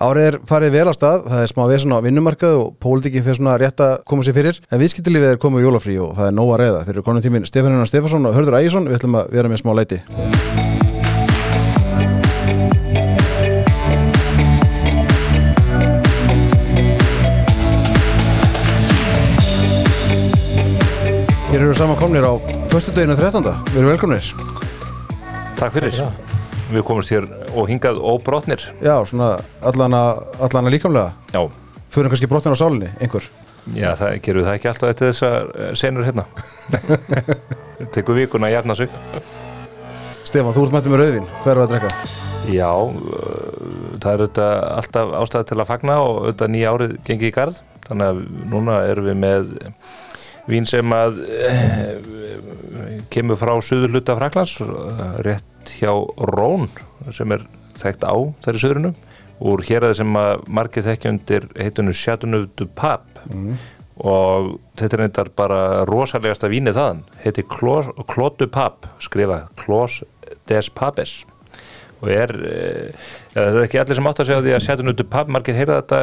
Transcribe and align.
Árið 0.00 0.26
er 0.30 0.36
farið 0.48 0.70
vel 0.72 0.88
á 0.88 0.94
stað, 0.96 1.26
það 1.28 1.42
er 1.44 1.50
smá 1.50 1.60
vesen 1.68 1.92
á 1.92 2.00
vinnumarkað 2.00 2.54
og 2.56 2.68
pólitíkinn 2.80 3.24
fyrir 3.26 3.36
svona 3.36 3.58
rétt 3.60 3.82
að 3.84 3.98
koma 4.08 4.24
sér 4.24 4.32
fyrir. 4.32 4.56
En 4.72 4.80
viðskiptilífið 4.80 5.34
er 5.34 5.40
komið 5.42 5.66
jólafrí 5.66 5.98
og 6.00 6.14
það 6.16 6.30
er 6.30 6.36
nóg 6.38 6.52
að 6.54 6.60
reyða 6.62 6.78
fyrir 6.86 7.04
konum 7.04 7.20
tímin 7.20 7.44
Stefanína 7.44 7.84
Stefansson 7.84 8.24
og 8.30 8.32
Hörður 8.38 8.56
Ægjesson 8.62 8.88
við 8.88 8.96
ætlum 8.96 9.18
að 9.20 9.28
vera 9.36 9.52
með 9.52 9.60
smá 9.60 9.74
leiti 9.76 10.00
Hér 21.52 21.60
eru 21.60 21.76
saman 21.76 22.00
komnir 22.00 22.24
á 22.24 22.40
förstu 22.72 22.96
deginu 22.96 23.20
13. 23.20 23.52
Við 23.74 23.82
erum 23.84 23.92
velkomnir. 23.92 24.34
Takk 25.60 25.76
fyrir. 25.76 26.39
Við 26.70 26.86
komumst 26.86 27.10
hér 27.10 27.26
og 27.54 27.68
hingað 27.70 27.98
óbrotnir. 27.98 28.62
Já, 28.84 28.94
svona 29.08 29.36
allana, 29.66 30.02
allana 30.38 30.70
líkamlega 30.70 31.12
Já, 31.34 31.42
Fyrir 31.90 32.12
kannski 32.12 32.28
brottin 32.30 32.54
á 32.54 32.58
sálinni, 32.58 32.92
einhver 33.02 33.26
já 33.76 33.92
það 33.98 34.16
gerum 34.24 34.40
við 34.40 34.48
það 34.48 34.56
ekki 34.56 34.68
alltaf 34.70 34.92
eftir 34.92 35.10
þessar 35.10 35.74
senur 35.78 36.06
hérna. 36.06 36.24
Tekur 37.94 38.16
vikuna 38.18 38.48
að 38.48 38.54
jafna 38.54 38.76
sig. 38.78 38.94
Stefán, 40.26 40.54
þú 40.54 40.64
ert 40.66 40.74
mættu 40.76 40.92
með 40.92 41.02
rauðvin, 41.02 41.28
hvað 41.42 41.52
er 41.52 41.60
að 41.62 41.72
drekka? 41.74 41.90
Já, 42.50 42.70
uh, 42.70 43.96
það 44.00 44.12
er 44.12 44.22
þetta 44.24 44.48
alltaf 44.76 45.14
ástæði 45.20 45.48
til 45.50 45.58
að 45.58 45.70
fagna 45.70 45.98
og 46.04 46.20
þetta 46.30 46.50
nýja 46.54 46.74
árið 46.74 46.94
gengi 47.06 47.28
í 47.28 47.34
garð. 47.34 47.60
Þannig 47.88 48.12
að 48.12 48.22
núna 48.52 48.76
erum 48.86 49.08
við 49.10 49.18
með 49.18 49.52
vín 50.48 50.66
sem 50.68 50.94
að 50.94 51.20
eh, 51.26 51.94
kemur 53.12 53.38
frá 53.40 53.54
suður 53.64 53.96
hluta 53.96 54.16
Fraklands, 54.18 54.56
rétt 55.26 55.74
hjá 55.78 55.92
Rón 56.32 56.68
sem 57.12 57.32
er 57.34 57.44
þekkt 57.80 58.06
á 58.06 58.14
þeirri 58.44 58.62
suðrunum 58.62 58.96
úr 59.40 59.62
hér 59.64 59.88
sem 59.96 60.16
að 60.20 60.46
margir 60.52 60.84
þekkja 60.84 61.12
undir 61.14 61.46
heitunum 61.56 61.96
Chateauneuf 61.96 62.48
du 62.60 62.66
Pape. 62.66 63.24
Og 64.00 64.54
þetta 64.80 64.96
er 64.96 65.02
reyndar 65.02 65.28
bara 65.36 65.60
rosalegasta 65.88 66.48
vínið 66.48 66.78
þaðan. 66.78 67.02
Heiti 67.20 67.44
Clos 67.48 67.90
du 68.38 68.46
Pape 68.48 68.88
skrifa 69.00 69.42
Clos 69.60 70.00
des 70.48 70.70
Papes 70.72 71.24
og 72.00 72.08
er, 72.12 72.34
eh, 72.48 73.08
það 73.34 73.58
er 73.60 73.66
ekki 73.66 73.80
allir 73.82 73.98
sem 73.98 74.10
átt 74.10 74.22
að 74.22 74.30
segja 74.30 74.44
því 74.46 74.54
að 74.56 74.64
Chateauneuf 74.66 74.98
du 74.98 75.04
Pape 75.04 75.34
margir 75.34 75.58
heyra 75.58 75.80
þetta 75.80 76.00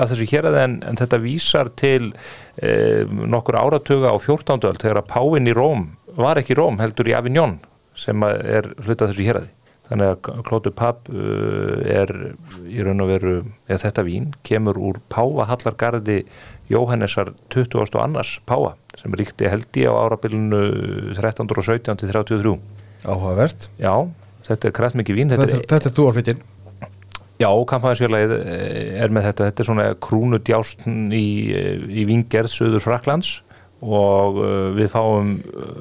af 0.00 0.10
þessu 0.12 0.28
hér 0.32 0.50
en, 0.52 0.78
en 0.86 1.00
þetta 1.00 1.22
vísar 1.22 1.72
til 1.76 2.12
eh, 2.62 3.04
nokkur 3.06 3.60
áratuga 3.60 4.12
á 4.12 4.16
14. 4.16 4.64
öld 4.70 4.82
þegar 4.82 5.02
að 5.02 5.10
Páinn 5.12 5.50
í 5.50 5.56
Róm 5.56 5.90
var 6.16 6.40
ekki 6.40 6.56
í 6.56 6.60
Róm 6.60 6.80
heldur 6.80 7.10
í 7.10 7.16
Avignon 7.16 7.58
sem 7.96 8.24
að 8.24 8.42
er 8.58 8.72
hluta 8.84 9.10
þessu 9.10 9.28
hér 9.28 9.44
þannig 9.86 10.12
að 10.12 10.42
Klótu 10.46 10.72
Papp 10.74 11.10
uh, 11.12 11.78
er 11.86 12.10
í 12.66 12.82
raun 12.84 13.04
og 13.04 13.10
veru 13.12 13.34
eða 13.68 13.84
þetta 13.86 14.04
vín 14.06 14.30
kemur 14.46 14.78
úr 14.80 15.00
Pávahallargarði 15.12 16.24
Jóhannesar 16.72 17.32
20. 17.54 17.84
og 17.84 18.00
annars 18.02 18.36
Páva 18.48 18.74
sem 18.98 19.14
ríkti 19.14 19.46
held 19.50 19.78
í 19.78 19.86
á 19.86 19.94
árabilinu 19.94 20.62
1317 21.14 22.02
til 22.02 22.10
33 22.10 22.56
Áhugavert 23.06 23.68
Já, 23.78 24.08
þetta 24.46 24.68
er 24.68 24.76
krætt 24.76 24.98
mikið 24.98 25.18
vín 25.18 25.32
Þetta, 25.32 25.62
þetta, 25.64 25.90
er 25.90 25.96
þú 25.96 26.10
alfittin 26.10 26.44
Já, 27.36 27.50
kampæðisfélagið 27.68 28.30
er 28.96 29.12
með 29.12 29.26
þetta. 29.26 29.46
Þetta 29.50 29.60
er 29.60 29.66
svona 29.68 29.86
krúnu 30.06 30.38
djástn 30.40 31.10
í, 31.12 31.26
í 31.92 32.06
vingerð 32.08 32.48
söður 32.48 32.80
Fraklands 32.80 33.34
og 33.84 34.38
uh, 34.40 34.70
við 34.72 34.88
fáum 34.94 35.34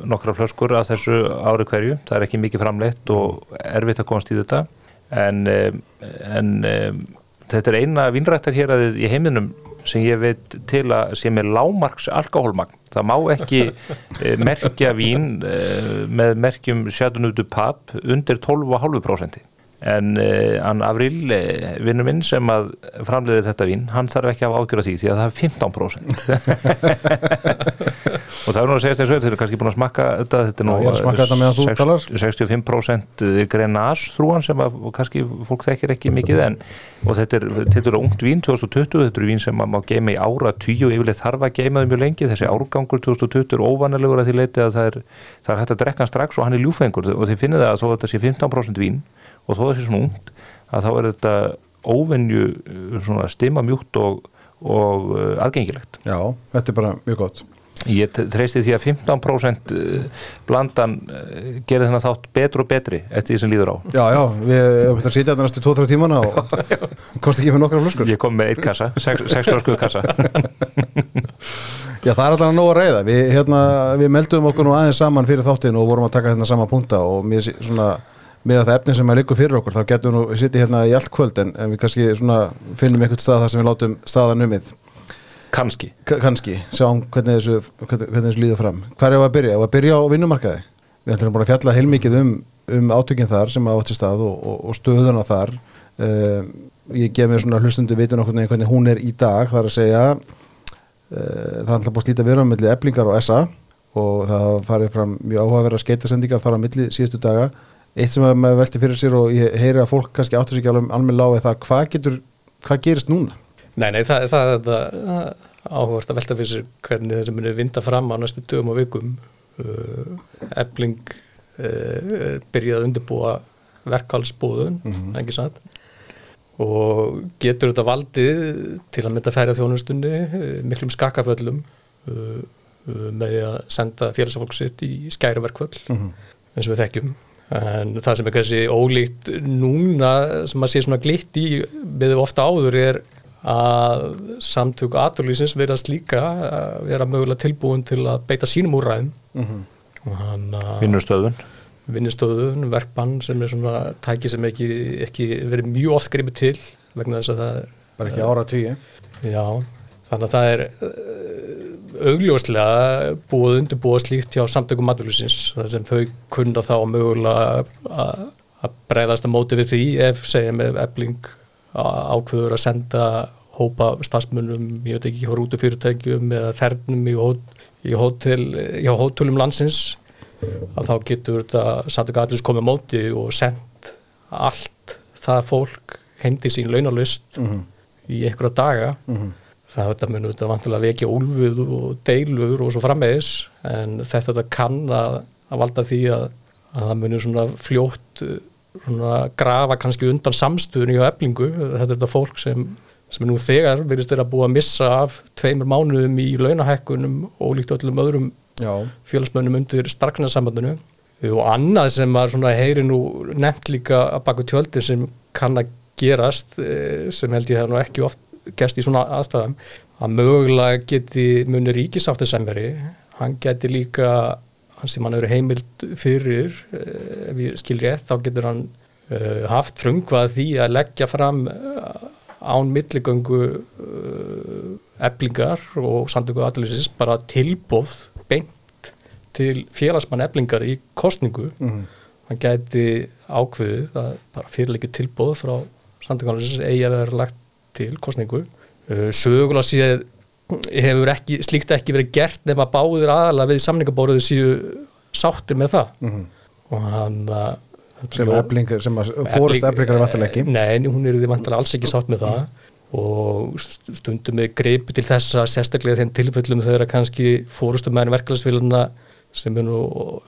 nokkra 0.03 0.33
flöskur 0.35 0.75
af 0.75 0.89
þessu 0.89 1.21
ári 1.31 1.67
hverju. 1.69 1.95
Það 2.03 2.17
er 2.17 2.25
ekki 2.27 2.41
mikið 2.43 2.65
framleitt 2.65 3.13
og 3.15 3.55
erfitt 3.63 4.03
að 4.03 4.09
komast 4.09 4.33
í 4.35 4.39
þetta. 4.41 4.65
En, 5.15 5.45
en 5.47 6.51
þetta 7.51 7.71
er 7.71 7.79
eina 7.81 8.09
vinnrættar 8.15 8.55
hér 8.55 8.73
að 8.75 8.99
í 8.99 9.09
heiminum 9.11 9.53
sem 9.85 10.01
ég 10.01 10.17
veit 10.21 10.55
til 10.69 10.87
að 10.93 11.13
sem 11.19 11.37
er 11.37 11.45
lámarks 11.45 12.07
alkohólmagn. 12.09 12.77
Það 12.93 13.07
má 13.11 13.15
ekki 13.35 13.61
uh, 13.69 14.31
merkja 14.41 14.95
vín 14.97 15.27
uh, 15.45 16.05
með 16.09 16.39
merkjum 16.41 16.87
Chateauneuf 16.89 17.35
du 17.37 17.43
Pape 17.45 18.01
undir 18.01 18.41
12,5% 18.41 19.43
en 19.83 20.17
uh, 20.17 20.69
Ann 20.69 20.81
Avril 20.85 21.31
uh, 21.31 21.37
vinnur 21.83 22.05
minn 22.07 22.21
sem 22.25 22.49
að 22.51 22.63
framleiði 23.07 23.43
þetta 23.49 23.65
vín 23.69 23.83
hann 23.93 24.07
þarf 24.11 24.27
ekki 24.31 24.45
að 24.47 24.57
ágjöra 24.61 24.85
því 24.87 24.93
því 25.01 25.07
að 25.11 25.17
það 25.19 25.27
er 25.27 25.35
15% 25.41 26.15
og 28.45 28.51
það 28.55 28.61
er 28.61 28.67
nú 28.69 28.75
að 28.77 28.83
segja 28.85 28.97
þess 29.01 29.05
að 29.05 29.09
þau 29.19 29.29
eru 29.29 29.39
kannski 29.41 29.59
búin 29.61 29.71
að 29.71 29.77
smakka 29.77 30.03
þetta 30.23 30.37
þetta 30.49 30.61
er 30.63 30.67
nú 30.69 30.73
Já, 30.75 30.79
ég 30.79 30.85
er 30.87 30.95
að 30.95 31.03
smakka 31.03 31.23
þetta 31.25 31.39
meðan 31.41 31.57
þú 31.59 31.63
talar. 31.81 32.01
65% 32.25 33.07
grenage 33.51 34.03
þrúan 34.15 34.45
sem 34.45 34.57
að 34.65 34.71
kannski 34.95 35.19
fólk 35.49 35.61
þekkir 35.67 35.89
ekki 35.95 36.07
mikið 36.15 36.37
en 36.45 36.55
og 37.05 37.13
þetta 37.19 37.33
er, 37.37 37.45
þetta 37.75 37.91
er 37.91 37.97
ungt 37.99 38.21
vín 38.25 38.41
2020, 38.45 39.03
þetta 39.07 39.21
er 39.21 39.27
vín 39.29 39.41
sem 39.41 39.57
maður 39.57 39.73
má 39.75 39.89
geima 39.89 40.13
í 40.13 40.17
ára 40.17 40.51
10 40.53 40.87
og 40.87 40.93
yfirleitt 40.95 41.21
þarf 41.21 41.45
að 41.45 41.53
geima 41.59 41.83
þau 41.83 41.89
mjög 41.91 42.01
lengi. 42.01 42.29
Þessi 42.31 42.49
árgangur 42.49 43.01
2020 43.05 43.57
er 43.57 43.65
óvanalegur 43.65 44.21
að 44.21 44.29
því 44.29 44.37
leiti 44.39 44.63
að 44.63 44.73
það 44.75 44.89
er, 44.89 44.97
það 45.45 45.53
er 45.53 45.61
hægt 45.61 45.75
að 45.75 45.81
drekka 45.83 46.09
strax 46.09 46.39
og 46.39 46.47
hann 46.47 46.57
er 46.57 46.65
ljúfengur 46.65 47.11
og 47.13 47.29
þið 47.29 47.41
finnið 47.43 47.63
það 47.63 47.73
að 47.73 47.81
þó 47.81 47.85
að 47.87 47.95
þetta 47.95 48.11
sé 48.11 48.21
15% 48.25 48.81
vín 48.81 48.99
og 49.45 49.59
þó 49.59 49.65
sé 49.73 49.85
svona 49.85 50.05
ungt 50.07 50.31
að 50.73 50.87
þá 50.87 50.91
er 50.91 51.09
þetta 51.11 51.33
óvenju 51.85 52.45
svona 53.05 53.27
stimamjúkt 53.29 53.99
og, 54.01 54.23
og 54.65 55.11
uh, 55.13 55.43
aðgengilegt. 55.45 56.01
Já, 56.07 56.17
þetta 56.55 56.71
er 56.71 56.79
bara 56.79 56.95
mjög 57.05 57.21
gott 57.21 57.45
Ég 57.85 58.09
treysti 58.09 58.63
því 58.65 58.73
að 58.73 58.85
15% 58.87 59.71
blandan 60.49 60.95
uh, 61.05 61.49
gerir 61.69 61.85
þennan 61.85 62.01
þátt 62.01 62.29
betur 62.33 62.63
og 62.63 62.69
betri 62.71 63.03
eftir 63.11 63.35
því 63.35 63.41
sem 63.43 63.51
líður 63.51 63.71
á. 63.71 63.75
Já, 63.93 64.03
já, 64.15 64.21
við 64.39 64.61
erum 64.63 65.01
þetta 65.01 65.11
að 65.11 65.17
sitja 65.19 65.35
þetta 65.35 65.45
næstu 65.45 65.63
2-3 65.67 65.85
tímana 65.91 66.21
og 66.23 66.39
komst 67.23 67.43
ekki 67.43 67.53
með 67.53 67.61
nokkra 67.61 67.83
flöskur 67.85 68.09
Ég 68.09 68.21
kom 68.21 68.33
með 68.39 68.55
eitt 68.55 68.63
kassa, 68.65 68.89
6 68.97 69.27
flösku 69.51 69.77
kassa. 69.77 70.01
Já, 72.05 72.13
það 72.13 72.25
er 72.25 72.33
alltaf 72.35 72.51
nóg 72.53 72.71
að 72.71 72.79
reyða 72.79 73.05
við, 73.05 73.21
hérna, 73.33 73.61
við 73.97 74.11
meldum 74.13 74.49
okkur 74.51 74.67
nú 74.67 74.73
aðeins 74.77 74.99
saman 75.01 75.25
fyrir 75.29 75.45
þáttin 75.45 75.77
og 75.77 75.87
vorum 75.89 76.05
að 76.05 76.13
taka 76.13 76.33
hérna 76.33 76.45
sama 76.49 76.67
punta 76.69 76.99
og 77.01 77.25
mér 77.25 77.47
svona 77.53 77.95
með 78.45 78.63
það 78.63 78.75
efni 78.77 78.95
sem 78.97 79.11
að 79.11 79.19
liggur 79.19 79.39
fyrir 79.39 79.59
okkur 79.59 79.75
þá 79.75 79.83
getum 79.91 80.13
við 80.13 80.17
nú 80.17 80.39
sittið 80.39 80.65
hérna 80.65 80.81
í 80.85 80.95
allt 80.97 81.11
kvöld 81.13 81.39
en, 81.41 81.53
en 81.57 81.71
við 81.73 81.81
kannski 81.81 82.09
svona 82.15 82.39
finnum 82.79 83.05
einhvern 83.05 83.21
stað 83.21 83.43
þar 83.43 83.53
sem 83.53 83.61
við 83.61 83.69
látum 83.69 83.95
staðan 84.05 84.45
umið 84.45 84.73
Kanski. 85.55 85.93
K 86.03 86.17
kannski, 86.19 86.57
sjáum 86.75 86.99
hvernig 87.07 87.37
þessu, 87.37 87.61
hvernig, 87.79 88.09
hvernig 88.09 88.25
þessu 88.27 88.41
líður 88.43 88.57
fram. 88.59 88.79
Hvað 88.99 89.13
er 89.13 89.21
að 89.23 89.35
byrja? 89.37 89.53
Ef 89.55 89.61
að 89.63 89.73
byrja 89.75 89.99
á 90.03 90.11
vinnumarkaði? 90.11 90.63
Við 91.05 91.15
ætlum 91.15 91.35
bara 91.35 91.45
að 91.45 91.51
fjalla 91.53 91.75
heilmikið 91.77 92.17
um, 92.19 92.31
um 92.75 92.89
átökinn 92.91 93.29
þar 93.29 93.53
sem 93.53 93.69
átt 93.71 93.93
í 93.93 93.95
stað 93.95 94.23
og, 94.25 94.33
og, 94.35 94.57
og 94.67 94.75
stöðuna 94.75 95.23
þar. 95.27 95.53
Um, 95.95 96.49
Ég 96.93 97.13
gef 97.17 97.29
mér 97.31 97.41
svona 97.41 97.57
hlustundu 97.63 97.95
vitun 97.97 98.21
okkur 98.21 98.35
hvernig 98.35 98.69
hún 98.69 98.91
er 98.91 98.99
í 99.01 99.09
dag. 99.17 99.47
Það 99.49 99.61
er 99.61 99.69
að 99.69 99.73
segja 99.73 100.01
uh, 100.11 100.19
Það 101.15 101.71
er 101.71 101.77
alltaf 101.77 101.93
búið 101.95 102.03
að 102.03 102.05
slíta 102.09 102.25
vera 102.27 102.43
á 102.45 102.49
milli 102.51 102.69
eblingar 102.69 103.09
og 103.09 103.23
SA 103.25 103.39
og 103.95 104.25
það 104.27 104.59
farið 104.67 104.91
fram 104.91 105.15
mjög 105.23 105.45
áhugaverða 105.47 105.79
skeitasendingar 105.81 106.43
þar 106.43 106.59
á 106.59 106.63
milli 106.65 106.89
síðustu 106.91 107.21
daga 107.23 107.47
Eitt 107.95 108.11
sem 108.11 108.23
að 108.27 108.33
maður 108.43 108.57
velti 108.59 108.79
fyrir 108.81 108.99
sér 108.99 109.13
og 109.15 109.29
ég 109.31 109.53
heyri 109.61 109.79
að 109.79 109.87
fólk 109.93 110.09
kannski 110.17 110.35
áttur 110.35 110.57
sig 110.57 110.63
ekki 110.65 110.71
alveg 110.73 110.89
alveg 110.97 111.15
lág 111.15 111.35
það 111.45 111.59
hvað 111.63 111.85
getur, 111.93 112.17
hvað 112.67 112.81
gerist 112.87 113.11
núna? 113.11 113.37
Nei, 113.79 113.89
nei, 113.95 114.01
það, 114.07 114.25
er 114.25 114.51
þetta 114.57 114.79
áhugast 115.65 116.11
að 116.11 116.19
velta 116.19 116.35
fyrir 116.39 116.49
sér 116.51 116.65
hvernig 116.87 117.21
þessi 117.21 117.35
munir 117.35 117.55
vinda 117.57 117.81
fram 117.83 118.11
á 118.11 118.15
næstu 118.19 118.43
dögum 118.51 118.73
og 118.73 118.79
vikum 118.81 119.13
uh, 119.63 120.49
Ebling 120.59 120.97
uh, 121.07 122.35
byrjaði 122.51 122.77
að 122.81 122.87
undirbúa 122.89 123.37
verkhalsbúðun, 123.85 124.79
Mhm. 124.83 125.15
ekki 125.21 125.35
satt 125.35 125.59
og 126.63 127.17
getur 127.43 127.71
þetta 127.73 127.83
valdið 127.83 128.37
til 128.95 129.03
að 129.03 129.11
mynda 129.17 129.31
færa 129.35 129.53
þjónustunni 129.57 130.11
miklum 130.63 130.91
skakaföllum 130.93 131.57
uh, 132.11 132.41
með 133.11 133.35
að 133.43 133.57
senda 133.75 134.11
félagsfólk 134.15 134.53
sitt 134.55 134.83
í 134.85 135.07
skæruverkföll 135.15 135.79
Mhm. 135.91 136.11
eins 136.55 136.67
og 136.67 136.73
við 136.75 136.83
þekkjum 136.85 137.15
en 137.53 137.91
það 138.01 138.15
sem 138.17 138.27
er 138.27 138.33
kannski 138.33 138.61
ólíkt 138.73 139.27
núna 139.45 140.11
sem 140.49 140.59
maður 140.61 140.73
sé 140.73 140.81
svona 140.85 140.97
glitt 141.03 141.37
í 141.37 141.47
við 142.01 142.15
ofta 142.17 142.47
áður 142.49 142.77
er 142.79 143.01
að 143.45 144.05
samtök 144.41 144.95
aturlýsins 144.97 145.53
verðast 145.59 145.89
líka 145.91 146.23
að 146.25 146.87
vera 146.89 147.05
mögulega 147.05 147.43
tilbúin 147.43 147.83
til 147.85 147.99
að 148.09 148.23
beita 148.31 148.49
sínum 148.49 148.73
úrræðum 148.79 149.11
Mhm. 149.35 149.59
og 150.07 150.15
hann 150.17 150.47
að 150.57 150.79
Vinnustöðun. 150.81 151.33
vinnustöðun, 151.91 152.69
verkbann 152.71 153.21
sem 153.21 153.41
er 153.43 153.47
svona 153.47 153.93
tæki 154.01 154.29
sem 154.29 154.41
ekki, 154.49 154.67
ekki 155.05 155.27
verið 155.45 155.69
mjög 155.75 155.93
oft 155.99 156.11
gripið 156.11 156.33
til 156.33 156.57
vegna 156.95 157.19
þess 157.21 157.29
að 157.35 157.37
það 157.43 157.55
er 157.61 157.67
Bara 157.97 158.09
ekki 158.09 158.25
ára 158.25 158.45
tíu 158.49 158.75
Já, 159.23 159.45
þannig 160.09 160.25
að 160.25 160.33
það 160.33 160.49
er 160.53 160.63
uh, 160.65 161.64
augljóslega 162.11 163.15
búið 163.31 163.59
undirbúið 163.61 164.05
slíkt 164.05 164.35
hjá 164.37 164.45
samtökum 164.51 164.87
matvælusins 164.89 165.53
þar 165.55 165.69
sem 165.71 165.85
þau 165.87 166.01
kunna 166.33 166.63
þá 166.65 166.75
mögulega 166.89 167.65
að 168.65 168.75
breyðast 168.89 169.25
að 169.27 169.33
móti 169.35 169.57
við 169.59 169.71
því 169.73 169.81
ef 170.09 170.23
segjum 170.29 170.61
ef 170.65 170.79
ebling 170.85 171.27
ákveður 171.75 172.55
að 172.55 172.61
senda 172.63 173.03
hópa 173.55 173.93
stafsmunum, 174.03 174.81
ég 174.87 174.97
veit 174.97 175.05
ekki, 175.09 175.21
hjá 175.23 175.35
rútufyrirtækjum 175.37 176.31
eða 176.35 176.49
þernum 176.57 177.05
í, 177.07 177.13
hót, 177.15 177.53
í 177.87 177.93
hótel, 177.95 178.41
hjá 178.83 178.91
hótelum 178.99 179.37
landsins 179.39 179.95
að 180.75 180.89
þá 180.89 180.95
getur 181.07 181.43
þetta 181.45 181.63
samtökum 181.95 182.23
aðlurs 182.25 182.43
komið 182.49 182.65
móti 182.67 183.03
og 183.15 183.31
sendt 183.35 183.93
allt 184.35 184.97
það 185.23 185.47
fólk 185.51 185.95
heimdi 186.25 186.51
sín 186.51 186.67
launalust 186.73 187.39
Mhm. 187.39 187.63
í 188.11 188.25
einhverja 188.27 188.55
daga 188.59 188.89
það 189.75 189.91
þetta 189.91 190.09
mun 190.11 190.27
þetta 190.29 190.49
vantilega 190.49 190.85
vekja 190.87 191.11
úlfuð 191.11 191.61
og 191.65 191.85
deilur 192.07 192.65
og 192.65 192.73
svo 192.73 192.81
framvegis 192.83 193.31
en 193.67 193.99
þetta 194.01 194.31
þetta 194.31 194.49
kann 194.55 194.81
að, 194.89 195.21
að 195.51 195.63
valda 195.63 195.85
því 195.85 196.01
að, 196.15 196.27
að 196.73 196.89
það 196.89 197.01
munir 197.03 197.25
svona 197.25 197.47
fljótt 197.67 198.25
uh, 198.25 198.37
svona 198.83 199.27
grafa 199.37 199.77
kannski 199.79 200.09
undan 200.09 200.35
samstöðunni 200.35 200.97
og 200.99 201.07
eflingu. 201.09 201.51
Þetta 201.53 201.85
er 201.85 201.93
þetta 201.93 202.09
fólk 202.11 202.41
sem, 202.41 202.65
sem 203.13 203.27
nú 203.27 203.37
þegar 203.41 203.83
verðist 203.87 204.11
þeirra 204.11 204.27
búið 204.31 204.47
að 204.47 204.55
missa 204.55 204.89
af 205.03 205.21
tveimur 205.39 205.69
mánuðum 205.71 206.19
í 206.21 206.27
launahækkunum 206.41 207.21
og 207.39 207.55
líkt 207.59 207.73
öllum 207.75 208.03
öðrum 208.03 208.33
Já, 208.61 208.71
félagsmönnum 209.07 209.57
undir 209.59 209.89
starknarsambandinu. 209.91 210.75
Og 211.25 211.41
annað 211.47 211.93
sem 211.95 212.13
var 212.13 212.31
svona 212.31 212.53
heyri 212.55 212.83
nú 212.85 212.99
nefnt 213.33 213.71
líka 213.71 214.05
að 214.13 214.23
baku 214.27 214.45
tjöldi 214.47 214.83
sem 214.83 215.07
kann 215.35 215.57
að 215.59 215.71
gerast 215.99 216.57
eh, 216.59 217.07
sem 217.15 217.31
held 217.31 217.49
ég 217.51 217.61
hef 217.61 217.69
nú 217.71 217.79
ekki 217.79 218.03
oft 218.03 218.19
gerst 218.57 218.79
í 218.79 218.85
svona 218.85 219.05
aðstæðum 219.17 219.55
að 220.03 220.15
mögulega 220.19 220.81
geti 220.89 221.27
muni 221.49 221.73
ríkisáttisemveri 221.75 222.67
hann 223.19 223.37
geti 223.43 223.71
líka 223.71 224.09
hann 224.79 224.91
sem 224.91 225.05
hann 225.07 225.17
eru 225.17 225.29
heimild 225.31 225.85
fyrir 225.97 226.51
eh, 226.75 227.31
ef 227.31 227.39
ég 227.45 227.61
skil 227.61 227.79
rétt 227.81 228.09
þá 228.09 228.17
getur 228.25 228.49
hann 228.49 228.65
uh, 228.65 229.45
haft 229.51 229.79
frumkvað 229.81 230.33
því 230.35 230.47
að 230.65 230.75
leggja 230.75 231.07
fram 231.09 231.45
uh, 231.47 232.09
án 232.45 232.69
milligöngu 232.73 233.39
eblingar 235.01 235.61
og 235.81 236.11
samtöku 236.13 236.43
aðlýsins 236.45 236.91
bara 236.99 237.17
tilbóð 237.31 237.93
beint 238.29 238.91
til 239.35 239.63
félagsmann 239.73 240.23
eblingar 240.27 240.63
í 240.67 240.75
kostningu 240.93 241.47
hann 241.57 242.41
gæti 242.41 243.07
ákveðið 243.25 243.97
að 243.97 244.11
bara 244.35 244.53
fyrirleiki 244.53 244.91
tilbóð 244.93 245.33
frá 245.41 245.55
samtöku 246.05 246.35
aðlýsins 246.35 246.61
eigi 246.67 246.85
að 246.85 246.97
vera 246.99 247.19
lagt 247.23 247.41
til 247.77 247.93
kostningu 248.03 248.41
uh, 248.43 249.09
sögulega 249.15 249.65
séð 249.67 250.03
hefur 250.69 251.09
ekki, 251.09 251.39
slíkt 251.45 251.71
ekki 251.73 251.95
verið 251.95 252.11
gert 252.13 252.41
nema 252.45 252.67
báðir 252.69 253.09
aðalega 253.09 253.55
við 253.55 253.63
samningabóruðu 253.63 254.21
síðu 254.21 254.51
sáttir 255.15 255.57
með 255.57 255.71
það. 255.73 256.19
Og 256.75 256.83
hann 256.91 257.15
að 257.33 257.55
sem 258.13 258.29
eflingar, 258.37 258.81
sem 258.83 258.99
að 259.01 259.09
fórust 259.33 259.65
eflingar 259.65 259.95
er 259.95 260.03
vantilega 260.03 260.27
ekki. 260.29 260.43
Nei, 260.45 260.85
hún 260.85 261.07
er 261.09 261.17
því 261.17 261.29
vantilega 261.31 261.57
alls 261.63 261.73
ekki 261.77 261.89
sátt 261.89 262.11
með 262.11 262.25
það. 262.27 262.43
Og 262.95 263.55
st- 263.63 263.95
stundum 263.97 264.37
við 264.43 264.51
greipu 264.59 264.93
til 264.93 265.03
þessa 265.07 265.47
sérstaklega 265.49 265.97
í 265.97 266.01
þeim 266.03 266.11
tilfellum 266.19 266.61
þegar 266.63 266.85
kannski 266.91 267.31
fórustum 267.49 267.95
menn 267.97 268.11
verkefælisfélagina 268.13 268.83
sem 269.35 269.57
er 269.57 269.65
nú, 269.65 269.79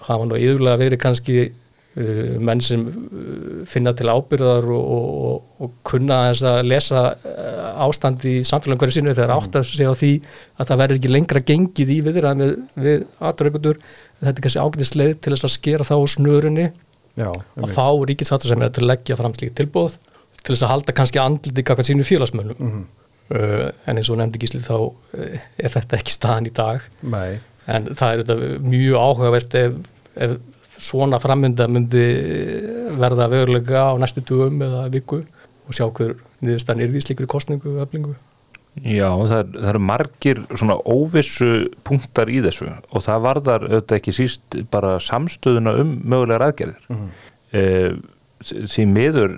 hafa 0.07 0.25
nú 0.27 0.39
yðurlega 0.41 0.81
verið 0.81 1.03
kannski 1.05 1.37
uh, 1.45 1.53
menn 1.97 2.59
sem 2.61 2.83
uh, 2.85 3.61
finna 3.69 3.93
til 3.97 4.09
ábyrðar 4.11 4.67
og, 4.69 4.89
og, 4.95 5.29
og, 5.29 5.45
og 5.65 5.71
kunna 5.87 6.19
að 6.29 6.59
lesa 6.67 7.03
uh, 7.15 7.85
ástand 7.87 8.25
í 8.27 8.35
samfélagum 8.45 8.83
hverju 8.83 8.97
sinu 8.99 9.15
þegar 9.17 9.33
átt 9.33 9.55
að 9.57 9.65
segja 9.71 9.93
á 9.93 9.97
því 9.97 10.11
að 10.57 10.69
það 10.69 10.81
verður 10.83 10.99
ekki 10.99 11.13
lengra 11.13 11.41
gengið 11.47 11.93
í 11.95 11.97
viðræðum 12.05 12.43
við, 12.43 12.51
við 12.85 13.07
aðraugundur 13.29 13.79
þetta 14.19 14.33
er 14.35 14.43
kannski 14.45 14.65
ágætisleið 14.65 15.15
til 15.17 15.33
þess 15.33 15.47
að 15.47 15.55
skera 15.55 15.87
þá 15.87 15.95
úr 15.97 16.13
snörunni 16.13 16.67
Já, 17.17 17.31
að 17.33 17.73
fá 17.73 17.87
ríkisfattur 18.11 18.53
sem 18.53 18.61
er 18.61 18.75
til 18.75 18.83
að 18.85 18.91
leggja 18.91 19.17
fram 19.17 19.33
slíkt 19.33 19.57
tilbúð 19.57 19.95
til 20.43 20.53
þess 20.53 20.65
að 20.67 20.73
halda 20.75 20.95
kannski 20.99 21.21
andliti 21.23 21.65
kakvað 21.65 21.89
sínu 21.89 22.05
félagsmönnum. 22.05 22.59
Mhm. 22.61 22.83
uh, 23.33 23.71
en 23.89 23.97
eins 23.97 24.11
og 24.13 24.19
nefndi 24.21 24.43
gísli 24.43 24.61
þá 24.63 24.93
er 25.17 25.73
þetta 25.73 25.97
ekki 25.97 26.13
staðan 26.13 26.47
í 26.47 26.53
dag. 26.55 26.85
Nei, 27.01 27.39
en 27.65 27.89
það 27.89 28.13
er 28.13 28.21
þetta 28.21 28.61
mjög 28.63 29.01
áhugavert 29.01 29.57
ef, 29.59 29.81
ef 30.15 30.37
svona 30.77 31.19
framönda 31.21 31.67
myndi 31.71 32.05
verða 32.99 33.27
verulega 33.31 33.89
á 33.89 33.93
næstu 33.99 34.23
dugum 34.25 34.61
eða 34.65 34.87
viku 34.93 35.21
og 35.67 35.75
sjá 35.75 35.87
hver 35.89 36.15
niðurstaðan 36.41 36.83
er 36.85 36.91
því 36.93 37.03
slíkri 37.05 37.29
kostningu 37.29 37.75
og 37.75 37.85
öflingu. 37.85 38.15
Já, 38.77 39.09
það, 39.09 39.39
er, 39.39 39.47
það 39.55 39.69
eru 39.71 39.79
margir 39.81 40.43
svona 40.53 40.75
óvissu 40.85 41.47
punktar 41.87 42.29
í 42.29 42.43
þessu 42.45 42.67
og 42.69 43.01
það 43.05 43.23
varðar 43.25 43.65
auðvitað 43.65 43.97
ekki 43.97 44.13
síst 44.13 44.59
bara 44.69 44.99
samstöðuna 45.01 45.73
um 45.81 45.95
mögulegar 46.05 46.45
aðgerðir. 46.51 46.85
Mm 46.93 48.05
því 48.45 48.85
miður 48.91 49.37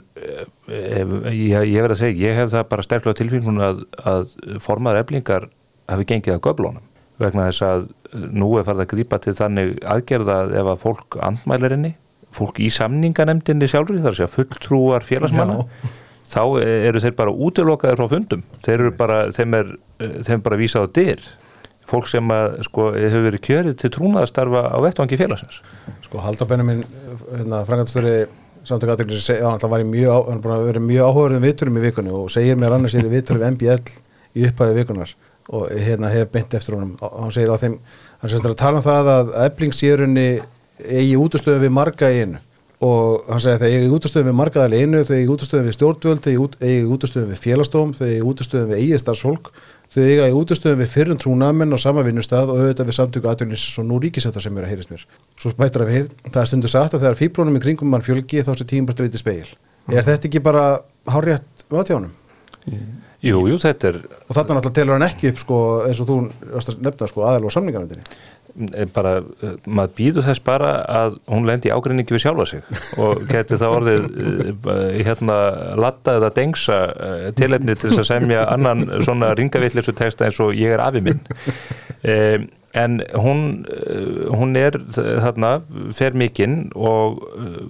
ef, 0.67 1.13
ég, 1.31 1.55
ég 1.71 1.83
verð 1.83 1.95
að 1.95 2.01
segja, 2.01 2.19
ég 2.27 2.39
hef 2.39 2.51
það 2.53 2.67
bara 2.73 2.85
sterklega 2.85 3.19
tilfengun 3.19 3.61
að, 3.63 3.81
að 4.03 4.33
formaður 4.63 5.03
eflingar 5.05 5.47
hafi 5.89 6.07
gengið 6.09 6.35
að 6.35 6.43
göflónum 6.47 6.85
vegna 7.19 7.47
þess 7.49 7.65
að 7.67 7.87
nú 8.33 8.51
er 8.57 8.67
farið 8.67 8.85
að 8.85 8.91
grípa 8.93 9.19
til 9.23 9.35
þannig 9.37 9.73
aðgerða 9.85 10.37
að 10.43 10.53
ef 10.61 10.69
að 10.73 10.83
fólk 10.83 11.17
andmælarinni, 11.29 11.93
fólk 12.35 12.61
í 12.63 12.69
samninganemdinni 12.73 13.69
sjálfur, 13.69 13.99
þar 14.05 14.17
sé 14.17 14.25
að 14.25 14.35
fulltrúar 14.37 15.05
félagsmanna 15.05 15.65
þá 16.29 16.41
eru 16.61 17.01
þeir 17.03 17.15
bara 17.17 17.33
útilokaðir 17.33 17.99
frá 17.99 18.09
fundum. 18.11 18.41
Þeir 18.65 18.75
eru 18.77 18.95
bara, 18.97 19.21
þeim 19.33 19.55
er, 19.57 19.71
þeim 19.99 20.35
er 20.37 20.43
bara 20.45 20.59
vísað 20.59 20.85
á 20.85 20.93
dyr. 20.99 21.23
Fólk 21.89 22.05
sem 22.11 22.33
að 22.33 22.59
sko 22.67 22.91
hefur 22.93 23.25
verið 23.25 23.41
kjörið 23.47 23.79
til 23.81 23.89
trúnaðastarfa 23.95 24.61
á 24.69 24.77
vettvangi 24.85 25.17
félagsins. 25.17 25.63
Sko 26.05 26.21
Haldur 26.21 26.49
Benjamin 26.49 26.83
hérna, 27.31 27.63
frangatastöri 27.65 28.27
samtök 28.67 28.93
aðtökli 28.93 29.17
sem 29.17 29.33
segja, 29.33 29.49
hann 29.49 29.71
var 29.71 29.83
mjög, 29.87 30.29
er 30.69 30.79
mjög 30.83 31.09
áhugaverðum 31.09 31.47
viðturum 31.47 31.79
í 31.79 31.83
vikunni 31.87 32.13
og 32.13 32.29
segir 32.33 32.59
mér 32.59 32.75
annars 32.75 32.93
er 32.93 33.07
í 33.07 33.13
viðturum 33.13 33.41
við 33.41 33.55
MBL 33.55 33.95
í 34.37 34.45
upphæðu 34.51 34.77
vikunar 34.77 35.15
og 35.49 35.71
hérna 35.73 36.11
hef 36.13 36.29
beint 36.33 36.53
eftir 36.53 36.75
honum 36.77 36.93
og 37.01 37.15
hann 37.23 37.33
segir 37.33 37.49
á 37.49 37.57
þeim, 37.61 37.79
hann 38.21 38.31
segir 38.33 38.51
að 38.53 38.59
tala 38.61 38.81
um 38.81 38.85
það 38.85 39.09
að 39.15 39.31
eflingsýrunni 39.47 40.27
eigi 40.85 41.17
útastöðum 41.19 41.65
við 41.65 41.73
marga 41.75 42.11
einu 42.13 42.37
og 42.85 43.25
hann 43.27 43.41
segir 43.43 43.57
að 43.57 43.63
það 43.65 43.73
eigi 43.79 43.89
útastöðum 43.97 44.29
við 44.29 44.37
margaðal 44.39 44.77
einu 44.77 45.01
þau 45.03 45.15
eigi 45.17 45.33
útastöðum 45.33 45.65
við 45.67 45.75
stjórnvöld, 45.75 46.21
þau 46.23 46.29
eigi 46.31 46.43
út- 46.45 46.61
eigi 46.63 46.85
útastöðum 46.95 47.33
við 47.33 47.41
félastóm, 47.43 47.91
þau 47.97 48.05
eigi 48.07 48.21
útastöðum 48.29 48.69
við 48.71 48.83
eigið 48.83 49.01
starfsfólk 49.03 49.49
þau 49.89 50.03
eiga 50.05 50.29
í 50.29 50.35
útastöðum 50.37 50.83
við 50.83 50.91
fyrrum 50.93 51.19
trúnamenn 51.19 51.73
á 51.75 51.77
sama 51.81 52.05
vinnustað 52.05 52.53
og 52.53 52.61
auðvitað 52.61 52.91
við 52.91 52.97
samtöku 52.99 53.29
aðtölunis 53.31 53.65
og 53.81 53.87
nú 53.89 53.97
ríkisættar 54.03 54.45
sem 54.45 54.57
er 54.61 54.67
að 54.67 54.73
heyrist 54.75 54.93
mér. 54.93 55.03
Svo 55.41 55.51
bættir 55.57 55.81
að 55.83 55.91
við, 55.95 56.11
það 56.29 56.41
er 56.43 56.51
stundu 56.51 56.69
sagt 56.69 56.93
að 56.93 57.03
þegar 57.07 57.17
fíblónum 57.23 57.57
í 57.57 57.63
kringum 57.63 57.89
mann 57.89 58.05
fjölgi 58.05 58.45
þá 58.45 58.53
sé 58.53 58.67
streytið 58.69 59.17
speil. 59.23 59.49
Er 59.89 60.05
þetta 60.05 60.29
ekki 60.29 60.43
bara 60.45 60.65
hárjætt 61.09 61.65
vatjánum? 61.73 62.13
Jú, 63.19 63.39
jú, 63.51 63.55
þetta 63.59 63.89
er 63.89 63.95
Og 64.29 64.35
þarna 64.35 64.59
náttúrulega 64.59 64.75
telur 64.77 64.95
hann 64.95 65.07
ekki 65.09 65.31
upp 65.33 65.39
sko, 65.41 65.61
eins 65.89 65.99
og 65.99 66.07
þú 66.07 66.19
að 66.55 66.83
nefna 66.85 67.07
sko, 67.11 67.23
aðal 67.27 67.47
og 67.49 67.51
samningarnefndinni. 67.55 68.19
eh, 68.73 68.85
bara, 68.95 69.11
eh, 69.43 69.57
maður 69.67 69.95
býður 69.97 70.27
þess 70.29 70.43
bara 70.45 70.69
að 70.87 71.17
hún 71.27 71.47
lendi 71.49 71.73
ágrinningi 71.73 72.15
við 72.15 72.23
sjálfa 72.23 72.45
sig 72.49 72.63
og 72.97 73.25
geti 73.29 73.59
það 73.59 73.75
orðið 73.79 74.07
eh, 74.73 75.01
hérna 75.03 75.39
latta 75.79 76.15
eða 76.19 76.31
dengsa 76.37 76.79
tilefni 77.35 77.75
til 77.75 77.91
þess 77.91 78.05
að 78.05 78.09
semja 78.13 78.45
annan 78.53 78.87
svona 79.03 79.33
ringavillisu 79.37 79.95
texta 79.99 80.29
eins 80.29 80.39
og 80.43 80.55
ég 80.55 80.77
er 80.77 80.83
afi 80.83 81.03
minn 81.03 81.19
um, 81.19 82.47
en 82.73 82.99
hún 83.17 83.65
eh, 83.65 84.27
hún 84.29 84.55
er 84.57 84.77
þarna 84.93 85.55
fer 85.95 86.13
mikinn 86.17 86.69
og, 86.77 87.23
eh, 87.39 87.63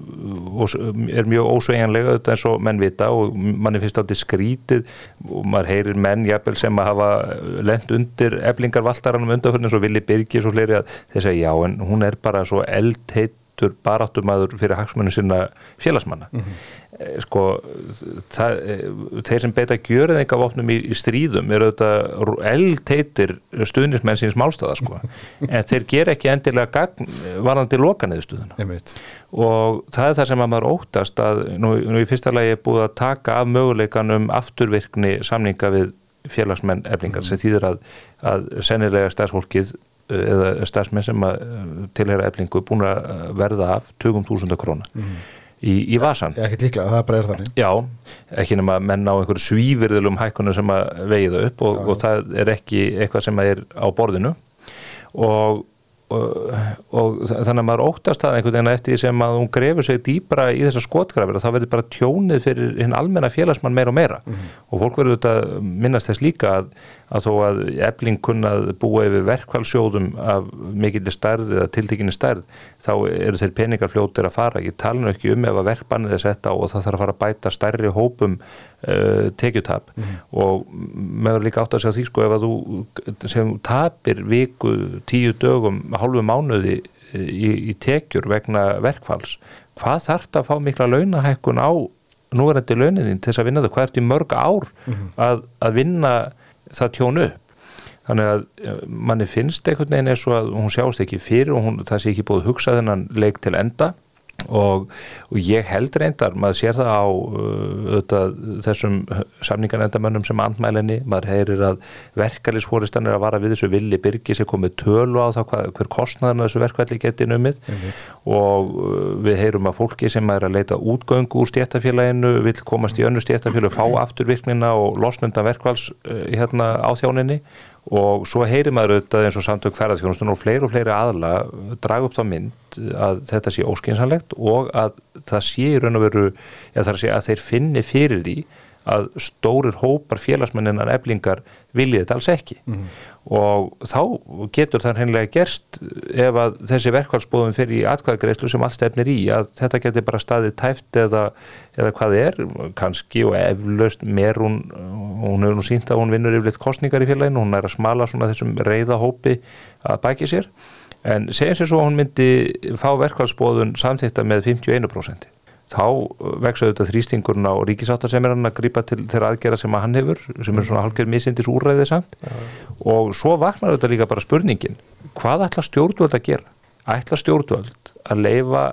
og 0.59 0.75
er 1.09 1.29
mjög 1.29 1.51
ósveigjanlega 1.53 2.15
auðvitað 2.15 2.33
eins 2.35 2.45
og 2.49 2.63
menn 2.67 2.81
vita 2.81 3.09
og 3.15 3.35
manni 3.35 3.79
finnst 3.79 4.01
átti 4.01 4.17
skrítið 4.19 4.83
og 5.29 5.47
maður 5.47 5.71
heyrir 5.71 5.99
menn 6.07 6.27
jafnvel 6.27 6.59
sem 6.59 6.81
að 6.81 6.91
hafa 6.91 7.09
lent 7.71 7.93
undir 7.95 8.39
eflingarvaltaranum 8.51 9.35
undanförnum 9.37 9.71
svo 9.71 9.81
Vili 9.83 10.03
Birgis 10.03 10.47
og 10.47 10.57
fleiri 10.57 10.81
að 10.81 10.95
þeir 11.13 11.27
segja 11.29 11.49
já 11.49 11.65
en 11.65 11.79
hún 11.87 12.03
er 12.05 12.17
bara 12.21 12.43
svo 12.47 12.63
eldheittur 12.67 13.75
baráttumadur 13.83 14.57
fyrir 14.59 14.79
hagsmunni 14.79 15.11
sinna 15.11 15.47
félagsmanna. 15.81 16.29
Eh, 16.33 16.43
sko 17.23 17.43
það, 18.33 18.57
eh, 18.59 18.81
þeir 19.23 19.43
sem 19.45 19.53
beita 19.55 19.77
gjörðingavopnum 19.87 20.71
í, 20.73 20.75
í 20.91 20.97
stríðum 20.97 21.51
eru 21.55 21.69
auðvitað 21.69 22.41
eldheitir 22.49 23.35
stuðnismenn 23.71 24.19
síns 24.19 24.35
málstæða 24.39 24.75
sko. 24.81 24.99
En 25.47 25.63
þeir 25.69 25.85
gera 25.87 26.15
ekki 26.15 26.31
endilega 26.31 26.67
gagn 26.73 27.07
varðandi 27.45 27.79
lokaneðustuðuna 27.79 28.59
Einmitt. 28.59 28.93
og 29.31 29.85
það 29.95 30.09
er 30.09 30.19
það 30.19 30.29
sem 30.33 30.43
að 30.43 30.51
maður 30.51 30.69
óttast 30.73 31.23
að 31.23 31.41
nú, 31.55 31.73
nú 31.87 32.03
í 32.03 32.09
fyrsta 32.09 32.35
lagi 32.35 32.57
er 32.57 32.61
búið 32.67 32.83
að 32.89 32.97
taka 32.99 33.39
af 33.39 33.49
möguleikan 33.55 34.15
um 34.17 34.29
afturvirkni 34.35 35.15
samninga 35.23 35.71
við 35.77 35.95
félagsmenn 36.29 36.83
eflingar 36.91 37.23
sem 37.23 37.39
þýðir 37.39 37.69
að, 37.71 37.81
að 38.27 38.47
sennilega 38.67 39.15
stærðsfólkið 39.15 39.71
eh, 40.11 40.23
eða 40.35 40.53
stærðsmenn 40.67 41.07
sem 41.07 41.27
að 41.31 41.43
eh, 41.47 41.65
tilheyra 41.95 42.27
eflingu 42.27 42.65
búin 42.67 42.83
að 42.91 43.29
verða 43.39 43.75
af 43.79 43.93
20.000 44.03 44.59
króna 44.59 44.91
í, 45.59 45.73
í 45.95 45.97
vasan 46.01 46.35
ekkert 46.37 46.67
líklega, 46.67 46.91
það 46.93 47.07
bara 47.09 47.21
er 47.21 47.31
þannig. 47.31 47.49
Já, 47.59 47.69
ekki 48.43 48.59
nema 48.59 48.77
að 48.79 48.85
menn 48.91 49.09
á 49.09 49.13
einhverju 49.15 49.45
svívirðulum 49.47 50.19
hækkunum 50.21 50.55
sem 50.55 50.75
að 50.75 51.01
vegi 51.11 51.33
það 51.33 51.49
upp 51.49 51.65
og, 51.67 51.81
og 51.85 51.99
það 52.03 52.37
er 52.43 52.53
ekki 52.55 52.85
eitthvað 52.99 53.27
sem 53.27 53.43
er 53.43 53.65
á 53.75 53.87
borðinu. 53.95 54.33
Og, 55.19 55.63
og, 56.13 56.53
og 56.93 57.17
þannig 57.27 57.63
að 57.63 57.67
maður 57.71 57.85
óttast 57.87 58.23
það 58.23 58.37
einhvern 58.37 58.57
veginn 58.57 58.71
eftir 58.71 59.01
sem 59.01 59.25
að 59.25 59.35
hún 59.39 59.49
grefur 59.57 59.87
sig 59.87 59.99
dýbra 60.05 60.49
í 60.53 60.61
þessar 60.67 60.85
skotgrafir 60.85 61.39
og 61.39 61.43
það 61.43 61.55
verður 61.57 61.73
bara 61.73 61.87
tjónið 61.97 62.45
fyrir 62.45 62.71
hinn 62.79 62.95
almenna 62.97 63.31
félagsmann 63.33 63.75
meira 63.75 63.93
og 63.93 63.97
meira. 63.97 64.21
Og 64.69 64.83
fólk 64.83 65.01
verður 65.01 65.17
þetta 65.17 65.63
minnast 65.65 66.11
þess 66.11 66.23
líka 66.23 66.55
að, 66.59 66.71
að 67.09 67.25
þó 67.25 67.31
að 67.47 67.59
ebling 67.87 68.19
kunnað 68.25 68.67
búa 68.81 69.05
yfir 69.07 69.25
verkvælsjóðum 69.27 70.09
af 70.21 70.49
mikillir 70.53 71.15
stærð 71.15 71.53
eða 71.55 71.69
tiltekinni 71.73 72.13
stærð 72.13 72.43
þá 72.85 72.91
eru 73.09 73.41
þeir 73.41 73.53
peningar 73.57 73.91
fljótir 73.91 74.29
að 74.29 74.35
fara 74.35 74.63
ég 74.63 74.77
tala 74.81 75.01
nú 75.01 75.11
ekki 75.11 75.33
um 75.33 75.47
ef 75.49 75.61
að 75.61 75.69
verkbannið 75.71 76.15
er 76.17 76.23
sett 76.25 76.49
á 76.49 76.53
og 76.53 76.69
það 76.73 76.85
þarf 76.87 76.99
að 76.99 77.03
fara 77.03 77.15
að 77.15 77.21
bæta 77.23 77.53
stærri 77.55 77.93
hópum 77.95 78.37
uh, 78.39 79.29
tekjutab 79.41 79.89
mm 79.95 80.03
-hmm. 80.03 80.21
og 80.43 80.65
með 81.25 81.43
líka 81.47 81.63
átt 81.63 81.73
að 81.73 81.85
segja 81.85 81.97
því 81.97 82.05
sko 82.09 82.25
ef 82.25 82.37
að 82.37 82.45
þú 82.45 83.27
sem 83.27 83.59
tapir 83.59 84.23
viku 84.23 85.01
tíu 85.05 85.33
dögum, 85.33 85.83
hálfu 85.93 86.21
mánuði 86.21 86.81
í, 87.13 87.71
í 87.71 87.73
tekjur 87.73 88.29
vegna 88.29 88.79
verkfalls 88.83 89.39
hvað 89.79 90.03
þarf 90.05 90.27
það 90.29 90.41
að 90.41 90.49
fá 90.49 90.55
mikla 90.59 90.87
launahækkun 90.93 91.57
á 91.57 91.71
núverandi 92.35 92.75
launininn 92.77 93.21
til 93.21 93.31
þess 93.31 93.41
að 93.41 93.47
vinna 93.49 93.63
það, 93.63 93.71
hvað 93.73 93.87
ert 93.87 93.97
í 93.97 94.05
mörg 94.05 94.33
ár 94.33 94.67
mm 94.69 94.93
-hmm. 94.93 95.09
að, 95.17 95.41
að 95.65 95.73
vinna 95.73 96.13
það 96.75 96.91
tjónu 96.97 97.29
þannig 98.09 98.29
að 98.33 98.43
eh, 98.65 98.83
manni 98.87 99.27
finnst 99.29 99.67
einhvern 99.69 99.93
veginn 99.93 100.11
eins 100.13 100.25
og 100.27 100.37
að 100.39 100.51
hún 100.57 100.73
sjást 100.73 101.03
ekki 101.03 101.21
fyrir 101.21 101.53
og 101.55 101.65
hún, 101.65 101.81
það 101.87 102.03
sé 102.03 102.13
ekki 102.13 102.27
búið 102.29 102.47
hugsað 102.49 102.79
þennan 102.81 103.07
leik 103.13 103.41
til 103.43 103.55
enda 103.59 103.93
og, 104.47 104.89
og 105.29 105.37
ég 105.43 105.67
held 105.67 105.95
reyndar, 105.99 106.35
maður 106.39 106.59
sér 106.59 106.77
það 106.77 106.89
á 106.89 107.03
uh, 107.05 108.59
þessum 108.65 108.99
samninganendamönnum 109.45 110.25
sem 110.27 110.41
andmælinni, 110.43 110.99
maður 111.09 111.29
heyrir 111.33 111.63
að 111.71 111.79
verkefliðsfóristan 112.19 113.09
er 113.09 113.17
að 113.17 113.23
vara 113.25 113.41
við 113.41 113.55
þessu 113.55 113.71
villi 113.73 113.99
byrgi 114.01 114.37
sem 114.39 114.49
komið 114.49 114.75
tölu 114.83 115.21
á 115.21 115.29
það 115.37 115.49
hvað, 115.51 115.71
hver 115.79 115.91
kostnaðan 115.97 116.45
þessu 116.45 116.63
verkefli 116.63 117.01
geti 117.05 117.29
numið. 117.29 117.59
Og 118.29 118.71
uh, 118.75 118.99
við 119.25 119.41
heyrum 119.43 119.71
að 119.71 119.79
fólki 119.81 120.11
sem 120.11 120.35
er 120.35 120.47
að 120.47 120.55
leita 120.59 120.79
útgöngu 120.79 121.43
úr 121.43 121.51
stjættafélaginu 121.51 122.37
vil 122.45 122.55
komast 122.67 122.99
í 122.99 123.07
önnu 123.07 123.23
stjættafélag, 123.23 123.75
fá 123.75 123.85
afturvirknina 124.05 124.73
og 124.77 124.99
losnunda 125.01 125.45
verkvals 125.45 125.89
uh, 126.05 126.25
hérna 126.31 126.75
á 126.79 126.91
þjóninni 126.99 127.41
og 127.89 128.27
svo 128.29 128.45
heyrir 128.45 128.73
maður 128.75 128.99
auðvitað 128.99 129.25
eins 129.25 129.37
og 129.39 129.45
samtök 129.45 129.77
ferðarþjónustun 129.77 130.29
og 130.29 130.37
fleiri 130.37 130.65
og 130.65 130.73
fleiri 130.73 130.93
aðla 130.93 131.33
draga 131.81 132.05
upp 132.05 132.17
þá 132.17 132.23
mynd 132.29 132.79
að 132.93 133.21
þetta 133.31 133.53
sé 133.55 133.65
óskinsanlegt 133.65 134.35
og 134.37 134.69
að 134.77 134.99
það 135.29 135.45
sé 135.47 135.69
í 135.73 135.79
raun 135.81 135.97
og 135.97 136.05
veru, 136.05 136.25
sé 136.75 137.13
að 137.13 137.29
þeir 137.29 137.45
finni 137.45 137.85
fyrir 137.85 138.21
því 138.25 138.37
að 138.89 139.09
stórir 139.21 139.77
hópar 139.81 140.21
félagsmenninan 140.21 140.91
eblingar 140.93 141.41
viljið 141.77 142.05
þetta 142.05 142.17
alls 142.17 142.29
ekki 142.31 142.59
mm 142.61 142.73
-hmm. 142.73 142.85
Og 143.29 143.75
þá 143.85 144.01
getur 144.55 144.81
það 144.81 144.99
hreinlega 145.03 145.29
gerst 145.35 145.77
ef 146.09 146.37
að 146.41 146.55
þessi 146.71 146.93
verkvælsbóðum 146.95 147.53
fyrir 147.53 147.75
í 147.77 147.83
atkvæðagreyslu 147.91 148.49
sem 148.49 148.65
allt 148.65 148.77
stefnir 148.77 149.11
í 149.11 149.17
að 149.33 149.51
þetta 149.59 149.81
getur 149.83 150.05
bara 150.07 150.21
staðið 150.23 150.55
tæft 150.57 150.97
eða, 150.97 151.23
eða 151.77 151.93
hvað 151.99 152.15
er, 152.23 152.39
kannski 152.79 153.27
og 153.29 153.37
eflaust 153.37 154.01
meir 154.01 154.41
hún 154.41 154.57
hún 154.73 155.45
hefur 155.45 155.59
nú 155.59 155.65
sínt 155.65 155.91
að 155.91 156.01
hún 156.01 156.13
vinnur 156.13 156.37
yfirleitt 156.39 156.61
kostningar 156.61 157.05
í 157.05 157.09
félaginu, 157.09 157.43
hún 157.43 157.57
er 157.57 157.67
að 157.67 157.75
smala 157.75 158.07
svona 158.09 158.29
þessum 158.31 158.55
reyða 158.65 158.99
hópi 159.01 159.37
að 159.85 160.01
bæki 160.05 160.29
sér. 160.29 160.49
En 161.07 161.29
segjum 161.31 161.59
sér 161.59 161.69
svo 161.69 161.81
að 161.81 161.89
hún 161.89 161.99
myndi 161.99 162.29
fá 162.79 162.89
verkvælsbóðun 162.99 163.77
samþýtta 163.79 164.25
með 164.27 164.49
51% 164.49 165.29
þá 165.69 165.85
vexaðu 166.41 166.73
þetta 166.73 166.87
þrýstingurinn 166.89 167.45
á 167.49 167.53
ríkisáttar 167.69 168.11
sem 168.11 168.25
hann 168.25 168.49
að 168.49 168.55
grýpa 168.57 168.83
til 168.89 169.03
þeirra 169.03 169.33
aðgerða 169.33 169.59
sem 169.61 169.75
að 169.77 169.83
hann 169.85 169.97
hefur, 169.99 170.21
sem 170.45 170.57
er 170.57 170.65
svona 170.65 170.83
halkjör 170.87 171.09
misindis 171.13 171.49
úræðið 171.51 171.89
samt 171.91 172.15
ja. 172.23 172.37
og 172.89 173.11
svo 173.17 173.35
vaknar 173.41 173.75
þetta 173.75 173.91
líka 173.91 174.09
bara 174.09 174.23
spurningin 174.25 174.79
hvað 175.19 175.45
ætla 175.45 175.65
stjórnvöld 175.67 176.17
að 176.17 176.25
gera? 176.25 176.55
Ætla 176.89 177.19
stjórnvöld 177.21 177.93
að 178.09 178.23
leifa 178.25 178.63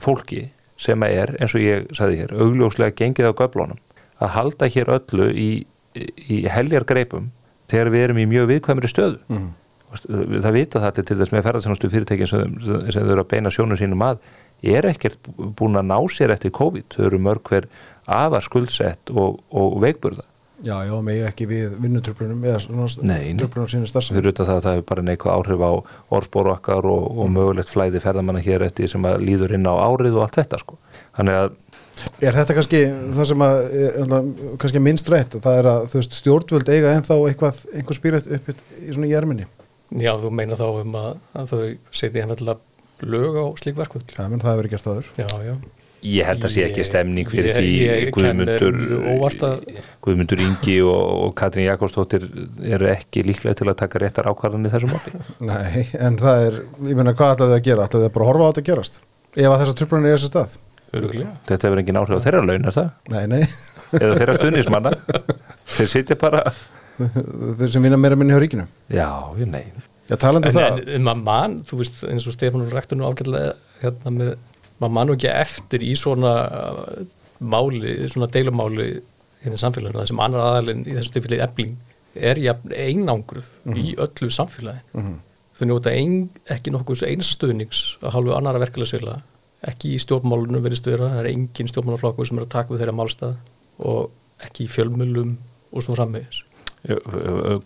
fólki 0.00 0.46
sem 0.80 1.04
að 1.04 1.18
er, 1.20 1.34
eins 1.40 1.56
og 1.56 1.64
ég 1.64 1.90
sagði 1.96 2.22
hér, 2.22 2.34
augljóslega 2.36 2.96
gengið 2.96 3.30
á 3.32 3.38
göblónum 3.38 3.80
að 4.20 4.32
halda 4.36 4.68
hér 4.72 4.92
öllu 4.96 5.28
í, 5.32 5.50
í 5.96 6.42
heljar 6.52 6.88
greipum 6.88 7.30
þegar 7.70 7.92
við 7.92 8.06
erum 8.06 8.20
í 8.22 8.26
mjög 8.30 8.50
viðkvæmri 8.52 8.90
stöðu 8.90 9.20
mm. 9.28 9.46
það 10.44 10.56
vita 10.56 10.82
það 10.84 11.00
til 11.02 11.18
þess 11.20 11.34
með 11.34 11.46
ferðarsannastu 11.48 11.92
fyrirtækin 11.92 12.30
sem, 12.30 12.58
sem 12.64 13.04
þau 13.04 13.12
eru 13.12 13.24
að 13.24 13.30
beina 13.32 13.52
sjónu 13.52 13.78
sínum 13.80 14.04
að 14.06 14.20
er 14.62 14.88
ekkert 14.92 15.28
búin 15.36 15.78
að 15.78 15.90
ná 15.90 15.98
sér 16.12 16.32
eftir 16.34 16.54
COVID, 16.56 16.88
þau 16.96 17.04
eru 17.10 17.20
mörg 17.22 17.50
hver 17.50 17.68
afar 18.06 18.44
skuldsett 18.46 19.12
og, 19.12 19.42
og 19.50 19.78
veikburða. 19.82 20.24
Já, 20.64 20.78
já, 20.88 20.94
með 21.04 21.26
ekki 21.28 21.44
við 21.50 21.74
vinnutröflunum 21.84 22.44
eða 22.48 22.60
tröflunum 22.64 23.68
sínum 23.68 23.88
starfsefn. 23.90 24.16
Þau 24.16 24.20
eru 24.22 24.30
auðvitað 24.30 24.48
það 24.48 24.56
að 24.56 24.62
það 24.64 24.76
hefur 24.76 24.86
bara 24.88 25.04
neikvað 25.04 25.34
áhrif 25.36 25.64
á 25.68 25.72
orðspóru 26.16 26.52
okkar 26.54 26.88
og, 26.88 27.02
og 27.12 27.26
mm. 27.26 27.36
mögulegt 27.36 27.72
flæði 27.72 28.00
ferðamanna 28.00 28.44
hér 28.46 28.64
eftir 28.64 28.88
sem 28.88 29.04
að 29.04 29.20
líður 29.26 29.52
inn 29.58 29.68
á 29.68 29.74
árið 29.76 30.16
og 30.16 30.24
allt 30.24 30.38
þetta 30.40 30.62
sko. 30.62 30.78
Þannig 31.18 31.40
að 31.42 31.58
Er 32.20 32.36
þetta 32.36 32.54
kannski 32.56 32.80
það 33.16 33.28
sem 33.30 33.42
að 33.44 33.58
kannski 34.60 34.80
minnst 34.84 35.08
rætt, 35.12 35.36
það 35.42 35.60
er 35.60 35.68
að 35.70 35.86
þú 35.90 36.00
veist 36.00 36.16
stjórnvöld 36.18 36.68
eiga 36.68 36.92
en 36.92 37.06
þá 37.06 37.14
eitthvað 37.16 37.60
einhver 37.72 37.98
spýrið 37.98 38.26
upp 38.36 38.50
í 38.52 38.88
svona 38.90 39.08
jærminni? 39.08 39.46
Já, 39.96 40.12
þú 40.20 40.32
meina 40.34 40.58
þá 40.58 40.66
um 40.82 40.98
að, 40.98 41.08
að 41.40 41.52
þau 41.52 41.62
setja 41.94 42.24
henni 42.24 42.36
alltaf 42.36 42.65
lög 43.04 43.36
á 43.36 43.44
slík 43.60 43.76
verkvöld 43.80 44.14
Já, 44.16 44.22
menn 44.28 44.40
það 44.40 44.52
hefur 44.52 44.62
verið 44.62 44.76
gert 44.76 44.88
aður 44.92 45.10
Já, 45.20 45.28
já. 45.44 45.56
Ég 46.06 46.28
held 46.28 46.44
að 46.44 46.52
sé 46.54 46.64
ekki 46.66 46.84
stemning 46.86 47.28
fyrir 47.30 47.48
ég, 47.50 47.56
því 47.56 47.70
ég, 47.80 48.10
Guðmundur, 48.14 48.76
Guðmundur 50.04 50.42
Ingi 50.44 50.76
og, 50.84 51.06
og 51.24 51.32
Katrín 51.38 51.66
Jakobsdóttir 51.66 52.26
eru 52.62 52.90
ekki 52.92 53.24
líklega 53.26 53.58
til 53.58 53.66
að 53.72 53.78
taka 53.80 54.02
réttar 54.02 54.28
ákvarðan 54.30 54.68
í 54.68 54.72
þessum 54.74 54.92
móti 54.92 55.14
Nei, 55.48 55.86
en 55.98 56.20
það 56.20 56.44
er, 56.44 56.60
ég 56.92 57.00
menna 57.00 57.16
hvað 57.16 57.34
ætlaði 57.38 57.56
að 57.56 57.64
gera? 57.70 57.88
Ætlaði 57.88 58.10
að 58.10 58.14
bara 58.18 58.28
horfa 58.28 58.46
á 58.46 58.48
þetta 58.50 58.62
að 58.62 58.68
gerast? 58.70 59.00
Ef 59.34 59.48
að 59.48 59.58
þessar 59.64 59.78
tröflunni 59.80 60.12
er 60.12 60.20
þessi 60.20 60.30
stað? 60.30 60.54
Öruglega. 60.96 61.32
Þetta 61.48 61.68
hefur 61.68 61.82
engin 61.82 61.98
áhrif 62.00 62.22
á 62.22 62.24
þeirra 62.28 62.44
laun, 62.46 62.68
er 62.70 62.76
það? 62.76 62.92
Nei, 63.12 63.24
nei. 63.32 63.42
Eða 63.98 64.20
þeirra 64.20 64.38
stunismanna 64.38 64.94
Þeir 65.76 65.92
sitja 65.92 66.20
bara 66.20 66.44
Þeir 66.96 67.72
sem 67.74 67.84
vinna 67.84 67.98
meira 68.00 68.16
minni 68.16 68.36
á 68.36 68.40
ríkinu. 68.40 68.64
Já, 68.88 69.08
ég 69.36 69.50
nei 69.50 69.66
Já, 70.06 70.16
talandu 70.22 70.50
um 70.50 70.54
það. 70.54 70.80
En, 70.82 70.88
en 70.96 71.06
maður 71.06 71.24
mann, 71.26 71.58
þú 71.66 71.80
veist, 71.80 72.00
eins 72.06 72.26
og 72.28 72.36
Stefán 72.36 72.64
rektur 72.72 72.98
nú 72.98 73.08
ágætlega 73.08 73.52
hérna 73.82 74.12
með, 74.14 74.32
maður 74.78 74.94
mann 74.98 75.12
ekki 75.16 75.30
eftir 75.32 75.84
í 75.86 75.92
svona 75.98 76.32
uh, 76.46 77.04
máli, 77.40 77.94
svona 78.12 78.30
deilumáli 78.32 78.88
hérna 79.42 79.58
í 79.58 79.62
samfélaginu, 79.62 80.00
það 80.00 80.10
sem 80.12 80.24
annar 80.26 80.44
aðalinn 80.44 80.84
í 80.86 80.96
þessu 80.96 81.14
tilfelli 81.16 81.40
ebling 81.44 81.76
er 82.16 82.40
jafn 82.40 82.72
einangruð 82.72 83.48
mm 83.48 83.72
-hmm. 83.72 83.80
í 83.80 83.86
mhm. 83.92 84.02
öllu 84.06 84.30
samfélagi. 84.30 84.82
Mm 84.92 85.02
-hmm. 85.02 85.22
Þau 85.56 85.66
njóta 85.66 85.90
ein, 85.90 86.30
ekki 86.52 86.70
nokkuð 86.70 87.02
eins 87.08 87.32
stöðnings 87.32 87.80
að 88.02 88.12
hálfu 88.12 88.36
annara 88.36 88.60
verkefælisvila, 88.60 89.20
ekki 89.62 89.94
í 89.94 89.98
stjórnmálunum 89.98 90.62
verist 90.62 90.86
vera, 90.86 91.08
það 91.08 91.20
er 91.20 91.30
engin 91.32 91.68
stjórnmálaflokkur 91.68 92.26
sem 92.26 92.38
er 92.38 92.44
að 92.44 92.54
taka 92.54 92.72
við 92.72 92.80
þeirra 92.80 92.92
málstað 92.92 93.36
og 93.78 94.10
ekki 94.44 94.64
í 94.64 94.68
fjölmjölum 94.68 95.38
og 95.72 95.82
svo 95.82 95.96
framvegis 95.96 96.44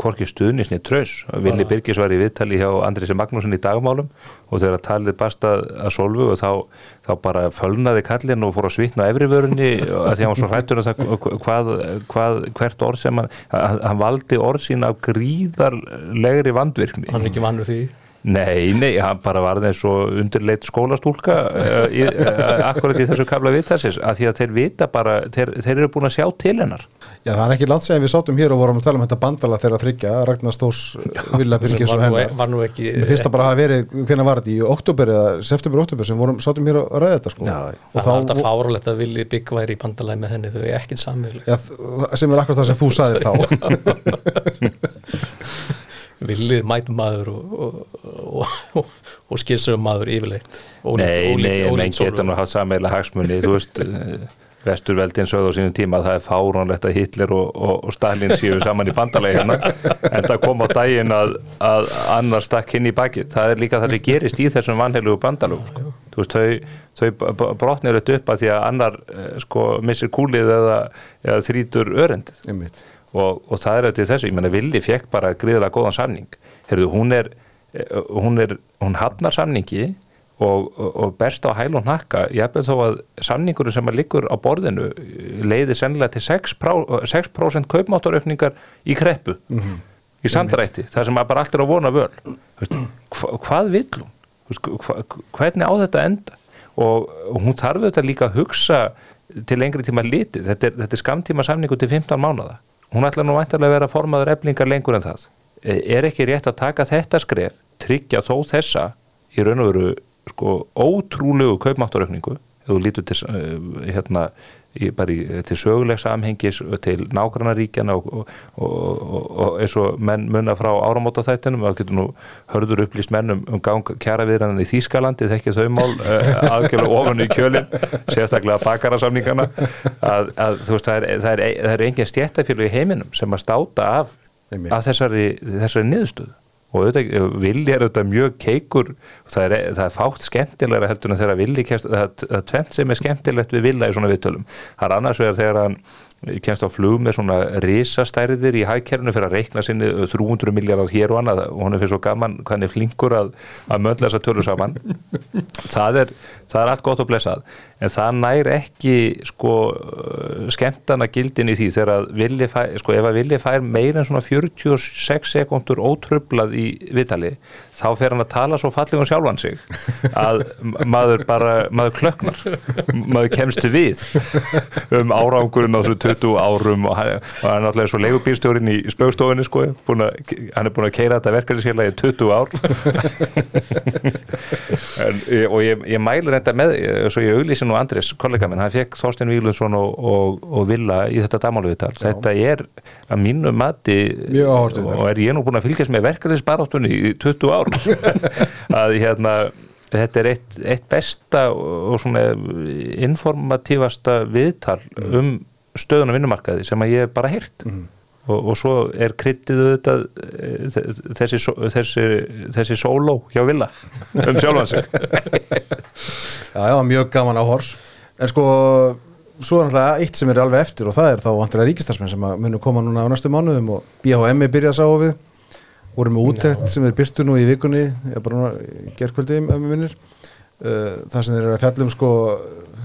hvorki 0.00 0.28
stuðnisni 0.28 0.78
trös 0.80 1.20
Vili 1.44 1.66
Birgis 1.68 1.98
var 2.00 2.12
í 2.14 2.18
viðtali 2.20 2.60
hjá 2.60 2.68
Andrisi 2.86 3.16
Magnúsin 3.16 3.56
í 3.56 3.60
dagmálum 3.60 4.08
og 4.50 4.62
þegar 4.62 4.82
talið 4.86 5.18
basta 5.20 5.52
að 5.60 5.92
solvu 5.94 6.30
og 6.32 6.40
þá, 6.40 6.50
þá 7.06 7.12
bara 7.22 7.42
fölnaði 7.54 8.04
kallin 8.06 8.46
og 8.46 8.54
fór 8.56 8.70
að 8.70 8.76
svitna 8.78 9.06
á 9.06 9.10
efrivörunni 9.12 9.70
að 9.84 9.90
því 9.90 9.98
að 10.00 10.24
hann 10.24 10.32
var 10.32 10.40
svo 10.40 10.50
hrættur 10.50 10.82
að 10.82 11.04
hvað, 11.44 11.72
hvað, 12.10 12.40
hvert 12.56 12.86
orð 12.88 13.02
sem 13.04 13.20
hann 13.20 13.30
hann 13.50 14.00
valdi 14.00 14.38
orð 14.40 14.66
sín 14.66 14.86
af 14.86 15.00
gríðarlegri 15.04 16.54
vandvirkni. 16.56 17.10
Hann 17.10 17.24
er 17.24 17.32
ekki 17.32 17.42
vannur 17.44 17.68
því? 17.68 17.80
Nei, 18.20 18.74
nei, 18.76 18.98
hann 19.00 19.20
bara 19.24 19.40
var 19.40 19.62
eins 19.64 19.78
og 19.88 20.10
undirleitt 20.20 20.66
skólastúlka 20.68 21.36
uh, 21.56 21.86
uh, 21.88 22.66
akkurat 22.68 22.98
í 23.00 23.06
þessu 23.08 23.24
kafla 23.28 23.52
viðtarsins 23.54 23.96
að 23.96 24.18
því 24.18 24.28
að 24.28 24.40
þeir 24.42 24.52
vita 24.58 24.88
bara, 24.92 25.14
þeir, 25.32 25.54
þeir 25.64 25.72
eru 25.78 25.88
búin 25.94 26.08
að 26.10 26.18
sjá 26.18 26.26
til 26.42 26.58
hennar 26.58 26.84
Já, 27.20 27.34
það 27.34 27.42
er 27.44 27.52
ekki 27.52 27.66
látt 27.68 27.84
segja 27.84 28.00
við 28.00 28.08
sátum 28.14 28.38
hér 28.40 28.48
og 28.54 28.62
vorum 28.62 28.78
að 28.80 28.86
tala 28.86 28.96
um 28.96 29.02
þetta 29.04 29.18
bandala 29.20 29.58
þegar 29.60 29.74
að 29.76 29.82
tryggja 29.82 30.12
Ragnar 30.24 30.54
Stórs, 30.56 30.96
Villa 31.36 31.58
Birgis 31.60 31.92
og 31.92 32.00
hennar 32.00 32.32
var 32.38 32.48
nú 32.48 32.62
ekki 32.64 32.94
Mér 32.94 33.04
finnst 33.10 33.26
það 33.26 33.34
bara 33.34 33.44
að 33.44 33.50
hafa 33.50 33.60
verið, 33.60 33.82
hvernig 34.08 34.24
var 34.30 34.40
þetta? 34.40 34.54
Í 34.54 34.56
oktober 34.72 35.06
eða 35.12 35.26
september-oktober 35.50 36.04
sem 36.08 36.16
vorum, 36.22 36.38
sátum 36.40 36.64
hér 36.70 36.78
að 36.80 36.88
ræða 37.04 37.18
þetta 37.18 37.32
sko. 37.34 37.44
Já, 37.50 37.58
og 37.76 38.00
það 38.00 38.08
var 38.08 38.24
þetta 38.24 38.44
fáralegt 38.48 38.88
að 38.88 38.96
Vili 39.04 39.22
Bygg 39.34 39.46
væri 39.58 39.72
í 39.76 39.80
bandalagi 39.84 40.18
með 40.24 40.32
henni 40.32 40.48
þau 40.56 40.62
er 40.62 40.78
ekkit 40.80 41.00
samveg 41.04 41.36
sem 41.44 42.32
er 42.32 42.40
akkurat 42.40 42.58
það 42.62 42.70
sem 42.72 42.80
þú 42.80 42.88
saðir 42.96 43.20
þá. 43.28 43.32
Vilið 46.30 46.64
mætum 46.68 46.96
maður 47.00 47.28
og, 47.32 47.40
og, 48.00 48.44
og, 48.80 48.86
og 49.28 49.36
skissum 49.40 49.80
maður 49.84 50.08
yfirleitt. 50.16 50.48
Nei, 50.84 51.36
nei, 51.40 51.58
en 51.68 51.76
menn 51.80 51.94
geta 51.96 52.22
nú 52.24 52.32
haft 52.36 52.52
sammeila 52.52 52.88
hagsmunni, 52.92 53.36
þú 53.44 53.50
veist 53.58 53.74
vesturveldin 54.64 55.28
sögð 55.28 55.48
á 55.48 55.52
sínum 55.56 55.72
tíma 55.76 56.00
að 56.00 56.06
það 56.06 56.16
er 56.18 56.24
fáránlegt 56.26 56.86
að 56.86 56.96
Hitler 56.98 57.32
og, 57.32 57.46
og, 57.56 57.86
og 57.88 57.94
Stalin 57.96 58.34
séu 58.36 58.58
saman 58.60 58.90
í 58.90 58.94
bandalegi 58.96 59.38
hérna. 59.38 59.56
En 60.10 60.26
það 60.26 60.36
kom 60.42 60.64
á 60.64 60.66
daginn 60.68 61.14
að, 61.16 61.32
að 61.64 61.88
annar 62.16 62.44
stakk 62.44 62.74
hinn 62.76 62.90
í 62.90 62.94
bakið. 62.96 63.30
Það 63.32 63.54
er 63.54 63.62
líka 63.62 63.80
það 63.80 63.94
sem 63.94 64.04
gerist 64.10 64.42
í 64.42 64.48
þessum 64.52 64.82
vanheilugu 64.82 65.20
bandalögum 65.22 65.70
sko. 65.70 65.94
veist, 66.18 66.36
þau, 66.36 66.76
þau 67.00 67.54
brotnir 67.62 67.96
þetta 68.00 68.18
upp 68.18 68.34
að 68.34 68.42
því 68.42 68.52
að 68.52 68.66
annar 68.68 69.00
eh, 69.14 69.32
sko, 69.46 69.66
missir 69.86 70.12
kúlið 70.12 70.52
eða, 70.58 70.78
eða 71.24 71.40
þrítur 71.48 71.94
örendið. 72.04 72.44
Og, 73.10 73.40
og 73.48 73.58
það 73.58 73.78
er 73.78 73.88
þetta 73.88 74.08
þessu, 74.12 74.28
ég 74.28 74.36
menna 74.36 74.52
Vili 74.52 74.84
fekk 74.84 75.08
bara 75.10 75.32
gríðilega 75.34 75.72
góðan 75.74 75.96
samning. 75.96 76.40
Herðu, 76.68 76.92
hún 76.92 77.16
er 77.16 77.32
eh, 77.72 77.96
hún, 78.12 78.36
er, 78.44 78.58
hún 78.84 79.00
hafnar 79.00 79.34
samningi 79.34 79.94
og, 80.40 80.70
og 80.78 81.14
berst 81.20 81.44
á 81.44 81.52
hæl 81.56 81.76
og 81.78 81.84
nakka 81.88 82.24
ég 82.32 82.46
hef 82.46 82.66
þó 82.66 82.74
að 82.86 83.00
samningur 83.26 83.70
sem 83.74 83.90
að 83.90 83.98
liggur 84.00 84.26
á 84.26 84.36
borðinu 84.40 84.88
leiði 85.44 85.76
sennilega 85.76 86.16
til 86.16 86.24
6%, 86.24 87.04
6 87.12 87.68
kaupmáttaraukningar 87.68 88.56
í 88.84 88.96
kreppu 88.96 89.36
mm 89.36 89.58
-hmm. 89.58 89.76
í 90.24 90.32
samdrætti, 90.32 90.86
það 90.88 91.04
sem 91.10 91.20
að 91.20 91.28
bara 91.28 91.44
allt 91.44 91.54
er 91.54 91.60
að 91.60 91.72
vona 91.72 91.90
völ. 91.90 92.08
Hva, 93.10 93.36
hvað 93.44 93.70
vill 93.70 93.92
hún? 94.00 94.10
Hva, 94.50 95.04
hvernig 95.36 95.66
á 95.68 95.72
þetta 95.84 96.04
enda? 96.04 96.32
Og, 96.76 97.10
og 97.30 97.40
hún 97.42 97.54
þarf 97.54 97.84
þetta 97.84 98.02
líka 98.02 98.24
að 98.26 98.36
hugsa 98.40 98.92
til 99.46 99.58
lengri 99.58 99.82
tíma 99.82 100.02
litið. 100.02 100.46
Þetta 100.46 100.66
er, 100.66 100.72
þetta 100.72 100.96
er 100.96 101.02
skamtíma 101.04 101.42
samningu 101.44 101.76
til 101.76 101.88
15 101.88 102.18
mánada 102.18 102.58
hún 102.94 103.06
ætla 103.06 103.24
nú 103.24 103.36
vantarlega 103.38 103.70
að 103.70 103.76
vera 103.78 103.90
formaður 103.90 104.32
eflingar 104.34 104.68
lengur 104.68 104.98
en 104.98 105.04
það. 105.04 105.26
Er 105.62 106.06
ekki 106.08 106.26
rétt 106.28 106.48
að 106.48 106.58
taka 106.62 106.86
þetta 106.88 107.20
skref, 107.22 107.58
tryggja 107.82 108.22
þó 108.24 108.40
þessa 108.48 108.86
í 109.36 109.44
raun 109.44 109.62
og 109.62 109.70
veru 109.70 109.90
sko 110.32 110.62
ótrúlegu 110.78 111.58
kaupmáttaraukningu 111.62 112.38
þú 112.70 112.80
lítur 112.84 113.06
til 113.08 113.18
uh, 113.26 113.84
hérna 113.90 114.28
í, 114.78 114.90
bara 114.94 115.12
í, 115.12 115.24
til 115.46 115.56
sögulegs 115.58 116.04
samhengis 116.06 116.60
til 116.84 117.06
nágrannaríkjana 117.14 117.96
og, 117.98 118.06
og, 118.20 118.30
og, 118.62 119.28
og 119.44 119.58
eins 119.62 119.74
og 119.80 119.98
menn 119.98 120.28
munna 120.30 120.54
frá 120.58 120.70
áramóta 120.70 121.24
þættinum, 121.26 121.64
það 121.66 121.78
getur 121.80 121.98
nú 121.98 122.06
hörður 122.52 122.84
upplýst 122.86 123.14
mennum 123.14 123.42
um 123.50 123.62
gang 123.64 123.94
kjara 124.02 124.26
viðrannan 124.28 124.62
í 124.62 124.68
Þýskalandi, 124.70 125.30
þekkja 125.32 125.56
þau 125.58 125.68
mál 125.74 125.94
uh, 125.98 126.32
aðgjörlega 126.54 127.00
ofan 127.00 127.24
í 127.24 127.30
kjölinn 127.32 127.70
sérstaklega 128.12 128.60
bakarasamningana 128.64 129.48
að, 129.50 130.34
að 130.36 130.60
þú 130.66 130.76
veist, 130.76 130.90
það 130.90 130.98
er, 130.98 131.24
það 131.24 131.32
er, 131.32 131.46
það 131.64 131.72
er 131.74 131.86
engin 131.88 132.12
stjættafélag 132.12 132.68
í 132.68 132.74
heiminum 132.76 133.16
sem 133.16 133.34
að 133.38 133.44
státa 133.46 133.88
af, 134.00 134.14
af 134.54 134.86
þessari, 134.86 135.32
þessari 135.40 135.90
niðurstöðu 135.90 136.36
og 136.70 136.84
auðvitað, 136.84 137.38
villi 137.42 137.74
er 137.74 137.84
auðvitað 137.84 138.12
mjög 138.12 138.36
keikur. 138.42 138.92
Það 139.30 139.46
er, 139.46 139.56
það 139.78 139.86
er 139.86 139.96
fátt 139.96 140.28
skemmtilegra 140.28 140.90
heldur 140.90 141.14
en 141.14 141.20
þegar 141.22 141.40
villi 141.40 141.64
kemst, 141.66 141.88
það, 141.90 142.12
það 142.26 142.46
tvent 142.52 142.76
sem 142.76 142.92
er 142.92 143.00
skemmtilegt 143.00 143.56
við 143.56 143.66
villa 143.66 143.90
í 143.90 143.96
svona 143.96 144.12
viðtölum. 144.12 144.46
Það 144.78 144.86
er 144.86 144.96
annars 144.98 145.22
vegar 145.22 145.40
þegar 145.40 145.60
hann 145.64 145.76
kemst 146.44 146.64
á 146.64 146.68
flug 146.68 147.00
með 147.00 147.16
svona 147.16 147.36
risastærðir 147.64 148.58
í 148.60 148.66
hækkernu 148.68 149.14
fyrir 149.16 149.30
að 149.30 149.36
reikna 149.38 149.64
sinni 149.64 149.88
300 150.04 150.52
miljardar 150.52 150.92
hér 150.92 151.14
og 151.14 151.22
annað. 151.22 151.46
Og 151.48 151.64
hann 151.64 151.76
er 151.76 151.82
fyrir 151.82 151.94
svo 151.94 152.00
gaman 152.04 152.36
hann 152.50 152.66
er 152.66 152.72
flinkur 152.72 153.16
að, 153.16 153.32
að 153.72 153.82
möndla 153.86 154.10
þessa 154.10 154.22
tölu 154.26 154.44
saman. 154.44 154.76
Það 155.72 156.02
er, 156.04 156.14
það 156.50 156.62
er 156.62 156.72
allt 156.74 156.84
gott 156.86 157.02
og 157.02 157.08
blessað 157.08 157.46
en 157.80 157.92
það 157.92 158.18
nær 158.20 158.50
ekki 158.52 158.96
sko 159.30 159.54
skemmtana 160.52 161.08
gildin 161.12 161.52
í 161.52 161.56
því 161.58 161.68
þegar 161.76 162.08
villi 162.16 162.48
fær, 162.50 162.74
sko 162.82 162.96
ef 162.96 163.08
að 163.08 163.18
villi 163.20 163.40
fær 163.40 163.64
meira 163.64 164.02
en 164.02 164.08
svona 164.08 164.24
46 164.24 165.32
sekundur 165.32 165.80
ótröflað 165.80 166.54
í 166.58 166.66
vitali 166.96 167.36
þá 167.80 167.88
fer 167.96 168.12
hann 168.14 168.22
að 168.24 168.30
tala 168.34 168.58
svo 168.60 168.70
fallega 168.74 169.00
um 169.00 169.08
sjálfan 169.08 169.40
sig 169.40 169.58
að 170.18 170.42
maður 170.88 171.24
bara, 171.28 171.54
maður 171.72 171.96
klöknar. 172.00 172.40
Maður 172.92 173.30
kemstu 173.34 173.70
við 173.72 174.02
um 174.96 175.14
árangurinn 175.14 175.76
á 175.76 175.80
þessu 175.80 175.96
20 176.04 176.36
árum 176.40 176.88
og 176.90 176.96
hann, 176.98 177.12
og 177.20 177.46
hann 177.46 177.56
er 177.56 177.64
náttúrulega 177.66 177.92
svo 177.92 178.02
leigubýrstjórin 178.04 178.72
í 178.72 178.78
spögstofinni 178.92 179.46
sko, 179.46 179.64
að, 179.70 180.20
hann 180.56 180.68
er 180.68 180.74
búin 180.76 180.88
að 180.90 180.96
keira 180.98 181.20
þetta 181.20 181.36
verkefnisfélagi 181.38 181.96
20 182.04 182.34
ár. 182.36 182.48
En, 185.00 185.16
og 185.48 185.60
ég, 185.64 185.80
ég 185.88 186.00
mælu 186.02 186.32
reynda 186.32 186.52
með, 186.56 186.72
svo 187.12 187.22
ég 187.24 187.36
auglísi 187.70 187.72
nú 187.72 187.78
Andris, 187.78 188.12
kollega 188.18 188.48
minn, 188.48 188.60
hann 188.60 188.72
fekk 188.72 188.98
Þorstein 188.98 189.30
Víglundsson 189.30 189.74
og, 189.74 189.94
og, 189.98 190.44
og 190.44 190.68
Villa 190.68 191.08
í 191.08 191.20
þetta 191.22 191.40
damáluviðtal 191.46 191.92
þetta 191.98 192.32
er 192.34 192.64
að 193.08 193.22
mínu 193.22 193.52
mati 193.52 193.98
og 194.42 195.06
er 195.08 195.18
ég 195.18 195.34
nú 195.34 195.44
búin 195.44 195.58
að 195.60 195.68
fylgjast 195.68 195.92
með 195.92 196.06
verkefnisbaráttunni 196.08 196.90
í 196.90 197.14
20 197.20 197.54
ár? 197.54 197.70
Að 198.80 198.96
hérna 199.00 199.34
þetta 199.90 200.20
er 200.20 200.28
eitt, 200.30 200.58
eitt 200.62 200.84
besta 200.90 201.48
og 201.50 201.98
svona 202.02 202.30
informativasta 203.02 204.20
viðtal 204.30 204.78
mm. 204.96 205.16
um 205.18 205.32
stöðun 205.78 206.14
á 206.14 206.16
vinnumarkaði 206.16 206.66
sem 206.66 206.82
að 206.82 206.94
ég 206.94 207.10
bara 207.14 207.30
heyrt. 207.30 207.66
Mm. 207.66 207.88
Og, 208.28 208.38
og 208.52 208.58
svo 208.58 208.74
er 208.92 209.14
kryttið 209.18 209.62
auðvitað 209.64 210.02
þessi, 211.16 211.40
þessi, 211.76 212.06
þessi 212.56 212.78
sóló 212.78 213.20
hjá 213.32 213.44
Villa 213.48 213.70
um 214.20 214.40
sjálfan 214.40 214.70
sig. 214.70 214.90
Já, 216.50 216.64
já, 216.66 216.82
mjög 216.82 217.10
gaman 217.14 217.38
á 217.38 217.46
hors. 217.46 217.76
En 218.18 218.26
sko, 218.26 218.42
svo 219.38 219.60
er 219.60 219.68
náttúrulega 219.68 220.02
eitt 220.02 220.18
sem 220.18 220.30
er 220.32 220.40
alveg 220.42 220.64
eftir 220.66 220.88
og 220.90 220.96
það 220.96 221.10
er 221.12 221.20
þá 221.22 221.28
vantilega 221.38 221.68
ríkistarsmenn 221.68 222.10
sem 222.10 222.24
að 222.26 222.40
munu 222.42 222.58
koma 222.62 222.82
núna 222.82 223.04
á 223.06 223.08
næstu 223.12 223.30
mánuðum 223.30 223.68
og 223.76 223.84
BHM 224.02 224.42
er 224.42 224.50
byrjað 224.50 224.72
að 224.72 224.80
sá 224.80 224.88
við. 225.04 225.12
Vorum 225.94 226.18
við 226.18 226.30
útætt 226.32 226.64
sem 226.72 226.88
er 226.88 226.96
byrtu 226.98 227.26
nú 227.26 227.36
í 227.38 227.46
vikunni 227.46 227.84
ég 227.86 228.24
bara 228.24 228.40
núna 228.40 228.90
gerðkvöldi 228.98 229.38
um 229.44 229.68
minnir. 229.68 229.94
Þar 230.60 231.22
sem 231.22 231.36
þeir 231.36 231.44
eru 231.44 231.54
að 231.54 231.62
fjallum 231.62 231.94
sko, 231.94 232.10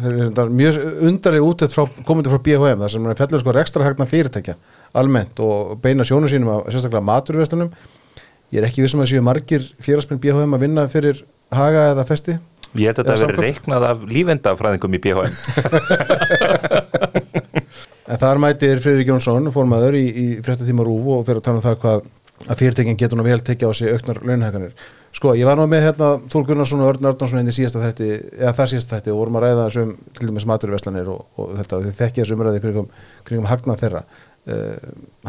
þeir 0.04 0.21
eru 0.30 0.48
mjög 0.62 0.80
undarlega 1.10 1.50
útætt 1.50 1.76
komandi 2.08 2.32
frá 2.32 2.43
BHM 2.45 2.86
þar 2.86 2.93
sem 2.93 3.02
þeir 3.02 3.10
eru 3.10 3.17
að 3.17 3.24
fjallum 3.24 3.43
sko 3.43 3.58
rekstra 3.58 3.89
hagna 3.89 4.08
fyrirtækja 4.13 4.56
almennt 4.93 5.39
og 5.43 5.80
beina 5.84 6.04
sjónu 6.08 6.28
sínum 6.32 6.54
á 6.54 6.58
sérstaklega 6.69 7.06
maturvestunum 7.06 7.69
ég 8.54 8.62
er 8.62 8.67
ekki 8.69 8.86
vissum 8.86 9.04
að 9.04 9.12
séu 9.13 9.21
margir 9.26 9.63
félagsmenn 9.84 10.21
BHM 10.21 10.58
að 10.58 10.63
vinna 10.67 10.84
fyrir 10.91 11.15
haga 11.52 11.82
eða 11.93 12.08
festi 12.08 12.34
Ég 12.76 12.91
held 12.91 13.00
að 13.00 13.06
þetta 13.08 13.28
verið 13.30 13.45
reiknað 13.45 13.84
af 13.88 13.98
lífendafræðingum 14.10 14.95
í 14.98 15.04
BHM 15.06 15.34
En 18.06 18.19
þar 18.21 18.38
mætir 18.38 18.78
Fridrik 18.84 19.10
Jónsson 19.10 19.50
formaður 19.54 19.95
í, 19.98 20.04
í 20.06 20.26
fréttatíma 20.45 20.86
Rúf 20.86 21.08
og 21.15 21.24
fyrir 21.26 21.41
að 21.41 21.48
tala 21.48 21.58
um 21.58 21.63
það 21.63 21.80
hvað 21.82 22.04
að 22.45 22.60
fyrirtekin 22.60 22.98
getur 23.00 23.17
nú 23.17 23.26
vel 23.26 23.39
tekja 23.41 23.71
á 23.71 23.74
sig 23.74 23.89
auknar 23.89 24.19
launahækanir. 24.21 24.76
Sko, 25.15 25.32
ég 25.39 25.48
var 25.48 25.58
nú 25.58 25.65
með 25.71 25.86
hérna 25.88 26.10
Þúr 26.30 26.45
Gunnarsson 26.50 26.84
og 26.84 26.91
Örn 26.91 27.08
Örnarsson 27.10 27.41
inn 27.41 27.50
í 27.50 27.56
síðasta 27.56 27.82
þætti, 27.82 28.10
eða 28.36 28.52
þar 28.58 28.71
síðasta 28.74 29.00
þætti 29.00 29.13
og 29.13 29.21
vorum 29.21 29.39
að 29.39 29.45
ræða 29.45 29.67
þessum 29.69 29.93
til 30.17 30.30
dæmis 30.30 30.48
maturverslanir 30.52 31.12
og, 31.13 31.24
og 31.39 31.54
þetta 31.62 31.80
og 31.80 31.86
þið 31.86 32.00
þekkja 32.02 32.21
þessu 32.21 32.38
umræði 32.38 32.63
kringum, 32.65 32.89
kringum 33.26 33.50
hagnað 33.50 33.82
þeirra. 33.86 34.04
Uh, 34.46 34.78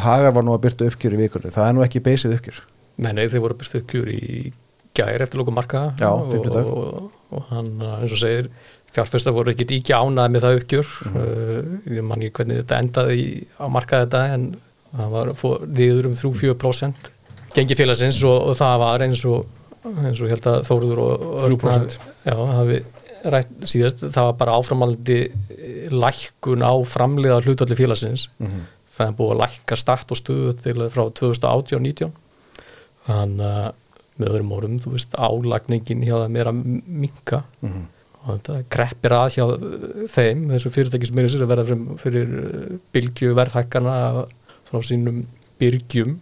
Hagar 0.05 0.35
var 0.37 0.45
nú 0.45 0.53
að 0.53 0.65
byrta 0.67 0.89
uppgjur 0.91 1.17
í 1.17 1.21
vikunni, 1.25 1.53
það 1.55 1.69
er 1.69 1.77
nú 1.77 1.85
ekki 1.87 2.05
beysið 2.05 2.37
uppgjur. 2.37 2.63
Nei, 2.97 3.13
nei, 3.13 3.27
þeir 3.33 3.45
voru 3.45 3.57
að 3.57 3.61
byrta 3.63 3.81
uppgjur 3.81 4.13
í 4.13 4.53
gæri 4.97 5.25
eftir 5.25 5.41
lóku 5.41 5.53
marka 5.53 5.91
Já, 6.01 6.11
og, 6.13 6.49
og, 6.57 7.11
og 7.33 7.51
hann, 7.51 7.75
eins 7.99 8.13
og 8.13 8.21
segir, 8.21 8.51
fjárfesta 8.93 9.33
voru 9.37 9.53
ekki 9.53 9.69
ekki 9.79 9.97
ánað 9.97 10.31
með 10.33 10.47
það 10.47 10.61
uppgjur. 10.61 10.95
Mm 11.07 11.17
-hmm. 11.17 11.83
uh, 11.89 11.97
ég 11.97 12.07
man 12.07 12.23
ekki 12.23 12.39
hvernig 12.41 12.63
þetta 12.63 12.81
endaði 12.85 13.19
í, 13.21 13.29
á 13.57 13.67
markaði 13.69 14.07
þetta 14.07 14.23
en 14.37 14.49
það 14.97 15.13
var 15.13 15.33
niður 15.67 16.11
um 16.11 16.17
3-4% 16.17 17.13
gengi 17.57 17.79
félagsins 17.79 18.21
og, 18.27 18.51
og 18.51 18.59
það 18.59 18.77
var 18.83 19.05
eins 19.07 19.25
og 19.29 19.47
eins 19.87 20.21
og 20.21 20.31
held 20.33 20.49
að 20.51 20.63
Þóruður 20.67 21.03
og 21.03 21.27
Örgnar 21.47 21.85
já, 22.27 22.35
hafi 22.35 22.79
rætt 23.27 23.53
síðast 23.67 24.03
það 24.05 24.29
var 24.29 24.39
bara 24.41 24.57
áframaldi 24.59 25.19
lækkun 25.95 26.65
á 26.67 26.75
framlega 26.87 27.41
hlutalli 27.43 27.79
félagsins 27.79 28.29
mm 28.39 28.47
-hmm. 28.47 28.65
Það 28.97 29.11
er 29.11 29.19
búið 29.19 29.35
að 29.35 29.43
lækka 29.43 29.81
start 29.81 30.13
og 30.15 30.21
stuðu 30.21 30.55
til 30.61 30.77
frá 30.93 31.03
2018 31.21 31.77
og 31.77 31.85
19 31.85 32.15
þannig 33.07 33.45
að 33.47 33.75
með 34.17 34.33
öðrum 34.33 34.55
orðum, 34.57 34.79
þú 34.81 34.95
veist, 34.95 35.13
álagningin 35.13 36.05
hjá 36.07 36.15
það 36.15 36.31
meira 36.33 36.53
minka 36.55 37.43
mm 37.61 37.69
-hmm. 37.69 37.85
og 38.23 38.29
þetta 38.39 38.55
kreppir 38.73 39.13
að 39.13 39.27
hjá 39.35 39.45
þeim 40.15 40.47
þessu 40.55 40.73
fyrirtæki 40.73 41.07
sem 41.07 41.19
er 41.19 41.27
að 41.27 41.51
verða 41.53 41.67
fyrir, 41.69 41.99
fyrir 42.03 42.79
bylgju 42.93 43.35
verðhækkarna 43.37 44.27
frá 44.71 44.79
sínum 44.83 45.27
byrgjum 45.61 46.19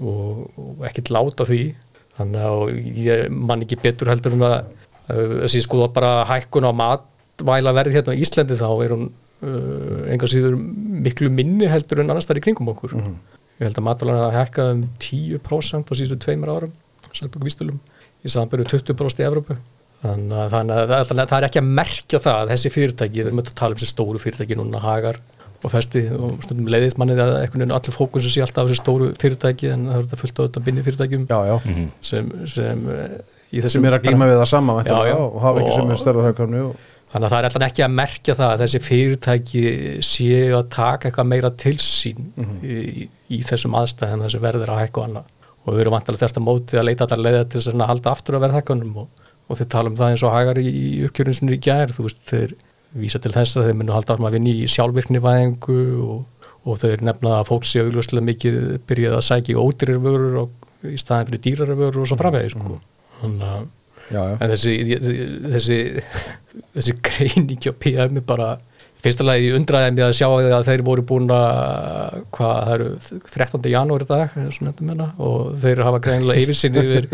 og, 0.00 0.50
og 0.56 0.86
ekkert 0.88 1.10
láta 1.10 1.44
því. 1.44 1.74
Þannig 2.16 2.40
að 2.40 2.58
ég 2.96 3.30
man 3.30 3.62
ekki 3.62 3.76
betur 3.82 4.08
heldur 4.08 4.32
um 4.32 4.42
að 4.46 4.64
þessi 5.08 5.60
sko 5.60 5.88
bara 5.92 6.24
hækkun 6.24 6.64
á 6.64 6.72
matvæla 6.72 7.74
verði 7.74 7.98
hérna 7.98 8.14
á 8.14 8.20
Íslandi 8.22 8.56
þá 8.56 8.70
er 8.84 8.94
hún 8.94 9.10
uh, 9.42 10.12
enga 10.12 10.30
síður 10.30 10.56
miklu 10.58 11.30
minni 11.32 11.68
heldur 11.70 12.04
en 12.04 12.14
annars 12.14 12.28
þar 12.28 12.40
í 12.40 12.44
kringum 12.46 12.70
okkur 12.74 12.94
mm 12.94 13.02
-hmm. 13.02 13.42
ég 13.58 13.68
held 13.68 13.80
að 13.80 13.86
matvæla 13.88 14.18
hafa 14.20 14.40
hækkað 14.44 14.72
um 14.74 14.88
10% 15.00 15.90
á 15.90 15.92
síðustu 15.94 16.18
tveimur 16.24 16.54
árum 16.54 16.72
sagt 17.12 17.30
okkur 17.30 17.48
vístilum 17.48 17.80
í 18.24 18.32
samanbyrju 18.32 18.66
20% 18.72 19.22
í 19.22 19.28
Evrópu 19.28 19.56
þannig 20.04 20.38
að, 20.38 20.48
þannig 20.54 20.80
að 20.80 20.90
það, 20.92 21.28
það 21.28 21.38
er 21.38 21.46
ekki 21.48 21.62
að 21.62 21.70
merkja 21.78 22.18
það 22.20 22.40
að 22.40 22.50
þessi 22.52 22.72
fyrirtæki, 22.74 23.20
við 23.20 23.30
erum 23.30 23.40
að 23.40 23.54
tala 23.54 23.74
um 23.74 23.80
þessi 23.80 23.92
stóru 23.92 24.20
fyrirtæki 24.20 24.58
núna 24.58 24.82
hagar 24.84 25.20
og 25.64 25.72
festi 25.72 26.02
og 26.12 26.42
stundum 26.44 26.68
leiðist 26.68 26.98
mannið 27.00 27.22
að 27.24 27.34
einhvern 27.38 27.62
veginn 27.62 27.76
allir 27.76 27.96
fókusu 27.96 28.32
sé 28.32 28.42
alltaf 28.44 28.64
á 28.64 28.68
þessu 28.68 28.80
stóru 28.82 29.10
fyrirtæki 29.20 29.70
en 29.72 29.86
það 29.88 29.96
er 29.96 30.02
þetta 30.04 30.18
fullt 30.20 30.40
á 30.40 30.42
þetta 30.42 30.62
binni 30.66 30.84
fyrirtækjum 30.84 31.24
já, 31.30 31.38
já. 31.48 31.54
sem, 32.04 32.32
sem 32.52 32.82
eh, 32.92 33.70
sem 33.72 33.88
er 33.88 33.96
að 33.96 34.08
glíma 34.08 34.28
við 34.28 34.40
það 34.42 34.50
sama 34.50 34.76
já, 34.84 35.14
og 35.16 35.38
hafa 35.44 35.62
ekki 35.62 35.78
sem 35.78 35.94
er 35.94 36.02
störðarhagkvæmni 36.02 36.64
og... 36.66 36.90
þannig 37.14 37.28
að 37.28 37.32
það 37.32 37.38
er 37.38 37.46
alltaf 37.48 37.64
ekki 37.68 37.84
að 37.86 37.92
merkja 37.94 38.34
það 38.34 38.52
að 38.52 38.62
þessi 38.64 38.80
fyrirtæki 38.82 39.60
séu 40.02 40.56
að 40.58 40.64
taka 40.74 41.08
eitthvað 41.08 41.30
meira 41.30 41.50
til 41.62 41.76
sín 41.78 42.24
mm 42.34 42.48
-hmm. 42.48 42.64
í, 42.66 43.08
í 43.30 43.38
þessum 43.46 43.76
aðstæðin 43.78 44.24
þessu 44.26 44.42
verður 44.42 44.74
að 44.74 44.80
hækka 44.82 45.00
og 45.00 45.06
annað 45.08 45.30
og 45.64 45.72
við 45.72 45.84
erum 45.84 45.94
vantilega 45.94 46.24
þérst 46.24 46.40
að 46.40 46.46
móti 46.48 46.78
að 46.78 46.88
leita 46.88 47.06
allar 47.06 47.22
leiða 47.24 47.44
til 47.52 47.62
að 47.62 47.86
halda 47.88 48.10
aftur 48.10 48.36
að 48.36 48.44
verða 48.44 48.58
hækkanum 48.60 48.96
og, 49.04 49.08
og 49.48 49.60
þeir 49.60 49.70
tala 49.74 49.92
um 49.92 49.98
það 50.00 50.10
eins 50.10 50.24
og 50.26 50.34
hagar 50.34 50.60
í, 50.60 50.66
í 50.68 51.04
uppkjörnum 51.06 51.54
í 51.54 51.60
gær, 51.64 51.94
þú 51.94 52.08
veist, 52.08 52.20
þeir 52.28 52.56
vísa 52.94 53.20
til 53.22 53.32
þess 53.34 53.58
að 53.58 53.68
þeir 53.68 53.78
munu 53.78 53.94
halda 53.94 54.14
árum 54.14 54.28
að 54.28 54.36
vinni 54.36 54.56
í 54.60 54.66
sjálfvirknivæðingu 54.74 55.78
og, 56.04 56.50
og 56.64 56.82
þau 56.82 56.90
er 56.90 57.06
nefnað 57.08 57.38
að 57.38 57.48
fólk 57.48 57.64
sé 57.68 57.82
augljóslega 57.82 58.28
mikið 58.28 58.60
byrjað 58.88 59.16
að 59.18 59.26
sækja 59.30 59.54
í 59.54 59.62
ódýrir 59.62 60.02
vörur 60.04 60.36
og 60.44 60.90
í 60.90 60.98
staðin 61.00 61.30
fyrir 61.30 61.42
dýrar 61.46 61.74
vörur 61.78 62.04
og 62.04 62.10
svo 62.10 62.20
framvegi 62.20 62.52
sko. 62.54 62.78
þannig 63.22 63.48
að 63.48 63.64
já, 64.10 64.20
já. 64.20 64.36
þessi 64.52 64.76
þessi, 65.54 65.80
þessi 66.76 66.96
greiningi 67.08 67.72
á 67.72 67.74
PM 67.80 68.20
er 68.20 68.26
bara 68.28 68.54
fyrsta 69.04 69.26
lagi 69.26 69.52
undraði 69.54 69.92
mér 69.94 70.08
að 70.08 70.16
sjá 70.16 70.26
að 70.30 70.66
þeir 70.68 70.84
voru 70.86 71.04
búin 71.06 71.30
að 71.34 72.24
hvað, 72.34 72.54
það 72.54 72.74
eru 72.74 72.88
13. 73.34 73.70
janúari 73.74 74.08
dag 74.08 74.36
menna, 74.80 75.10
og 75.20 75.54
þeir 75.60 75.84
hafa 75.84 76.02
greinilega 76.06 76.44
yfirsinn 76.44 76.80
yfir, 76.80 77.08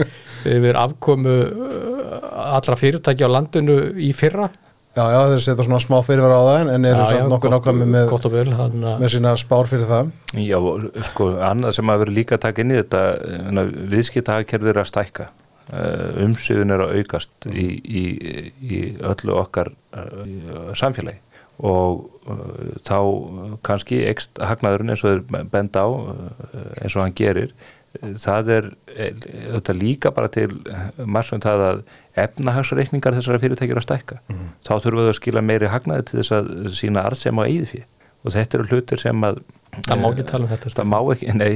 yfir 0.47 0.79
afkomu 0.79 1.37
uh, 1.51 2.27
allra 2.57 2.79
fyrirtæki 2.79 3.27
á 3.27 3.31
landinu 3.31 3.81
í 3.99 4.13
fyrra 4.17 4.51
Já, 4.91 5.05
já, 5.07 5.21
þeir 5.31 5.43
setja 5.45 5.65
svona 5.69 5.79
smá 5.79 6.01
fyrirvara 6.03 6.35
á 6.35 6.45
það 6.49 6.71
en 6.75 6.87
eru 6.91 7.03
samt 7.07 7.29
nokkuð 7.31 7.53
nákvæmi 7.55 7.85
með, 7.93 8.15
vel, 8.33 8.49
hann, 8.59 8.87
með 8.99 9.13
sína 9.15 9.37
spár 9.39 9.71
fyrir 9.71 9.87
það 9.87 10.11
Já, 10.43 10.59
sko, 11.13 11.29
annað 11.47 11.77
sem 11.77 11.93
að 11.95 12.03
vera 12.03 12.15
líka 12.17 12.39
að 12.39 12.43
taka 12.49 12.65
inn 12.65 12.75
í 12.75 12.81
þetta 12.81 13.05
viðskiptahakerfið 13.93 14.73
er 14.73 14.83
að 14.83 14.91
stækka 14.91 15.29
uh, 15.73 16.23
umsöðun 16.25 16.75
er 16.75 16.85
að 16.85 16.95
aukast 17.01 17.49
í, 17.51 17.67
í, 17.81 18.05
í 18.61 18.81
öllu 19.07 19.37
okkar 19.41 19.73
uh, 19.95 20.73
samfélagi. 20.79 21.21
Og 21.61 22.07
uh, 22.31 22.71
þá 22.87 22.99
kannski 23.67 24.03
ekst 24.09 24.41
hagnaðurinn 24.41 24.95
eins 24.95 25.05
og 25.05 25.21
þeir 25.21 25.51
benda 25.53 25.85
á 25.85 25.89
eins 26.81 26.97
og 26.97 27.05
hann 27.05 27.17
gerir. 27.17 27.55
Það 28.01 28.51
er 28.55 28.67
þetta 28.87 29.75
líka 29.75 30.13
bara 30.15 30.31
til 30.31 30.53
margsum 31.03 31.41
það 31.43 31.65
að 31.67 31.81
efnahagsreikningar 32.23 33.17
þessara 33.17 33.41
fyrirtækjur 33.43 33.81
að 33.81 33.87
stækka. 33.89 34.19
Mm. 34.31 34.45
þá 34.63 34.75
þurfum 34.77 35.01
við 35.01 35.11
að 35.11 35.17
skila 35.19 35.43
meiri 35.43 35.71
hagnaði 35.73 36.07
til 36.07 36.21
þess 36.21 36.37
að 36.37 36.53
sína 36.79 37.03
arð 37.09 37.19
sem 37.25 37.41
á 37.43 37.43
eigið 37.43 37.73
fyrir 37.73 37.89
og 38.21 38.35
þetta 38.35 38.59
eru 38.59 38.69
hlutir 38.71 39.01
sem 39.03 39.27
að 39.27 39.41
það 39.77 40.01
má 40.03 40.09
ekki 40.11 40.27
tala 40.31 40.47
um 40.47 40.51
þetta 40.51 40.73
það 40.77 40.91
má 40.91 40.99
ekki, 41.15 41.35
nei 41.37 41.53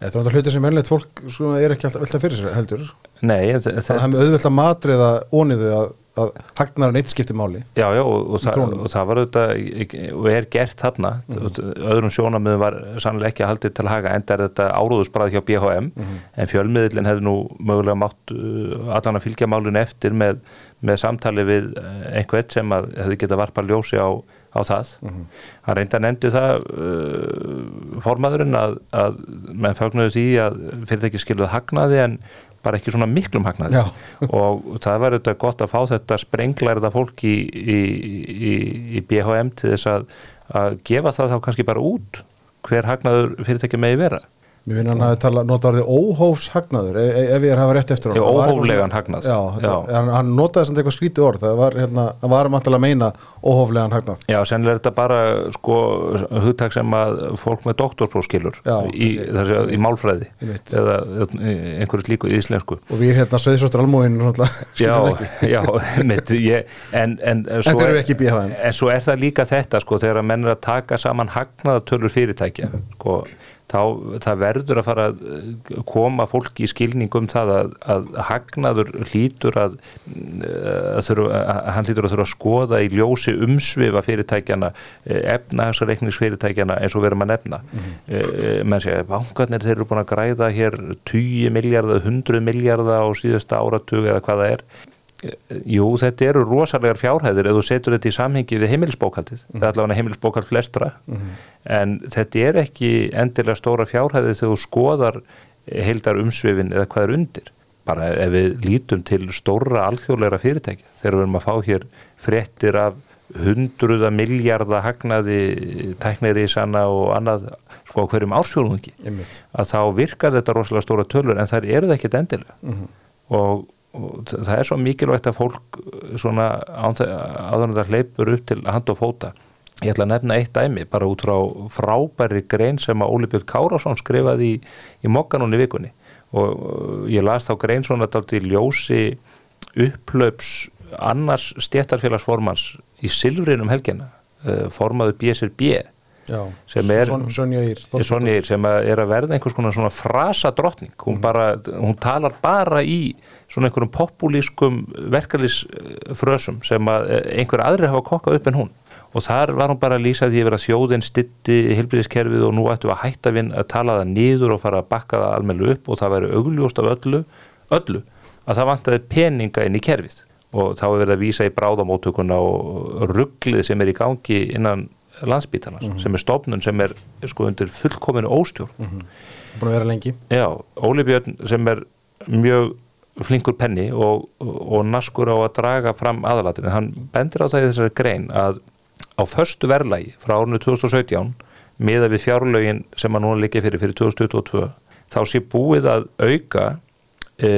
þetta 0.00 0.24
er 0.24 0.36
hlutir 0.36 0.54
sem 0.56 0.66
velnilegt 0.66 0.90
fólk 0.92 1.24
sko, 1.28 1.54
er 1.56 1.76
ekki 1.76 1.88
alltaf 1.88 2.04
veltað 2.04 2.26
fyrir 2.26 2.40
sér 2.40 2.58
heldur. 2.58 2.84
Nei, 3.20 3.40
það, 3.56 3.80
það 3.86 3.96
er 3.96 4.20
auðvitað 4.20 4.50
að 4.50 4.56
matriða 4.58 5.10
óniðu 5.36 5.72
að 5.76 5.88
að 6.18 6.30
hagnar 6.58 6.90
en 6.90 6.98
eitt 7.00 7.10
skipti 7.12 7.34
máli. 7.36 7.60
Já, 7.78 7.86
já, 7.94 8.00
og, 8.02 8.32
og, 8.34 8.42
það, 8.42 8.72
og 8.74 8.90
það 8.92 9.06
var 9.10 9.20
auðvitað 9.20 10.14
og 10.16 10.26
er 10.30 10.48
gert 10.52 10.82
þarna. 10.82 11.12
Mm. 11.28 11.60
öðrum 11.92 12.14
sjónamöðum 12.14 12.62
var 12.62 12.78
sannlega 13.02 13.30
ekki 13.30 13.44
að 13.46 13.52
haldið 13.52 13.74
til 13.76 13.84
að 13.86 13.92
haga 13.92 14.14
enda 14.18 14.36
er 14.36 14.44
þetta 14.46 14.66
áróðusbræð 14.80 15.36
hjá 15.36 15.40
BHM 15.50 15.90
mm. 15.92 16.18
en 16.42 16.50
fjölmiðlinn 16.50 17.10
hefði 17.10 17.26
nú 17.28 17.36
mögulega 17.58 18.00
mátt 18.02 18.34
uh, 18.34 18.90
allan 18.96 19.20
að 19.20 19.26
fylgja 19.28 19.50
málun 19.50 19.80
eftir 19.80 20.16
með, 20.16 20.42
með 20.82 21.00
samtali 21.04 21.46
við 21.46 21.72
uh, 21.78 21.88
einhvern 22.20 22.52
sem 22.52 22.76
að 22.76 22.90
hefði 22.98 23.20
getað 23.24 23.42
varpa 23.44 23.66
ljósi 23.70 24.02
á, 24.02 24.10
á 24.50 24.60
það. 24.66 24.92
Mm. 25.06 25.24
hann 25.66 25.76
reynda 25.78 26.00
nefndi 26.02 26.30
það 26.34 26.64
uh, 26.74 27.98
formaðurinn 28.04 28.56
að, 28.58 28.78
að 28.90 29.18
menn 29.54 29.76
fögnuðu 29.78 30.14
því 30.16 30.24
að 30.44 30.56
fyrirtæki 30.90 31.22
skiluð 31.22 31.52
hagnaði 31.54 32.00
en 32.04 32.16
bara 32.64 32.80
ekki 32.80 32.92
svona 32.92 33.08
miklum 33.08 33.46
hagnaði. 33.48 33.84
Og 34.36 34.80
það 34.82 34.98
var 35.04 35.16
auðvitað 35.16 35.38
gott 35.44 35.62
að 35.64 35.72
fá 35.72 35.80
þetta 35.94 36.18
sprenglæriða 36.20 36.90
fólk 36.92 37.24
í, 37.24 37.36
í, 37.46 37.78
í, 38.50 38.56
í 38.98 39.04
BHM 39.06 39.54
til 39.56 39.72
þess 39.74 39.88
að, 39.94 40.10
að 40.60 40.76
gefa 40.90 41.14
það 41.16 41.32
þá 41.34 41.38
kannski 41.46 41.68
bara 41.70 41.86
út 41.92 42.20
hver 42.66 42.88
hagnaður 42.90 43.32
fyrirtæki 43.46 43.80
megi 43.80 44.02
vera 44.02 44.20
Mér 44.68 44.76
finn 44.76 44.90
hann 44.92 45.00
að 45.00 45.14
tala, 45.22 45.42
nota 45.48 45.70
orðið 45.70 45.86
óhófshagnaður 45.88 46.98
e, 47.00 47.04
e, 47.08 47.20
ef 47.32 47.44
ég 47.46 47.52
er 47.54 47.56
að 47.56 47.62
hafa 47.64 47.74
rétt 47.78 47.92
eftir 47.94 48.12
hann 48.12 48.20
Óhóflegan 48.20 48.92
hagnað. 48.92 49.24
Já, 49.24 49.38
já. 49.64 49.70
Hann, 49.88 50.10
hann 50.12 50.32
notaði 50.36 50.68
samt 50.68 50.80
eitthvað 50.82 50.96
skríti 50.98 51.22
orð. 51.24 51.44
Það 51.46 51.54
var, 51.56 51.76
hérna, 51.80 52.04
var 52.34 52.50
að 52.60 52.76
meina 52.84 53.08
óhóflegan 53.40 53.96
hagnað. 53.96 54.26
Já, 54.28 54.36
sennilega 54.48 54.76
er 54.76 54.82
þetta 54.82 54.92
bara 54.98 55.20
sko, 55.56 55.78
hugtak 56.44 56.76
sem 56.76 56.96
að 56.98 57.22
fólk 57.40 57.64
með 57.64 57.78
doktorpróskilur 57.80 58.60
í, 58.92 59.08
í 59.72 59.80
málfræði 59.80 60.28
eða 60.76 60.98
einhverju 61.80 62.12
líku 62.12 62.28
í 62.28 62.36
íslensku. 62.36 62.78
Og 62.92 63.00
við 63.00 63.16
hérna 63.22 63.40
söðsóttur 63.40 63.84
almóin 63.86 64.20
Já, 64.80 64.92
já 65.54 65.62
mitt, 66.04 66.34
ég, 66.36 66.68
en, 66.96 67.16
en, 67.24 67.46
svo 67.64 67.80
er, 67.86 68.02
en 68.04 68.76
svo 68.76 68.92
er 68.92 69.00
það 69.08 69.24
líka 69.24 69.48
þetta 69.48 69.80
sko, 69.80 70.00
þegar 70.02 70.20
að 70.20 70.28
menn 70.34 70.44
er 70.44 70.54
að 70.54 70.62
taka 70.68 71.00
saman 71.00 71.32
hagnaðatölur 71.32 72.12
fyrirtækja 72.12 72.70
sko 72.98 73.22
þá 73.70 73.82
það 74.24 74.40
verður 74.40 74.80
að 74.80 74.86
fara 74.88 75.06
að 75.10 75.82
koma 75.88 76.26
fólki 76.30 76.66
í 76.66 76.70
skilningum 76.70 77.28
það 77.30 77.52
að, 77.54 77.72
að 77.94 78.08
hagnaður 78.30 78.92
hlýtur 79.10 79.58
að, 79.60 79.76
að, 80.10 81.00
þurfa, 81.06 81.40
að 81.40 81.70
hann 81.76 81.88
hlýtur 81.88 82.08
að 82.08 82.14
þurfa 82.14 82.26
að 82.26 82.32
skoða 82.34 82.82
í 82.82 82.90
ljósi 82.94 83.36
umsvifa 83.46 84.04
fyrirtækjana 84.06 84.72
efnahagsreikningsfyrirtækjana 85.36 86.80
eins 86.82 86.96
og 86.98 87.06
verðum 87.06 87.26
að 87.26 87.32
nefna 87.34 87.62
mm 87.62 87.82
-hmm. 87.82 88.70
menn 88.70 88.84
segja, 88.84 89.06
bankarnir 89.08 89.64
þeir 89.64 89.76
eru 89.76 89.88
búin 89.90 90.04
að 90.04 90.10
græða 90.14 90.50
hér 90.54 90.78
20 91.10 91.54
miljardar, 91.54 92.02
100 92.04 92.40
miljardar 92.44 93.06
á 93.06 93.08
síðasta 93.14 93.60
áratug 93.60 94.06
eða 94.06 94.24
hvaða 94.24 94.50
er 94.56 94.64
Jú, 95.20 95.86
þetta 96.00 96.28
eru 96.30 96.42
rosalega 96.48 96.96
fjárhæðir 96.96 97.50
ef 97.50 97.56
þú 97.58 97.62
setur 97.66 97.96
þetta 97.96 98.08
í 98.08 98.16
samhengi 98.16 98.58
við 98.62 98.70
heimilisbókaldið 98.72 99.42
mm. 99.42 99.60
er 99.60 99.66
allavega 99.68 99.98
heimilisbókald 99.98 100.48
flestra 100.48 100.94
mm. 101.04 101.30
en 101.76 101.96
þetta 102.14 102.44
er 102.48 102.58
ekki 102.62 102.90
endilega 103.12 103.58
stóra 103.58 103.84
fjárhæðir 103.90 104.38
þegar 104.38 104.54
þú 104.54 104.60
skoðar 104.62 105.18
heildar 105.68 106.20
umsvefin 106.22 106.72
eða 106.72 106.88
hvað 106.94 107.04
er 107.04 107.12
undir 107.18 107.50
bara 107.88 108.08
ef 108.24 108.32
við 108.32 108.64
lítum 108.64 109.02
til 109.10 109.26
stóra 109.36 109.84
alþjóðleira 109.90 110.40
fyrirtækja 110.40 110.88
þegar 111.02 111.16
við 111.16 111.24
erum 111.24 111.38
að 111.40 111.46
fá 111.46 111.54
hér 111.68 111.86
frettir 112.20 112.78
af 112.80 112.96
hundruða 113.40 114.10
miljardar 114.14 114.86
hagnaði 114.86 115.40
tæknir 116.02 116.40
í 116.40 116.46
sanna 116.50 116.86
og 116.90 117.12
annað 117.14 117.50
sko 117.90 118.06
hverjum 118.10 118.34
ársfjórungi 118.38 118.94
að 119.04 119.68
þá 119.70 119.80
virkar 119.98 120.34
þetta 120.34 120.56
rosalega 120.56 120.86
stóra 120.86 121.06
tölur 121.06 121.38
en 121.38 121.50
það 121.50 121.68
eru 121.68 121.90
það 121.90 121.96
ekkit 121.98 122.18
endilega 122.20 122.56
mm. 122.64 122.88
og 123.38 123.68
og 123.96 124.26
það 124.30 124.56
er 124.56 124.68
svo 124.68 124.78
mikilvægt 124.80 125.28
að 125.30 125.38
fólk 125.38 125.78
svona 126.20 126.48
áður 126.70 127.68
en 127.68 127.78
það 127.78 127.92
hleypur 127.92 128.34
upp 128.36 128.44
til 128.50 128.60
hand 128.66 128.92
og 128.92 129.00
fóta. 129.00 129.32
Ég 129.80 129.94
ætla 129.94 130.04
að 130.04 130.12
nefna 130.12 130.36
eitt 130.36 130.52
dæmi 130.54 130.84
bara 130.90 131.08
út 131.08 131.24
frá 131.24 131.36
frábæri 131.72 132.44
grein 132.48 132.78
sem 132.78 133.00
að 133.00 133.14
Óli 133.14 133.30
Björn 133.32 133.48
Kárásson 133.48 133.96
skrifaði 133.98 134.50
í, 134.54 134.58
í 135.00 135.10
mokkanunni 135.10 135.60
vikunni. 135.60 135.94
Og 136.36 137.08
ég 137.10 137.24
las 137.26 137.48
þá 137.48 137.56
grein 137.62 137.86
svona 137.86 138.06
dalt 138.12 138.34
í 138.36 138.42
ljósi 138.44 139.16
upplöps 139.74 140.68
annars 140.98 141.50
stjættarfélagsformans 141.62 142.74
í 143.04 143.10
Silvrinum 143.12 143.70
helgina 143.70 144.10
eh, 144.44 144.66
formaðu 144.72 145.16
BSRB 145.20 145.72
Já, 146.30 146.42
sem 146.70 146.90
er 146.94 147.10
Sonja 147.32 147.62
Ír 148.36 148.46
sem 148.46 148.66
er 148.68 149.02
að 149.02 149.10
verða 149.10 149.34
einhvers 149.34 149.56
konar 149.56 149.74
svona 149.74 149.90
frasa 149.94 150.52
drottning 150.54 150.92
hún, 151.00 151.16
mm. 151.18 151.22
bara, 151.24 151.46
hún 151.80 151.96
talar 151.98 152.36
bara 152.42 152.82
í 152.84 153.14
svona 153.50 153.68
einhverjum 153.68 153.92
populískum 153.94 154.84
verkefnisfrösum 155.14 156.60
sem 156.66 156.92
að 156.92 157.10
eh, 157.10 157.24
einhver 157.40 157.64
aðri 157.64 157.90
hafa 157.90 158.04
kokkað 158.12 158.38
upp 158.38 158.50
en 158.50 158.60
hún 158.60 158.70
og 159.10 159.24
þar 159.26 159.52
var 159.58 159.72
hún 159.72 159.80
bara 159.82 159.98
að 159.98 160.06
lýsa 160.06 160.28
því 160.30 160.42
að 160.42 160.48
vera 160.48 160.62
þjóðin 160.62 161.02
stitti 161.02 161.58
hilbriðiskerfið 161.74 162.46
og 162.46 162.54
nú 162.54 162.68
ættu 162.70 162.92
að 162.92 163.00
hætta 163.02 163.32
við 163.34 163.50
að 163.58 163.68
tala 163.72 163.98
það 163.98 164.12
niður 164.12 164.54
og 164.54 164.62
fara 164.62 164.82
að 164.82 164.90
bakka 164.92 165.18
það 165.18 165.34
almenna 165.38 165.72
upp 165.74 165.90
og 165.90 165.98
það 165.98 166.14
væri 166.14 166.32
augljóst 166.38 166.78
af 166.78 166.90
öllu, 166.94 167.22
öllu 167.74 168.02
að 168.46 168.60
það 168.60 168.70
vantaði 168.70 169.02
peninga 169.10 169.66
inn 169.66 169.78
í 169.78 169.82
kerfið 169.82 170.22
og 170.50 170.78
þá 170.78 170.86
er 170.86 170.96
verið 171.02 171.14
að 171.14 171.24
vísa 171.24 171.46
í 171.46 171.52
bráðamótökuna 171.54 172.38
og 172.42 173.04
rugglið 173.10 173.64
sem 173.66 173.82
er 173.82 173.90
í 173.90 173.96
gangi 173.98 174.40
innan 174.54 174.88
landsbítalans 175.20 175.84
mm 175.84 175.92
-hmm. 175.92 176.02
sem 176.02 176.14
er 176.14 176.18
stofnun 176.18 176.62
sem 176.62 176.80
er 176.80 176.94
sko 177.26 177.46
undir 177.46 177.68
fullkominu 177.68 178.28
óstjórn 178.28 178.70
mm 178.78 178.86
-hmm. 178.86 179.04
Búin 179.60 179.68
að 179.68 179.74
vera 179.74 179.84
lengi 179.84 180.14
Já, 180.30 180.62
Óli 180.76 181.02
Björn 181.04 181.46
sem 181.46 181.68
er 181.68 181.82
mjög 182.26 182.74
flinkur 183.26 183.56
penni 183.58 183.88
og, 183.92 184.28
og 184.40 184.84
naskur 184.88 185.30
á 185.30 185.36
að 185.36 185.54
draga 185.58 185.94
fram 185.96 186.24
aðalatin 186.28 186.70
hann 186.72 186.90
bendir 187.12 187.44
á 187.44 187.50
það 187.52 187.62
í 187.62 187.68
þessari 187.68 187.94
grein 188.00 188.26
að 188.32 188.60
á 189.16 189.22
förstu 189.28 189.70
verðlægi 189.70 190.14
frá 190.22 190.36
árunni 190.38 190.60
2017 190.62 191.32
miða 191.80 192.10
við 192.12 192.24
fjárlögin 192.26 192.84
sem 192.96 193.16
að 193.16 193.24
núna 193.24 193.44
líka 193.44 193.62
fyrir 193.64 193.82
fyrir 193.82 193.96
2022 194.00 194.68
þá 195.10 195.20
sé 195.26 195.40
búið 195.52 195.88
að 195.90 196.06
auka 196.20 196.66
e, 197.40 197.50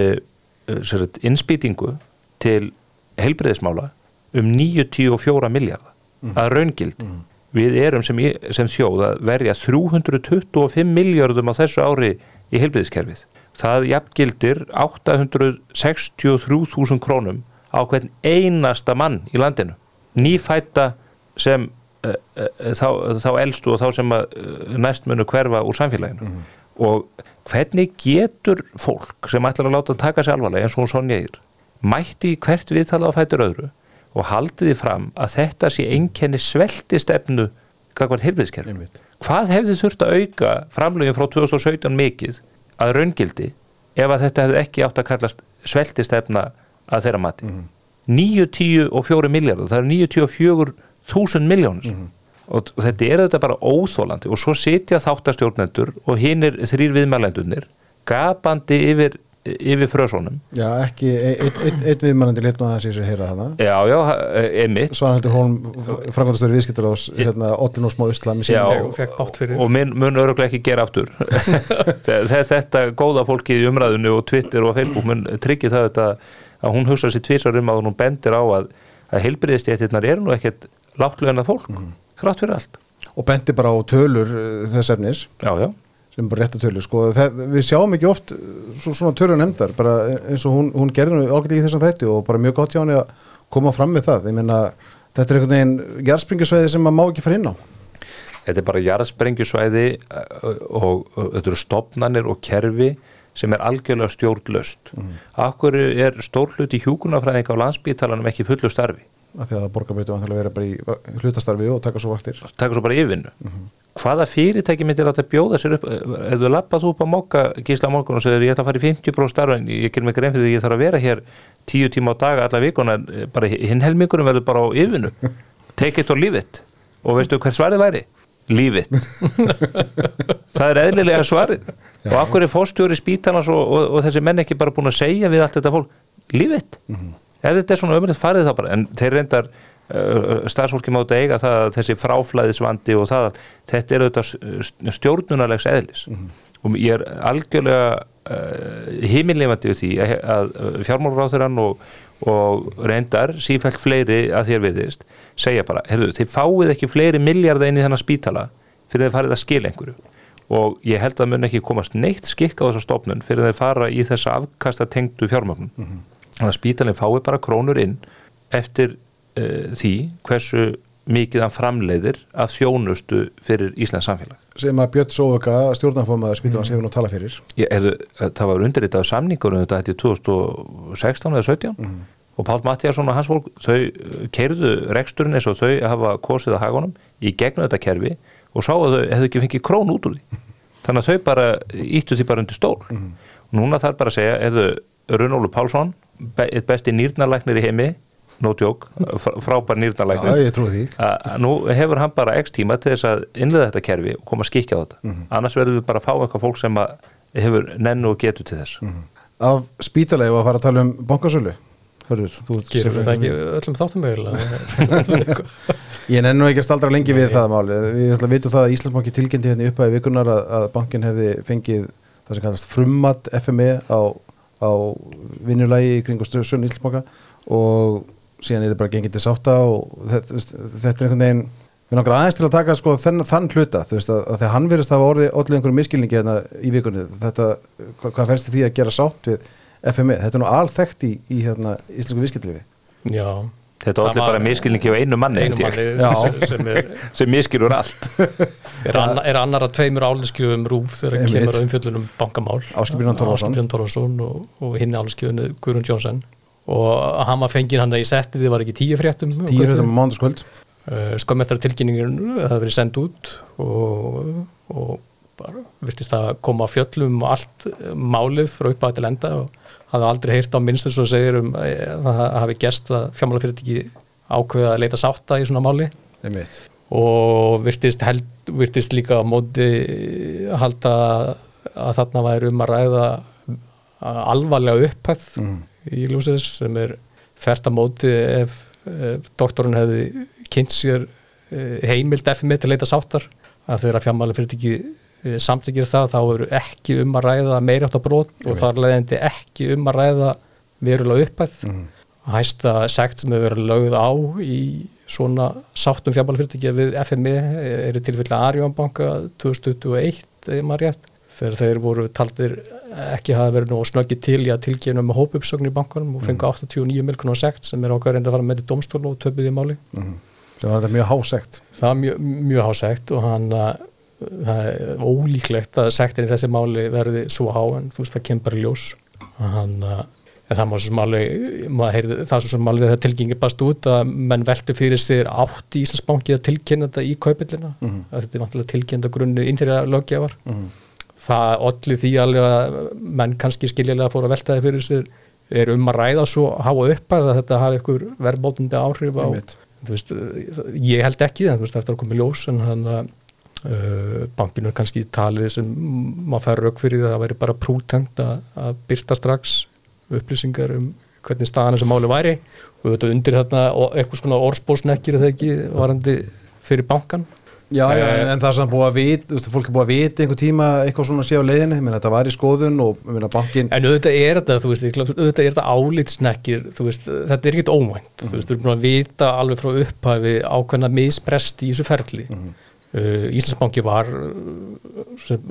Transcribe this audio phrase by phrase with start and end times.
[0.71, 0.79] e
[1.27, 1.97] innspýtingu
[2.43, 2.73] til
[3.21, 3.91] helbriðismála
[4.39, 6.35] um 94 miljardar mm.
[6.39, 7.21] að raungild mm
[7.57, 8.19] við erum sem,
[8.55, 12.13] sem sjóð að verja 325 miljardum á þessu ári
[12.53, 13.27] í heilbíðiskerfið.
[13.59, 17.39] Það jafngildir 863.000 krónum
[17.73, 19.73] á hvern einasta mann í landinu.
[20.17, 20.93] Nýfætta
[21.41, 21.71] sem
[22.05, 22.89] uh, uh, þá,
[23.21, 24.23] þá eldstu og þá sem uh,
[24.77, 26.21] næst munu hverfa úr samfélaginu.
[26.21, 26.43] Mm -hmm.
[26.83, 26.97] Og
[27.45, 31.19] hvernig getur fólk sem ætlar að láta að taka sér alvarlega eins og hún Sonja
[31.21, 31.35] Ír
[31.83, 33.71] mætti hvert viðtala á fættur öðru
[34.15, 37.49] og haldiði fram að þetta sé einkenni svelti stefnu.
[39.23, 42.41] Hvað hefði þurft að auka framlögin frá 2017 mikið
[42.79, 43.53] að raungildi
[43.97, 46.51] ef að þetta hefði ekki átt að kallast svelti stefna
[46.89, 47.47] að þeirra mati?
[47.47, 47.69] Mm -hmm.
[48.07, 50.73] 9, 10 og 4 miljardar, það eru 94
[51.09, 51.95] þúsund miljónir
[52.49, 57.69] og, og þetta er þetta bara óþólandi og svo sitja þáttastjórnendur og hinnir þrýr viðmælendurnir
[58.09, 62.93] gapandi yfir, yfir frösónum Já, ekki, einn ein, ein viðmannandi lit nú að það sé
[62.95, 63.97] sér heyra hana já, já,
[64.63, 64.95] einmitt.
[64.95, 65.57] Svanhildur Hólm,
[66.15, 68.61] framkvæmstöður viðskiptar ás hérna, Ollin og smá Íslam Já.
[68.85, 69.59] og fekk bátt fyrir.
[69.59, 71.11] og mun, mun öruglega ekki gera aftur.
[72.07, 76.07] Þe- þetta góða fólki í umræðinu og Twitter og Facebook mun tryggja það þetta,
[76.63, 78.71] að hún hugsa sér tvisar um að hún bendir á að,
[79.11, 80.69] að heilbriðistjættirnar eru nú ekkert
[81.03, 81.67] láttlöðina fólk,
[82.23, 82.79] þrátt fyrir allt.
[83.19, 85.25] Og bendi bara á tölur uh, þess efnis.
[85.43, 85.69] Já, já,
[86.13, 87.07] sem bara rétta tölur sko.
[87.17, 88.41] það, við sjáum ekki oft uh,
[88.77, 89.73] svo, svona tölur nefndar.
[89.77, 92.83] Bara eins og hún, hún gerði ágætlega í þessum þætti og bara mjög gott hjá
[92.83, 93.15] henni að
[93.53, 94.29] koma fram með það.
[94.31, 94.59] Ég meina
[95.17, 97.55] þetta er einhvern veginn jarðspringisveiði sem maður má ekki fara inn á.
[98.43, 102.93] Þetta er bara jarðsprengjusvæði og, og, og þetta eru stopnanir og kerfi
[103.39, 105.13] sem er algjörlega stjórnlöst mm.
[105.41, 109.07] Akkur er stór hluti hjúkunarfræðinga á landsbítalanum ekki fullu starfi?
[109.39, 112.43] Af því að borgarbeitu vantilega vera bara í hlutastarfi og taka svo vaktir.
[112.61, 113.33] Taka svo bara yfirvinnu
[114.01, 115.85] hvaða fyrirtæki myndir láta bjóða sér upp?
[115.87, 118.81] Ef þú lappað þú upp á móka gísla morgun og segir ég ætla að fara
[118.81, 121.23] í 50% starf en ég ger mig grein fyrir því ég þarf að vera hér
[121.69, 122.97] tíu tíma á daga alla vikuna
[123.35, 125.13] bara hinn helmingurum verður bara á yfirvinnu.
[125.77, 126.63] Take it or leave it.
[127.05, 128.05] Og veistu hver svarið væri?
[128.49, 128.89] leave it.
[130.57, 131.67] Það er eðlilega svarið.
[132.11, 135.31] Og akkur er fórstjóri spítalans og, og, og þessi menn ekki bara búin að segja
[135.33, 135.93] við allt þetta fólk?
[136.35, 136.79] Leave it.
[137.43, 138.73] Ef þetta er svona ömrið farið þá bara.
[138.75, 139.51] En þeir reyndar
[140.53, 146.07] starfsfólki mátu eiga það að þessi fráflæðisvandi og það að þetta er auðvitað stjórnunarlegs eðlis.
[146.63, 147.91] Og ég er algjörlega
[148.31, 151.83] uh, heimilifandi við því að, að fjármálráþurann og,
[152.31, 157.69] og reyndar sífælt fleiri að þér viðist segja bara, heyrðu, þið fáið ekki fleiri milljarða
[157.69, 158.49] inn í þennan spítala
[158.93, 159.99] fyrir þið farið að skila einhverju.
[160.53, 163.89] Og ég held að mun ekki komast neitt skikk á þessa stofnun fyrir þið fara
[163.91, 165.73] í þessa afkasta tengdu fjármögnun
[166.43, 167.97] þannig að spítalinn fái bara krónur inn
[168.53, 168.97] eftir
[169.39, 169.95] uh, því
[170.29, 170.73] hversu
[171.11, 174.39] mikið hann framleiðir af þjónustu fyrir Íslands samfélag.
[174.61, 177.39] Sem að Björn Sóvöka, stjórnarformaður spítalans hefur nú tala fyrir.
[177.59, 181.89] Ég, hefðu, það var undirritað samningur um þetta hætti 2016 eða 17
[182.39, 186.63] og Pál Mattiasson og hans fólk þau keirðu reksturinn eins og þau hafa kosið að
[186.65, 188.15] hagunum í gegnum þetta kerfi
[188.53, 190.41] og sá að þau hefðu ekki fengið krón út úr því.
[190.87, 191.49] Þannig að þau bara
[191.83, 192.79] íttu því bara undir stól.
[192.89, 194.71] Og núna þarf bara að segja hefðu
[195.13, 195.93] Runólu Pálsson
[196.39, 197.89] eitt besti nýrnalæknir í heimi
[198.43, 198.89] no joke,
[199.23, 200.83] fr- frábær Já, nýrnalæknir ég trúi því.
[201.43, 204.51] Nú hefur hann bara x tíma til þess að innlega þetta kerfi og koma að
[204.53, 205.17] skikja á þetta.
[205.39, 206.95] Annars verðum við bara að fá eitthvað fólk sem að
[207.43, 208.79] hefur nennu og getur til þess.
[209.43, 211.55] Af spítalegi og að fara að tala um bankasölu.
[212.09, 213.29] Hörður, þú gerum við það ekki
[213.59, 215.37] öllum þáttum eiginlega?
[216.13, 217.77] Ég nennu ekki að staldra lengi við það máli.
[217.95, 221.07] Við ætla að vitum það að Íslandsbanki tilkynnti hérna í upphæði vikunar að, að bankin
[221.07, 221.85] hefði fengið
[222.27, 224.01] það sem kallast frummat FME á,
[224.67, 224.71] á
[225.47, 227.05] vinnulagi í kringu stöðsön Íslandsbanka
[227.55, 228.03] og
[228.43, 230.43] síðan er þetta bara gengið til sátta og þetta,
[230.83, 231.43] þetta er einhvern veginn
[231.93, 234.55] við náttúrulega aðeins til að taka sko þenn, þann hluta þú veist að, að þegar
[234.57, 237.09] hann verðist hafa orðið allir einhverjum miskilningi hérna í vikunni.
[237.21, 237.49] Þetta,
[238.01, 239.51] hvað, hvað færst því að gera sátt við
[239.93, 242.63] FME, þetta er nú alþekkt í, í hérna, íslensku viskildlifi
[243.13, 243.29] já.
[243.83, 247.75] Þetta Það allir bara miskilningi á einu manni einu manni sem, sem er, sem miskilur
[247.75, 248.07] allt.
[248.83, 252.57] Er, anna, er annar að tveimur álinskjöfum rúf þegar kemur að umfjöllunum bankamál.
[252.99, 256.19] Björn Torfason og, og hinn álinskjöfunu Guðrún Jónsson
[256.71, 259.97] og hann var fengið hann í settið þið var ekki tíu fréttum tíu hlutum á
[259.99, 265.01] mándaskvöld uh, skömm eftir að tilkynningin það verið sendt út og, og
[265.43, 269.55] bara virtist að koma að fjöllum og allt eh, málið frá uppáð til enda og
[269.93, 273.09] hafði aldrei heyrt á minnst eins og segir um eh, að það hafi gest að
[273.19, 273.79] fjármálafyrirtæki
[274.33, 275.89] ákveða að leita sátta í svona máli.
[276.93, 279.67] Og virtist, held, virtist líka á móti
[280.61, 280.95] halda
[281.73, 283.05] að þarna væri um að ræða
[284.03, 285.27] alvarlega upphæð
[285.91, 286.97] í ljósið sem er
[287.43, 291.07] fært að móti ef, ef doktorinn hefði kynnt sér
[291.51, 293.27] eh, heimild FMI til að leita sáttar
[293.71, 294.75] að þeirra fjármáli fyrir ekki
[295.43, 299.21] samtíkir það þá eru ekki um að ræða meira átt að brot og þar leðandi
[299.23, 300.31] ekki um að ræða
[300.83, 301.61] verulega upphæð.
[302.33, 304.11] Hæsta sekt sem hefur verið lögð á
[304.43, 304.59] í
[305.11, 309.09] svona sáttum fjármálafyrirtækja við FMI er í tilfelli Arjónbanka
[309.43, 312.57] 2021 eða maður rétt þegar þeir voru taldir
[313.13, 316.49] ekki hafa verið nógu snöggið til í að tilkynna með hópuppsögn í bankanum og fengu
[316.49, 319.55] 89 miljonar sekt sem er okkar reynda að fara með til domstól og töpuð í
[319.55, 319.79] máli.
[319.93, 323.87] Það var þetta mjög hásegt það er mjög, mjög hásegt og hann að
[324.23, 328.27] það er ólíklegt að sektin í þessi máli verði svo há en þú veist það
[328.29, 328.85] kemur ljós.
[329.41, 330.05] Hann að
[330.53, 334.45] en það má svo heyrði það svo sem alveg þegar tilkynningi bast út að menn
[334.47, 337.73] veltu fyrir sér átt í Íslandsbanki að tilkynna þetta í kaupillina.
[337.81, 338.01] Mm.
[338.11, 340.67] þetta er vantilega tilkynna grunni innfyrir lögjafar mm.
[341.23, 342.79] Það olli því alveg að
[343.21, 345.11] menn kannski skiljilega fóru að velta það fyrir sér.
[345.53, 349.27] Er um að ræða svo háa upp að þetta hafi ykkur verðbótundi áhrif á
[349.91, 350.13] veist,
[350.79, 353.11] ég held ekki þú veist, eftir að koma í ljós en hann að
[353.67, 355.69] uh, bankinu er kannski talið sem
[356.23, 359.57] maður fær rauk fyrir það að væri bara prútengt að, að byrta strax
[360.13, 360.93] upplýsingar um
[361.27, 362.37] hvernig staðan þessu máli væri.
[362.83, 366.17] Og þetta undir þarna eitthvað svona orðspósnekkir eða ekki varandi
[366.63, 367.27] fyrir bankan
[367.73, 369.93] Já, já, en, Eh, en það er samt búið að vita, fólk er búið að
[369.93, 373.17] vita einhver tíma eitthvað svona sé á leiðinni, menn þetta var í skoðun og ég
[373.17, 377.49] meina bankin, En auðvitað er þetta, þú veist, auðvitað er þetta álitsnekkir, þú veist, þetta
[377.49, 381.65] er ekkert óvænt, þú veist, þú erum búin að vita alveg frá upphæfi ákveðna misbrest
[381.65, 382.29] í þessu ferli.
[382.31, 384.09] uh, Íslandsbanki var,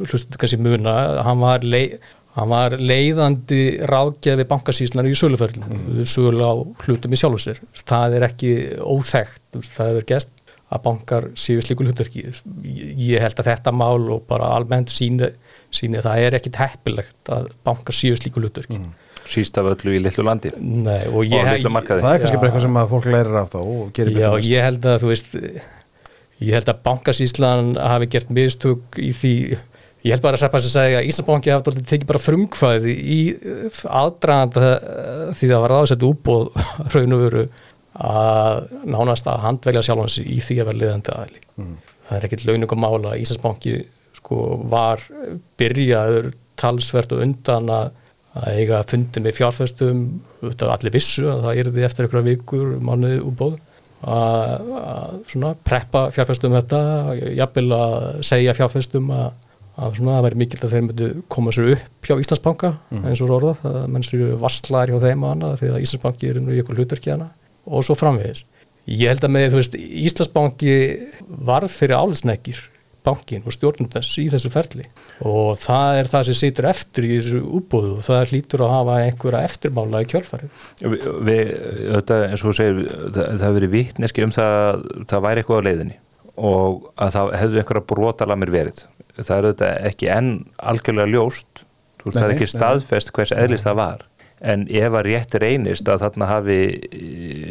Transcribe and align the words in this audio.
hlustu 0.05 0.37
kannski 0.37 0.61
muna, 0.61 0.97
hann 1.25 1.41
var, 1.41 1.65
lei, 1.65 1.97
hann 2.37 2.51
var 2.51 2.77
leiðandi 2.77 3.63
ráðgjafi 3.89 4.45
bankasíslan 4.47 5.09
í 5.09 5.15
söluferlinu, 5.17 5.67
mm. 5.67 6.03
sölu 6.05 6.45
á 6.45 6.53
hlutum 6.85 7.11
í 7.11 7.19
sjálfu 7.19 7.41
sér. 7.49 7.63
Það 7.81 8.19
er 8.19 8.27
ekki 8.29 8.53
veist, 8.85 9.73
það 9.73 9.91
hefur 9.91 10.07
gæst 10.13 10.37
að 10.71 10.83
bankar 10.85 11.27
séu 11.35 11.61
slíku 11.63 11.83
hlutverki. 11.83 12.23
Ég 12.63 13.19
held 13.23 13.39
að 13.41 13.49
þetta 13.51 13.73
mál 13.75 14.07
og 14.15 14.23
bara 14.29 14.53
almennt 14.55 14.91
síni, 14.93 15.27
síni 15.73 15.99
að 15.99 16.07
það 16.07 16.25
er 16.27 16.37
ekkit 16.39 16.59
heppilegt 16.61 17.31
að 17.35 17.49
bankar 17.67 17.97
séu 17.97 18.15
slíku 18.19 18.43
hlutverki. 18.43 18.79
síst 19.31 19.57
af 19.61 19.67
öllu 19.69 19.93
í 19.95 19.99
litlu 20.01 20.23
landi 20.25 20.49
Nei, 20.57 21.03
og 21.07 21.19
og 21.21 21.27
ég, 21.29 21.45
litlu 21.45 21.69
markaði 21.71 22.01
það 22.01 22.15
er 22.15 22.23
kannski 22.23 22.39
bara 22.41 22.49
eitthvað 22.49 22.63
sem 22.65 22.79
að 22.81 22.87
fólk 22.89 23.05
lærir 23.13 23.35
af 23.37 23.51
þá 23.53 23.59
og 23.61 23.91
gerir 23.93 24.15
betur 24.15 24.33
næst. 24.39 24.49
ég 24.49 24.65
held 24.65 24.87
að 24.89 24.95
þú 25.03 25.11
veist 25.11 25.35
ég 26.41 26.55
held 26.57 26.71
að 26.73 26.79
bankasíslan 26.87 27.69
hafi 27.77 28.07
gert 28.15 28.31
mistök 28.33 28.97
í 28.97 29.11
því 29.13 29.33
ég 30.01 30.15
held 30.15 30.23
bara 30.25 30.39
að 30.39 30.41
Seppast 30.41 30.71
að 30.71 30.73
segja 30.73 30.99
að 31.03 31.09
Íslandsbanki 31.11 31.53
hafi 31.53 31.67
dálítið 31.67 31.89
tekið 31.91 32.09
bara 32.09 32.23
frumkvæði 32.25 32.95
í 32.97 33.19
aðdraðanda 34.01 34.71
því 35.37 35.51
það 35.53 35.63
var 35.67 35.75
aðsett 35.77 36.07
útbóð 36.09 36.49
raun 36.95 37.15
og 37.17 37.23
veru 37.27 37.45
að 37.93 38.61
nánast 38.87 39.27
að 39.27 39.41
handvelja 39.45 39.83
sjálfan 39.83 40.13
sig 40.13 40.29
í 40.31 40.37
því 40.43 40.59
að 40.61 40.69
vera 40.69 40.81
liðandi 40.81 41.15
aðli 41.15 41.41
það 42.07 42.17
er 42.17 42.27
ekkit 42.27 42.45
launungum 42.47 42.79
mála 42.83 43.13
að 43.13 43.23
Íslandsbanki 43.25 43.73
sko 44.19 44.37
var 44.71 45.03
byrjaður 45.59 46.31
talsvert 46.61 47.11
og 47.15 47.25
undan 47.25 47.71
að 47.71 47.89
að 48.37 48.61
eiga 48.61 48.79
fundi 48.87 49.23
með 49.23 49.37
fjárfæstum 49.41 50.03
allir 50.41 50.93
vissu 50.93 51.27
að 51.27 51.45
það 51.45 51.61
yrði 51.63 51.85
eftir 51.87 52.07
einhverja 52.07 52.27
vikur, 52.29 52.73
mánuði 52.79 53.19
útbóð 53.27 53.57
að, 54.07 54.69
að 54.81 55.17
svona 55.33 55.53
preppa 55.67 56.05
fjárfæstum 56.15 56.55
þetta, 56.55 56.81
jafnvel 57.37 57.67
að 57.75 57.97
segja 58.27 58.55
fjárfæstum 58.57 59.11
að, 59.17 59.27
að 59.75 59.99
svona 59.99 60.15
það 60.15 60.25
væri 60.27 60.41
mikill 60.41 60.61
að 60.61 60.75
þeir 60.75 60.87
myndu 60.87 61.11
koma 61.35 61.55
sér 61.55 61.73
upp 61.75 62.07
hjá 62.07 62.15
Íslandsbanka 62.23 62.71
eins 63.01 63.23
og 63.25 63.35
orða, 63.35 63.53
það 63.65 63.83
menn 63.91 64.07
sér 64.07 64.33
vasslar 64.39 64.93
hjá 64.93 64.99
þeim 65.03 65.27
og 65.27 65.35
annað 65.35 65.59
því 65.61 65.73
að 65.73 65.85
Íslandsbanki 65.87 66.31
er 66.31 66.41
nú 66.41 66.55
í 66.55 66.63
ykkur 66.63 66.79
hlutverki 66.79 67.13
hana 67.13 67.29
og 67.65 67.85
svo 67.85 67.97
framvegis. 67.99 68.45
Ég 68.89 69.11
held 69.11 69.25
að 69.25 69.33
með, 69.35 69.47
þú 69.53 69.59
veist, 69.59 69.77
Íslandsbanki 69.77 70.75
varð 71.47 71.73
fyrir 71.73 71.99
álsnekkir 71.99 72.61
bankin 73.05 73.45
og 73.45 73.53
stjórnum 73.55 73.89
þess 73.89 74.17
í 74.21 74.27
þessu 74.29 74.51
ferli. 74.53 74.85
Og 75.25 75.57
það 75.61 75.99
er 76.01 76.09
það 76.11 76.27
sem 76.27 76.37
situr 76.37 76.67
eftir 76.69 77.07
í 77.07 77.15
þessu 77.15 77.41
útbúðu 77.59 77.95
og 77.97 78.05
það 78.05 78.33
hlýtur 78.33 78.65
að 78.65 78.73
hafa 78.75 78.97
einhverja 79.05 79.41
eftirmála 79.49 80.03
í 80.03 80.09
kjölfarið. 80.11 80.59
við, 80.83 81.07
við, 81.29 81.51
þetta, 81.95 82.19
eins 82.27 82.43
og 82.43 82.51
þú 82.51 82.55
segir 82.59 82.79
það, 82.83 83.23
það 83.23 83.45
hefur 83.47 83.57
verið 83.57 83.73
vittneski 83.77 84.25
um 84.25 84.35
það 84.37 84.85
það 85.13 85.25
væri 85.27 85.43
eitthvað 85.43 85.61
á 85.61 85.67
leiðinni 85.69 85.97
og 86.51 86.85
að 86.95 87.15
það 87.17 87.33
hefðu 87.41 87.61
einhverja 87.61 87.87
brotalamir 87.93 88.53
verið. 88.53 88.85
Það 89.17 89.35
er 89.37 89.49
þetta 89.49 89.73
ekki 89.91 90.13
enn 90.13 90.31
algjörlega 90.71 91.13
ljóst 91.15 91.65
þú 92.01 92.09
veist, 92.09 92.17
það 92.17 92.27
er 92.27 92.35
ekki 92.35 92.49
staðfest 92.49 93.13
hvers 93.15 93.33
eðlis 93.35 93.65
það 93.65 93.81
var 93.81 94.05
en 94.41 94.65
ef 94.69 94.95
að 94.97 95.05
rétt 95.05 95.35
reynist 95.41 95.89
að 95.89 96.05
þarna 96.05 96.29
hafi 96.29 96.59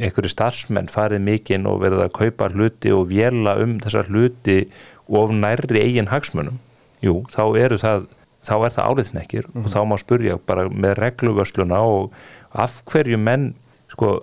einhverju 0.02 0.32
starfsmenn 0.32 0.90
farið 0.90 1.22
mikinn 1.26 1.68
og 1.70 1.84
verið 1.84 2.04
að 2.06 2.16
kaupa 2.18 2.50
hluti 2.50 2.90
og 2.94 3.08
vjela 3.12 3.56
um 3.62 3.78
þessar 3.82 4.10
hluti 4.10 4.64
of 5.06 5.30
nærri 5.34 5.84
eigin 5.84 6.10
hagsmunum 6.10 6.58
jú, 7.04 7.22
þá 7.30 7.44
eru 7.60 7.78
það 7.80 8.08
þá 8.46 8.54
er 8.56 8.74
það 8.74 8.90
áliðsnekkir 8.90 9.48
og 9.52 9.70
þá 9.72 9.80
má 9.86 9.96
spurja 10.00 10.38
bara 10.48 10.68
með 10.72 10.96
regluvörsluna 11.02 11.80
og 11.86 12.14
af 12.56 12.80
hverju 12.90 13.18
menn 13.20 13.50
sko, 13.92 14.16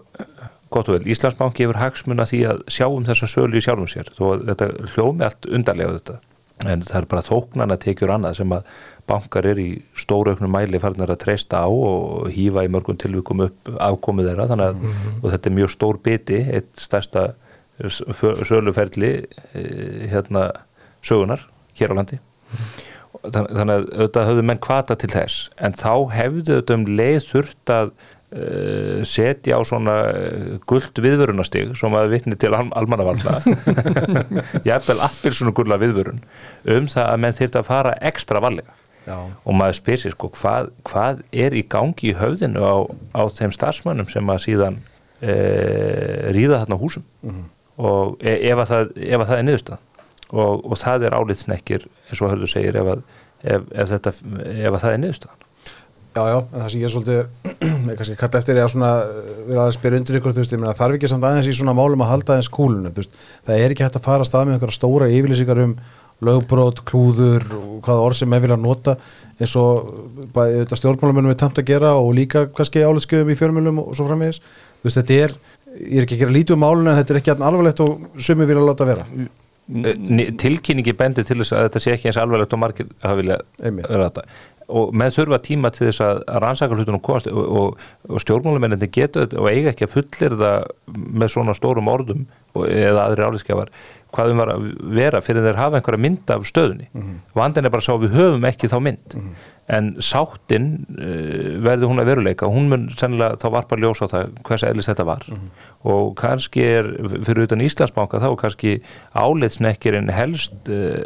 gott 0.73 0.89
og 0.89 0.97
vel, 0.97 1.09
Íslandsbanki 1.13 1.65
hefur 1.65 1.79
hagsmuna 1.79 2.25
því 2.27 2.41
að 2.51 2.63
sjá 2.73 2.87
um 2.89 3.05
þessa 3.07 3.29
sölu 3.31 3.59
í 3.59 3.63
sjálfum 3.63 3.91
sér 3.91 4.09
þó 4.17 4.39
þetta 4.49 4.71
hljómi 4.95 5.27
allt 5.27 5.47
undarlega 5.53 5.99
þetta 5.99 6.17
en 6.65 6.81
það 6.81 6.95
er 7.01 7.05
bara 7.11 7.21
þóknana 7.27 7.77
tekjur 7.77 8.09
annað 8.15 8.37
sem 8.39 8.53
að 8.55 8.69
bankar 9.07 9.45
er 9.47 9.59
í 9.61 9.67
stórauknum 9.95 10.51
mæli 10.51 10.79
farnar 10.81 11.11
að 11.13 11.19
treysta 11.21 11.61
á 11.63 11.69
og 11.69 12.31
hýfa 12.33 12.63
í 12.65 12.71
mörgum 12.73 12.97
tilvikum 12.99 13.43
upp 13.45 13.69
afkomið 13.77 14.31
þeirra. 14.31 14.47
Þannig 14.49 14.71
að 14.71 15.21
og 15.21 15.27
þetta 15.35 15.49
er 15.51 15.55
mjög 15.59 15.71
stór 15.75 15.99
biti 16.03 16.39
eitt 16.57 16.73
stærsta 16.81 17.27
söluferli 18.47 19.11
eh, 19.53 20.09
hérna 20.11 20.47
sögunar 21.05 21.45
hér 21.77 21.93
á 21.93 21.97
landi. 21.99 22.19
Þann- 23.27 23.49
þannig 23.53 23.73
að 23.73 23.87
auðvitað 23.97 24.27
höfðu 24.29 24.43
menn 24.49 24.59
kvata 24.61 24.95
til 24.99 25.09
þess 25.13 25.49
en 25.57 25.73
þá 25.77 25.93
hefðu 26.13 26.57
auðvitað 26.57 26.75
um 26.77 26.85
leið 26.99 27.19
þurft 27.31 27.71
að 27.73 27.91
setja 29.07 29.55
á 29.55 29.61
svona 29.63 29.93
uh, 30.11 30.57
gullt 30.67 30.99
viðvörunastig 30.99 31.71
sem 31.79 31.93
að 31.95 32.09
vitni 32.11 32.35
til 32.35 32.51
al 32.51 32.65
almannavalda 32.75 33.37
jafnvel 34.67 34.99
appil 35.05 35.31
svona 35.31 35.53
gulla 35.55 35.77
viðvörun 35.79 36.19
um 36.73 36.89
það 36.91 37.07
að 37.07 37.21
menn 37.23 37.37
þyrfti 37.37 37.61
að 37.61 37.69
fara 37.69 37.95
ekstra 38.09 38.43
varlega. 38.43 38.75
Já. 39.07 39.15
og 39.47 39.55
maður 39.55 39.77
spyr 39.77 39.99
sér 40.01 40.13
sko 40.17 40.27
hvað, 40.35 40.73
hvað 40.83 41.21
er 41.31 41.53
í 41.55 41.61
gangi 41.71 42.09
í 42.09 42.15
höfðinu 42.19 42.59
á, 42.59 42.75
á 43.15 43.21
þeim 43.31 43.53
starfsmönnum 43.55 44.09
sem 44.11 44.33
að 44.33 44.41
síðan 44.43 44.81
e, 45.23 45.35
ríða 46.35 46.59
þarna 46.65 46.79
húsum? 46.81 47.05
Og 47.79 48.17
e, 48.19 48.33
ef, 48.49 48.59
að 48.65 48.73
það, 48.73 48.91
ef 49.07 49.21
að 49.21 49.29
það 49.29 49.37
er 49.37 49.47
niðurstað 49.47 50.03
og, 50.33 50.67
og 50.67 50.75
það 50.81 51.07
er 51.07 51.15
álitsnekkir 51.21 51.87
eins 51.87 52.19
og 52.19 52.33
hörðu 52.33 52.51
segir 52.51 52.81
ef 52.81 52.91
að, 52.97 53.05
ef, 53.47 53.71
ef 53.71 53.93
þetta, 53.93 54.15
ef 54.57 54.73
að 54.73 54.81
það 54.83 54.91
er 54.91 55.01
niðurstað 55.05 55.46
Já, 56.17 56.21
já, 56.31 56.37
en 56.41 56.63
það 56.63 56.71
sem 56.73 56.81
ég 56.81 56.87
er 56.87 56.93
svolítið 56.95 57.21
kannski 57.99 58.17
kalla 58.17 58.41
eftir 58.41 58.57
er 58.57 58.63
að 58.65 58.73
svona 58.73 58.89
uh, 59.03 59.29
vera 59.51 59.67
að 59.67 59.75
spyrja 59.77 60.01
undir 60.01 60.17
ykkur, 60.19 60.33
þú 60.33 60.41
veist, 60.41 60.55
ég 60.55 60.61
meina 60.63 60.73
þarf 60.77 60.97
ekki 60.97 61.11
samt 61.11 61.27
aðeins 61.29 61.51
í 61.51 61.55
svona 61.59 61.77
málum 61.77 62.03
að 62.03 62.11
halda 62.13 62.35
aðeins 62.35 62.51
kúlunum, 62.57 62.95
þú 62.95 63.03
veist, 63.03 63.21
það 63.45 63.63
er 63.63 63.75
ekki 63.75 63.85
hægt 63.85 63.99
að 63.99 64.07
fara 64.07 64.25
að 64.25 64.29
stað 64.31 64.47
með 64.47 64.57
einhverja 64.57 64.77
stóra 64.79 65.09
yfirlýsingar 65.13 65.63
um 65.67 65.75
lögbrót, 66.27 66.81
klúður 66.89 67.43
og 67.53 67.73
hvaða 67.85 68.05
orð 68.07 68.17
sem 68.17 68.33
er 68.33 68.41
vilja 68.41 68.57
nota 68.57 68.95
eins 69.37 69.53
og 69.59 69.91
þetta 70.33 70.79
stjórnmálamennum 70.79 71.29
er 71.35 71.37
tamt 71.37 71.59
að 71.61 71.67
gera 71.69 71.91
og 72.01 72.09
líka 72.17 72.47
kannski 72.49 72.81
álitskjöfum 72.81 73.29
í 73.29 73.37
fjörmjölum 73.37 73.83
og 73.83 73.91
svo 73.93 74.07
framvegis, 74.09 74.39
þú 74.81 74.89
veist, 74.89 74.97
þetta 74.97 75.19
er 75.27 75.35
ég 75.77 75.99
er 75.99 76.07
ekki 76.07 76.17
að 76.17 76.23
gera 76.23 76.33
lítið 76.33 76.57
um 76.57 76.63
málunum 76.65 76.91
en 76.91 76.97
þetta 76.97 77.13
er 77.13 77.19
ekki 77.21 77.35
alvarlegt 77.37 77.83
og 77.85 78.23
sumi 78.23 78.47
vilja 78.49 78.65
láta 78.65 78.87
vera. 78.87 79.05
Ni- 79.67 80.29
tilkynningi 80.39 80.93
bendir 80.97 81.27
til 81.27 81.41
þess 81.41 81.53
að 81.53 81.65
þetta 81.67 81.81
sé 81.83 81.93
ekki 81.93 82.09
eins 82.09 82.19
alvarlegt 82.21 82.55
og 82.55 82.61
margir 82.63 82.87
hafa 83.03 83.19
vilja 83.19 83.39
Einmitt. 83.61 83.89
Og 84.67 84.95
menn 84.97 85.13
þurfa 85.15 85.39
tíma 85.43 85.71
til 85.71 85.87
þess 85.87 86.03
að, 86.03 86.23
að 86.27 86.41
rannsaka 86.43 86.75
hlutunum 86.75 87.03
komast 87.03 87.29
og, 87.31 87.43
og, 87.59 87.85
og 88.09 88.23
stjórnmálamenninni 88.23 88.89
getur 88.91 89.23
þetta 89.23 89.39
og 89.39 89.51
eiga 89.51 89.71
ekki 89.71 89.87
að 89.87 89.93
fullir 89.93 90.35
það 90.41 90.65
með 91.23 91.31
svona 91.33 91.55
stórum 91.55 91.91
orðum 91.91 92.25
eða 92.67 93.05
aðri 93.05 93.27
áliðskjafar 93.27 93.71
hvað 94.15 94.31
um 94.31 94.41
var 94.41 94.51
að 94.53 94.65
vera 94.97 95.21
fyrir 95.23 95.45
þeir 95.45 95.59
hafa 95.59 95.79
einhverja 95.79 96.01
mynd 96.01 96.33
af 96.33 96.47
stöðunni. 96.47 96.87
Mhm. 96.93 97.15
vandin 97.35 97.67
er 97.67 97.73
bara 97.73 97.83
að 97.83 97.87
sá 97.89 98.01
við 98.01 98.15
höfum 98.17 98.47
ekki 98.47 98.69
þá 98.71 98.77
mynd. 98.81 99.15
En 99.67 99.89
sáttin 99.99 100.67
uh, 100.95 101.57
verður 101.63 101.91
hún 101.91 101.99
að 101.99 102.07
veruleika. 102.13 102.47
Hún 102.47 102.69
mun 102.71 102.85
sennilega 102.95 103.35
þá 103.41 103.47
varpa 103.51 103.75
ljós 103.75 103.99
á 103.99 104.07
það 104.07 104.29
hvers 104.47 104.63
eðlis 104.63 104.87
þetta 104.87 105.07
var. 105.07 105.25
Mhm. 105.27 105.49
og 105.87 106.15
kannski 106.19 106.63
er 106.63 106.87
fyrir 107.23 107.45
utan 107.45 107.61
Íslandsbanka 107.61 108.19
þá 108.19 108.31
kannski 108.39 108.81
álitsnekkirinn 109.13 110.09
helst 110.11 110.67
uh, 110.67 111.03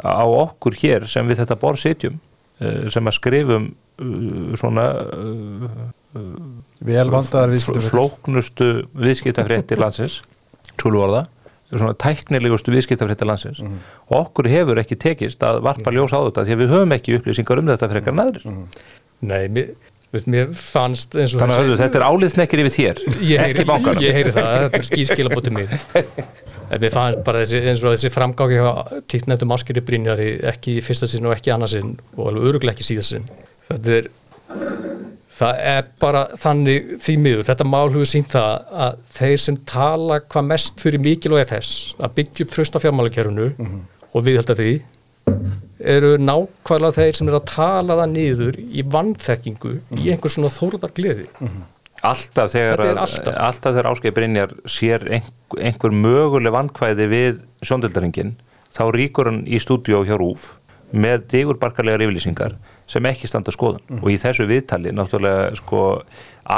á 0.00 0.24
okkur 0.24 0.76
hér 0.78 1.08
sem 1.08 1.26
við 1.28 1.42
þetta 1.42 1.58
borð 1.60 1.82
sitjum 1.82 2.20
sem 2.92 3.10
að 3.10 3.16
skrifum 3.18 3.68
uh, 3.72 4.56
svona 4.60 4.86
við 6.82 6.98
flóknustu 7.88 8.72
viðskiptafréttir 8.92 9.80
landsins 9.80 10.20
skulum 10.76 11.06
orða 11.06 11.22
svona 11.72 11.94
tæknilegustu 11.96 12.72
viðskiptafréttir 12.74 13.28
landsins. 13.28 13.62
Og 14.10 14.18
okkur 14.18 14.48
hefur 14.52 14.80
ekki 14.82 14.98
tekist 15.00 15.42
að 15.46 15.62
varpa 15.64 15.92
ljós 15.94 16.12
á 16.12 16.20
þetta 16.20 16.44
því 16.44 16.56
að 16.56 16.60
við 16.62 16.74
höfum 16.74 16.94
ekki 16.98 17.16
upplýsingar 17.16 17.62
um 17.62 17.72
þetta 17.72 17.88
fyrir 17.88 18.02
eitthvað 18.02 18.18
næður 18.18 18.44
Nei, 19.22 19.46
mér, 19.54 19.70
veist, 20.12 20.28
mér 20.28 20.50
fannst 20.58 21.16
eins 21.16 21.32
og 21.32 21.40
þannig 21.40 21.54
að 21.54 21.62
hörðu, 21.62 21.78
þetta 21.80 22.00
er 22.00 22.06
áliðsnekkir 22.10 22.62
yfir 22.64 22.74
þér 22.76 23.02
ég 23.22 23.44
heyri, 23.44 23.52
ekki 23.54 23.68
bankanum. 23.68 24.02
ég 24.04 24.18
heyri 24.18 24.34
það, 24.34 24.50
þetta 24.66 24.80
er 24.80 24.88
skískilabótið 24.90 25.56
mín 25.56 25.76
mér 26.80 26.94
fannst 26.94 27.22
bara 27.26 27.42
þessi, 27.42 27.60
eins 27.68 27.82
og 27.84 27.92
þessi 27.92 28.12
framgáki 28.14 28.60
tíknættum 29.12 29.52
áskeri 29.52 29.84
Brynjari 29.84 30.30
ekki 30.52 30.78
í 30.78 30.84
fyrsta 30.84 31.08
sinn 31.10 31.28
og 31.28 31.36
ekki 31.36 31.52
annarsinn 31.52 31.96
og 32.16 32.30
alveg 32.30 32.48
öruglega 32.52 32.76
ekki 32.76 32.86
síðast 32.88 33.16
sinn. 33.16 33.26
Þetta 33.68 33.96
er 33.98 34.10
það 35.42 35.60
er 35.72 35.90
bara 36.00 36.22
þannig 36.38 36.94
því 37.02 37.16
miður, 37.24 37.46
þetta 37.48 37.66
mál 37.68 37.88
hefur 37.90 38.08
sínt 38.08 38.32
það 38.32 38.78
að 38.86 39.02
þeir 39.16 39.42
sem 39.44 39.58
tala 39.68 40.20
hvað 40.22 40.48
mest 40.50 40.82
fyrir 40.84 41.02
mikilvægi 41.02 41.50
þess 41.54 41.92
að 41.98 42.16
byggja 42.18 42.46
upp 42.46 42.54
tröst 42.54 42.76
á 42.76 42.82
fjármálakerfinu 42.84 43.48
og 44.12 44.26
við 44.26 44.40
held 44.40 44.52
að 44.54 44.62
því 44.62 44.72
eru 45.94 46.10
nákvæmlega 46.20 46.98
þeir 46.98 47.18
sem 47.18 47.30
er 47.30 47.38
að 47.38 47.46
tala 47.50 47.98
það 48.02 48.12
niður 48.12 48.58
í 48.62 48.84
vannþekkingu 48.94 49.72
í 49.98 50.10
einhvers 50.12 50.36
svona 50.36 50.52
þórðar 50.52 50.94
gleði 50.98 51.28
alltaf 52.02 52.50
þegar, 52.52 52.82
alltaf. 52.96 53.36
alltaf 53.36 53.76
þegar 53.76 53.90
Ásgeir 53.92 54.16
Brynjar 54.16 54.56
sér 54.66 55.06
einhver, 55.06 55.60
einhver 55.62 55.94
möguleg 55.94 56.54
vankvæði 56.54 57.06
við 57.12 57.44
sjóndöldaringin 57.62 58.34
þá 58.72 58.84
ríkur 58.96 59.30
hann 59.30 59.42
í 59.46 59.60
stúdíó 59.62 60.02
hjá 60.06 60.16
Rúf 60.18 60.52
með 60.92 61.26
digurbarkalegar 61.32 62.04
yfirlýsingar 62.04 62.58
sem 62.90 63.06
ekki 63.08 63.30
standa 63.30 63.54
skoðan 63.54 64.02
og 64.02 64.10
í 64.12 64.18
þessu 64.20 64.48
viðtali 64.50 64.92
náttúrulega 64.92 65.54
sko 65.60 65.82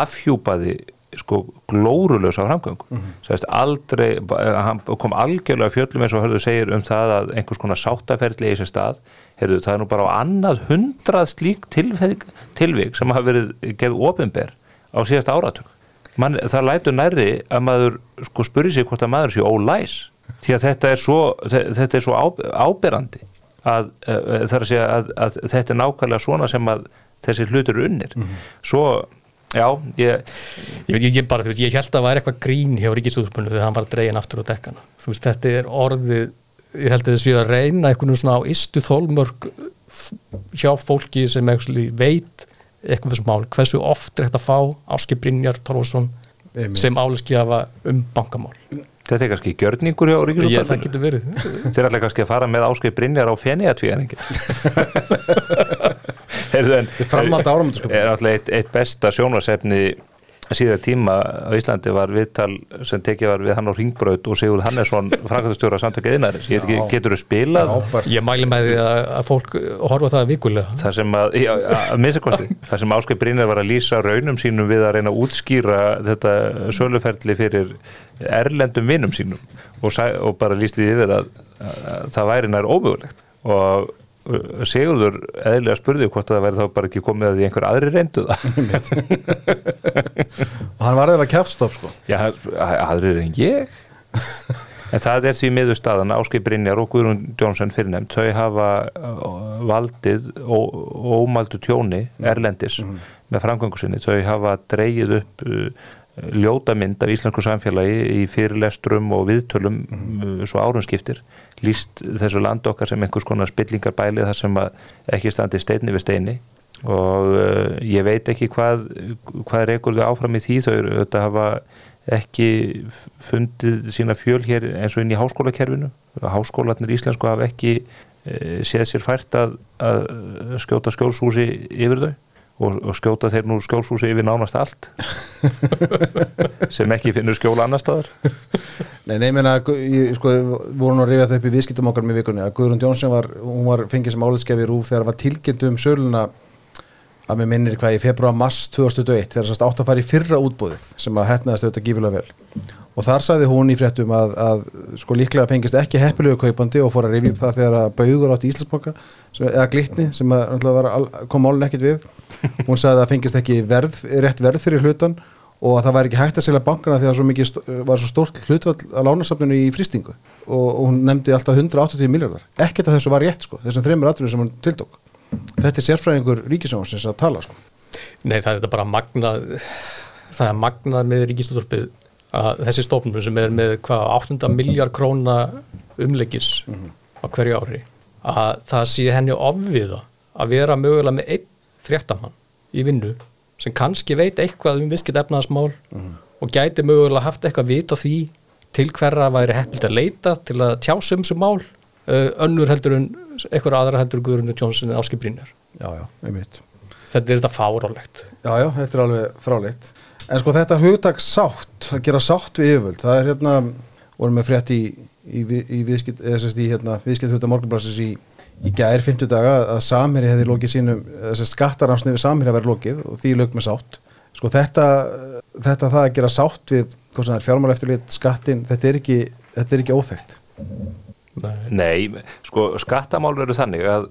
afhjúpaði 0.01 0.79
sko 1.15 1.45
glórulösa 1.71 2.43
framgöng 2.47 2.81
mm 2.89 2.99
-hmm. 2.99 3.45
aldrei, 3.49 4.19
hann 4.67 4.81
kom 4.99 5.13
algjörlega 5.13 5.71
fjöllum 5.71 6.03
eins 6.03 6.13
og 6.13 6.25
hörðu 6.25 6.41
segir 6.41 6.73
um 6.75 6.83
það 6.83 7.13
að 7.19 7.37
einhvers 7.37 7.59
konar 7.59 7.79
sáttaferðli 7.79 8.51
í 8.51 8.57
sér 8.57 8.67
stað 8.67 8.99
heyrðu, 9.37 9.61
það 9.61 9.75
er 9.75 9.79
nú 9.79 9.87
bara 9.87 10.03
á 10.11 10.15
annað 10.23 10.61
hundrað 10.69 11.27
slík 11.27 11.71
tilvik, 11.71 12.27
tilvik 12.55 12.97
sem 12.97 13.09
hafa 13.09 13.23
verið 13.23 13.77
gerð 13.79 14.01
ofinber 14.01 14.51
á 14.95 15.01
síðast 15.07 15.31
áratug. 15.33 15.71
Man, 16.21 16.39
það 16.39 16.67
lætur 16.69 16.95
nærri 16.95 17.29
að 17.51 17.65
maður 17.67 17.97
sko 18.29 18.47
spurði 18.47 18.77
sig 18.77 18.87
hvort 18.87 19.03
að 19.03 19.15
maður 19.17 19.35
sé 19.35 19.43
ólæs 19.43 19.95
því 20.45 20.55
að 20.55 20.67
þetta 20.69 20.93
er 20.95 21.01
svo, 21.03 21.19
þetta 21.51 21.99
er 21.99 22.05
svo 22.05 22.21
áberandi 22.55 23.25
að, 23.67 23.91
að, 24.07 24.55
að, 24.55 24.71
að, 24.85 25.11
að 25.27 25.39
þetta 25.51 25.75
er 25.75 25.81
nákvæmlega 25.81 26.23
svona 26.23 26.49
sem 26.51 26.71
að 26.71 26.87
þessi 27.25 27.49
hlutur 27.51 27.81
er 27.81 27.89
unnir. 27.89 28.17
Svo, 28.63 28.85
já, 29.57 29.67
ég 29.99 30.33
Ég, 30.85 31.01
ég, 31.01 31.11
ég, 31.17 31.27
bara, 31.27 31.43
þú 31.43 31.51
veist, 31.51 31.65
ég 31.65 31.75
held 31.75 31.89
að 31.89 31.97
það 31.97 32.07
væri 32.07 32.21
eitthvað 32.21 32.41
grín 32.47 32.79
hjá 32.79 32.91
ríkisúðspunni 32.95 33.51
þegar 33.51 33.67
hann 33.67 33.77
var 33.79 33.87
dregin 33.91 34.21
aftur 34.21 34.45
á 34.45 34.51
dekkana. 34.53 34.83
Þú 35.01 35.13
veist, 35.13 35.27
þetta 35.27 35.55
er 35.59 35.71
orðið 35.83 36.25
ég 36.75 36.91
held 36.91 37.07
að 37.07 37.15
þessu 37.15 37.37
að 37.39 37.53
reyna 37.53 37.91
einhvern 37.91 38.19
svona 38.19 38.39
á 38.39 38.49
istu 38.51 38.83
þólmörk 38.85 39.47
hjá 40.59 40.73
fólki 40.81 41.27
sem 41.31 41.51
veit 41.95 42.47
eitthvað 42.85 43.11
um 43.11 43.15
þessu 43.15 43.27
mál, 43.29 43.45
hversu 43.57 43.81
oft 43.83 44.19
er 44.19 44.29
þetta 44.29 44.41
að 44.41 44.47
fá 44.49 44.59
Áski 44.97 45.19
Brynjar 45.21 45.61
Einmitt. 46.55 46.81
sem 46.81 46.95
áleskiðafa 46.99 47.65
um 47.91 48.03
bankamál? 48.15 48.55
Þetta 49.05 49.25
er 49.27 49.31
kannski 49.35 49.53
gjörningur 49.61 50.09
hjá 50.09 50.17
ég, 50.49 50.63
það 50.65 50.85
getur 50.87 51.03
verið. 51.03 51.25
Þeir 51.67 51.81
er 51.83 51.89
alltaf 51.91 52.05
kannski 52.07 52.25
að 52.25 52.31
fara 52.31 52.47
með 52.49 52.63
áskei 52.71 52.93
Brynjar 52.97 53.29
á 53.29 53.35
fenniatvíðaringin 53.37 54.21
framhald 57.11 57.51
áramöndaskap. 57.51 57.93
er 57.93 58.09
alltaf 58.15 58.31
eitt, 58.31 58.49
eitt 58.49 58.71
besta 58.73 59.11
sjónarsefni 59.13 59.83
síðan 60.53 60.81
tíma 60.85 61.15
á 61.25 61.51
Íslandi 61.57 61.93
var 61.95 62.11
viðtal 62.13 62.51
sem 62.85 63.01
tekið 63.05 63.31
var 63.31 63.45
við 63.47 63.55
hann 63.57 63.71
á 63.71 63.73
Ringbraut 63.79 64.29
og 64.29 64.37
Sigurð 64.37 64.67
Hannesson 64.67 65.09
framkvæmstjóra 65.25 65.79
samtökið 65.81 66.19
innæðis 66.19 66.51
ég 66.53 66.61
veit 66.61 66.67
ekki, 66.69 66.77
Já. 66.77 66.85
getur 66.93 67.15
þú 67.15 67.19
spilað 67.23 67.73
Frábært. 67.73 68.11
ég 68.13 68.27
mæli 68.29 68.49
með 68.51 68.69
því 68.69 68.77
að, 68.85 69.01
að 69.19 69.29
fólk 69.31 69.57
horfa 69.81 70.11
á 70.11 70.15
það 70.15 70.29
vikulega 70.35 70.77
það 70.83 70.97
sem 70.99 71.17
að, 71.21 71.39
já, 71.41 71.53
að 71.81 72.05
minnstakosti 72.05 72.49
það 72.69 72.83
sem 72.85 72.95
Áskei 72.99 73.19
Brynjar 73.25 73.51
var 73.55 73.63
að 73.65 73.71
lýsa 73.73 74.03
raunum 74.05 74.41
sínum 74.45 74.69
við 74.71 74.85
að 74.85 74.95
reyna 74.99 75.15
að 75.15 75.21
útskýra 75.25 75.81
þetta 76.11 76.35
söluferli 76.77 77.39
fyrir 77.41 77.75
erlendum 78.21 78.89
vinnum 78.93 79.17
sínum 79.17 79.41
og, 79.81 79.91
sæ, 79.97 80.11
og 80.21 80.37
bara 80.41 80.57
lýsti 80.61 80.85
því 80.85 80.93
yfir 80.95 81.17
að, 81.21 81.33
að 81.65 82.09
það 82.15 82.31
væri 82.35 82.53
nær 82.53 82.69
ómögulegt 82.69 83.25
og 83.45 83.93
Sigurður 84.65 85.19
eðlilega 85.45 85.77
spurði 85.77 86.07
hvort 86.09 86.31
að 86.31 86.39
það 86.39 86.45
væri 86.47 86.57
þá 86.61 86.69
bara 86.79 86.89
ekki 86.89 87.03
komið 87.05 87.29
að 87.29 87.35
því 87.41 87.47
einhver 87.49 87.67
aðri 87.69 87.91
reyndu 87.93 88.23
það. 88.29 88.39
Og 90.79 90.85
hann 90.87 90.97
var 90.99 91.13
eða 91.15 91.27
kjafstopp 91.31 91.75
sko. 91.77 91.91
Já, 92.09 92.19
aðrir 92.89 93.21
en 93.25 93.35
ég. 93.39 93.75
En 94.95 95.03
það 95.03 95.27
er 95.31 95.37
því 95.39 95.51
miður 95.57 95.79
staðan. 95.79 96.15
Áskei 96.15 96.41
Brynjar 96.45 96.79
og 96.81 96.89
Guðrún 96.93 97.25
Jónsson 97.41 97.73
fyrirnefnd 97.75 98.15
þau 98.15 98.29
hafa 98.37 98.69
uh, 98.95 99.59
valdið 99.67 100.29
ó- 100.47 100.73
ómældu 101.19 101.59
tjóni 101.65 102.05
erlendis 102.23 102.79
með 103.33 103.43
framgöngu 103.45 103.81
sinni. 103.81 104.01
Þau 104.03 104.21
hafa 104.29 104.57
dreigið 104.71 105.17
upp 105.21 105.45
uh, 105.49 105.69
ljóta 106.39 106.77
mynd 106.79 107.03
af 107.03 107.11
íslensku 107.11 107.43
samfélagi 107.43 108.23
í 108.23 108.27
fyrirlestrum 108.31 109.09
og 109.17 109.27
viðtölum 109.33 109.81
uh, 109.85 110.45
svo 110.47 110.63
árum 110.63 110.85
skiptir 110.87 111.25
líst 111.63 112.03
þessu 112.03 112.43
land 112.43 112.67
okkar 112.67 112.91
sem 112.91 113.03
einhvers 113.05 113.27
konar 113.29 113.51
spillingar 113.51 113.95
bælið 113.97 114.29
þar 114.31 114.41
sem 114.41 114.61
ekki 115.15 115.33
standi 115.35 115.61
steinni 115.63 115.95
við 115.95 116.05
steini. 116.05 116.37
Og 116.85 117.31
uh, 117.39 117.77
ég 117.87 118.05
veit 118.05 118.29
ekki 118.29 118.51
hvað 118.53 118.89
hvað 119.47 119.69
reykur 119.71 119.97
þau 119.97 120.09
áfram 120.11 120.37
í 120.37 120.43
því. 120.45 120.61
Þau 120.67 120.73
auðvitað 120.75 121.27
hafa 121.29 121.47
ekki 122.13 122.49
fundið 123.23 123.93
sína 123.95 124.17
fjöl 124.19 124.43
hér 124.45 124.67
eins 124.75 124.97
og 124.97 125.05
inn 125.05 125.15
í 125.15 125.21
háskólakerfinu. 125.21 125.89
Háskólanir 126.21 126.93
íslensku 126.93 127.31
hafa 127.31 127.47
ekki 127.49 127.79
e, 127.81 128.61
séð 128.67 128.85
sér 128.91 129.05
fært 129.05 129.39
að, 129.41 129.57
að 129.81 130.05
skjóta 130.61 130.93
skjólshúsi 130.93 131.47
yfir 131.71 132.03
þau 132.03 132.13
og, 132.63 132.77
og 132.87 132.95
skjóta 132.99 133.31
þeir 133.33 133.49
nú 133.51 133.57
skjólshúsi 133.65 134.11
yfir 134.13 134.27
nánast 134.27 134.55
allt. 134.59 134.91
Sem 136.75 136.93
ekki 136.95 137.13
finnur 137.17 137.37
skjóla 137.39 137.67
annar 137.67 137.83
staðar. 137.83 138.09
Nei, 139.05 139.19
nei, 139.21 139.31
gu- 139.67 139.75
ég, 139.77 140.15
sko, 140.17 140.33
voru 140.79 140.95
nú 140.97 141.05
að 141.05 141.11
rifja 141.13 141.27
það 141.29 141.41
upp 141.41 141.49
í 141.51 141.55
viðskiptum 141.59 141.91
okkar 141.91 142.07
með 142.09 142.21
vikunni 142.23 142.45
að 142.45 142.55
Guðrún 142.57 142.81
Jónsson 142.81 143.13
var, 143.13 143.29
var 143.67 143.85
fengið 143.93 144.15
sem 144.17 144.25
áliðskefi 144.25 144.69
rúf 144.71 144.89
þegar 144.89 145.03
það 145.05 145.11
var 145.11 145.19
tilkynnt 145.25 145.67
um 145.69 145.77
söluna 145.83 146.23
að 147.25 147.41
mér 147.41 147.51
minnir 147.51 147.77
hvað 147.81 147.97
í 147.97 148.01
februar 148.03 148.35
mars 148.37 148.67
2021 148.75 149.31
þegar 149.33 149.51
það 149.51 149.67
átt 149.67 149.83
að 149.83 149.91
fara 149.91 150.03
í 150.03 150.07
fyrra 150.07 150.41
útbóðið 150.45 150.89
sem 151.01 151.21
að 151.21 151.29
hefnaðist 151.31 151.67
auðvitað 151.67 151.87
gífilega 151.89 152.19
vel. 152.19 152.73
Og 152.95 153.07
þar 153.07 153.25
sagði 153.27 153.47
hún 153.51 153.73
í 153.73 153.77
fréttum 153.79 154.13
að, 154.15 154.35
að 154.39 154.65
sko 155.01 155.17
líklega 155.19 155.49
fengist 155.51 155.77
ekki 155.79 156.03
heppilegu 156.03 156.39
kaupandi 156.45 156.83
og 156.85 156.93
fór 156.95 157.09
að 157.09 157.31
upp 157.33 157.41
það 157.41 157.57
þegar 157.59 157.79
að 157.81 157.95
baugur 157.99 158.35
átt 158.35 158.45
í 158.45 158.51
Íslandsbanka 158.53 158.93
sem, 159.35 159.47
eða 159.49 159.69
glitni 159.73 160.09
sem 160.15 160.35
að, 160.37 161.09
kom 161.33 161.47
málun 161.47 161.67
ekkit 161.67 161.87
við. 161.89 162.05
Hún 162.69 162.79
sagði 162.79 162.93
að 162.93 163.01
það 163.01 163.15
fengist 163.15 163.41
ekki 163.41 163.63
verð, 163.73 163.99
rétt 164.23 164.45
verð 164.45 164.63
fyrir 164.63 164.85
hlutan 164.85 165.17
og 165.65 165.79
að 165.79 165.87
það 165.87 165.97
væri 165.97 166.11
ekki 166.11 166.21
hægt 166.21 166.39
að 166.39 166.47
selja 166.49 166.63
bankana 166.67 167.01
því 167.01 167.09
að 167.09 167.17
svo 167.17 167.27
mikið 167.29 167.59
var 167.89 168.01
svo 168.01 168.11
stórt 168.11 168.41
hlutvall 168.49 168.77
að 168.91 169.09
lánasafninu 169.09 169.57
í 169.57 169.71
frýstingu 169.73 170.13
og, 170.13 170.67
og 170.67 170.83
hún 170.83 171.01
nefndi 171.09 171.33
alltaf 171.33 171.57
180 171.57 172.11
miljardar 172.13 172.45
ekkert 172.67 172.91
að 172.91 172.99
þessu 172.99 173.13
var 173.15 173.25
rétt 173.25 173.47
sko, 173.47 173.61
þessum 173.63 173.87
þreymur 173.87 174.11
aðrunum 174.11 174.33
sem 174.35 174.43
hún 174.45 174.53
tiltók 174.65 174.99
þetta 175.59 175.81
er 175.81 175.87
sérfræðingur 175.89 176.43
ríkisjónsins 176.51 177.07
að 177.11 177.19
tala 177.23 177.43
sko. 177.45 177.57
Nei, 178.25 178.39
það 178.41 178.51
er 178.51 178.59
þetta 178.59 178.73
bara 178.73 178.87
magnað 178.89 179.47
það 180.35 180.49
er 180.49 180.59
magnað 180.59 181.11
með 181.11 181.27
ríkistúðarpið 181.31 181.85
að 182.35 182.63
þessi 182.67 182.85
stofnum 182.87 183.23
sem 183.23 183.39
er 183.39 183.53
með 183.55 183.77
hvað 183.87 184.05
800 184.17 184.57
miljard 184.59 184.95
króna 184.97 185.37
umleggis 186.03 186.65
á 187.23 187.27
hverju 187.31 187.61
ári 187.61 187.83
að 188.25 188.65
það 188.71 188.89
sé 188.91 189.05
henni 189.15 189.37
ofviða 189.37 190.01
að 190.35 190.55
vera 190.57 190.77
mögulega 190.81 191.19
með 191.21 191.31
einn 191.37 191.47
fréttamann 191.85 192.35
í 192.75 192.83
vinnu 192.87 193.13
sem 193.63 193.75
kannski 193.77 194.17
veit 194.19 194.41
eitthvað 194.43 194.81
um 194.83 194.91
viðskipt 194.91 195.21
efnaðasmál 195.21 195.69
og 196.43 196.51
gæti 196.51 196.83
mögulega 196.83 197.23
haft 197.29 197.45
eitthvað 197.47 197.71
vit 197.71 197.95
á 197.95 197.97
því 198.01 198.17
til 198.75 198.89
hverra 198.91 199.31
væri 199.31 199.55
heppilt 199.55 199.87
að 199.87 199.95
leita 200.01 200.35
til 200.49 200.59
að 200.65 200.81
tjása 200.83 201.15
um 201.15 201.25
sem 201.25 201.39
mál 201.39 201.63
önnur 202.07 202.69
heldur 202.69 202.99
en 202.99 203.09
eitthvað 203.51 203.79
aðra 203.81 204.03
heldur 204.03 204.21
en 204.21 204.29
Guðrunu 204.29 204.55
Jónsson 204.59 204.93
en 204.93 205.01
Áski 205.01 205.19
Brynjar. 205.21 205.51
Þetta 207.15 207.25
er 207.25 207.39
þetta 207.39 207.53
fárálegt 207.55 208.25
já, 208.45 208.53
já, 208.61 208.69
þetta 208.77 208.97
er 208.97 209.03
alveg 209.05 209.41
fráleitt. 209.45 209.91
En 210.25 210.41
sko 210.41 210.55
þetta 210.57 210.79
hugtak 210.81 211.21
sátt 211.23 211.91
að 211.93 212.05
gera 212.07 212.21
sátt 212.23 212.61
við 212.61 212.75
yfirvöld, 212.75 213.01
það 213.03 213.19
er 213.19 213.29
hérna 213.31 213.57
vorum 214.17 214.39
með 214.39 214.49
frétt 214.49 214.73
í, 214.73 214.81
í, 215.27 215.43
í 215.45 215.83
viðskipt 215.87 216.23
hérna, 216.25 216.99
viðskipt 217.05 217.35
hluta 217.35 217.51
morgunblassins 217.51 218.01
í, 218.01 218.11
í 218.65 218.73
gær 218.77 219.05
50 219.05 219.31
daga 219.31 219.55
að 219.75 219.83
Samherji 219.85 220.33
hefði 220.33 220.49
lokið 220.49 220.75
sínum, 220.75 221.05
þess 221.29 221.45
að 221.45 221.53
skattaransni 221.53 222.15
við 222.15 222.25
Samherji 222.25 222.53
að 222.53 222.59
vera 222.61 222.73
lokið 222.73 223.05
og 223.05 223.23
því 223.23 223.37
lög 223.41 223.57
með 223.59 223.69
sátt. 223.69 224.01
Sko 224.35 224.51
þetta, 224.51 224.87
þetta 225.55 225.91
það 225.93 226.03
að 226.03 226.13
gera 226.19 226.33
sátt 226.33 226.75
við, 226.75 226.97
fjármál 227.45 227.75
eftirlit 227.75 228.15
skattin, 228.15 228.65
þetta 228.69 228.91
er 228.91 229.01
ekki, 229.03 229.19
þetta 229.55 229.77
er 229.77 229.85
ekki 229.85 229.99
óþekkt 229.99 230.39
Nei. 231.43 231.55
Nei, 231.71 232.25
sko 232.47 232.75
skattamál 232.83 233.35
eru 233.43 233.57
þannig 233.57 233.89
að 233.91 234.11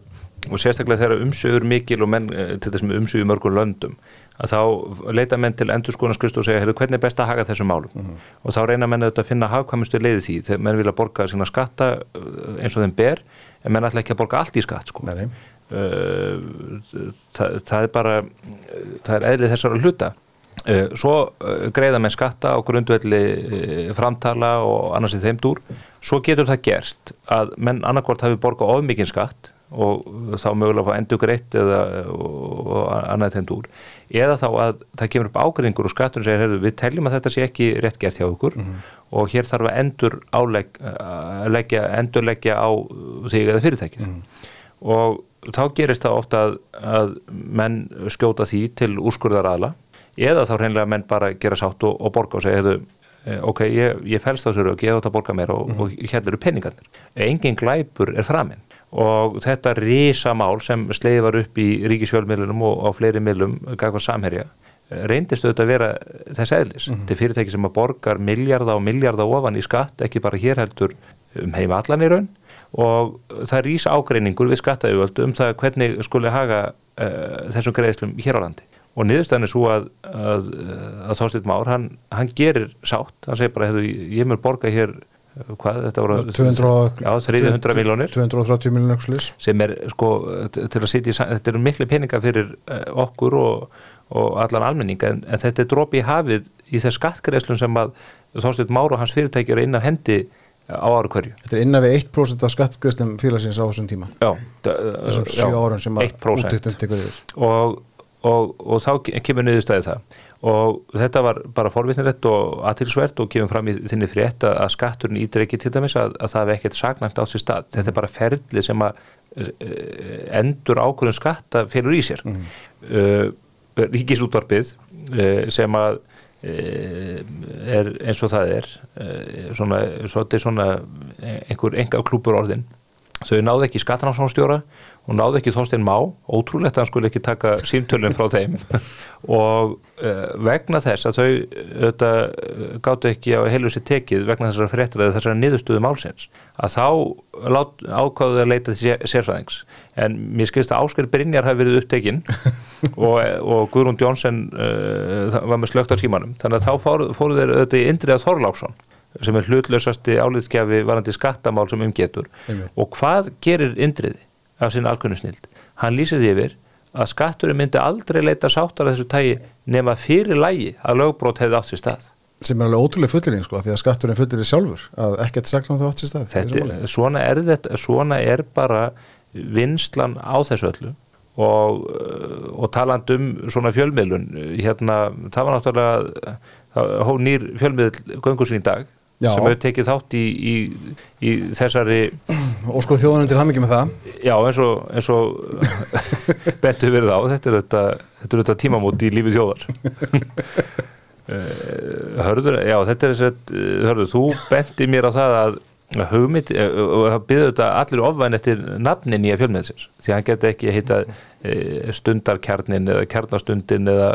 og 0.51 0.59
sérstaklega 0.59 0.99
þegar 0.99 1.21
umsögur 1.23 1.65
mikil 1.67 2.03
og 2.03 2.11
menn 2.11 2.27
eh, 2.35 2.55
til 2.59 2.73
þess 2.73 2.83
með 2.83 2.99
umsögur 2.99 3.29
mörgum 3.29 3.55
löndum 3.55 3.95
að 4.41 4.51
þá 4.51 5.13
leita 5.13 5.37
menn 5.37 5.53
til 5.55 5.69
endurskoðanarskrist 5.71 6.39
og 6.41 6.47
segja, 6.47 6.63
heyrðu, 6.63 6.73
hvernig 6.79 6.97
er 6.97 7.03
best 7.03 7.21
að 7.21 7.29
haga 7.29 7.45
þessum 7.47 7.69
málum 7.69 8.13
og 8.41 8.55
þá 8.55 8.59
reyna 8.67 8.89
menn 8.89 9.05
auðvitað 9.05 9.23
að 9.23 9.29
finna 9.29 9.49
hagkvæmustu 9.51 10.01
leiði 10.01 10.23
því 10.25 10.37
þegar 10.49 10.63
menn 10.67 10.79
vilja 10.81 10.95
borga 10.97 11.27
sína 11.31 11.47
skatta 11.47 11.89
eh, 12.01 12.27
eins 12.59 12.75
og 12.75 12.83
þeim 12.83 12.95
ber 12.97 13.23
en 13.63 13.75
menn 13.75 13.87
ætla 13.87 14.03
ekki 14.03 14.15
að 14.15 14.21
borga 14.23 14.41
allt 14.43 14.59
í 14.59 14.65
skatt 14.65 14.91
sko. 14.91 15.05
Nei, 15.07 15.29
uh, 15.71 16.35
það, 17.37 17.61
það 17.63 17.85
er 17.85 17.93
bara 17.93 18.15
það 19.05 19.13
er 19.15 19.27
eðlið 19.29 19.53
þessara 19.53 19.79
hluta 19.79 20.09
uh, 20.11 20.32
svo 20.95 21.15
uh, 21.27 21.65
greiða 21.75 21.99
menn 21.99 22.13
skatta 22.13 22.53
á 22.55 22.57
grundvelli 22.63 23.23
uh, 23.23 23.89
framtala 23.97 24.55
og 24.63 24.93
annars 24.97 25.17
í 25.17 25.23
þeim 25.23 25.41
dúr. 25.43 25.59
Svo 26.03 26.21
getur 26.23 26.47
það 26.47 26.63
gerst 26.67 27.13
að 27.31 27.51
menn 27.57 27.83
annarkvort 27.87 28.23
hafi 28.23 28.39
borgað 28.39 28.71
of 28.77 28.87
mikinn 28.87 29.09
skatt 29.09 29.51
og 29.73 30.05
þá 30.37 30.49
mögulega 30.53 30.85
fá 30.85 30.97
endur 30.99 31.17
greitt 31.17 31.55
eða 31.57 31.79
annað 33.09 33.37
þeim 33.39 33.47
dúr. 33.49 33.69
Eða 34.13 34.35
þá 34.37 34.47
að 34.51 34.83
það 34.99 35.11
kemur 35.15 35.29
upp 35.31 35.39
ágreiningur 35.41 35.89
og 35.89 35.93
skatturinn 35.95 36.27
segir, 36.27 36.43
heyrðu, 36.43 36.59
við 36.61 36.75
teljum 36.77 37.09
að 37.09 37.15
þetta 37.17 37.31
sé 37.33 37.45
ekki 37.47 37.69
rétt 37.81 37.97
gert 38.01 38.19
hjá 38.21 38.27
okkur 38.27 38.59
og 39.13 39.33
hér 39.33 39.49
þarf 39.49 39.71
að 39.71 39.79
endur 39.81 40.19
álegg, 40.29 40.77
að 40.77 41.49
leggja, 41.55 41.87
endur 41.97 42.27
leggja 42.27 42.59
á 42.61 42.69
þig 43.33 43.49
eða 43.49 43.63
fyrirtækið. 43.65 44.13
Og 44.83 45.23
þá 45.49 45.63
gerist 45.79 46.05
það 46.05 46.19
ofta 46.21 46.43
að, 46.45 46.55
að 46.93 47.15
menn 47.31 47.79
skjóta 48.13 48.45
því 48.45 48.61
til 48.77 48.93
úrskurðar 49.01 49.49
aðla 49.55 49.73
eða 50.17 50.45
þá 50.47 50.57
hreinlega 50.57 50.89
menn 50.89 51.05
bara 51.09 51.31
gera 51.39 51.57
sátt 51.59 51.83
og, 51.87 51.95
og 51.97 52.13
borga 52.13 52.37
og 52.37 52.45
segja, 52.45 52.61
heyrðu, 52.61 52.75
eh, 53.25 53.39
ok, 53.41 53.63
ég, 53.69 54.03
ég 54.13 54.23
fælst 54.23 54.47
þessu 54.47 54.65
rauk, 54.67 54.83
ég 54.83 54.97
átt 54.97 55.09
að 55.09 55.15
borga 55.15 55.35
meira 55.37 55.55
og, 55.57 55.71
og 55.79 55.93
hérna 55.97 56.31
eru 56.31 56.41
peningarnir. 56.41 56.89
Engin 57.27 57.57
glæpur 57.59 58.13
er 58.13 58.27
framinn. 58.27 58.61
Og 58.93 59.39
þetta 59.41 59.73
risamál 59.79 60.59
sem 60.61 60.85
sleiði 60.93 61.23
var 61.25 61.37
upp 61.39 61.57
í 61.57 61.69
ríkisfjölmiðlunum 61.89 62.61
og 62.67 62.83
á 62.85 62.89
fleiri 62.93 63.23
miðlum 63.25 63.55
gagvað 63.71 64.05
samherja 64.05 64.45
eh, 64.45 65.07
reyndist 65.09 65.47
auðvitað 65.47 65.65
að 65.65 65.73
vera 65.73 65.89
þess 66.29 66.55
eðlis. 66.59 66.87
Þetta 66.91 67.15
er 67.15 67.21
fyrirtæki 67.23 67.55
sem 67.55 67.67
að 67.69 67.75
borgar 67.79 68.21
miljarda 68.21 68.77
og 68.77 68.85
miljarda 68.85 69.25
ofan 69.25 69.57
í 69.57 69.65
skatt, 69.65 70.05
ekki 70.05 70.21
bara 70.21 70.37
hér 70.37 70.61
heldur 70.61 70.93
um 71.41 71.57
heim 71.57 71.73
allan 71.73 72.05
í 72.05 72.11
raun. 72.13 72.29
Og 72.73 73.17
það 73.49 73.65
rís 73.67 73.83
ágreiningur 73.89 74.49
við 74.49 74.61
skattaugöldu 74.61 75.25
um 75.27 75.33
það 75.37 75.57
hvernig 75.61 75.99
skuli 76.05 76.29
haga 76.33 76.61
uh, 76.73 77.49
þessum 77.53 77.75
greiðslum 77.77 78.15
hér 78.17 78.39
á 78.41 78.43
landi 78.45 78.65
og 78.93 79.07
niðurstæðan 79.09 79.47
er 79.47 79.51
svo 79.51 79.63
að, 79.71 79.87
að, 80.09 80.51
að 81.07 81.17
Þorsteinn 81.21 81.49
Már, 81.49 81.71
hann, 81.71 81.87
hann 82.13 82.29
gerir 82.37 82.69
sátt, 82.85 83.15
hann 83.27 83.39
segir 83.39 83.55
bara, 83.55 83.71
hefðu, 83.71 83.87
ég 84.19 84.29
mér 84.29 84.41
borga 84.43 84.71
hér 84.73 84.93
uh, 84.93 85.55
hvað, 85.61 85.79
þetta 85.87 86.05
voru 86.05 86.19
200, 86.29 87.01
já, 87.05 87.09
300 87.29 87.79
miljónir 87.79 88.13
230 88.13 88.75
miljónir 88.75 89.31
sem 89.31 89.65
er 89.65 89.75
sko 89.95 90.11
til 90.53 90.83
að 90.83 90.91
sitja 90.91 91.15
í, 91.15 91.17
þetta 91.17 91.53
eru 91.53 91.63
miklu 91.65 91.89
peninga 91.89 92.21
fyrir 92.23 92.53
uh, 92.53 92.85
okkur 93.07 93.39
og, 93.39 93.81
og 94.13 94.37
allan 94.43 94.67
almenning. 94.67 95.01
En, 95.07 95.23
en 95.25 95.41
þetta 95.41 95.63
er 95.63 95.71
dropi 95.71 96.03
í 96.03 96.05
hafið 96.05 96.51
í 96.69 96.81
þess 96.83 96.99
skattgreiðslum 96.99 97.59
sem 97.59 97.81
að 97.81 97.95
Þorsteinn 98.33 98.73
Már 98.73 98.93
og 98.93 99.01
hans 99.01 99.13
fyrirtæki 99.13 99.53
eru 99.53 99.65
inn 99.65 99.77
af 99.77 99.85
hendi 99.85 100.23
á 100.69 100.87
ára 100.87 101.09
hverju. 101.11 101.33
Þetta 101.43 101.57
er 101.57 101.65
innan 101.65 101.83
við 101.83 101.95
1% 101.99 102.45
af 102.47 102.53
skattgreðslum 102.53 103.15
félagsins 103.21 103.59
á 103.59 103.65
þessum 103.65 103.89
tíma. 103.89 104.09
Já, 104.21 104.31
þessum 104.63 105.27
7 105.27 105.49
árum 105.59 105.81
sem 105.83 105.99
að 105.99 106.07
1% 106.07 106.47
úttektin 106.47 106.77
tekur 106.79 107.01
yfir. 107.03 107.19
Og, 107.35 107.75
og, 108.23 108.53
og 108.59 108.83
þá 108.83 108.91
ke- 109.05 109.23
kemur 109.25 109.45
niðurstæði 109.47 109.87
það. 109.87 110.21
Og 110.43 110.81
þetta 110.99 111.21
var 111.23 111.39
bara 111.55 111.71
forvitnilegt 111.71 112.25
og 112.27 112.63
aðtilsvert 112.67 113.19
og 113.23 113.29
kemur 113.31 113.51
fram 113.51 113.69
í 113.71 113.77
þinni 113.87 114.09
frétt 114.11 114.43
að, 114.43 114.57
að 114.65 114.73
skatturinn 114.75 115.21
ídreiki 115.21 115.59
til 115.59 115.71
dæmis 115.71 115.95
að, 115.99 116.17
að 116.19 116.33
það 116.33 116.49
hef 116.49 116.57
ekkert 116.57 116.79
sagnæmt 116.79 117.21
á 117.21 117.23
sér 117.31 117.43
stað. 117.43 117.69
Þetta 117.77 117.93
er 117.93 117.97
bara 117.99 118.11
ferli 118.11 118.63
sem 118.65 118.83
að 118.83 118.99
uh, 119.39 119.53
endur 120.41 120.83
ákvörðun 120.83 121.15
skatta 121.19 121.63
felur 121.71 121.95
í 121.95 122.01
sér. 122.03 122.23
Mm. 122.27 122.43
uh, 122.91 123.87
ríkisútvarpið 123.95 124.75
uh, 124.75 125.47
sem 125.53 125.79
að 125.79 126.01
uh, 126.43 127.17
er 127.79 127.93
eins 128.03 128.19
og 128.25 128.33
það 128.35 128.55
er 128.59 128.71
svona, 129.55 129.79
svona, 130.11 130.39
svona 130.43 130.67
einhver 131.23 131.79
enga 131.79 132.03
klúpur 132.03 132.35
orðin 132.35 132.65
þau 133.23 133.39
náðu 133.39 133.69
ekki 133.69 133.79
skattanámsstjóra 133.79 134.59
og 135.03 135.17
náðu 135.17 135.39
ekki 135.41 135.51
Þorstein 135.51 135.83
Má. 135.83 135.95
Ótrúlegt 136.31 136.77
að 136.77 136.83
hann 136.85 136.89
skulle 136.91 137.09
ekki 137.09 137.21
taka 137.23 137.57
símtölun 137.67 138.15
frá 138.15 138.29
þeim. 138.31 138.53
Og 139.33 139.77
uh, 140.03 140.31
vegna 140.43 140.81
þess 140.83 141.07
að 141.07 141.17
þau 141.17 141.25
auðvitað 141.27 142.79
gáttu 142.83 143.09
ekki 143.11 143.35
á 143.39 143.41
heilu 143.47 143.71
sér 143.71 143.85
tekið 143.87 144.25
vegna 144.27 144.49
þessara 144.49 144.71
fréttir 144.71 145.03
eða 145.03 145.13
þessara 145.15 145.37
niðurstöðu 145.39 145.83
málsins 145.83 146.25
að 146.59 146.73
þá 146.75 146.87
lát, 147.55 147.71
ákváðu 147.87 148.41
að 148.43 148.49
leita 148.51 148.75
sér- 148.75 149.05
sérfræðings. 149.07 149.61
En 149.95 150.17
mér 150.35 150.51
skilst 150.51 150.73
að 150.75 150.83
Ásker 150.89 151.07
Brynjar 151.11 151.47
hafi 151.47 151.61
verið 151.63 151.79
upptekinn 151.81 152.19
og, 153.07 153.15
og 153.47 153.71
Guðrún 153.71 153.99
Jónsson 153.99 154.41
uh, 154.51 155.39
var 155.39 155.61
með 155.63 155.71
slögt 155.71 155.95
á 155.95 155.97
símanum. 156.03 156.35
Þannig 156.43 156.59
að 156.59 156.67
þá 156.67 156.83
fóru, 156.83 157.09
fóru 157.15 157.39
þeir 157.39 157.55
auðvitað 157.55 157.79
í 157.79 157.87
Indriða 157.93 158.19
Þorláksson 158.25 158.75
sem 159.21 159.35
er 159.37 159.45
hlutlausasti 159.47 160.15
álitskjafi 160.19 160.83
varandi 160.89 161.13
skattamál 161.15 161.67
sem 161.69 161.81
umgetur 161.85 162.25
Einmitt. 162.49 162.71
og 162.81 162.95
hvað 162.97 163.29
gerir 163.45 163.75
Indriði 163.77 164.19
af 164.59 164.73
sinni 164.73 164.89
alkunnu 164.89 165.17
snild? 165.19 165.47
Hann 165.81 165.97
lýsir 165.97 166.21
því 166.21 166.31
yfir 166.33 166.57
að 166.93 167.09
skatturinn 167.09 167.57
myndi 167.57 167.79
aldrei 167.81 168.21
leita 168.21 168.49
sáttar 168.51 168.87
að 168.87 168.97
þessu 168.97 169.07
tægi 169.09 169.37
nema 169.73 169.95
fyrir 169.97 170.37
lægi 170.37 170.73
að 170.85 170.99
lögbrot 171.01 171.41
hefði 171.41 171.59
átt 171.59 171.71
sér 171.71 171.81
stað. 171.81 172.09
sem 172.43 172.59
er 172.59 172.67
alveg 172.67 172.83
ótrúlega 172.83 173.11
fullinning 173.13 173.45
sko 173.45 173.61
því 173.63 173.71
að 173.71 173.79
skatturinn 173.79 174.17
fullir 174.19 174.47
sjálfur 174.47 174.81
að 174.99 175.13
ekkert 175.25 175.47
sagna 175.47 175.77
það 175.79 175.87
átt 175.89 176.01
sér 176.01 176.09
stað 176.09 176.25
Þetta, 176.33 176.79
svona, 176.91 177.21
er 177.23 177.39
þetta, 177.47 177.77
svona 177.79 178.17
er 178.19 178.43
bara 178.43 178.81
vinslan 179.33 180.17
á 180.19 180.37
þessu 180.43 180.67
öllu 180.73 180.91
og, 181.39 181.85
uh, 181.87 182.49
og 182.51 182.67
taland 182.75 183.09
um 183.15 183.29
svona 183.49 183.71
fjölmiðlun 183.73 184.27
hérna, 184.59 184.97
það 185.31 185.47
var 185.47 185.55
náttúrulega 185.55 186.35
hóf 187.07 187.23
nýr 187.23 187.47
fjölmiðl 187.61 188.19
göngur 188.19 188.49
sín 188.49 188.61
í 188.61 188.67
dag 188.67 188.85
Já. 189.23 189.31
sem 189.31 189.45
hefur 189.47 189.59
tekið 189.63 189.89
þátt 189.89 190.15
í, 190.19 190.23
í, 190.53 190.55
í 191.23 191.35
þessari 191.55 191.99
og 192.69 192.83
sko 192.85 192.97
þjóðunum 192.99 193.29
til 193.31 193.39
hamingi 193.39 193.63
með 193.63 193.75
það 193.75 193.93
Já, 194.23 194.33
eins 194.37 194.59
og, 194.63 194.87
eins 194.93 195.09
og 195.11 195.37
bentu 196.63 196.91
verið 196.93 197.11
á, 197.11 197.19
þetta 197.33 197.51
er 197.51 197.59
þetta, 197.59 197.83
þetta, 198.23 198.31
er 198.31 198.43
þetta 198.43 198.57
tímamót 198.63 199.03
í 199.03 199.13
lífi 199.13 199.37
þjóðar. 199.37 199.67
Eh, 201.23 202.17
Hörður, 202.19 202.57
já, 202.67 202.75
þetta 202.83 203.05
er 203.07 203.13
þess 203.13 203.25
að, 203.29 203.51
hörður, 203.87 204.07
þú 204.11 204.23
benti 204.51 204.87
mér 204.91 205.05
á 205.07 205.11
það 205.15 205.35
að 205.37 205.53
hugmynd, 206.09 206.49
eh, 206.51 206.73
og 206.83 207.05
það 207.13 207.27
byrðu 207.29 207.45
þetta 207.45 207.67
allir 207.79 208.01
ofvæn 208.03 208.35
eftir 208.35 208.65
nafni 208.83 209.19
nýja 209.23 209.37
fjölmiðsins, 209.39 209.85
því 210.03 210.11
að 210.11 210.17
hann 210.17 210.27
geti 210.27 210.49
ekki 210.49 210.73
heita 210.75 210.97
stundarkjarnin 211.95 212.87
eða 212.87 213.07
kjarnastundin 213.11 213.89
eða, 213.91 214.09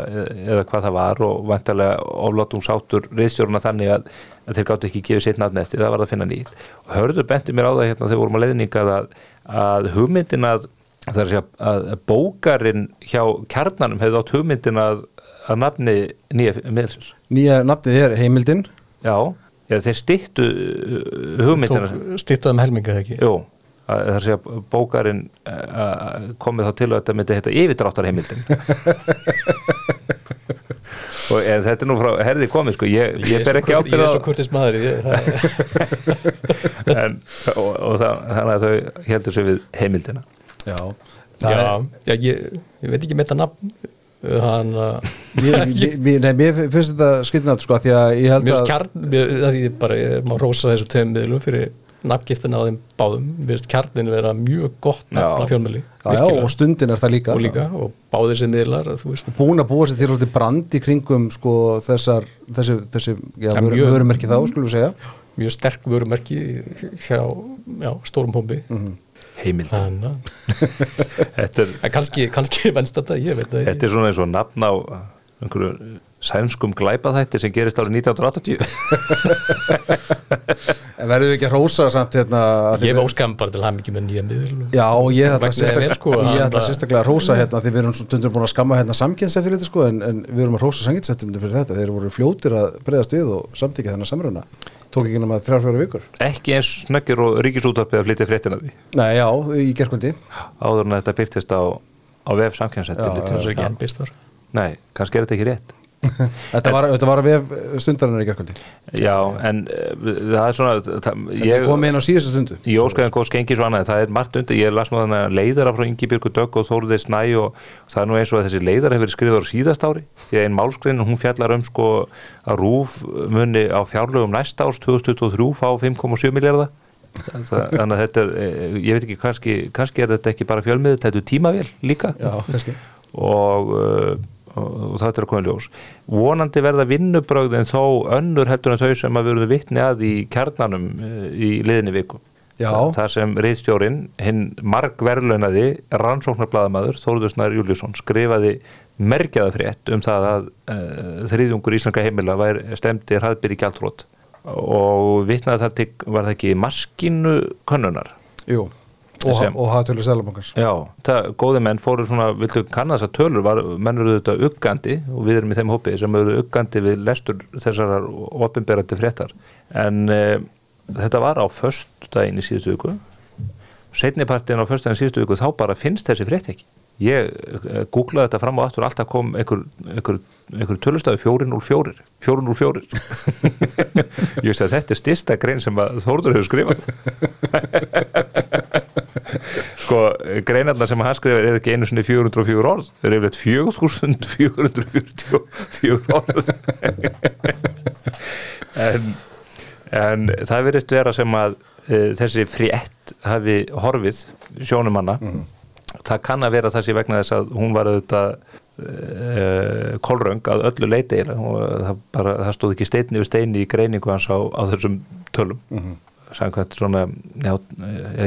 eða 0.49 0.63
hvað 0.69 0.85
það 0.87 0.95
var 0.95 1.19
og 1.27 1.43
vantarlega 1.49 1.97
oflátum 2.29 2.63
sátur 2.65 3.05
reisjóruna 3.13 3.61
þannig 3.61 3.91
að, 3.93 4.07
að 4.49 4.57
þeir 4.57 4.67
gáttu 4.71 4.89
ekki 4.89 5.01
gefið 5.09 5.23
sitt 5.27 5.39
nafni 5.41 5.61
eftir, 5.61 5.81
það 5.83 5.93
var 5.93 6.03
að 6.05 6.11
finna 6.13 6.27
nýtt. 6.29 6.51
Og 6.87 6.95
hörður 6.97 7.27
benti 7.29 7.53
mér 7.55 7.69
á 7.69 7.73
það 7.77 7.87
hérna 7.91 8.07
þegar 8.09 8.21
vorum 8.23 8.37
að 8.39 8.43
leiðningað 8.45 8.91
að, 8.95 9.09
að 9.63 9.89
hugmyndin 9.95 10.47
að 10.49 10.65
það 11.09 11.19
er 11.19 11.21
að 11.23 11.29
segja 11.33 11.43
að 11.71 11.85
bókarinn 12.11 12.87
hjá 13.09 13.21
kjarnanum 13.53 14.01
hefði 14.03 14.19
átt 14.23 14.33
hugmyndin 14.35 14.81
að, 14.81 15.03
að 15.49 15.61
nafni 15.63 15.95
nýja 16.37 16.55
miðlsins. 16.69 17.13
nýja 17.33 17.61
nafnið 17.65 18.01
er 18.03 18.17
heimildin 18.19 18.65
Já, 19.05 19.15
já 19.71 19.77
þeir 19.85 19.97
stýttu 20.01 20.45
hugmyndina. 21.39 21.89
stýttuðum 22.19 22.59
helminga 22.61 22.91
þegar 22.97 23.05
ekki 23.05 23.17
Jú, 23.23 23.31
að, 23.87 23.95
það 23.95 24.09
er 24.09 24.17
að 24.19 24.25
segja 24.27 24.61
bókarinn 24.75 25.23
uh, 25.49 26.27
komið 26.43 26.67
þá 26.69 26.73
til 26.81 26.89
að 26.89 26.97
þetta 26.99 27.17
myndi 27.21 27.37
heita 27.39 27.55
yfirdráttarheimildin. 27.63 28.41
og 31.29 31.45
en 31.53 31.63
þetta 31.65 31.85
er 31.85 31.89
nú 31.91 31.97
frá 31.99 32.09
herði 32.25 32.47
komið 32.51 32.77
sko, 32.77 32.89
ég, 32.89 33.19
ég 33.29 33.45
ber 33.47 33.59
ekki 33.61 33.73
Ég 33.75 33.83
ábyrð 33.83 34.05
er 34.05 34.11
svo 34.13 34.23
kurtis 34.25 34.49
maður 34.53 34.79
ég, 34.81 35.05
það, 35.05 35.21
en, 37.03 37.19
og, 37.55 37.69
og 37.75 37.95
það, 38.01 38.25
þannig 38.33 38.53
að 38.55 38.65
þau 38.65 39.05
heldur 39.11 39.37
sér 39.37 39.47
við 39.49 39.61
heimildina. 39.79 40.25
já, 40.65 40.77
það 41.43 41.55
já, 41.55 41.61
er, 41.61 41.87
já 42.09 42.13
ég, 42.27 42.59
ég 42.83 42.93
veit 42.93 43.01
ekki 43.03 43.17
með 43.17 43.29
þetta 43.29 43.39
nafn 43.43 43.73
hann 44.19 44.73
að 44.75 45.11
mér, 45.39 45.61
mér, 45.69 45.93
mér, 46.03 46.23
nei, 46.25 46.33
mér 46.41 46.57
finnst 46.73 46.91
þetta 46.95 47.11
skrifnafn 47.27 47.63
sko 47.63 47.77
því 47.83 47.93
að 47.95 48.15
ég 48.19 48.33
held 48.33 48.47
Mér 48.47 48.55
finnst 48.55 48.65
að 48.65 48.71
kjarn, 48.73 49.05
mér, 49.13 49.35
það 49.43 49.53
því 49.55 49.69
bara 49.83 49.99
ég 49.99 50.27
má 50.27 50.33
rósa 50.41 50.73
þessu 50.73 50.89
tveim 50.91 51.13
miðlum 51.15 51.43
fyrir 51.43 51.69
nafngiftina 52.07 52.59
á 52.59 52.63
þeim 52.67 52.77
báðum, 52.99 53.25
finnst 53.49 53.67
kjarnin 53.71 54.09
vera 54.13 54.31
mjög 54.37 54.71
gott 54.81 55.05
nafn 55.11 55.19
já, 55.19 55.25
já, 56.15 56.23
og 56.43 56.49
stundin 56.53 56.93
er 56.95 57.01
það 57.01 57.11
líka, 57.17 57.33
og 57.35 57.41
líka, 57.43 57.65
og 57.75 57.91
báðir 58.13 58.39
sem 58.39 58.51
veist, 59.11 59.31
búin 59.37 59.59
að 59.59 59.67
búa 59.73 59.87
sér 59.89 59.97
til 59.99 60.07
svolítið 60.11 60.31
brand 60.37 60.77
í 60.79 60.81
kringum 60.85 61.29
sko 61.35 61.53
þessar 61.83 62.27
þessi, 62.55 62.77
þessi 62.95 63.15
já, 63.37 63.51
Það 63.51 63.61
vör, 63.67 63.75
mjög- 63.75 63.91
vörumerki 63.97 64.29
þá 64.31 64.37
skulum 64.47 64.69
við 64.69 64.75
segja. 64.77 64.93
Mjög 65.39 65.51
sterk 65.55 65.85
vörumerki 65.87 66.39
hjá 67.07 67.19
já, 67.83 67.91
stórum 68.07 68.33
hómbi 68.35 68.61
Mhm. 68.69 68.97
Heimild. 69.39 69.69
að 69.71 70.15
Þetta 71.37 71.61
er, 71.63 71.69
en 71.83 71.91
kannski, 71.93 72.25
kannski 72.33 72.71
venst 72.75 72.95
þetta, 72.97 73.15
ég 73.19 73.37
veit 73.39 73.47
það 73.51 73.65
þetta 73.69 73.87
er 73.87 73.93
svona 73.93 74.09
eins 74.11 74.19
og 74.19 74.27
nafn 74.33 74.65
á 74.67 74.71
einhverju 75.43 75.99
sænskum 76.19 76.73
glæpaþætti 76.75 77.39
sem 77.39 77.51
gerist 77.55 77.77
árið 77.79 77.93
1980. 78.01 78.59
en 80.99 81.07
verðum 81.07 81.29
við 81.29 81.35
ekki 81.37 81.47
að 81.47 81.53
rósa 81.53 81.85
samt 81.93 82.15
hérna 82.19 82.39
ég 82.75 82.81
þið- 82.81 82.89
hef 82.91 82.99
óskam 83.05 83.35
bara 83.39 83.53
til 83.53 83.61
hann 83.63 83.77
ekki 83.79 83.93
með 83.95 84.03
nýja 84.09 84.23
miðl 84.27 84.65
Já, 84.75 84.87
og 84.99 85.09
ég 85.15 85.31
ætla 85.35 85.49
sérstaklega, 85.55 85.95
sko, 85.95 86.09
að- 86.19 86.57
sérstaklega 86.67 86.99
að 87.03 87.07
rósa 87.07 87.37
hérna 87.39 87.61
því 87.63 87.69
við 87.71 87.79
erum 87.83 87.95
svona 87.95 88.09
stundur 88.09 88.33
búin 88.35 88.45
að 88.47 88.51
skamma 88.53 88.79
hérna 88.81 88.95
samkynnseftirliti 88.99 89.69
sko 89.69 89.79
en, 89.87 89.97
en 90.09 90.17
við 90.27 90.43
erum 90.43 90.57
að 90.59 90.63
rósa 90.65 90.81
samkynnseftirliti 90.89 91.39
fyrir 91.45 91.55
þetta. 91.61 91.77
Þeir 91.79 91.93
voru 91.95 92.11
fljótir 92.13 92.51
að 92.59 92.67
breyðast 92.83 93.15
við 93.15 93.31
og 93.37 93.41
samtíkja 93.63 93.93
þennan 93.95 94.11
samruna. 94.11 94.43
Tók 94.89 95.05
ekki 95.07 95.19
nema 95.23 95.37
þrjár 95.45 95.61
fjóra 95.63 95.79
vikur. 95.83 96.05
Ekki 96.25 96.55
eins 96.57 96.69
snöggir 96.87 97.19
og 97.23 97.39
ríkisútvarpið 97.45 97.99
að 98.01 98.07
flytja 98.09 98.27
fréttina 98.29 98.57
því. 98.59 98.71
Nei, 98.97 99.11
já, 99.19 99.27
þetta 100.97 101.13
Nei, 104.57 104.71
kannski 104.97 105.21
er 105.21 105.27
þetta 105.27 105.37
ekki 105.37 105.47
rétt. 105.51 105.75
Þetta 106.53 106.71
var, 106.71 106.85
þetta 106.93 107.07
var 107.09 107.19
að 107.19 107.25
við 107.27 107.55
stundarinnar 107.83 108.23
í 108.23 108.27
gerkvöldi 108.29 108.53
Já, 109.03 109.15
en 109.49 109.57
uh, 109.67 109.89
það 109.99 110.45
er 110.45 110.55
svona 110.55 110.75
það, 110.77 110.87
Þetta 110.93 111.43
ég, 111.43 111.65
kom 111.67 111.85
inn 111.89 111.99
á 111.99 112.01
síðustu 112.05 112.31
stundu. 112.31 112.57
Í 112.63 112.77
óskæðan 112.79 113.13
góðs 113.17 113.31
gengi 113.33 113.57
svo 113.57 113.67
annað, 113.67 113.89
það 113.89 114.03
er 114.05 114.13
margt 114.15 114.39
undir, 114.39 114.59
ég 114.61 114.73
las 114.73 114.93
nú 114.93 115.01
þannig 115.01 115.25
að 115.25 115.35
leiðara 115.35 115.75
frá 115.75 115.85
Ingi 115.89 116.09
Björgu 116.13 116.31
Dögg 116.37 116.59
og 116.61 116.67
Þóruði 116.69 117.01
Snæ 117.03 117.19
og 117.41 117.59
það 117.91 118.01
er 118.01 118.09
nú 118.09 118.19
eins 118.19 118.31
og 118.31 118.39
að 118.39 118.47
þessi 118.47 118.63
leiðara 118.63 118.95
hefur 118.95 119.05
verið 119.05 119.15
skrifað 119.17 119.43
á 119.43 119.51
síðast 119.51 119.85
ári, 119.89 120.05
því 120.29 120.39
að 120.39 120.47
einn 120.47 120.57
málskrein 120.57 121.03
hún 121.03 121.19
fjallar 121.19 121.55
um 121.57 121.65
sko 121.67 121.89
að 122.47 122.63
rúf 122.63 122.99
muni 123.35 123.67
á 123.67 123.81
fjárlögum 123.83 124.31
næsta 124.33 124.69
árs 124.69 124.79
2023 124.87 125.51
fá 125.59 125.67
5,7 125.83 126.31
miljardar 126.31 126.71
þannig 127.17 127.95
að 127.95 128.01
þetta 128.03 128.21
er, 128.21 128.33
eh, 128.39 128.79
ég 128.85 128.95
veit 128.95 129.05
ekki 129.05 129.19
kannski, 129.19 129.55
kannski 129.75 130.03
er 130.05 130.13
þetta 130.13 130.31
ekki 130.31 130.47
bara 130.47 130.63
fjölmið 130.63 130.99
þetta 131.03 131.19
er 131.19 131.27
tímavél 131.27 131.67
líka. 131.83 132.13
Já, 132.19 132.31
og, 133.17 133.71
uh, 133.73 134.15
og, 134.55 134.97
það 135.01 135.11
er 135.11 135.25
að 135.25 135.29
koma 135.31 135.45
ljós. 135.45 135.69
Vonandi 136.09 136.63
verða 136.65 136.87
vinnubrögðin 136.89 137.69
þó 137.69 137.83
önnur 138.17 138.49
heldur 138.51 138.75
en 138.75 138.81
þau 138.81 138.95
sem 138.97 139.19
að 139.19 139.31
verður 139.31 139.51
vitni 139.53 139.83
að 139.83 140.03
í 140.07 140.13
kjarnanum 140.31 140.89
uh, 140.97 141.29
í 141.33 141.51
liðinni 141.67 141.95
viku. 141.95 142.21
Já. 142.59 142.73
Þa, 142.73 142.91
þar 142.97 143.11
sem 143.13 143.33
reyðstjórin 143.39 143.99
hinn 144.19 144.45
margverlunaði 144.59 145.67
rannsóknarbladamaður 145.95 146.99
Þóruðursnar 146.99 147.55
Júliusson 147.55 147.95
skrifaði 147.95 148.57
merkjaða 148.99 149.53
frétt 149.55 149.91
um 149.95 150.03
það 150.03 150.25
að 150.27 150.49
uh, 150.73 151.27
þriðjungur 151.31 151.77
íslenska 151.77 152.03
heimila 152.03 152.35
var 152.39 152.59
stemdi 152.79 153.19
hraðbyr 153.19 153.55
í 153.55 153.59
gjaldrótt 153.61 154.03
og 154.49 155.25
vitnaði 155.27 155.63
það 155.63 155.75
til, 155.77 155.87
var 156.05 156.27
það 156.27 156.35
ekki 156.35 156.51
maskinu 156.57 157.33
könnunar? 157.69 158.13
Jú, 158.49 158.67
og, 159.25 159.41
og 159.55 159.67
hafðtölu 159.73 160.03
Sælabankars 160.05 160.53
Já, 160.55 160.71
það, 161.05 161.29
góði 161.41 161.61
menn 161.65 161.81
fóru 161.81 162.05
svona, 162.07 162.29
viltu 162.39 162.63
kanna 162.71 162.97
þessar 162.97 163.11
tölur, 163.17 163.43
var, 163.45 163.61
menn 163.81 163.99
eru 163.99 164.15
þetta 164.19 164.35
uggandi 164.47 164.95
og 165.11 165.27
við 165.27 165.41
erum 165.41 165.53
í 165.53 165.57
þeim 165.59 165.73
hópi 165.73 165.95
sem 165.99 166.17
eru 166.19 166.37
uggandi 166.43 166.83
við 166.85 167.03
lestur 167.03 167.43
þessar 167.57 168.07
opinberandi 168.47 168.99
fréttar. 168.99 169.35
En 169.75 170.07
e, 170.13 170.23
þetta 170.87 171.23
var 171.23 171.41
á 171.41 171.45
föstudaginn 171.51 172.39
í 172.39 172.45
síðustu 172.45 172.75
viku. 172.75 172.95
Setnipartin 173.95 174.61
á 174.61 174.69
föstudaginn 174.69 174.97
í 174.97 175.01
síðustu 175.03 175.25
viku 175.25 175.39
þá 175.39 175.49
bara 175.59 175.77
finnst 175.77 176.07
þessi 176.09 176.27
frétt 176.29 176.51
ekki. 176.53 176.67
Ég 176.99 177.29
e, 177.31 177.85
googlaði 177.95 178.27
þetta 178.27 178.41
fram 178.43 178.59
og 178.59 178.67
aftur 178.67 178.83
alltaf 178.87 179.07
kom 179.11 179.31
einhver, 179.39 179.63
einhver, 179.87 180.19
einhver 180.51 180.79
tölustafið 180.83 181.23
404 181.23 181.93
404 182.25 182.83
ég 184.43 184.49
veist 184.49 184.65
að 184.65 184.73
þetta 184.73 184.95
er 184.95 184.99
styrsta 184.99 185.39
grein 185.39 185.63
sem 185.63 185.79
að 185.79 186.01
Þórður 186.03 186.35
hefur 186.35 186.49
skrifað 186.49 186.79
sko, 189.89 189.99
greinarnar 190.45 190.87
sem 190.89 191.01
hann 191.01 191.17
skrifar 191.17 191.45
er 191.49 191.55
ekki 191.57 191.73
einu 191.73 191.85
sinni 191.89 192.03
404 192.05 192.69
orð 192.69 192.85
þeir 193.01 193.13
eru 193.17 193.25
eitthvað 193.29 193.41
4444 193.41 196.13
orð. 196.19 196.45
En, 198.79 199.01
en 199.91 200.29
það 200.47 200.65
verðist 200.67 200.91
vera 200.93 201.11
sem 201.11 201.33
að 201.35 201.55
e, 201.89 202.13
þessi 202.15 202.45
frétt 202.47 203.11
hafi 203.25 203.65
horfið 203.73 204.17
sjónumanna 204.61 205.17
það 206.05 206.21
kann 206.25 206.45
að 206.45 206.55
vera 206.57 206.71
þessi 206.73 206.95
vegna 206.95 207.21
þess 207.21 207.35
að 207.37 207.53
hún 207.57 207.73
var 207.75 207.89
auðvitað 207.89 208.27
uh, 208.79 209.95
kolröng 210.05 210.51
að 210.53 210.65
öllu 210.69 210.91
leiti 210.91 211.21
og 211.25 211.57
það, 211.63 212.03
bara, 212.15 212.35
það 212.45 212.53
stóð 212.57 212.75
ekki 212.75 212.89
steinni 212.89 213.21
við 213.21 213.29
steini 213.29 213.63
í 213.63 213.69
greiningu 213.69 214.13
hans 214.13 214.29
á, 214.29 214.37
á 214.37 214.61
þessum 214.73 214.99
tölum. 215.35 215.59
Mm 215.73 215.81
-hmm. 215.81 215.97
Samkvæmt 216.35 216.75
svona 216.77 217.05
já, 217.41 217.53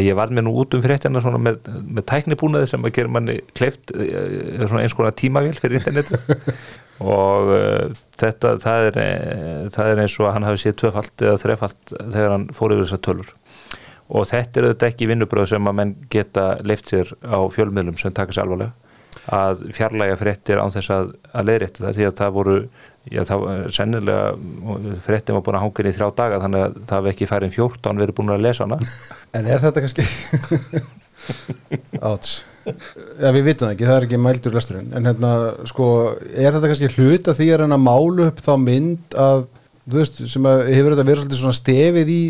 ég 0.03 0.17
var 0.19 0.33
með 0.35 0.47
nú 0.49 0.55
út 0.63 0.75
um 0.77 0.83
fréttina 0.85 1.23
svona 1.23 1.41
með, 1.43 1.61
með 1.87 2.07
tæknibúnaði 2.11 2.71
sem 2.73 2.87
að 2.87 2.97
gera 2.99 3.13
manni 3.15 3.37
kleift 3.55 3.93
uh, 3.95 4.65
svona 4.67 4.83
eins 4.83 4.97
konar 4.99 5.15
tímavél 5.19 5.55
fyrir 5.61 5.79
internetu 5.81 6.19
og 7.17 7.53
uh, 7.55 8.03
þetta 8.21 8.57
það 8.63 8.89
er, 8.91 8.99
það 9.75 9.93
er 9.93 10.03
eins 10.05 10.19
og 10.19 10.29
að 10.29 10.37
hann 10.37 10.49
hafi 10.49 10.63
séð 10.65 10.77
tvöfalt 10.83 11.25
eða 11.27 11.41
þrefalt 11.45 11.95
þegar 12.03 12.37
hann 12.37 12.51
fór 12.55 12.77
yfir 12.77 12.87
þessar 12.87 13.03
tölur. 13.07 13.33
Og 14.13 14.29
þetta 14.29 14.61
er 14.61 14.69
auðvitað 14.69 14.91
ekki 14.91 15.09
vinnubröð 15.09 15.51
sem 15.55 15.69
að 15.69 15.77
menn 15.79 15.93
geta 16.13 16.47
leift 16.69 16.91
sér 16.93 17.13
á 17.25 17.39
fjölmiðlum 17.55 17.99
sem 18.01 18.15
taka 18.15 18.35
sér 18.35 18.45
alvarlega. 18.45 18.75
Að 19.33 19.63
fjarlæga 19.77 20.19
fréttir 20.21 20.61
án 20.61 20.73
þess 20.75 20.93
að, 20.93 21.13
að 21.33 21.49
leiðrétta 21.49 21.85
það 21.85 21.99
því 21.99 22.07
að 22.09 22.17
það 22.19 22.35
voru 22.37 22.57
já, 23.11 23.23
það, 23.27 23.45
var 23.45 23.75
sennilega 23.75 24.97
fréttin 25.03 25.37
var 25.37 25.45
búin 25.47 25.59
að 25.59 25.65
hanga 25.65 25.83
inn 25.83 25.91
í 25.91 25.95
þrjá 25.97 26.09
daga 26.19 26.41
þannig 26.45 26.65
að 26.67 26.77
það 26.87 26.99
hefði 26.99 27.13
ekki 27.15 27.31
færið 27.31 27.57
14 27.59 28.03
verið 28.03 28.19
búin 28.19 28.35
að 28.35 28.45
lesa 28.47 28.67
hana. 28.67 28.79
En 29.37 29.49
er 29.49 29.63
þetta 29.63 29.85
kannski? 29.85 30.07
Áts. 32.13 32.43
Já, 32.63 33.31
við 33.35 33.49
vitum 33.49 33.67
það 33.67 33.73
ekki, 33.75 33.89
það 33.89 33.97
er 33.97 34.07
ekki 34.07 34.21
mældur 34.23 34.55
lesturinn. 34.55 34.93
En 34.95 35.09
hérna, 35.09 35.33
sko, 35.71 35.89
er 36.31 36.55
þetta 36.55 36.71
kannski 36.71 36.93
hlut 36.97 37.31
að 37.31 37.41
því 37.41 37.49
að 37.51 37.61
reyna 37.63 37.79
að 37.79 37.85
málu 37.89 38.27
upp 38.29 38.43
þá 38.45 38.53
mynd 38.63 39.17
að, 39.19 39.45
þú 39.83 39.99
veist, 39.99 40.21
sem 40.31 40.49
að 40.51 40.65
hefur 40.71 40.95
þetta 40.95 41.07
verið 41.09 41.23
svolítið 41.25 41.41
svona 41.41 41.59
stefið 41.59 42.13
í, 42.13 42.21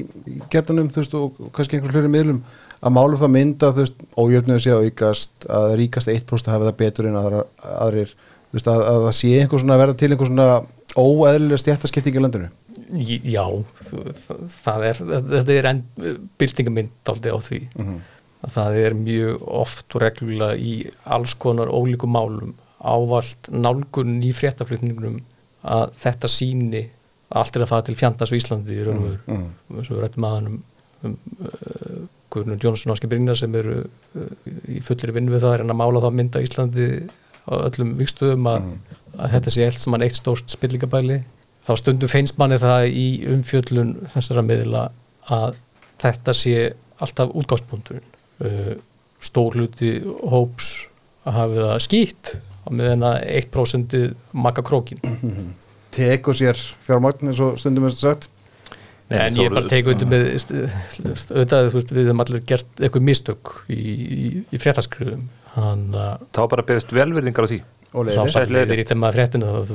gertanum, 0.53 0.89
þú 0.93 1.03
veist, 1.03 1.17
og 1.19 1.53
kannski 1.57 1.79
einhver 1.79 1.97
hluri 1.99 2.13
miðlum 2.13 2.41
að 2.83 2.95
málu 2.97 3.19
upp 3.19 3.25
þá 3.25 3.35
mynd 3.37 3.67
að, 3.67 3.77
þú 3.77 3.85
veist, 3.85 4.05
ójöfnuðu 4.17 4.65
sé 4.65 4.73
að 4.73 4.87
aukast, 4.89 5.49
að 5.59 5.75
ríkast 5.83 6.13
1% 6.13 6.53
hafi 6.55 6.69
það 6.71 6.81
betur 6.81 7.11
en 7.11 7.21
aðra, 7.21 7.45
aðrir 7.77 8.17
veist, 8.53 8.69
að, 8.69 8.85
að 8.89 9.01
það 9.07 9.17
sé 9.19 9.33
einhver 9.41 9.63
svona 9.63 9.79
verða 9.81 9.99
til 10.01 10.11
einhver 10.13 10.31
svona 10.31 10.49
óeðlilega 10.93 11.63
stjættaskipting 11.63 12.19
í 12.19 12.25
landinu? 12.25 12.51
Já, 12.93 13.47
það 14.65 14.89
er, 14.89 14.99
þetta 15.33 15.55
er 15.55 15.69
enn 15.71 15.85
byltingamind 16.41 17.13
aldrei 17.13 17.33
á 17.33 17.41
því. 17.41 17.61
Að 18.43 18.57
það 18.57 18.79
er 18.83 18.97
mjög 18.99 19.45
oft 19.63 19.95
og 19.97 20.03
reglulega 20.03 20.59
í 20.59 20.75
alls 21.17 21.37
konar 21.41 21.71
ólíkum 21.73 22.13
málum 22.13 22.57
ávalt 22.83 23.49
nálgun 23.55 24.19
í 24.27 24.33
fréttaflutningunum 24.35 25.21
að 25.63 25.93
þetta 26.03 26.31
síni 26.31 26.83
að 27.31 27.39
allt 27.43 27.57
er 27.57 27.65
að 27.65 27.71
fara 27.71 27.87
til 27.87 27.97
fjandans 27.99 28.33
á 28.35 28.39
Íslandi 28.39 28.77
í 28.77 28.87
raun 28.87 28.99
og 28.99 29.07
veru, 29.07 29.37
eins 29.79 29.91
og 29.91 29.97
við 29.97 30.03
rættum 30.03 30.27
aðan 30.29 30.49
um, 30.51 30.59
um 31.07 31.15
uh, 31.47 32.01
Guðrun 32.33 32.61
Jónsson 32.61 32.91
og 32.91 32.97
Áskei 32.97 33.11
Brynjar 33.13 33.39
sem 33.39 33.55
eru 33.61 33.79
uh, 33.85 34.51
í 34.69 34.83
fullir 34.85 35.15
vinnu 35.15 35.33
við 35.33 35.47
það 35.47 35.57
er 35.57 35.65
en 35.65 35.75
að 35.75 35.81
mála 35.81 36.03
það 36.03 36.19
mynda 36.19 36.43
Íslandi 36.45 36.89
á 37.49 37.53
öllum 37.67 37.97
vikstöðum 37.99 38.49
að, 38.51 38.69
að 39.19 39.35
þetta 39.37 39.55
sé 39.55 39.67
allt 39.67 39.83
saman 39.83 40.07
eitt 40.07 40.19
stórt 40.19 40.53
spillingabæli. 40.53 41.23
Þá 41.67 41.73
stundum 41.79 42.11
finnst 42.11 42.39
manni 42.41 42.59
það 42.63 42.89
í 42.91 43.07
umfjöllun 43.31 43.93
þessara 44.15 44.45
miðla 44.47 44.87
að 45.33 45.59
þetta 46.03 46.35
sé 46.35 46.57
alltaf 47.03 47.35
útgáspunkturinn 47.39 48.09
uh, 48.43 48.73
stór 49.23 49.59
hluti 49.59 49.97
hóps 50.03 50.73
að 51.23 51.37
hafa 51.39 51.67
það 51.69 51.83
skýtt 51.87 52.33
meðan 52.71 53.05
að 53.07 53.19
1% 53.41 53.97
makka 54.39 54.63
krókin 54.67 55.03
teku 55.95 56.35
sér 56.37 56.59
fjármagn 56.87 57.31
eins 57.31 57.41
og 57.43 57.59
stundum 57.61 57.89
er 57.89 57.95
sagt 57.95 58.29
Nei, 59.13 59.21
en 59.29 59.39
ég 59.39 59.49
er 59.49 59.55
bara 59.55 59.71
tekið 59.71 59.95
undir 59.95 60.11
með 60.11 60.27
auðvitað, 60.33 61.69
þú 61.69 61.79
veist, 61.79 61.95
við 61.95 62.09
hefum 62.09 62.25
allir 62.25 62.45
gert 62.49 62.83
eitthvað 62.83 63.07
mistök 63.09 63.55
í, 63.69 63.79
í, 63.79 64.27
í 64.49 64.61
fréttaskriðum 64.63 65.25
þá 65.53 66.43
bara 66.49 66.67
byrjast 66.69 66.95
velverðingar 66.97 67.49
á 67.49 67.51
því. 67.53 67.63
Og 67.93 68.09
leiðir 68.09 68.81
í 68.81 68.87
þeim 68.89 69.05
að 69.05 69.19
fréttina 69.19 69.51
og 69.53 69.73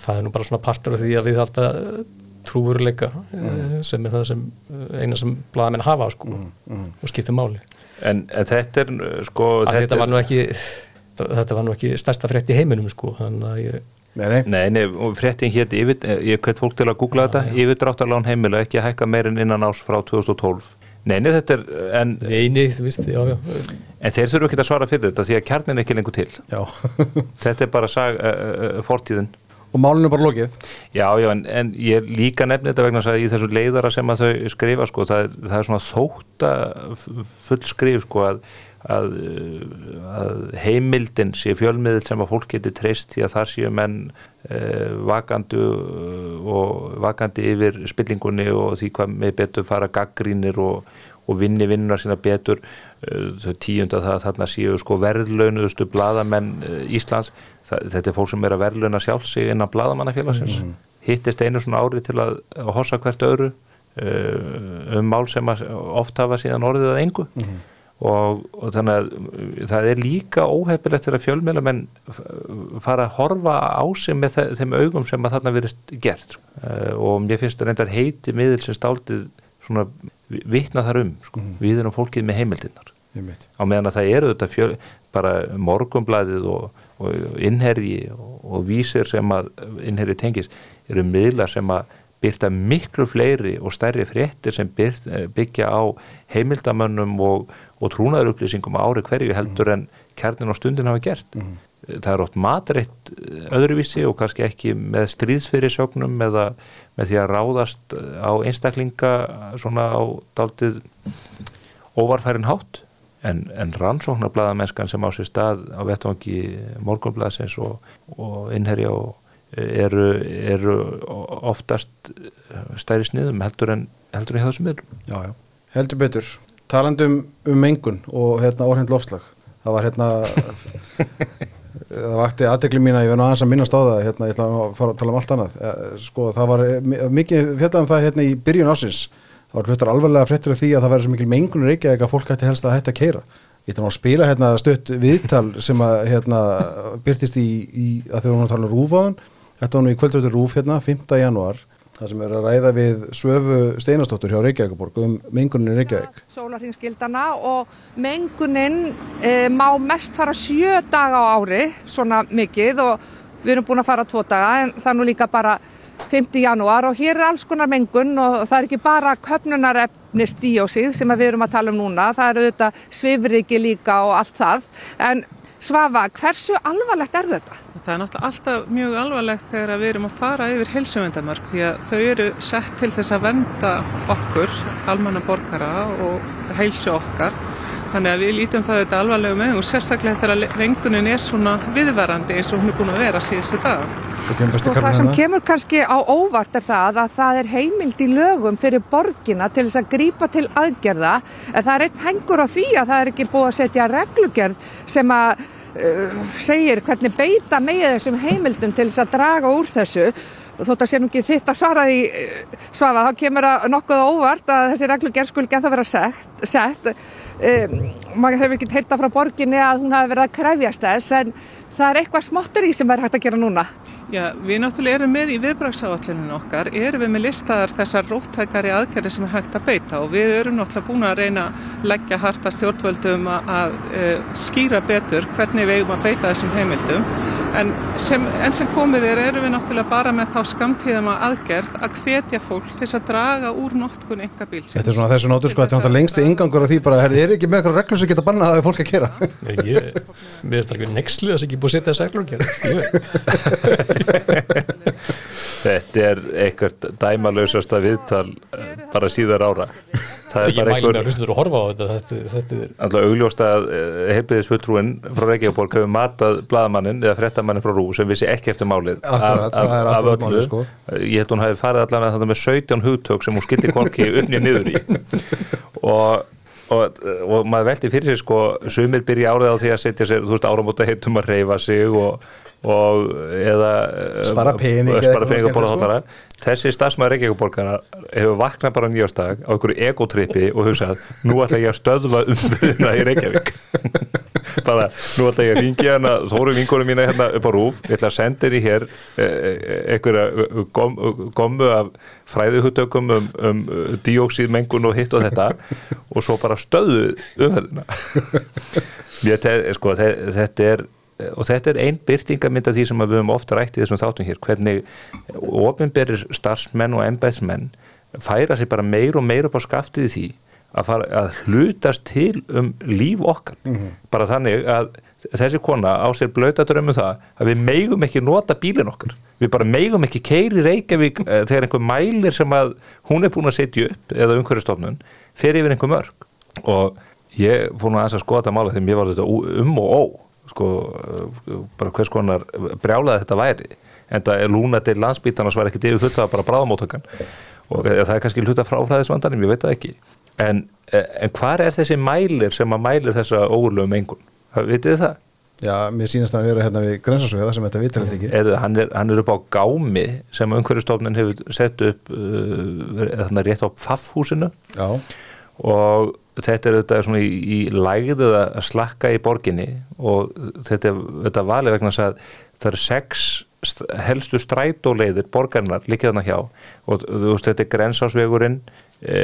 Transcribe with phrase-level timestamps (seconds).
[0.00, 1.76] það er nú bara svona partur af því að við alltaf
[2.48, 3.82] trúveruleika mm.
[3.86, 6.32] sem er það sem eh, eina sem blaðamenn hafa sko,
[6.72, 7.60] og skiptir máli.
[8.06, 10.44] En, en þetta er sko að þetta var nú ekki
[11.18, 13.86] þetta var nú ekki stærsta frétt í heiminum sko, þannig að ég
[14.18, 17.44] Nei, nei, Nei, nei, og fréttin hétt yfir, ég hvet fólk til að googla þetta,
[17.54, 20.74] yfirdráttarlán heimila ekki að hækka meirinn innan ás frá 2012
[21.08, 21.60] Nei, nei, þetta er,
[22.02, 23.36] en, eini, þú veist, já, já.
[23.98, 26.28] En þeir þurfu ekki að svara fyrir þetta því að kjarnin er ekki lengur til.
[26.50, 26.60] Já.
[27.44, 29.30] Þetta er bara sag, uh, uh, fortíðin.
[29.68, 30.54] Og málinu er bara lokið?
[30.96, 34.22] Já, já, en, en ég líka nefni þetta vegna að í þessu leiðara sem að
[34.22, 36.52] þau skrifa sko, það, það er svona þótta
[37.48, 38.38] full skrif sko að,
[38.88, 39.12] að,
[40.08, 44.96] að heimildin sé fjölmiðil sem að fólk geti treyst því að þar séu menn uh,
[45.10, 50.88] vakandi uh, og vakandi yfir spillingunni og því hvað með betur fara gaggrínir og,
[51.28, 56.52] og vinni vinnuna sína betur uh, þau tíunda það að þarna séu sko verðlaunuðustu bladamenn
[56.64, 57.32] uh, Íslands.
[57.68, 60.60] Það, þetta er fólk sem er að verðlauna sjálf sig innan bladamannafélagsins
[61.08, 66.20] hittist einu svona ári til að, að hossa hvert öðru uh, um mál sem oft
[66.20, 67.26] hafa síðan orðið að engu
[67.98, 69.08] og, og þannig að
[69.72, 71.80] það er líka óhefilegt til að fjölmjölamenn
[72.84, 76.94] fara að horfa á sig með þe þeim augum sem að þarna verist gert uh,
[76.94, 79.26] og mér finnst það reyndar heiti miðil sem stáldið
[79.66, 79.88] svona
[80.28, 81.42] vitna þar um sko.
[81.42, 81.58] Mhm.
[81.64, 82.94] við erum fólkið með heimildinnar
[83.58, 84.72] á meðan að það eru þetta fjöl,
[85.12, 89.48] bara morgumblæðið og, og innherji og, og vísir sem að
[89.82, 90.54] innherji tengist
[90.88, 91.88] eru miðlar sem að
[92.22, 95.82] byrta miklu fleiri og stærri fréttir sem byrt, byggja á
[96.34, 99.86] heimildamönnum og, og trúnaðarupplýsingum á ári hverju heldur en
[100.18, 101.38] kjarnin og stundin hafa gert.
[101.88, 103.12] Það er ótt matreitt
[103.54, 106.50] öðruvísi og kannski ekki með stríðsfyrirsögnum eða
[106.98, 109.12] með því að ráðast á einstaklinga
[109.62, 110.02] svona á
[110.38, 110.82] daldið
[111.96, 112.82] óvarfærin hátt.
[113.26, 116.36] En, en rannsóknarblæðamennskan sem á sér stað á vettvangi
[116.86, 117.80] morgunblæðsins og,
[118.14, 119.16] og innherja og
[119.58, 120.12] eru,
[120.54, 120.76] eru
[121.50, 122.12] oftast
[122.78, 125.00] stæri sniðum heldur en heldur en hjá þessum miðlum.
[125.08, 125.32] Já, já,
[125.74, 126.30] heldur betur
[126.70, 129.24] talandum um mengun og hérna orðhind lofslag
[129.64, 130.08] það var hérna
[131.88, 134.46] það vakti aðtekli mín að ég verði aðeins að minnast á það hérna, ég ætla
[134.48, 135.56] að fara að tala um allt annað.
[135.62, 136.78] Eh, sko, það var eh,
[137.18, 139.02] mikið fjallaðum það hérna í byrjun ásins
[139.48, 142.10] það var hlutar alvarlega fréttir af því að það væri svo mikil mengun reykja að
[142.12, 143.22] fólk hætti helst að hætta að keira
[143.68, 146.42] ég ætla að spila hérna stutt viðtal sem að hérna
[147.04, 149.16] byrtist í, í að þau voru að tala um rúfaðan
[149.62, 151.16] þetta var nú í kvöldröður rúf hérna 5.
[151.22, 151.62] janúar
[151.98, 157.24] það sem er að ræða við Svöfu Steinastóttur hjá Reykjavíkuborg um mengunin í Reykjavík sólarhingsgildana
[157.50, 163.08] og mengunin e, má mest fara sjö daga á ári, svona mikið og
[163.42, 165.58] við erum búin að fara tvo daga en það er nú líka bara
[166.08, 166.38] 5.
[166.38, 171.16] janúar og hér er alls konar mengun og það er ekki bara köpnunarefnis díósið sem
[171.16, 174.70] við erum að tala um núna, það eru auðvitað svifriki líka og allt það
[175.08, 175.24] en
[175.58, 177.56] Svafa, hversu alvarlegt er þetta?
[177.82, 181.80] Það er náttúrulega alltaf mjög alvarlegt þegar við erum að fara yfir heilsuvendamörk því að
[181.88, 183.72] þau eru sett til þess að venda
[184.14, 184.54] okkur,
[184.92, 185.70] almanna borgara
[186.06, 187.34] og heilsu okkar.
[187.88, 192.34] Þannig að við lítum það þetta alvarlega með og sérstaklega þegar vengunin er svona viðvarandi
[192.36, 193.84] eins og hún er búin að vera síðustu dag.
[194.26, 197.38] Svo kemur besti Og það karlinn sem kemur kannski á óvart er það að það
[197.40, 201.14] er heimild í lögum fyrir borgina til þess að grípa til aðgerða.
[201.54, 204.66] En það er einn hengur á því að það er ekki búið að setja reglugerð
[204.96, 210.10] sem að uh, segir hvernig beita megið þessum heimildum til þess að draga úr þessu.
[210.58, 213.66] Og þótt að sé nú ekki þitt að svara því uh, svafa þá kemur það
[213.72, 215.48] nokkuð á óvart að þessi reglugerð skul
[217.38, 217.74] Um,
[218.18, 221.28] maður hefur ekki heyrta frá borginni að hún hafi verið að krefjast þess en
[221.76, 223.62] það er eitthvað smottur í sem er hægt að gera núna
[224.08, 229.12] Já, við náttúrulega erum með í viðbragsáallinu okkar, erum við með listaðar þessar róttækari aðgerði
[229.12, 232.52] sem er hægt að beita og við erum náttúrulega búin að reyna að leggja harta
[232.56, 237.04] stjórnvöldum að, að, að skýra betur hvernig við eigum að beita þessum heimildum
[237.56, 241.90] en sem, en sem komið er erum við náttúrulega bara með þá skamtíðama aðgerð að
[242.02, 244.64] hvetja fólk til þess að draga úr notkun enga bíl.
[244.68, 247.34] Þetta er svona þessu nótur sko, þetta er náttúrulega lengsti ingangur af því bara, er
[247.36, 249.08] ekki með eitthvað reglur sem geta bannað að fólk að kera?
[249.68, 249.76] Ég,
[250.44, 252.02] mér finnst alveg nexlu þess að ekki búið að setja þess
[255.58, 259.66] Þetta er eitthvað dæmalösasta viðtal eh, bara síðar ára.
[260.28, 262.58] Það er Ég bara mæli með að einhver, hlustundur að horfa á þetta þetta, þetta
[262.58, 263.68] er alltaf augljóst að
[264.12, 269.00] heilbriðisfulltrúin frá Reykjavík hefur matað bladamannin eða frettamannin frá Rú sem vissi ekki eftir málið
[269.02, 270.64] Akkurat, það er akkurat málið, sko.
[271.00, 274.10] Ég held hún hafi farið allan að þetta með 17 hugtök sem hún skildi korki
[274.22, 274.82] unnið niður í
[275.82, 276.34] og
[276.68, 278.38] Og, og maður veldi fyrir sig sko
[278.68, 281.94] sumir byrja árið á því að setja sér þú veist áramóta heitum að reyfa sig
[281.96, 282.26] og,
[282.66, 283.72] og eða
[284.26, 285.98] Spara pening eða spara pening hóttara
[286.42, 287.76] þessi stafsmæður Reykjavíkuborgara
[288.12, 292.94] hefur vaknað bara nýjastag á einhverju egotrippi og hugsað nú ætla ég að stöðva umfyrirna
[292.98, 293.52] í Reykjavík.
[294.66, 297.94] Bara nú ætla ég að ringja hana þóru vingunum mína hérna upp á rúf ég
[297.98, 298.86] ætla að senda henni hér
[299.22, 300.96] eh, einhverja gom,
[301.38, 301.90] gommu af
[302.32, 303.62] fræðuhuttökum um, um
[304.06, 305.50] dióksíðmengun og hitt og þetta
[306.10, 307.86] og svo bara stöðu umfyrirna
[309.78, 310.86] sko, þe- þetta er
[311.34, 314.28] og þetta er ein byrtingamynd af því sem við höfum ofta rætt í þessum þáttum
[314.28, 314.84] hér hvernig
[315.38, 317.70] ofinberir starfsmenn og embæðsmenn
[318.22, 320.26] færa sig bara meir og meir upp á skaftið því
[320.72, 323.58] að, fara, að hlutast til um líf okkar.
[324.12, 324.90] Bara þannig að
[325.34, 329.16] þessi kona á sér blöta drömmu það að við megum ekki nota bílinn okkar.
[329.40, 332.76] Við bara megum ekki keiri Reykjavík eh, þegar einhver mælir sem að
[333.10, 335.00] hún er búin að setja upp eða umhverjastofnun
[335.34, 336.28] fer yfir einhver mörg.
[336.64, 336.98] Og
[337.38, 339.28] ég fór nú aðeins að skoða þetta mála þegar mér var þetta
[339.64, 340.02] um og ó
[340.50, 340.70] sko,
[341.80, 342.46] bara hvers konar
[342.82, 343.70] brjálaði þetta væri.
[344.08, 347.04] En það er lúna til landsbítarnas var ekkert yfir hluta bara bráðamóttakan
[347.68, 349.94] og það er kannski hluta fráfræðisvandanum, ég veit það ekki.
[350.40, 350.62] En,
[350.96, 354.22] en hvar er þessi mælir sem að mælir þessa ógurlegu mengun?
[354.56, 355.16] Vitið þið það?
[355.58, 358.28] Já, mér sýnast það að vera hérna við grensasögða sem þetta vitur þetta ekki.
[358.38, 363.44] Er, hann, er, hann er upp á gámi sem umhverjastofnin hefur sett upp uh, þarna
[363.46, 364.52] rétt á Pfaffhúsinu.
[365.66, 369.66] Og þetta er svona í, í lægðið að slakka í borginni
[369.98, 370.32] og
[370.68, 372.18] þetta auðvitað valið vegna þess að
[372.58, 373.24] það eru sex
[373.66, 376.38] st- helstu strætóleiðir borgarinnar líkið þarna hjá.
[376.86, 378.60] Og þú veist þetta er grensásvegurinn
[379.02, 379.20] e,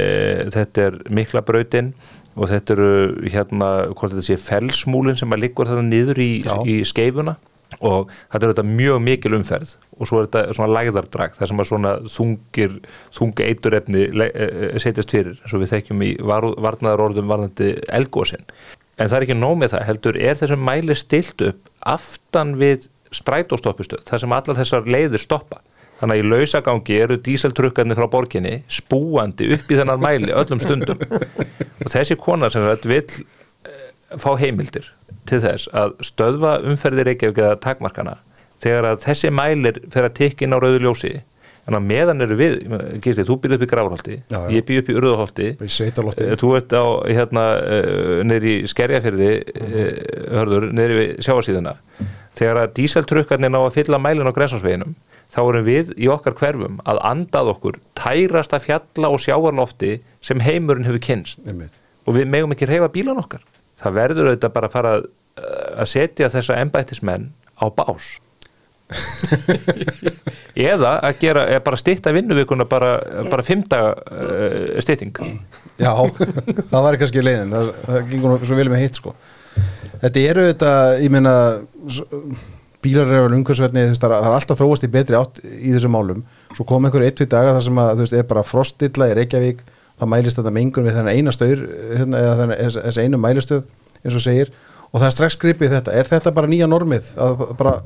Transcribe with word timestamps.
þetta 0.54 0.86
er 0.88 1.00
miklabrautin 1.14 1.92
og 2.34 2.50
þetta 2.50 2.74
eru 2.74 2.90
hérna 3.30 3.68
hvort 3.94 4.10
þetta 4.14 4.26
sé 4.26 4.38
felsmúlin 4.42 5.18
sem 5.18 5.30
að 5.34 5.44
liggur 5.46 5.70
þarna 5.70 5.86
niður 5.86 6.18
í, 6.22 6.30
í 6.66 6.80
skeifuna. 6.86 7.36
Og 7.82 8.10
þetta 8.30 8.44
er 8.46 8.52
þetta 8.52 8.66
mjög 8.68 9.00
mikil 9.02 9.34
umferð. 9.38 9.72
Og 9.98 10.06
svo 10.10 10.20
er 10.20 10.26
þetta 10.28 10.54
svona 10.54 10.74
lægðardrag 10.76 11.34
þar 11.38 11.50
sem 11.50 11.62
að 11.62 11.68
svona 11.70 11.92
þungir 12.10 12.76
þunga 13.14 13.46
eiturefni 13.50 14.04
le- 14.14 14.30
eh, 14.34 14.54
eh, 14.74 14.78
setjast 14.82 15.10
fyrir 15.14 15.38
eins 15.40 15.54
og 15.54 15.62
við 15.62 15.72
þekkjum 15.76 16.02
í 16.06 16.10
var, 16.26 16.46
varnaðarorðum 16.66 17.30
varnandi 17.30 17.72
elgósin 17.94 18.42
en 18.97 19.11
það 19.11 19.16
er 19.18 19.26
ekki 19.26 19.36
nóg 19.38 19.61
með 19.61 19.74
það 19.74 19.86
heldur 19.88 20.18
er 20.22 20.40
þessum 20.40 20.66
mæli 20.68 20.97
stilt 20.99 21.45
upp 21.45 21.70
aftan 21.95 22.55
við 22.59 22.88
strætóstoppistöð 23.14 24.05
þar 24.09 24.22
sem 24.22 24.34
allar 24.36 24.59
þessar 24.59 24.90
leiðir 24.90 25.22
stoppa. 25.22 25.61
Þannig 26.01 26.16
að 26.16 26.20
í 26.20 26.30
lausagangi 26.32 26.97
eru 27.05 27.16
díseltrukkarnir 27.22 27.99
frá 27.99 28.09
borginni 28.11 28.55
spúandi 28.72 29.47
upp 29.55 29.70
í 29.70 29.78
þennan 29.78 30.03
mæli 30.03 30.34
öllum 30.34 30.62
stundum. 30.62 31.01
Og 31.84 31.90
þessi 31.92 32.18
konar 32.18 32.53
sem 32.53 32.64
þetta 32.66 32.90
vill 32.90 33.20
eh, 33.70 33.84
fá 34.18 34.32
heimildir 34.40 34.90
til 35.28 35.40
þess 35.45 35.70
að 35.72 35.95
stöðva 36.05 36.57
umferðir 36.66 37.09
Reykjavík 37.11 37.40
eða 37.45 37.61
takmarkana. 37.62 38.18
Þegar 38.62 38.90
að 38.90 39.05
þessi 39.07 39.30
mælir 39.34 39.80
fer 39.92 40.09
að 40.09 40.16
tikka 40.18 40.47
inn 40.47 40.57
á 40.57 40.59
rauðu 40.59 40.82
ljósi 40.82 41.14
en 41.64 41.78
að 41.78 41.86
meðan 41.88 42.24
eru 42.26 42.36
við, 42.38 42.56
Gísli, 43.04 43.24
þú 43.24 43.38
býr 43.42 43.56
upp 43.56 43.64
í 43.64 43.70
já. 44.32 44.40
ég 44.52 44.66
býr 44.68 44.82
upp 44.82 44.90
í 44.92 44.98
í 45.64 45.70
sveitalofti 45.72 46.28
þú 46.40 46.50
ert 46.58 46.76
á 46.76 46.84
hérna 47.08 47.46
neyri 48.28 48.58
í 48.60 48.68
Skerjafyrði 48.68 49.30
hörður, 50.34 50.68
neyri 50.76 51.00
við 51.00 51.24
sjáarsíðuna 51.24 51.74
þegar 52.34 52.62
að 52.64 52.76
díseltrukkarnir 52.80 53.54
ná 53.54 53.60
að 53.62 53.74
fylla 53.78 54.02
mælin 54.02 54.28
á 54.28 54.36
grensásveginum 54.36 54.94
þá 55.34 55.40
erum 55.42 55.66
við 55.66 55.92
í 55.98 56.08
okkar 56.12 56.36
hverfum 56.38 56.80
að 56.86 57.00
andað 57.10 57.50
okkur 57.54 57.78
tærasta 57.98 58.60
fjalla 58.62 59.10
og 59.10 59.22
sjáarlofti 59.22 59.96
sem 60.24 60.42
heimurinn 60.44 60.86
hefur 60.88 61.02
kynst 61.02 61.42
Einmitt. 61.48 61.80
og 62.06 62.18
við 62.18 62.28
megum 62.30 62.54
ekki 62.54 62.68
reyfa 62.70 62.90
bílan 62.92 63.20
okkar. 63.22 63.42
Það 63.80 63.96
verður 63.98 64.30
auðvitað 64.30 64.54
bara 64.54 64.70
að 64.70 64.76
fara 64.76 64.92
að, 64.98 65.08
að 65.82 65.90
setja 65.90 66.30
þessa 66.32 66.60
embættismenn 66.62 67.30
á 67.58 67.66
bás 67.74 68.14
eða 70.72 70.93
að 71.09 71.20
gera 71.22 71.45
eða 71.51 71.62
bara 71.66 71.80
stytta 71.80 72.12
vinnuvikuna 72.14 72.66
bara, 72.70 72.97
bara 73.30 73.45
fimmta 73.47 73.80
uh, 73.95 74.74
stytting. 74.85 75.14
Já, 75.80 75.93
það 76.70 76.80
var 76.87 76.99
kannski 77.01 77.24
leiðin. 77.24 77.55
Það, 77.55 77.70
það 77.89 78.11
gengur 78.12 78.35
nokkuð 78.35 78.51
svo 78.51 78.59
vel 78.61 78.70
með 78.72 78.85
hitt 78.85 79.01
sko. 79.01 79.14
Þetta 80.05 80.26
eru 80.30 80.49
þetta, 80.51 80.72
ég 81.01 81.14
meina 81.14 81.35
bílar 82.85 83.09
eru 83.09 83.22
alveg 83.24 83.39
umhverfisverðni 83.39 83.87
það 83.97 84.18
er 84.18 84.35
alltaf 84.35 84.59
þróast 84.61 84.85
í 84.85 84.91
betri 84.93 85.16
átt 85.16 85.41
í 85.45 85.72
þessum 85.72 85.95
málum. 85.97 86.20
Svo 86.53 86.66
kom 86.68 86.85
einhverju 86.85 87.09
eitt 87.09 87.22
við 87.24 87.30
dagar 87.32 87.57
þar 87.57 87.66
sem 87.68 87.80
að 87.80 87.95
þú 87.95 88.05
veist, 88.05 88.16
er 88.20 88.28
bara 88.28 88.45
frostilla 88.47 89.09
í 89.09 89.16
Reykjavík 89.20 89.62
það 89.95 90.11
mælist 90.11 90.41
þetta 90.41 90.53
mengun 90.53 90.87
við 90.89 90.97
þennan 90.99 91.16
eina 91.16 91.32
staur 91.35 91.61
hérna, 91.95 92.20
eða 92.20 92.49
þess- 92.51 92.99
einu 93.01 93.20
mælistöð 93.22 93.64
eins 94.05 94.18
og 94.18 94.24
segir 94.24 94.51
og 94.95 95.03
það 95.03 95.07
er 95.09 95.14
strax 95.16 95.36
gripið 95.42 95.76
þetta. 95.78 95.95
Er 95.99 96.11
þetta 96.11 96.32
bara 96.34 96.51
nýja 96.51 96.70
normið 96.70 97.12
að 97.20 97.45
bara 97.59 97.76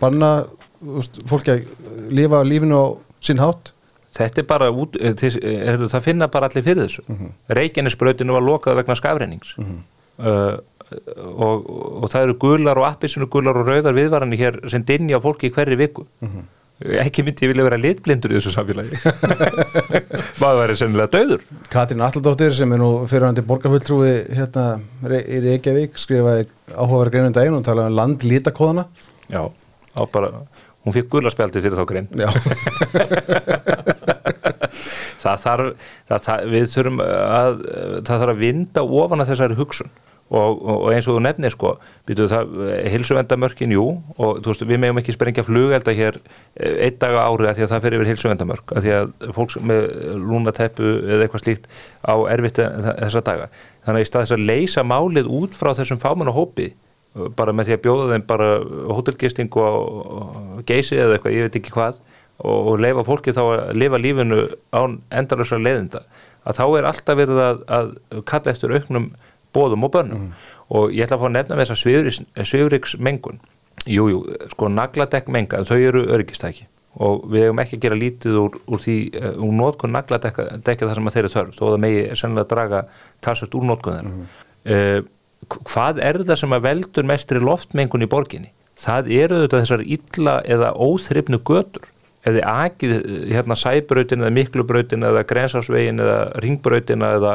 banna 0.00 0.32
veist, 0.80 1.18
fólki 1.30 1.56
að 1.56 1.64
lifa 2.14 2.42
lífinu 2.46 2.78
á 2.78 2.86
sinn 3.22 3.42
hátt? 3.42 3.74
Þetta 4.12 4.42
er 4.42 4.46
bara 4.46 4.68
út, 4.70 4.96
eh, 5.00 5.14
er, 5.16 5.86
það 5.88 6.04
finna 6.04 6.28
bara 6.30 6.46
allir 6.46 6.62
fyrir 6.62 6.84
þessu. 6.84 7.02
Mm 7.08 7.16
-hmm. 7.16 7.30
Reykjanesbrautinu 7.58 8.32
var 8.36 8.44
lokað 8.44 8.76
vegna 8.82 8.94
skafrennings. 8.94 9.54
Uh, 10.22 10.58
og, 11.16 11.68
og 12.02 12.10
það 12.12 12.22
eru 12.26 12.34
gular 12.38 12.78
og 12.78 12.86
appisinu 12.86 13.26
gular 13.26 13.56
og 13.56 13.66
rauðar 13.66 13.96
viðvarani 13.96 14.36
hér 14.36 14.58
sem 14.68 14.84
dinja 14.84 15.20
fólki 15.20 15.48
í 15.48 15.54
hverri 15.54 15.78
viku 15.80 16.04
ekki 17.02 17.24
myndi 17.26 17.46
ég 17.46 17.52
vilja 17.52 17.66
vera 17.66 17.78
litblindur 17.80 18.32
í 18.32 18.38
þessu 18.38 18.52
samfélagi. 18.54 18.98
Maður 20.42 20.60
væri 20.62 20.76
sennilega 20.78 21.12
döður 21.12 21.44
Katrín 21.72 22.02
Alladóttir 22.04 22.54
sem 22.56 22.74
er 22.74 22.80
nú 22.82 22.90
fyrirhandi 23.10 23.44
borgarfulltrúi 23.46 24.12
hérna 24.34 24.66
í 25.22 25.40
Reykjavík 25.44 25.98
skrifaði 26.00 26.48
áhugaverð 26.74 27.14
greinum 27.14 27.36
daginn 27.36 27.58
og 27.58 27.64
talaði 27.66 27.92
um 27.92 27.98
landlítakóðana 28.00 28.86
já, 29.32 29.42
á 29.48 30.02
bara 30.12 30.32
hún 30.82 30.96
fikk 30.96 31.10
gularspjaldi 31.12 31.62
fyrir 31.62 31.78
þá 31.78 31.86
grein. 31.88 32.08
Það 35.22 35.36
þarf, 35.38 35.66
það, 36.10 36.22
það, 36.24 36.40
við 36.50 36.64
þurfum 36.72 37.00
að 37.02 37.60
það 38.08 38.08
þarf 38.08 38.32
að 38.32 38.40
vinda 38.40 38.82
ofan 38.82 39.22
að 39.22 39.28
þessari 39.30 39.58
hugsun 39.60 39.92
og, 40.32 40.62
og, 40.64 40.86
eins 40.92 41.06
og 41.08 41.18
þú 41.18 41.22
nefnir 41.26 41.52
sko 41.52 41.72
hilsuvendamörkin 42.08 43.74
jú 43.74 43.84
og 44.16 44.40
veist, 44.46 44.64
við 44.64 44.80
megum 44.80 45.00
ekki 45.02 45.14
sprengja 45.16 45.44
flugelda 45.44 45.92
hér 45.96 46.16
eh, 46.56 46.86
einn 46.86 46.96
dag 47.02 47.18
á 47.20 47.28
árið 47.28 47.50
að 47.50 47.58
því 47.58 47.66
að 47.66 47.72
það 47.72 47.82
fer 47.84 47.96
yfir 47.98 48.10
hilsuvendamörk 48.12 48.72
að 48.76 48.86
því 48.86 48.94
að 48.96 49.12
fólk 49.36 49.56
með 49.70 49.82
lúnateppu 50.22 50.94
eða 51.02 51.26
eitthvað 51.26 51.44
slíkt 51.44 51.68
á 52.00 52.14
erfitt 52.32 52.62
þessa 52.62 53.24
daga. 53.26 53.50
Þannig 53.84 54.00
að 54.00 54.06
í 54.06 54.08
stað 54.08 54.24
þess 54.24 54.36
að 54.38 54.46
leysa 54.48 54.86
málið 54.86 55.28
út 55.40 55.58
frá 55.58 55.72
þessum 55.76 56.00
fámanna 56.00 56.34
hópi 56.34 56.72
bara 57.36 57.52
með 57.52 57.68
því 57.68 57.76
að 57.76 57.82
bjóða 57.84 58.08
þeim 58.14 58.26
bara 58.28 58.48
hótelgisting 58.96 59.60
og, 59.60 60.62
geysi 60.68 60.96
eða 60.96 61.18
eitthvað, 61.18 61.36
ég 61.36 61.48
veit 61.48 61.58
ekki 61.60 61.74
hvað 61.74 61.98
og, 62.40 62.70
og 62.72 62.80
leifa 62.80 63.04
fólki 63.04 63.34
þá 63.36 63.42
að 63.44 63.74
lifa 63.82 64.00
lífinu 64.00 64.46
án 64.72 64.96
endalusra 65.12 65.60
leiðinda 65.60 66.06
að 66.42 66.58
þá 66.58 66.64
er 66.78 66.88
alltaf 66.88 67.18
verið 67.20 67.42
að, 67.42 67.60
að 67.68 67.92
kalla 68.30 68.54
eftir 68.54 68.72
auknum 68.74 69.10
bóðum 69.54 69.86
og 69.86 69.94
bönnum. 69.94 70.28
Og 70.72 70.92
ég 70.94 71.04
ætla 71.04 71.18
að 71.18 71.24
fá 71.24 71.28
að 71.28 71.34
nefna 71.36 71.58
með 71.58 71.72
þessa 71.72 72.48
svifriksmengun 72.48 73.40
jújú, 73.88 74.22
sko 74.52 74.68
nagladekk 74.70 75.30
menga 75.32 75.62
þau 75.66 75.78
eru 75.78 76.04
öryggistæki 76.14 76.68
og 77.02 77.24
við 77.32 77.46
hefum 77.46 77.60
ekki 77.62 77.78
að 77.78 77.84
gera 77.86 77.96
lítið 77.96 78.34
úr, 78.36 78.56
úr 78.68 78.80
því 78.82 78.96
uh, 79.16 79.30
úr 79.40 79.54
nótkun 79.56 79.94
nagladekka 79.96 80.48
þar 80.60 80.98
sem 80.98 81.08
að 81.08 81.14
þeirra 81.16 81.32
þörf 81.32 81.54
þó 81.56 81.62
það 81.64 81.78
megi 81.86 82.02
sennilega 82.20 82.50
draga 82.50 82.82
talsvægt 83.24 83.56
úr 83.56 83.64
nótkun 83.68 83.96
þeirra. 83.96 84.26
Uh, 84.68 84.98
hvað 85.72 86.02
er 86.04 86.20
það 86.22 86.40
sem 86.42 86.54
að 86.54 86.66
veldur 86.66 87.08
mestri 87.08 87.40
loftmengun 87.42 88.04
í 88.04 88.10
borginni? 88.12 88.52
Það 88.82 89.08
eru 89.22 89.40
þetta 89.44 89.62
þessar 89.62 89.86
illa 89.96 90.36
eða 90.44 90.74
óþrifnu 90.76 91.40
götur 91.48 91.88
eða 92.28 92.56
akið 92.68 92.92
hérna 93.32 93.56
sæbrautin 93.58 94.22
eða 94.22 94.34
miklubrautin 94.36 95.06
eða 95.08 95.24
grensásvegin 95.26 96.02
eða 96.02 96.18
ringbrautin 96.44 97.02
eða, 97.02 97.32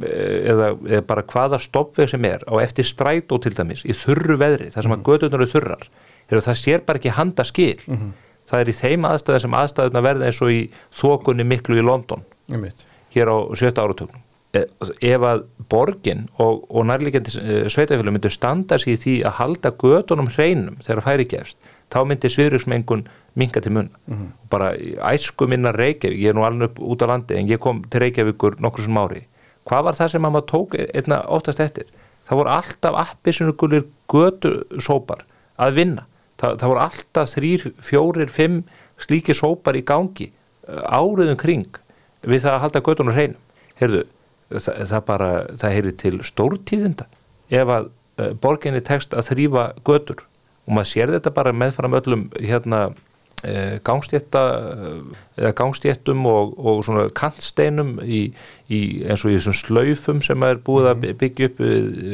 eða, 0.00 0.70
eða 0.88 1.02
bara 1.08 1.26
hvaða 1.28 1.60
stoppveg 1.60 2.08
sem 2.12 2.24
er 2.30 2.46
á 2.48 2.54
eftir 2.62 2.88
strætó 2.88 3.40
til 3.42 3.52
dæmis 3.56 3.84
í 3.84 3.96
þurru 3.96 4.38
veðri 4.40 4.70
þar 4.72 4.88
sem 4.88 4.96
að 4.96 5.04
götunar 5.10 5.42
eru 5.42 5.52
þurrar 5.52 5.90
Heru, 6.30 6.42
það 6.46 6.58
sér 6.60 6.82
bara 6.86 7.00
ekki 7.00 7.12
handa 7.16 7.46
skil. 7.46 7.78
Það 8.50 8.60
er 8.62 8.70
í 8.70 8.74
þeim 8.78 9.06
aðstæðum 9.06 9.42
sem 9.44 9.54
aðstæðuna 9.60 10.02
verða 10.06 10.26
eins 10.28 10.40
og 10.42 10.52
í 10.54 10.60
þokunni 10.94 11.46
miklu 11.46 11.78
í 11.78 11.84
London. 11.86 12.22
Einmitt. 12.50 12.84
Hér 13.14 13.30
á 13.30 13.36
sjötta 13.58 13.86
áratögnum 13.86 14.26
ef 14.50 15.22
að 15.22 15.44
borgin 15.70 16.24
og, 16.42 16.64
og 16.66 16.86
nærlegjandi 16.88 17.70
sveitafélum 17.70 18.16
myndu 18.16 18.32
standa 18.34 18.80
sig 18.82 18.96
í 18.96 18.98
því 18.98 19.12
að 19.28 19.36
halda 19.36 19.70
götunum 19.78 20.30
hreinum 20.34 20.80
þegar 20.82 21.04
færi 21.04 21.26
gefst, 21.30 21.54
þá 21.86 22.00
myndi 22.10 22.30
sviðruksmengun 22.34 23.04
minga 23.34 23.60
til 23.60 23.72
munna 23.72 23.90
mm 24.06 24.14
-hmm. 24.14 24.48
bara 24.50 24.74
æsku 25.12 25.46
minna 25.46 25.72
Reykjavík, 25.72 26.18
ég 26.18 26.28
er 26.28 26.34
nú 26.34 26.44
alveg 26.44 26.78
út 26.78 27.02
á 27.02 27.06
landi 27.06 27.34
en 27.34 27.48
ég 27.48 27.58
kom 27.58 27.84
til 27.84 28.00
Reykjavíkur 28.00 28.60
nokkur 28.60 28.84
sem 28.84 28.96
ári. 28.96 29.24
Hvað 29.64 29.84
var 29.84 29.94
það 29.94 30.08
sem 30.08 30.22
maður 30.22 30.46
tók 30.46 30.74
einna 30.94 31.24
óttast 31.28 31.60
eftir? 31.60 31.84
Það 32.26 32.36
voru 32.36 32.48
alltaf 32.48 32.94
appisungulir 32.94 33.84
götu 34.08 34.62
sópar 34.78 35.24
að 35.58 35.74
vinna, 35.74 36.06
það, 36.38 36.58
það 36.58 36.68
voru 36.68 36.80
alltaf 36.80 37.28
þrýr, 37.34 37.72
fjórir, 37.80 38.28
fimm 38.28 38.64
slíki 38.98 39.34
sópar 39.34 39.76
í 39.76 39.82
gangi 39.82 40.32
áriðum 40.68 41.36
kring 41.36 41.78
við 42.22 42.42
það 42.44 42.54
að 42.54 42.60
halda 42.60 42.80
götunum 42.80 43.14
hreinum. 43.14 43.36
Heyrðu 43.80 44.04
það, 44.58 44.82
það 44.90 45.04
bara, 45.06 45.30
það 45.56 45.76
heyri 45.76 45.92
til 45.92 46.16
stórtíðinda 46.26 47.06
ef 47.50 47.72
að 47.76 47.88
uh, 48.20 48.32
borginni 48.42 48.82
tekst 48.84 49.14
að 49.14 49.30
þrýfa 49.30 49.66
götur. 49.86 50.24
Og 50.66 50.76
maður 50.76 50.90
sér 50.92 51.14
þetta 51.16 51.32
bara 51.34 51.54
meðfram 51.56 51.96
öllum 51.98 52.26
hérna 52.38 52.90
gangstéttum 55.56 56.26
og, 56.28 56.52
og 56.58 56.82
svona 56.84 57.06
kantsteinum 57.16 57.96
í, 58.04 58.26
í 58.68 58.80
eins 59.06 59.24
og 59.24 59.32
í 59.32 59.38
þessum 59.38 59.56
slaufum 59.56 60.20
sem 60.24 60.44
er 60.44 60.60
búið 60.64 60.90
að 60.90 61.06
byggja 61.22 61.48
upp 61.50 61.62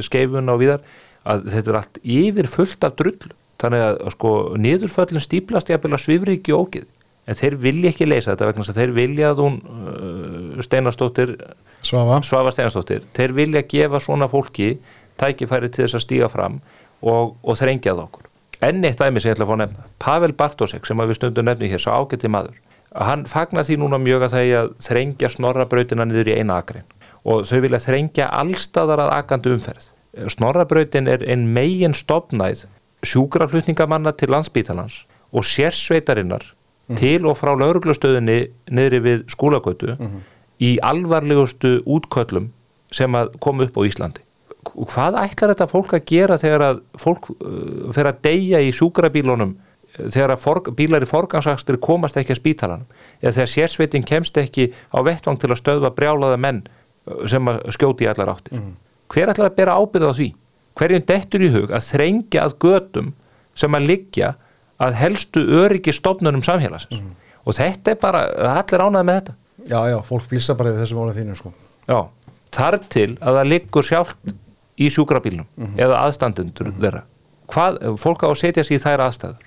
skeifun 0.07 0.53
og 0.53 0.61
viðar 0.62 0.87
að 1.27 1.49
þetta 1.55 1.72
er 1.72 1.79
allt 1.81 1.99
yfir 2.03 2.47
fullt 2.51 2.87
af 2.87 2.95
drull 3.01 3.33
þannig 3.61 3.87
að 3.87 4.03
sko 4.14 4.33
niðurföllin 4.61 5.24
stíplast 5.24 5.72
jafnvel 5.72 5.97
að 5.97 6.05
svifri 6.05 6.37
ekki 6.39 6.55
ógið. 6.55 6.87
En 7.27 7.39
þeir 7.39 7.57
vilja 7.59 7.91
ekki 7.91 8.07
leysa 8.07 8.35
þetta 8.35 8.51
vegna 8.51 8.77
þeir 8.77 8.93
vilja 8.95 9.31
að 9.33 9.41
hún 9.43 9.57
uh, 9.64 10.61
Steinarstóttir 10.62 11.33
Svafa. 11.83 12.20
Svafa 12.27 12.53
Steinarstóttir, 12.55 13.03
þeir 13.16 13.35
vilja 13.35 13.64
gefa 13.66 14.01
svona 14.03 14.29
fólki 14.31 14.77
tækifæri 15.18 15.72
til 15.72 15.87
þess 15.87 15.99
að 15.99 16.05
stíga 16.05 16.31
fram 16.31 16.61
og, 17.03 17.35
og 17.43 17.59
þrengjað 17.59 18.05
okkur 18.05 18.26
enn 18.65 18.85
eitt 18.85 19.01
dæmi 19.01 19.21
sem 19.21 19.33
ég 19.33 19.37
ætla 19.37 19.47
að 19.47 19.51
fá 19.51 19.57
að 19.57 19.63
nefna 19.65 19.91
Pavel 20.03 20.33
Bartosek 20.33 20.87
sem 20.87 21.03
við 21.03 21.19
stundum 21.19 21.49
nefni 21.49 21.71
hér, 21.73 21.83
svo 21.83 21.93
ágætti 21.93 22.31
maður 22.33 22.57
hann 22.97 23.27
fagnar 23.29 23.67
því 23.67 23.77
núna 23.81 23.99
mjög 24.01 24.27
að 24.27 24.35
það 24.35 24.47
er 24.47 24.61
að 24.61 24.71
þrengja 24.87 25.31
snorrabrautina 25.35 26.07
niður 26.09 26.31
í 26.33 26.37
eina 26.41 26.61
akrein 26.63 26.87
og 27.27 27.47
þau 27.49 27.59
vilja 27.65 27.83
þrengja 27.83 28.29
allstaðar 28.41 29.03
að 29.03 29.13
akandi 29.17 29.53
umferð. 29.57 29.89
Snorrabrautin 30.33 31.11
er 31.11 31.25
ein 31.27 31.49
megin 31.53 31.95
stopnæð 31.97 32.65
sjúkraflutningamanna 33.07 34.15
til 34.17 34.31
landsbítalans 34.33 35.03
og 35.35 35.45
sérsveitarinnar 35.45 36.47
til 36.97 37.27
og 37.27 37.37
frá 37.41 37.53
lauruglustöðinni 37.59 38.39
niðri 38.71 39.03
við 39.03 39.25
skólagötu 39.35 39.97
í 40.63 40.77
alvarlegustu 40.87 41.81
útköllum 41.83 42.53
sem 42.95 43.19
að 43.19 43.35
koma 43.43 43.67
upp 43.67 43.77
á 43.77 43.83
Íslandi. 43.85 44.23
Hvað 44.75 45.19
ætlar 45.23 45.53
þetta 45.53 45.69
fólk 45.71 45.95
að 45.97 46.05
gera 46.11 46.39
þegar 46.41 46.64
að 46.67 46.81
fólk 47.01 47.31
uh, 47.35 47.93
fer 47.97 48.11
að 48.11 48.23
deyja 48.27 48.62
í 48.64 48.73
sjúkrabílunum 48.77 49.53
uh, 49.57 50.09
þegar 50.09 50.35
að 50.35 50.43
for, 50.43 50.62
bílar 50.79 51.07
í 51.07 51.11
forgangsakstri 51.11 51.81
komast 51.83 52.19
ekki 52.21 52.35
að 52.35 52.41
spítalanum 52.41 52.89
eða 53.21 53.37
þegar 53.39 53.53
sérsveitin 53.53 54.07
kemst 54.07 54.41
ekki 54.41 54.71
á 54.93 54.99
vettvang 55.07 55.39
til 55.43 55.53
að 55.53 55.61
stöðva 55.62 55.93
brjálaða 55.97 56.41
menn 56.43 56.64
uh, 56.67 57.23
sem 57.31 57.53
að 57.53 57.62
skjóti 57.77 58.07
í 58.07 58.11
allar 58.11 58.35
áttir. 58.37 58.64
Hver 59.12 59.33
ætlar 59.33 59.53
að 59.53 59.61
bera 59.61 59.79
ábyrða 59.79 60.11
á 60.11 60.19
því? 60.19 60.33
Hverjum 60.77 61.07
dettur 61.09 61.45
í 61.47 61.53
hug 61.55 61.71
að 61.73 61.87
þrengja 61.87 62.43
að 62.43 62.59
götum 62.67 63.14
sem 63.57 63.77
að 63.79 63.87
liggja 63.89 64.35
að 64.83 64.99
helstu 65.01 65.45
öryggi 65.62 65.95
stofnunum 65.97 66.43
samhélagsins 66.45 67.14
og 67.47 67.55
þetta 67.57 67.95
er 67.95 68.01
bara, 68.01 68.25
allir 68.59 68.83
ánaði 68.83 69.07
með 69.07 69.21
þetta. 69.21 69.35
Já, 69.71 69.79
já, 69.91 69.97
fólk 70.05 70.27
flýsa 70.27 70.57
bara 70.59 70.73
við 70.75 70.83
þessum 70.83 71.01
orðin 71.05 71.17
þínu 71.21 71.37
sko. 71.39 71.53
Já, 71.87 72.01
þar 72.55 72.77
til 72.93 73.09
að 73.23 73.39
það 73.39 73.49
liggur 73.53 73.87
sjálft 73.87 74.35
í 74.77 74.89
sjúkrabílnum 74.93 75.77
eða 75.77 76.03
aðstandendur 76.07 76.72
þeirra. 76.77 77.05
Hvað, 77.53 77.79
fólk 78.03 78.27
á 78.27 78.29
að 78.29 78.41
setja 78.43 78.64
sig 78.66 78.81
í 78.81 78.83
þær 78.83 79.07
aðstæður. 79.07 79.45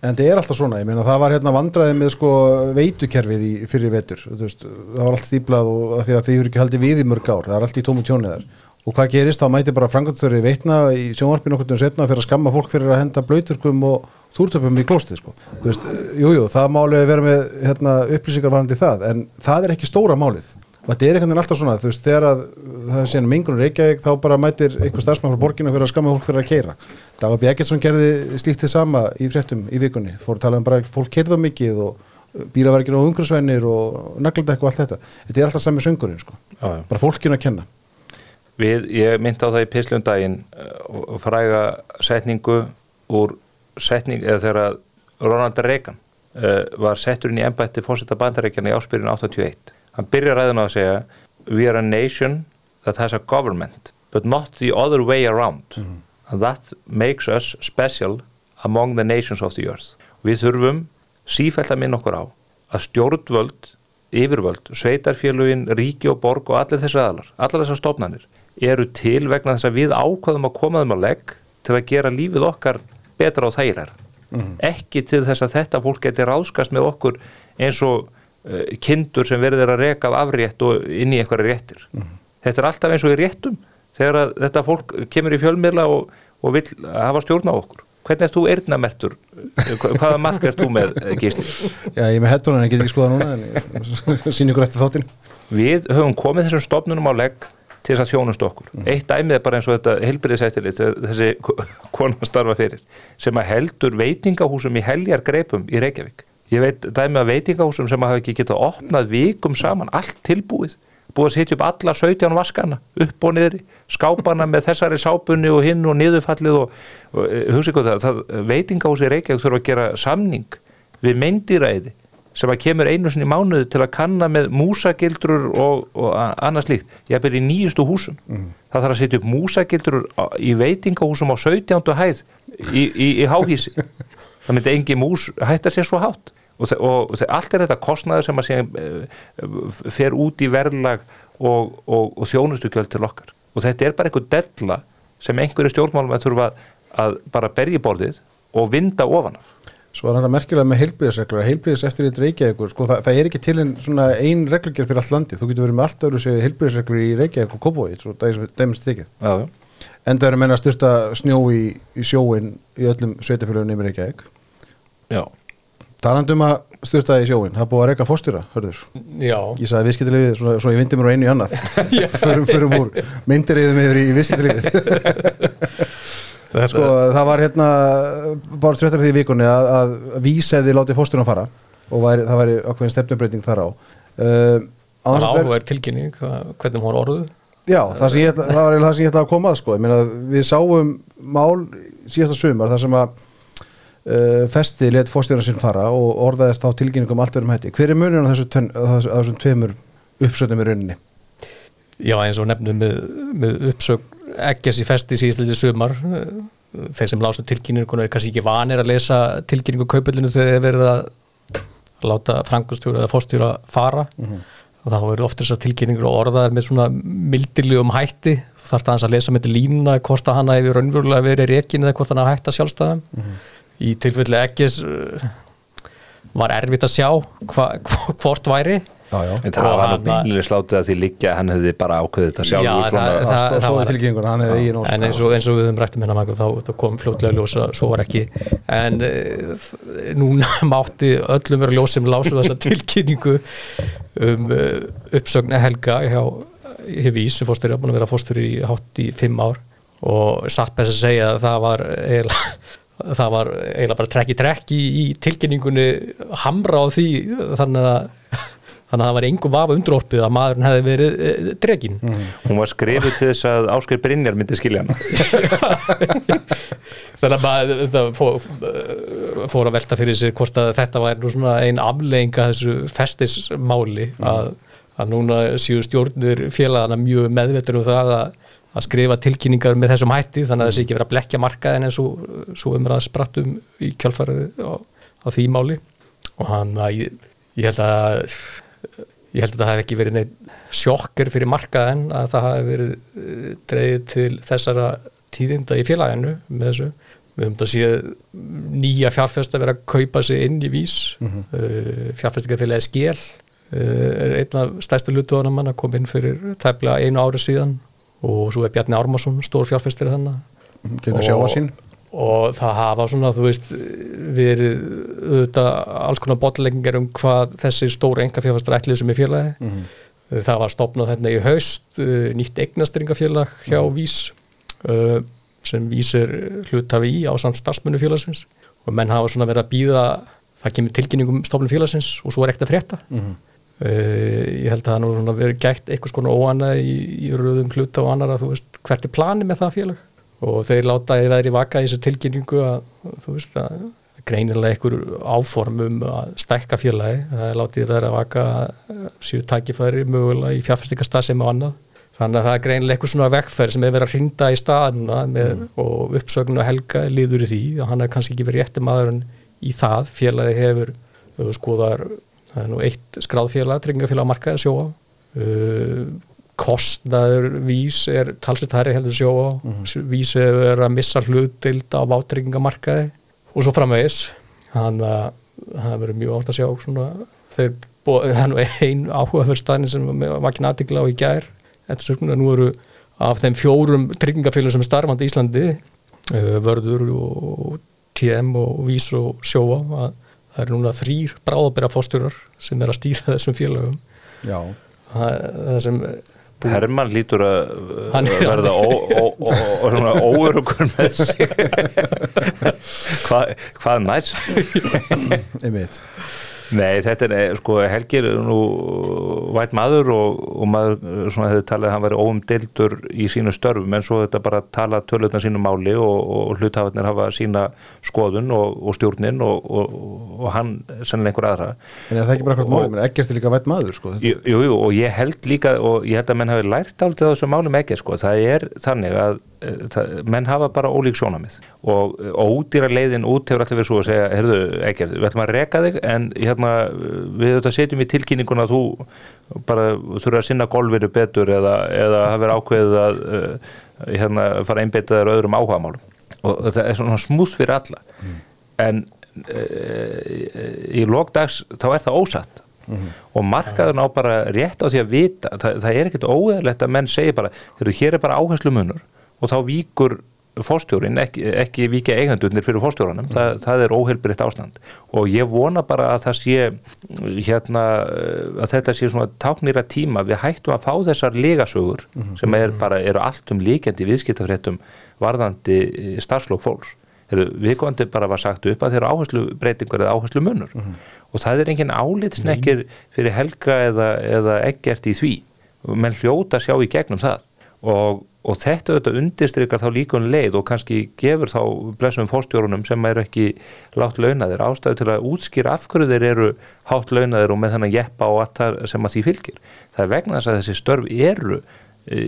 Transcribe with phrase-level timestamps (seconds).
[0.00, 2.30] En þetta er alltaf svona, ég meina það var hérna vandraði með sko
[2.76, 6.62] veitukerfið í fyrir vetur, veist, það var allt stíplað og því að þið eru ekki
[6.62, 8.46] haldið við í mörg ár, það er allt í tómu tjóniðar.
[8.88, 12.28] Og hvað gerist, þá mæti bara frangatöri veitna í sjónvarpinu okkur um setna fyrir að
[12.30, 14.06] skamma fólk fyrir að henda blöyturkum og
[14.38, 15.34] túrtöpum í klóstið sko.
[15.60, 15.84] Þú veist,
[16.16, 19.90] jújú, jú, það máli að vera með hérna, upplýsingar varandi það, en það er ekki
[19.90, 20.48] stóra málið.
[20.90, 22.40] Og þetta er einhvern veginn alltaf svona, þú veist, þegar að
[22.90, 26.14] það er síðan mingunum Reykjavík, þá bara mætir einhver starfsmann frá borginu fyrir að skamma
[26.16, 26.74] fólk fyrir að keira.
[27.20, 28.08] Það var Bjæketsson gerði
[28.42, 31.78] slíkt þið sama í fréttum í vikunni, fór að tala um bara fólk keirða mikið
[31.86, 32.10] og
[32.56, 35.00] bílaverkinu og umhverfsvennir og nagladekk og allt þetta.
[35.30, 36.34] Þetta er alltaf sami söngurinn, sko.
[36.56, 36.82] Já, já.
[36.90, 37.70] Bara fólkinu að kenna.
[38.58, 40.40] Við, ég myndi á það í pislum daginn
[40.90, 41.64] og fræga
[42.02, 42.64] setningu
[43.14, 43.38] úr
[43.78, 44.80] setning, eða þegar
[45.22, 46.02] Ronald Reagan
[46.34, 49.78] uh, var settur inn í embætti fórsetta bandarækjana í áspyrjun 81.
[49.96, 50.96] Hann byrjar ræðin á að segja
[51.50, 52.44] We are a nation
[52.84, 55.64] that has a government but not the other way around.
[56.30, 58.20] And that makes us special
[58.64, 59.96] among the nations of the earth.
[60.22, 60.80] Við þurfum
[61.26, 62.24] sífælt að minna okkur á
[62.70, 63.70] að stjórnvöld,
[64.14, 68.26] yfirvöld, sveitarfélugin, ríki og borg og allir þessi aðalar, allar þessar stofnanir
[68.60, 71.34] eru til vegna þess að við ákvaðum að koma þeim á legg
[71.66, 72.80] til að gera lífið okkar
[73.20, 73.92] betra og þægirar
[74.62, 77.16] ekki til þess að þetta fólk geti ráskast með okkur
[77.58, 78.10] eins og
[78.80, 81.82] kindur sem verður að reka af afrétt og inn í einhverja réttir
[82.44, 83.58] þetta er alltaf eins og í réttum
[83.98, 86.10] þegar þetta fólk kemur í fjölmiðla og,
[86.40, 89.16] og vil hafa stjórn á okkur hvernig ert þú eirnamertur
[90.00, 92.94] hvaða mark ert þú með eh, gísli Já, ég er með hettunan, ég get ekki
[92.94, 95.08] skoða núna, en ég sín ykkur eftir þáttinn.
[95.52, 98.72] við höfum komið þessum stofnunum á legg til þess að þjónust okkur.
[98.84, 101.28] Eitt dæmið er bara eins og þetta heilbyrðisættilit, þessi
[101.96, 102.82] konan starfa fyrir,
[103.20, 106.26] sem að heldur veitingahúsum í heljar greipum í Reykjavík.
[106.50, 110.74] Ég veit dæmið að veitingahúsum sem hafa ekki getað opnað vikum saman, allt tilbúið,
[111.14, 115.62] búið að setja upp alla 17 vaskana, upp og niðri, skápana með þessari sápunni og
[115.66, 116.74] hinn og niðurfallið og,
[117.14, 118.20] og hugsa ykkur það, það
[118.50, 120.60] veitingahúsi í Reykjavík þurfa að gera samning
[121.04, 121.94] við meindýræði
[122.36, 126.98] sem að kemur einu sinni mánuði til að kanna með músagildrur og, og annað slíkt.
[127.10, 128.18] Ég er í nýjustu húsum.
[128.70, 130.06] Það þarf að setja upp músagildrur
[130.38, 131.94] í veitingahúsum á 17.
[131.98, 132.22] hæð
[132.70, 133.74] í, í, í háhísi.
[134.46, 136.32] Það myndi engi mús hætta sér svo hátt.
[136.60, 141.04] Og, og, og allt er þetta kostnaður sem að síðan uh, fer út í verðlag
[141.40, 143.32] og, og, og þjónustugjöld til okkar.
[143.56, 144.82] Og þetta er bara einhver della
[145.20, 146.50] sem einhverju stjórnmálum að þurfa
[147.00, 148.20] að bara berja í borðið
[148.56, 149.54] og vinda ofan af.
[149.90, 153.40] Svo er þetta merkilega með heilbríðisreglur, heilbríðis eftir í Reykjavíkur, sko það, það er ekki
[153.42, 157.00] til svona ein reglugjör fyrir allt landi, þú getur verið með allt öðru sér heilbríðisreglur
[157.02, 159.08] í Reykjavík og Kópói, svo dæmis tekið.
[159.18, 159.88] Já, já.
[160.06, 161.64] En það eru menna að styrta snjó í,
[161.98, 164.22] í sjóin í öllum sveitafélagum nefnir Reykjavík.
[165.10, 165.24] Já.
[166.00, 166.54] Talandum að
[166.88, 168.78] styrta í sjóin, það búið að reyka fórstjóra, hörður.
[169.20, 171.56] Já, Ég sagði viðskiptilífið, svo, svo ég vindi mér á einu í annað.
[172.22, 172.92] förum, förum úr,
[173.28, 174.64] myndiriðum yfir í viðskiptilífið.
[176.72, 177.66] sko, það var hérna
[178.62, 179.92] bara stjórnar því vikunni að, að
[180.24, 181.44] vísæði láti fórstjóran fara
[181.90, 183.68] og væri, það væri ákveðin stefnumbreyting þar á.
[183.68, 184.56] Uh,
[185.04, 187.28] það án var áhugaður tilkynning hvernig hún orðuð
[187.68, 189.74] Já, það, ég, það var það sem ég ætlaði að koma að sko.
[189.76, 189.98] Ég meina,
[190.32, 191.66] við sáum mál
[192.10, 193.12] síðasta sumar þar sem að
[194.06, 197.72] uh, festi let fórstjóran sinn fara og orðaðist þá tilkynningum allt verðum hætti.
[197.76, 199.74] Hver er muninn á þessu á þessu- á þessum tveimur
[200.20, 200.96] uppsöndum í rauninni?
[202.00, 202.94] Já, eins og nefnum með,
[203.36, 204.06] með uppsögn
[204.50, 206.30] ekkert í festi síðstlítið sumar eh,
[206.96, 209.16] þeir sem lásu tilkynninguna er kannski ekki vanir að lesa
[209.50, 211.00] tilkynningu kaupillinu þegar þeir verið að
[212.06, 214.06] láta frangustjóra eða fórstjóra fara.
[214.80, 218.38] Og þá verður oft þessar tilkynningur og orðaðar með svona mildilegum hætti.
[218.62, 220.52] Þú þarft aðeins að lesa með línuna hvort að hann
[223.80, 224.80] að í tilfelli ekkis
[226.36, 229.32] var erfitt að sjá hva, hva, hvort væri Já, já.
[229.42, 232.28] En það var nú hann- beinlega slátið að því liggja að hann hefði bara ákveðið
[232.30, 233.88] þetta sjálfur Já, svona, það- Það, það var-
[234.80, 234.92] ósk.
[234.94, 237.72] en eins og, eins og við höfum rættum hérna þá, þá kom fljótlega ljós að
[237.74, 238.22] svo var ekki
[238.68, 239.10] en e,
[240.14, 243.34] núna mátti öllum vera ljós sem lásu þessa tilkynningu
[244.30, 244.62] um e,
[245.18, 246.22] uppsögn Helga hjá
[246.86, 249.58] í vís sem fórstur, búin að vera fórstur í hátt í fimm ár
[250.06, 252.54] og satt best að segja að það var eiginlega
[253.08, 255.86] það var eiginlega bara trekk í trekk í, í tilkynningunni
[256.44, 257.08] hamra á því
[257.60, 258.10] þannig að
[258.90, 262.70] þannig að það var engum vafa undrópið að maðurinn hefði verið e, dregin Hún var
[262.70, 264.96] skrifuð til þess að Ásker Brynjar myndi skilja hana.
[267.20, 268.48] Þannig að maður það fór,
[269.52, 274.08] fór að velta fyrir sér hvort að þetta var nú svona ein afleðinga þessu festismáli
[274.24, 274.54] að,
[274.96, 278.38] að núna séu stjórnir félagana mjög meðvetur um það að,
[278.70, 281.98] að skrifa tilkynningar með þessum hætti þannig að þessi ekki vera að blekja markaðin eins
[282.02, 285.78] og svo umræða sprattum í kjálfarið á, á því máli.
[286.40, 288.20] Og hann að ég, ég held að
[289.34, 292.92] ég held að það hef ekki verið neitt sjokker fyrir markaðin að það hef verið
[292.94, 294.86] eh, dreigð til þessara
[295.34, 296.88] tíðinda í félaginu með þessu.
[297.34, 298.08] Við höfum þetta séð
[298.80, 300.96] nýja fjárfesta vera að kaupa sig inn í vís.
[301.20, 301.44] Mm -hmm.
[301.54, 303.14] uh, fjárfestingafélagi uh,
[303.74, 307.78] er einn af stærstu lutuðanum hann að koma inn fyrir tæplega einu ári síðan
[308.22, 310.34] og svo er Bjarni Ármarsson stór fjárfestir þannig
[311.54, 311.70] sín
[312.10, 313.68] og það hafa svona, þú veist,
[314.34, 314.78] verið
[315.30, 315.68] auðvitað
[316.00, 320.40] alls konar botlengingar um hvað þessi stóra engafjárfæstar ætlið sem er félagi mm -hmm.
[320.48, 322.00] það var stopnað hérna í haust
[322.34, 323.94] nýtt eignastringafélag hjá mm -hmm.
[323.94, 324.32] Vís
[325.62, 326.28] sem vísir
[326.70, 328.46] hlutafi í á samt starfsmunni félagsins
[328.86, 330.04] og menn hafa svona verið að býða
[330.62, 333.34] það kemur tilkynningum stofnum félagsins og svo er ekkert að frétta mm -hmm.
[333.84, 336.96] Uh, ég held að það nú verið gætt eitthvað svona óana í,
[337.28, 340.04] í röðum hluta og annar að þú veist hvert er planið með það félag?
[340.40, 342.84] Og þeir látaði veðri vaka í þessu tilkynningu að
[343.24, 343.88] þú veist að
[344.28, 348.44] greinilega einhver áform um að stækka félagi, það látiði veðri að vaka
[349.24, 351.78] síðu tækifæri mögulega í fjárfæstingastað sem og annað.
[352.20, 355.20] Þannig að það er greinilega eitthvað svona vekkferð sem er verið að hrinda í staðuna
[355.30, 355.68] með, mm.
[355.80, 359.22] og uppsögnu að helga liður í því og hann er kannski ekki verið rétti maðurinn
[359.60, 360.92] í það, félagi hefur
[361.56, 362.04] skoðar,
[362.50, 366.04] það er nú eitt skráðfélag, tryggingafélag markaði sjóa uh,
[366.60, 370.08] kostnaður vís er talsett hærri heldur sjó á mm -hmm.
[370.12, 373.10] vís er að missa hlutild á vátryggingamarkaði
[373.54, 374.30] og svo framvegis.
[374.72, 375.32] Þannig að
[375.74, 377.06] það verður mjög átt að sjá svona,
[377.56, 377.72] þeir
[378.04, 378.36] búið
[378.80, 381.44] einn áhugaverðstæðin sem var ekki natikla á í gær
[381.88, 382.72] eftir söguna, nú eru
[383.18, 385.64] af þeim fjórum tryggingafélum sem er starfandi í Íslandi
[386.34, 387.80] uh, vörður og
[388.14, 390.12] TM og vís og sjóa að
[390.54, 393.98] það eru núna þrýr bráðabera fórstjórar sem er að stýra þessum félagum
[394.46, 394.60] Já.
[395.12, 396.04] Það, það sem
[396.60, 397.70] Herman lítur að
[398.12, 398.72] verða
[400.20, 401.54] óörugur með sig.
[403.24, 404.36] Hvað hva næst?
[405.64, 406.02] Einmitt
[406.76, 408.58] Nei, þetta er, eh, sko, Helgir er nú
[409.56, 413.96] vært maður og, og maður svona hefði talið að hann væri óumdeildur í sínu störfum
[413.96, 417.66] en svo þetta bara tala tölutna sínu máli og, og hluthafarnir hafa sína
[418.06, 421.70] skoðun og, og stjórnin og hann sennilega einhver aðra.
[422.10, 424.16] En er það ekki bara eitthvað máli, menn ekkert er líka vært maður, sko?
[424.22, 427.32] Jú, jú, og ég held líka, og ég held að menn hafi lært áltið á
[427.32, 431.58] þessu málum ekkert, sko, það er þannig að það, menn hafa bara ólík sjónamið
[431.90, 434.58] og ódýra leiðin út hefur alltaf verið svo að segja, heyrðu,
[434.88, 436.28] ekkert, við ætlum að reka þig en
[436.64, 438.82] hérna, við þetta setjum í tilkynninguna að þú
[439.68, 439.86] bara
[440.22, 443.22] þurfa að sinna golfinu betur eða, eða hafa verið ákveðið að
[444.10, 446.04] hérna, fara einbeitaður öðrum áhagamálum
[446.40, 448.04] og þetta er svona smúð fyrir alla.
[448.20, 448.36] Mm.
[448.80, 449.00] en
[449.44, 449.64] e,
[451.02, 452.62] í lókdags þá er það ósatt.
[452.90, 456.84] Mm og markaðun á bara rétt á því að vita það, það er ekkert óeðlegt
[456.84, 459.02] að menn segja bara hér er bara áherslu munur
[459.40, 460.18] og þá víkur
[460.66, 463.34] fórstjórin, ekki, ekki vikið eigendurnir fyrir fórstjóranum, mm.
[463.34, 464.80] það, það er óheilbriðt ástand.
[465.16, 466.68] Og ég vona bara að það sé
[467.48, 467.84] hérna
[468.60, 470.24] að þetta sé svona táknýra tíma.
[470.28, 474.78] Við hættum að fá þessar legasögur mm sem er bara, eru allt um líkjandi viðskiptafréttum
[475.20, 475.78] varðandi
[476.22, 476.94] starfslokk fólks.
[477.30, 480.94] Við komandi bara var sagt upp að þeirra áherslu breytingur eða áherslu munur mm
[481.30, 482.80] og það er engin álitsnekkir
[483.14, 484.08] fyrir helga eða,
[484.38, 485.34] eða ekkert í því.
[485.94, 487.44] Menn hljóta sjá í gegnum það.
[487.86, 491.60] Og og þetta auðvitað undirstrykar þá líkun um leið og kannski gefur þá
[492.00, 493.50] blessum fórstjórunum sem eru ekki
[494.00, 496.48] látt launaðir ástæðu til að útskýra af hverju þeir eru
[496.88, 499.60] hátt launaðir og með þannig jeppa og allt það sem að því fylgir.
[499.92, 501.60] Það er vegna þess að þessi störf eru
[502.08, 502.24] e,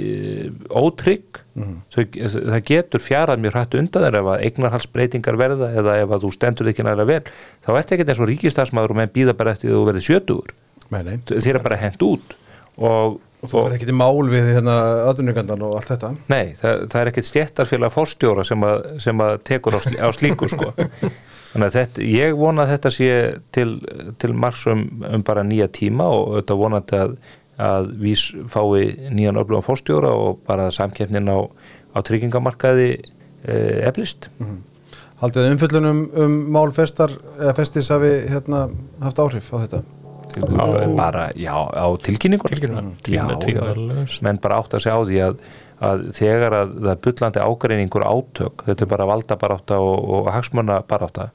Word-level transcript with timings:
ótrygg. 0.69 1.41
Mm. 1.53 1.81
það 1.93 2.63
getur 2.69 3.05
fjarað 3.05 3.43
mjög 3.45 3.57
hrætt 3.57 3.75
undan 3.81 4.07
þeir 4.07 4.21
ef 4.21 4.29
að 4.33 4.45
eignarhalsbreytingar 4.47 5.37
verða 5.41 5.73
eða 5.81 5.99
ef 6.01 6.15
að 6.17 6.23
þú 6.27 6.37
stendur 6.37 6.73
ekki 6.73 6.87
næra 6.87 7.09
vel. 7.09 7.21
Þá 7.65 7.75
ert 7.79 7.93
ekki 7.97 8.09
eins 8.09 8.21
og 8.21 8.31
ríkistarsmaður 8.31 8.95
og 8.95 9.01
menn 9.01 9.13
býða 9.17 9.37
bara 9.37 9.57
eftir 9.57 9.73
þú 9.73 9.83
verði 9.89 10.07
sjötugur. 10.07 10.55
Þeir 10.93 11.55
eru 11.55 11.65
bara 11.65 11.81
hend 11.81 12.05
út. 12.05 12.37
Og 12.81 13.21
Og 13.43 13.51
þú 13.51 13.59
verður 13.59 13.75
ekkert 13.75 13.91
í 13.91 13.99
mál 13.99 14.29
við 14.31 14.49
hérna 14.55 14.75
aðunningandan 15.11 15.63
og 15.67 15.75
allt 15.75 15.91
þetta? 15.91 16.13
Nei, 16.31 16.55
það, 16.61 16.85
það 16.93 17.01
er 17.01 17.09
ekkert 17.11 17.29
stjættarfélag 17.29 17.91
fórstjóra 17.91 18.45
sem 18.47 18.67
að, 18.67 18.83
sem 19.03 19.23
að 19.25 19.33
tekur 19.49 19.75
á, 19.75 19.81
slí, 19.83 19.97
á 19.99 20.09
slíku 20.15 20.49
sko. 20.53 20.69
Þannig 21.53 21.67
að 21.67 21.77
þetta, 21.77 22.05
ég 22.07 22.37
vona 22.39 22.63
að 22.63 22.71
þetta 22.77 22.93
sé 22.95 23.09
til, 23.53 23.69
til 24.23 24.31
margsum 24.39 24.85
um 25.11 25.25
bara 25.27 25.43
nýja 25.45 25.67
tíma 25.75 26.07
og 26.09 26.37
auðvitað 26.37 26.61
vonandi 26.63 27.01
að, 27.01 27.17
að 27.67 27.91
við 28.05 28.23
fái 28.53 29.11
nýjan 29.11 29.41
öflugum 29.43 29.67
fórstjóra 29.67 30.13
og 30.17 30.39
bara 30.47 30.71
samkjöfnin 30.73 31.29
á, 31.29 31.43
á 31.93 31.99
tryggingamarkaði 32.07 32.93
e, 32.95 33.57
eflist. 33.91 34.31
Mm 34.39 34.47
-hmm. 34.47 34.61
Haldið 35.23 35.51
umfyllunum 35.51 35.99
um 36.15 36.39
mál 36.55 36.73
festar, 36.75 37.11
eða 37.41 37.53
festis 37.59 37.91
hafi 37.91 38.15
hérna, 38.31 38.69
haft 39.03 39.19
áhrif 39.19 39.53
á 39.55 39.67
þetta? 39.67 39.83
Bara, 40.97 41.27
já, 41.37 41.53
á 41.53 41.87
já, 41.93 43.27
Tvímælalaust. 43.43 44.23
menn 44.23 44.41
bara 44.43 44.59
átt 44.63 44.75
að 44.79 44.85
segja 44.85 44.97
á 44.97 45.03
því 45.05 45.21
að, 45.27 45.37
að 45.83 46.03
þegar 46.17 46.57
að 46.61 46.73
það 46.79 46.91
er 46.95 47.01
bullandi 47.07 47.45
ágreiningur 47.45 48.07
átök, 48.07 48.65
þetta 48.67 48.87
er 48.87 48.91
bara 48.95 49.09
valdabarátta 49.13 49.79
og, 49.83 50.11
og 50.17 50.31
hagsmunabarátta. 50.33 51.31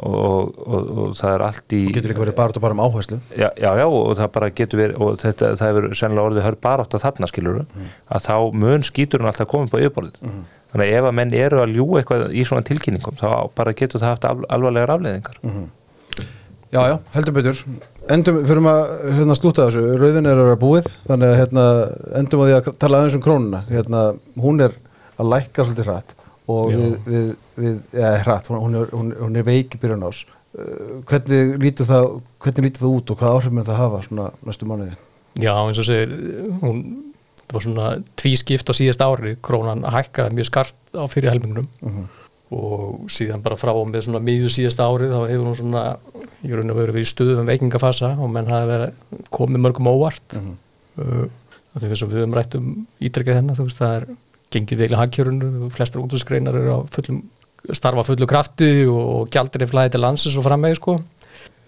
Og, 0.00 0.54
og, 0.64 0.84
og 0.96 1.08
það 1.18 1.34
er 1.34 1.42
allt 1.44 1.74
í 1.76 1.80
og 1.90 1.96
getur 1.98 2.14
ekki 2.14 2.22
verið 2.22 2.36
bara, 2.38 2.60
bara 2.64 2.72
um 2.72 2.80
áherslu? 2.86 3.18
Já, 3.36 3.50
já, 3.52 3.68
já, 3.76 3.84
og 3.84 4.14
það 4.16 4.30
bara 4.32 4.48
getur 4.56 4.80
verið 4.80 5.02
og 5.04 5.18
þetta, 5.20 5.50
það 5.60 5.68
hefur 5.68 5.88
sennilega 5.98 6.30
orðið 6.30 6.46
hörð 6.46 6.60
barátta 6.64 7.00
þarna 7.02 7.28
skilur 7.28 7.58
að 7.60 8.24
þá 8.24 8.32
mun 8.62 8.86
skíturinn 8.88 9.28
alltaf 9.28 9.50
komið 9.50 9.74
på 9.74 9.82
yfirborðið. 9.82 10.32
Þannig 10.70 10.86
að 10.86 10.96
ef 10.96 11.08
að 11.10 11.14
menn 11.18 11.34
eru 11.34 11.60
að 11.60 11.74
ljú 11.74 11.86
eitthvað 11.98 12.24
í 12.32 12.46
svona 12.46 12.64
tilkynningum 12.64 13.16
þá 13.20 13.28
bara 13.58 13.76
getur 13.76 14.00
það 14.00 14.12
haft 14.14 14.26
al 14.30 14.40
alvarlegar 14.54 14.94
afleðingar 14.94 15.38
Já, 16.70 16.84
já, 16.86 16.96
heldur 17.16 17.34
betur 17.34 17.62
Endum, 18.10 18.40
fyrir 18.48 18.62
maður 18.64 19.18
hérna, 19.18 19.36
slúta 19.38 19.66
þessu. 19.68 19.82
Rauðin 20.00 20.28
er 20.30 20.38
að 20.38 20.48
vera 20.48 20.60
búið 20.60 20.88
Þannig 21.06 21.28
að 21.28 21.36
hérna, 21.40 21.66
endum 22.20 22.42
á 22.42 22.44
því 22.44 22.56
að 22.56 22.70
tala 22.82 23.00
aðeins 23.00 23.18
um 23.18 23.24
krónuna. 23.24 23.60
Hérna, 23.70 24.00
Hún 24.40 24.64
er 24.66 24.74
að 25.20 25.30
lækka 25.34 25.66
svolítið 25.66 25.90
hratt 25.90 26.16
Og 26.50 26.72
við, 26.74 26.96
við, 27.06 27.28
við 27.60 28.00
ja, 28.00 28.14
hratt, 28.24 28.50
hún, 28.50 28.74
er, 28.80 28.90
hún, 28.96 29.12
hún 29.20 29.38
er 29.38 29.46
veik 29.46 29.76
í 29.76 29.82
byrjun 29.82 30.08
ás 30.08 30.24
uh, 30.24 30.96
Hvernig 31.06 31.54
lítur 31.62 31.86
það 31.86 32.08
Hvernig 32.42 32.66
lítur 32.66 32.86
það 32.86 32.96
út 32.96 33.14
og 33.14 33.20
hvað 33.20 33.36
áhrif 33.36 33.54
mun 33.54 33.68
það 33.68 33.80
hafa 33.84 34.02
svona 34.08 34.26
næstu 34.48 34.66
mánuði? 34.66 34.98
Já, 35.38 35.54
eins 35.54 35.78
og 35.78 35.86
segir, 35.86 36.16
hún 36.64 36.82
það 37.50 37.56
var 37.56 37.66
svona 37.66 37.88
tvískipt 38.20 38.70
á 38.70 38.74
síðast 38.76 39.02
ári. 39.02 39.34
Krónan 39.42 39.84
hækkaði 39.90 40.38
mjög 40.38 40.48
skart 40.48 40.76
á 40.94 41.04
fyrir 41.10 41.32
helmingnum. 41.32 41.66
Og 42.54 43.10
síðan 43.10 43.42
bara 43.42 43.58
frá 43.58 43.72
og 43.74 43.86
með 43.90 44.06
svona 44.06 44.22
miðju 44.22 44.50
síðasta 44.54 44.86
ári 44.86 45.10
þá 45.10 45.18
hefur 45.30 45.48
hún 45.48 45.58
svona, 45.58 45.84
ég 46.46 46.56
raun 46.56 46.72
að 46.72 46.80
vera 46.80 46.94
við 46.96 47.04
í 47.04 47.10
stuðum 47.10 47.50
veikingafasa 47.50 48.14
og 48.16 48.32
menn 48.32 48.48
hafi 48.50 48.70
verið 48.70 49.24
komið 49.34 49.64
mörgum 49.66 49.90
óvart. 49.90 50.36
Mm 50.36 50.46
-hmm. 50.46 51.26
uh, 51.26 51.80
þess 51.80 52.04
að 52.04 52.12
við 52.12 52.20
höfum 52.20 52.36
rætt 52.38 52.56
um 52.58 52.70
ítrekkað 53.00 53.40
hennar, 53.40 53.58
þú 53.58 53.66
veist, 53.68 53.80
það 53.80 53.96
er 53.96 54.06
gengið 54.50 54.82
veiklega 54.82 55.02
hagkjörun, 55.02 55.70
flestar 55.70 56.02
útlæðskreinar 56.02 56.56
eru 56.58 56.74
á 56.74 56.78
fullum, 56.90 57.22
starfa 57.72 58.06
fullu 58.08 58.26
krafti 58.26 58.86
og 58.90 59.28
gjaldir 59.30 59.66
í 59.66 59.70
flæði 59.70 59.94
til 59.94 60.00
landsins 60.00 60.36
og 60.36 60.46
framvegi 60.46 60.80
sko. 60.80 61.00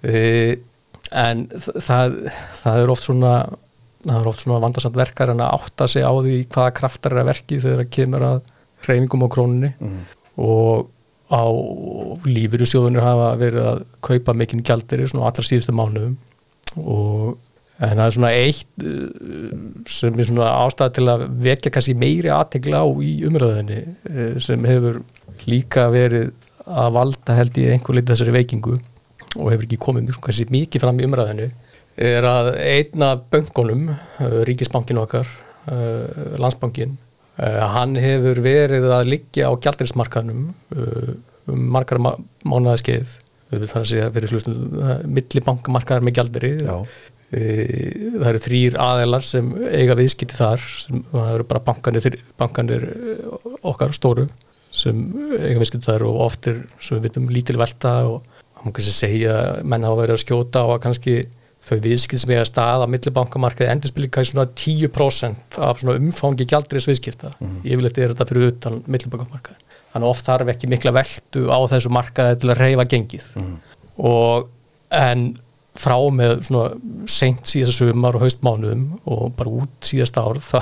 Uh, 0.03 0.55
en 1.13 1.47
það, 1.53 2.17
það 2.63 2.81
er 2.83 2.91
oft 2.91 3.05
svona 3.05 3.35
það 4.03 4.17
er 4.19 4.29
oft 4.31 4.43
svona 4.43 4.63
vandarsamt 4.63 4.99
verkar 4.99 5.31
en 5.31 5.43
að 5.45 5.53
átta 5.59 5.87
sig 5.91 6.03
á 6.03 6.11
því 6.11 6.39
hvaða 6.51 6.75
kraftar 6.75 7.15
er 7.15 7.23
að 7.23 7.31
verki 7.31 7.61
þegar 7.63 7.83
það 7.83 7.93
kemur 7.97 8.25
að 8.27 8.41
hreyfingum 8.83 9.25
á 9.27 9.29
krónunni. 9.31 9.71
Og 10.43 10.89
á 11.33 11.45
lífyrirsjóðunir 12.29 13.05
hafa 13.05 13.31
verið 13.41 13.71
að 13.71 13.87
kaupa 14.05 14.35
mikinn 14.37 14.65
gjaldir 14.67 15.07
svona 15.09 15.31
allra 15.31 15.47
síðustu 15.47 15.75
mánuðum. 15.77 16.19
Og 16.77 17.39
en 17.83 17.99
það 17.99 18.05
er 18.05 18.15
svona 18.17 18.31
eitt 18.37 18.85
uh, 18.87 19.57
sem 19.91 20.19
er 20.21 20.29
svona 20.29 20.53
ástæða 20.63 20.95
til 20.99 21.09
að 21.11 21.27
vekja 21.43 21.73
kannski 21.75 21.97
meiri 21.99 22.31
aðtegla 22.33 22.85
á 22.85 22.87
í 23.03 23.13
umröðinni 23.29 23.81
uh, 23.83 24.39
sem 24.43 24.69
hefur 24.69 25.01
líka 25.49 25.89
verið 25.93 26.31
að 26.63 26.93
valda 26.95 27.37
held 27.41 27.59
í 27.59 27.69
einhver 27.73 27.99
litið 27.99 28.15
þessari 28.15 28.37
veikingu 28.37 28.77
og 28.77 29.49
hefur 29.49 29.65
ekki 29.67 29.81
komið 29.83 30.11
mjög, 30.11 30.21
kannski 30.23 30.49
mikið 30.53 30.85
fram 30.85 31.01
í 31.01 31.09
umræðinu 31.09 31.49
er 32.03 32.25
að 32.25 32.53
einn 32.63 33.05
af 33.05 33.25
böngunum, 33.33 33.89
uh, 33.93 34.43
ríkisbankin 34.49 35.01
okkar 35.03 35.39
landsbankin 36.43 36.97
hann 37.39 37.97
hefur 37.97 38.43
verið 38.45 38.91
að 38.93 39.09
liggja 39.09 39.49
á 39.49 39.53
gjaldrinsmarkanum 39.57 40.51
uh, 40.77 41.13
um 41.51 41.63
margar 41.75 42.01
ma 42.03 42.13
mánuðaskeið 42.45 43.17
er 43.53 43.65
að 43.67 43.89
segja 43.89 44.11
fyrir 44.13 44.33
hlustum 44.33 44.77
uh, 44.81 44.99
millibankamarkaðar 45.09 46.05
með. 46.07 46.61
Eh, 47.33 48.11
það 48.19 48.27
eru 48.29 48.41
þrýr 48.45 48.75
aðeilar 48.77 49.25
sem 49.25 49.47
eiga 49.73 49.95
viðskipti 49.97 50.37
þar 50.37 50.65
sem 50.69 50.99
það 51.09 51.31
eru 51.31 51.47
bara 51.49 51.63
bankanir, 51.65 52.17
bankanir 52.37 52.83
eh, 52.91 53.23
okkar 53.71 53.95
stóru 53.97 54.27
sem 54.69 54.99
eiga 55.39 55.63
viðskipti 55.63 55.87
þar 55.87 56.05
og 56.11 56.19
oft 56.27 56.51
er 56.53 56.59
sem 56.77 56.99
við 56.99 57.07
vitum 57.07 57.31
lítil 57.33 57.57
velta 57.61 57.95
og 58.11 58.27
má 58.61 58.69
kannski 58.69 58.93
segja 58.93 59.39
menn 59.65 59.89
hafa 59.89 60.03
verið 60.03 60.19
að 60.19 60.23
skjóta 60.27 60.67
og 60.67 60.75
að 60.75 60.83
kannski 60.85 61.17
þau 61.63 61.77
viðskipti 61.85 62.23
sem 62.25 62.33
eiga 62.35 62.47
stað 62.49 62.85
á 62.85 62.87
millibankamarkaði 62.91 63.71
endurspilið 63.77 64.13
kannski 64.17 64.35
svona 64.35 64.49
10% 64.59 65.61
af 65.63 65.83
svona 65.83 65.99
umfangi 66.01 66.47
gjaldriðs 66.51 66.89
viðskipta 66.91 67.35
yfirleitt 67.63 68.01
er 68.03 68.15
þetta 68.15 68.29
fyrir 68.31 68.51
utan 68.51 68.81
millibankamarkaði 68.91 69.61
þannig 69.93 70.07
að 70.07 70.11
oft 70.11 70.29
þarf 70.29 70.51
ekki 70.55 70.71
mikla 70.73 70.95
veltu 70.97 71.47
á 71.53 71.59
þessu 71.71 71.93
markaði 71.93 72.41
til 72.41 72.53
að 72.53 72.61
reyfa 72.63 72.89
gengið. 72.89 73.27
Og 74.03 74.49
en 74.93 75.27
frá 75.79 75.97
með 76.13 76.43
svona 76.49 77.07
seint 77.09 77.49
síðast 77.49 77.81
sumar 77.81 78.17
og 78.19 78.27
haustmánuðum 78.27 78.85
og 79.09 79.33
bara 79.39 79.55
út 79.63 79.89
síðast 79.89 80.19
ár 80.21 80.41
þá, 80.45 80.61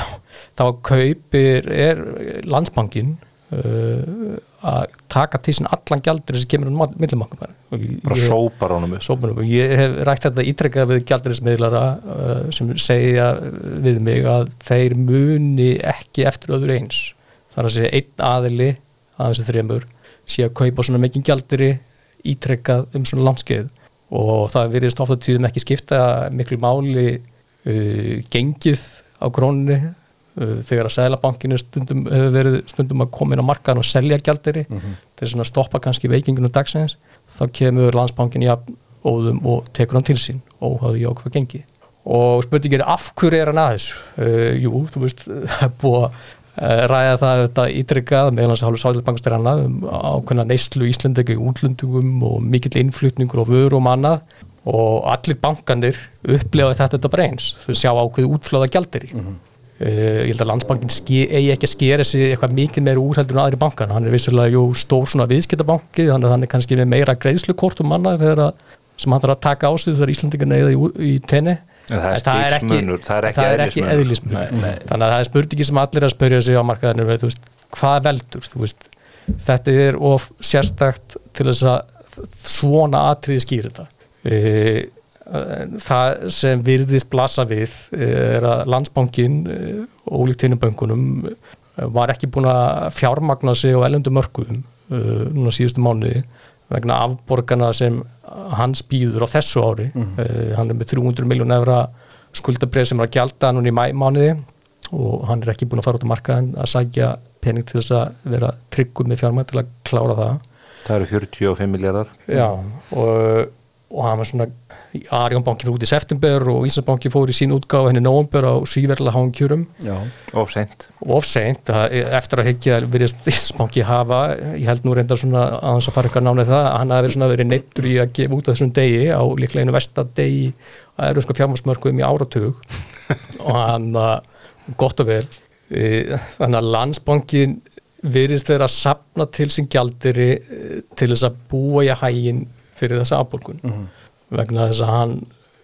þá 0.59 0.65
kaupir 0.87 1.67
er 1.75 2.03
landsbankin 2.47 3.17
uh, 3.57 4.39
að 4.71 4.97
taka 5.11 5.41
til 5.41 5.55
sín 5.57 5.69
allan 5.73 6.03
gjaldur 6.05 6.39
sem 6.39 6.51
kemur 6.51 6.71
um 6.71 6.95
millibankum 7.01 7.41
bara 7.41 8.19
sópar 8.27 8.75
honum 8.77 8.97
upp. 8.99 9.43
Ég 9.49 9.73
hef 9.81 9.97
rætt 10.09 10.27
þetta 10.27 10.47
ítrekkað 10.53 10.93
við 10.93 11.07
gjaldriðsmiðlara 11.11 11.85
uh, 11.99 12.43
sem 12.55 12.71
segja 12.81 13.31
við 13.85 14.03
mig 14.05 14.29
að 14.29 14.53
þeir 14.67 14.97
muni 14.99 15.73
ekki 15.95 16.27
eftir 16.29 16.57
öðru 16.59 16.77
eins. 16.77 17.03
Það 17.55 17.63
er 17.63 17.71
að 17.71 17.77
segja 17.79 17.93
einn 17.99 18.27
aðili 18.31 18.71
að 19.21 19.33
þessu 19.33 19.49
þremur 19.51 19.87
sé 20.31 20.47
að 20.47 20.57
kaupa 20.61 20.87
svona 20.87 21.03
mikið 21.03 21.27
gjaldri 21.31 21.71
ítrekkað 22.31 22.97
um 22.97 23.07
svona 23.09 23.31
landskeið 23.31 23.71
og 24.11 24.51
það 24.53 24.75
virðist 24.75 25.01
ofta 25.03 25.17
tíðum 25.23 25.47
ekki 25.49 25.63
skipta 25.63 26.03
miklu 26.35 26.59
máli 26.61 27.09
uh, 27.17 28.15
gengið 28.33 28.83
á 29.21 29.27
krónunni 29.33 29.81
þegar 30.39 30.87
að 30.87 30.95
Sælabankinu 30.95 31.59
stundum 31.59 32.05
hefur 32.07 32.35
verið 32.37 32.61
stundum 32.71 33.03
að 33.05 33.11
koma 33.17 33.35
inn 33.35 33.43
á 33.43 33.51
markaðan 33.51 33.83
og 33.83 33.89
selja 33.89 34.21
gjaldiri 34.23 34.63
til 34.71 35.25
þess 35.25 35.35
að 35.35 35.49
stoppa 35.51 35.81
kannski 35.83 36.11
veikingunum 36.13 36.53
dagsins 36.55 36.97
þá 37.37 37.45
kemur 37.57 37.97
landsbankin 37.99 38.47
jafn 38.47 38.79
óðum 39.07 39.41
og 39.49 39.69
tekur 39.77 39.99
hann 39.99 40.07
til 40.07 40.19
sín 40.21 40.43
óháði 40.61 41.09
á 41.09 41.13
hvað 41.17 41.37
gengi. 41.37 41.63
Og 42.11 42.45
spurningin 42.45 42.83
er 42.83 42.93
af 42.93 43.11
hverju 43.17 43.41
er 43.41 43.51
hann 43.51 43.61
aðeins 43.61 43.91
uh, 44.21 44.53
jú, 44.57 44.85
þú 44.93 45.05
veist, 45.05 45.25
það 45.55 45.67
er 45.67 45.75
búið 45.81 46.05
að 46.05 46.07
uh, 46.11 46.85
ræða 46.93 47.19
það 47.23 47.43
þetta 47.43 47.67
ítrykkað 47.81 48.31
meðal 48.37 48.53
hans 48.53 48.63
að 48.63 48.71
hálfu 48.71 48.83
sáðilbankastir 48.85 49.37
annað 49.37 49.65
um 49.67 49.77
ákveðna 49.89 50.49
neyslu 50.49 50.89
Íslandegi 50.91 51.37
útlundungum 51.41 52.25
og 52.29 52.41
mikill 52.45 52.81
innflutningur 52.81 53.45
og 53.45 53.53
vöru 53.53 53.81
og 53.81 53.93
annað. 53.93 54.25
Og 54.71 55.07
allir 55.09 55.39
bankanir 55.41 55.97
upplefa 56.21 56.77
þetta 56.77 56.99
þetta 56.99 57.13
bara 57.13 57.31
eins 57.31 57.55
þau 57.63 57.73
sjá 57.73 57.93
ákveði 57.97 58.29
útflöða 58.29 58.69
gjaldir 58.75 59.07
í 59.09 59.15
Uh, 59.81 60.27
ég 60.27 60.35
held 60.35 60.43
að 60.45 60.51
landsbankin 60.51 60.91
eigi 60.93 61.53
ekki 61.55 61.65
að 61.65 61.73
skera 61.73 62.05
sig 62.05 62.27
eitthvað 62.27 62.53
mikið 62.59 62.85
meira 62.85 63.01
úrheldur 63.01 63.39
en 63.39 63.43
aðri 63.47 63.61
bankan 63.63 63.95
hann 63.95 64.05
er 64.05 64.13
vissulega 64.13 64.53
jú 64.53 64.67
stór 64.77 65.09
svona 65.09 65.25
viðskiptabanki 65.31 66.05
þannig 66.11 66.29
að 66.29 66.35
hann 66.35 66.45
er 66.45 66.51
kannski 66.53 66.77
með 66.77 66.91
meira 66.93 67.15
greiðslukort 67.17 67.81
um 67.81 67.89
manna 67.89 68.13
þegar 68.21 68.43
að, 68.51 68.77
sem 69.01 69.15
hann 69.15 69.23
þarf 69.25 69.37
að 69.39 69.41
taka 69.47 69.71
á 69.71 69.75
sig 69.81 69.97
þegar 69.97 70.13
Íslandingar 70.13 70.51
neyða 70.51 70.75
í, 70.75 70.91
í 71.09 71.15
tenni. 71.25 71.57
En 71.89 72.05
það 72.05 72.13
er 72.13 72.25
það 72.27 72.43
er 72.45 72.59
ekki 73.31 73.47
er 73.47 73.65
ekki 73.65 73.87
eðlismunur. 73.95 74.53
þannig 74.53 75.07
að 75.07 75.15
það 75.15 75.17
er 75.17 75.29
spurningi 75.31 75.69
sem 75.71 75.83
allir 75.87 76.07
að 76.07 76.15
spyrja 76.19 76.43
sig 76.45 76.61
á 76.61 76.63
markaðinu 76.69 77.09
veit, 77.09 77.25
veist, 77.25 77.51
hvað 77.79 78.05
veldur 78.11 78.53
veist, 78.61 78.87
þetta 79.49 79.81
er 79.89 80.01
of 80.13 80.29
sérstakt 80.45 81.17
til 81.33 81.49
þess 81.49 81.65
að 81.73 82.29
svona 82.45 83.07
atriði 83.15 83.47
skýr 83.47 83.71
þetta. 83.71 83.89
E, 84.29 84.37
það 85.31 86.25
sem 86.35 86.63
virðist 86.67 87.07
blasa 87.13 87.45
við 87.47 87.75
er 87.95 88.43
að 88.43 88.65
landsbankin 88.73 89.37
ólíkt 90.11 90.43
hinnum 90.43 90.59
böngunum 90.59 91.05
var 91.89 92.13
ekki 92.13 92.29
búin 92.31 92.49
að 92.51 92.91
fjármagna 92.97 93.55
sig 93.57 93.77
á 93.77 93.81
ellendu 93.87 94.13
mörkuðum 94.15 94.63
uh, 94.91 95.27
núna 95.33 95.53
síðustu 95.55 95.83
mánuði 95.85 96.23
vegna 96.71 97.01
afborgana 97.07 97.73
sem 97.75 97.99
hans 98.55 98.85
býður 98.87 99.27
á 99.27 99.29
þessu 99.33 99.63
ári. 99.65 99.89
Uh, 99.95 100.53
hann 100.59 100.71
er 100.71 100.79
með 100.79 100.95
300 100.95 101.29
miljón 101.31 101.55
evra 101.55 101.85
skuldabrið 102.37 102.91
sem 102.91 103.01
er 103.01 103.09
að 103.09 103.17
gjalda 103.17 103.53
núna 103.55 103.71
í 103.71 103.75
mæmánuði 103.75 104.35
og 104.91 105.27
hann 105.29 105.43
er 105.45 105.53
ekki 105.55 105.69
búin 105.71 105.83
að 105.83 105.89
fara 105.89 106.01
út 106.01 106.07
á 106.07 106.13
markaðin 106.13 106.53
að 106.59 106.71
sækja 106.75 107.11
pening 107.41 107.67
til 107.67 107.79
þess 107.79 107.95
að 107.97 108.31
vera 108.35 108.53
tryggur 108.75 109.09
með 109.09 109.23
fjármagn 109.23 109.51
til 109.51 109.63
að 109.63 109.73
klára 109.87 110.19
það. 110.19 110.47
Það 110.81 110.97
eru 110.97 111.09
45 111.11 111.71
miljardar 111.71 112.13
Já, 112.27 112.47
og, 112.97 113.51
og 113.91 114.05
hann 114.07 114.21
var 114.21 114.29
svona 114.29 114.47
Arjónbankin 115.15 115.71
út 115.71 115.83
í 115.83 115.89
september 115.89 116.43
og 116.51 116.65
Íslandsbanki 116.67 117.11
fór 117.13 117.31
í 117.31 117.35
sín 117.35 117.53
útgáð 117.55 117.89
henni 117.91 118.03
nóvember 118.03 118.47
á 118.47 118.55
svíverlega 118.67 119.15
háum 119.15 119.31
kjörum 119.35 119.65
Já, 119.83 119.95
of 120.35 120.51
seint. 120.51 120.87
Of 121.07 121.27
seint, 121.27 121.71
að- 121.71 121.95
eftir 122.19 122.43
að 122.43 122.49
higgja 122.51 122.79
virðist 122.91 123.27
Íslandsbanki 123.27 123.85
hafa, 123.87 124.21
ég 124.59 124.67
held 124.67 124.87
nú 124.87 124.95
reyndar 124.95 125.19
svona 125.19 125.45
að 125.59 125.67
hans 125.69 125.89
að 125.91 125.97
fara 125.99 126.09
eitthvað 126.11 126.27
nánið 126.27 126.51
það, 126.53 126.65
að 126.71 126.79
hann 126.79 126.95
hafi 126.95 127.07
verið 127.07 127.17
svona 127.17 127.31
verið 127.35 127.51
neittur 127.51 127.91
í 127.91 127.95
að 128.03 128.13
gefa 128.19 128.39
út 128.39 128.47
á 128.47 128.53
þessum 128.53 128.73
degi 128.81 129.03
á 129.11 129.23
líklega 129.43 129.65
einu 129.67 129.77
vestadegi 129.79 130.53
að 130.99 131.11
eru 131.11 131.25
sko 131.27 131.39
fjármarsmörkuðum 131.41 132.03
í 132.03 132.07
áratug. 132.07 132.63
Og 133.47 133.55
hann 133.59 133.91
að 133.95 134.77
gott 134.79 135.01
og 135.03 135.07
vel 135.11 135.25
e, 135.71 136.19
þannig 136.39 136.59
að 136.61 136.71
landsbankin 136.77 137.59
virðist 138.01 138.49
vera 138.49 138.67
að 138.69 138.75
sapna 138.77 139.27
til 139.31 139.49
sín 139.53 139.67
gjaldiri 139.71 140.31
e, 140.39 140.81
til 140.97 141.11
þess 141.13 141.27
að 141.27 141.39
búa 141.51 141.83
í 141.87 141.91
hægin 142.01 142.45
fyrir 142.81 143.03
þessa 143.03 143.21
afborgun 143.23 143.61
vegna 144.31 144.69
þess 144.71 144.85
að 144.87 144.95
hann 144.95 145.15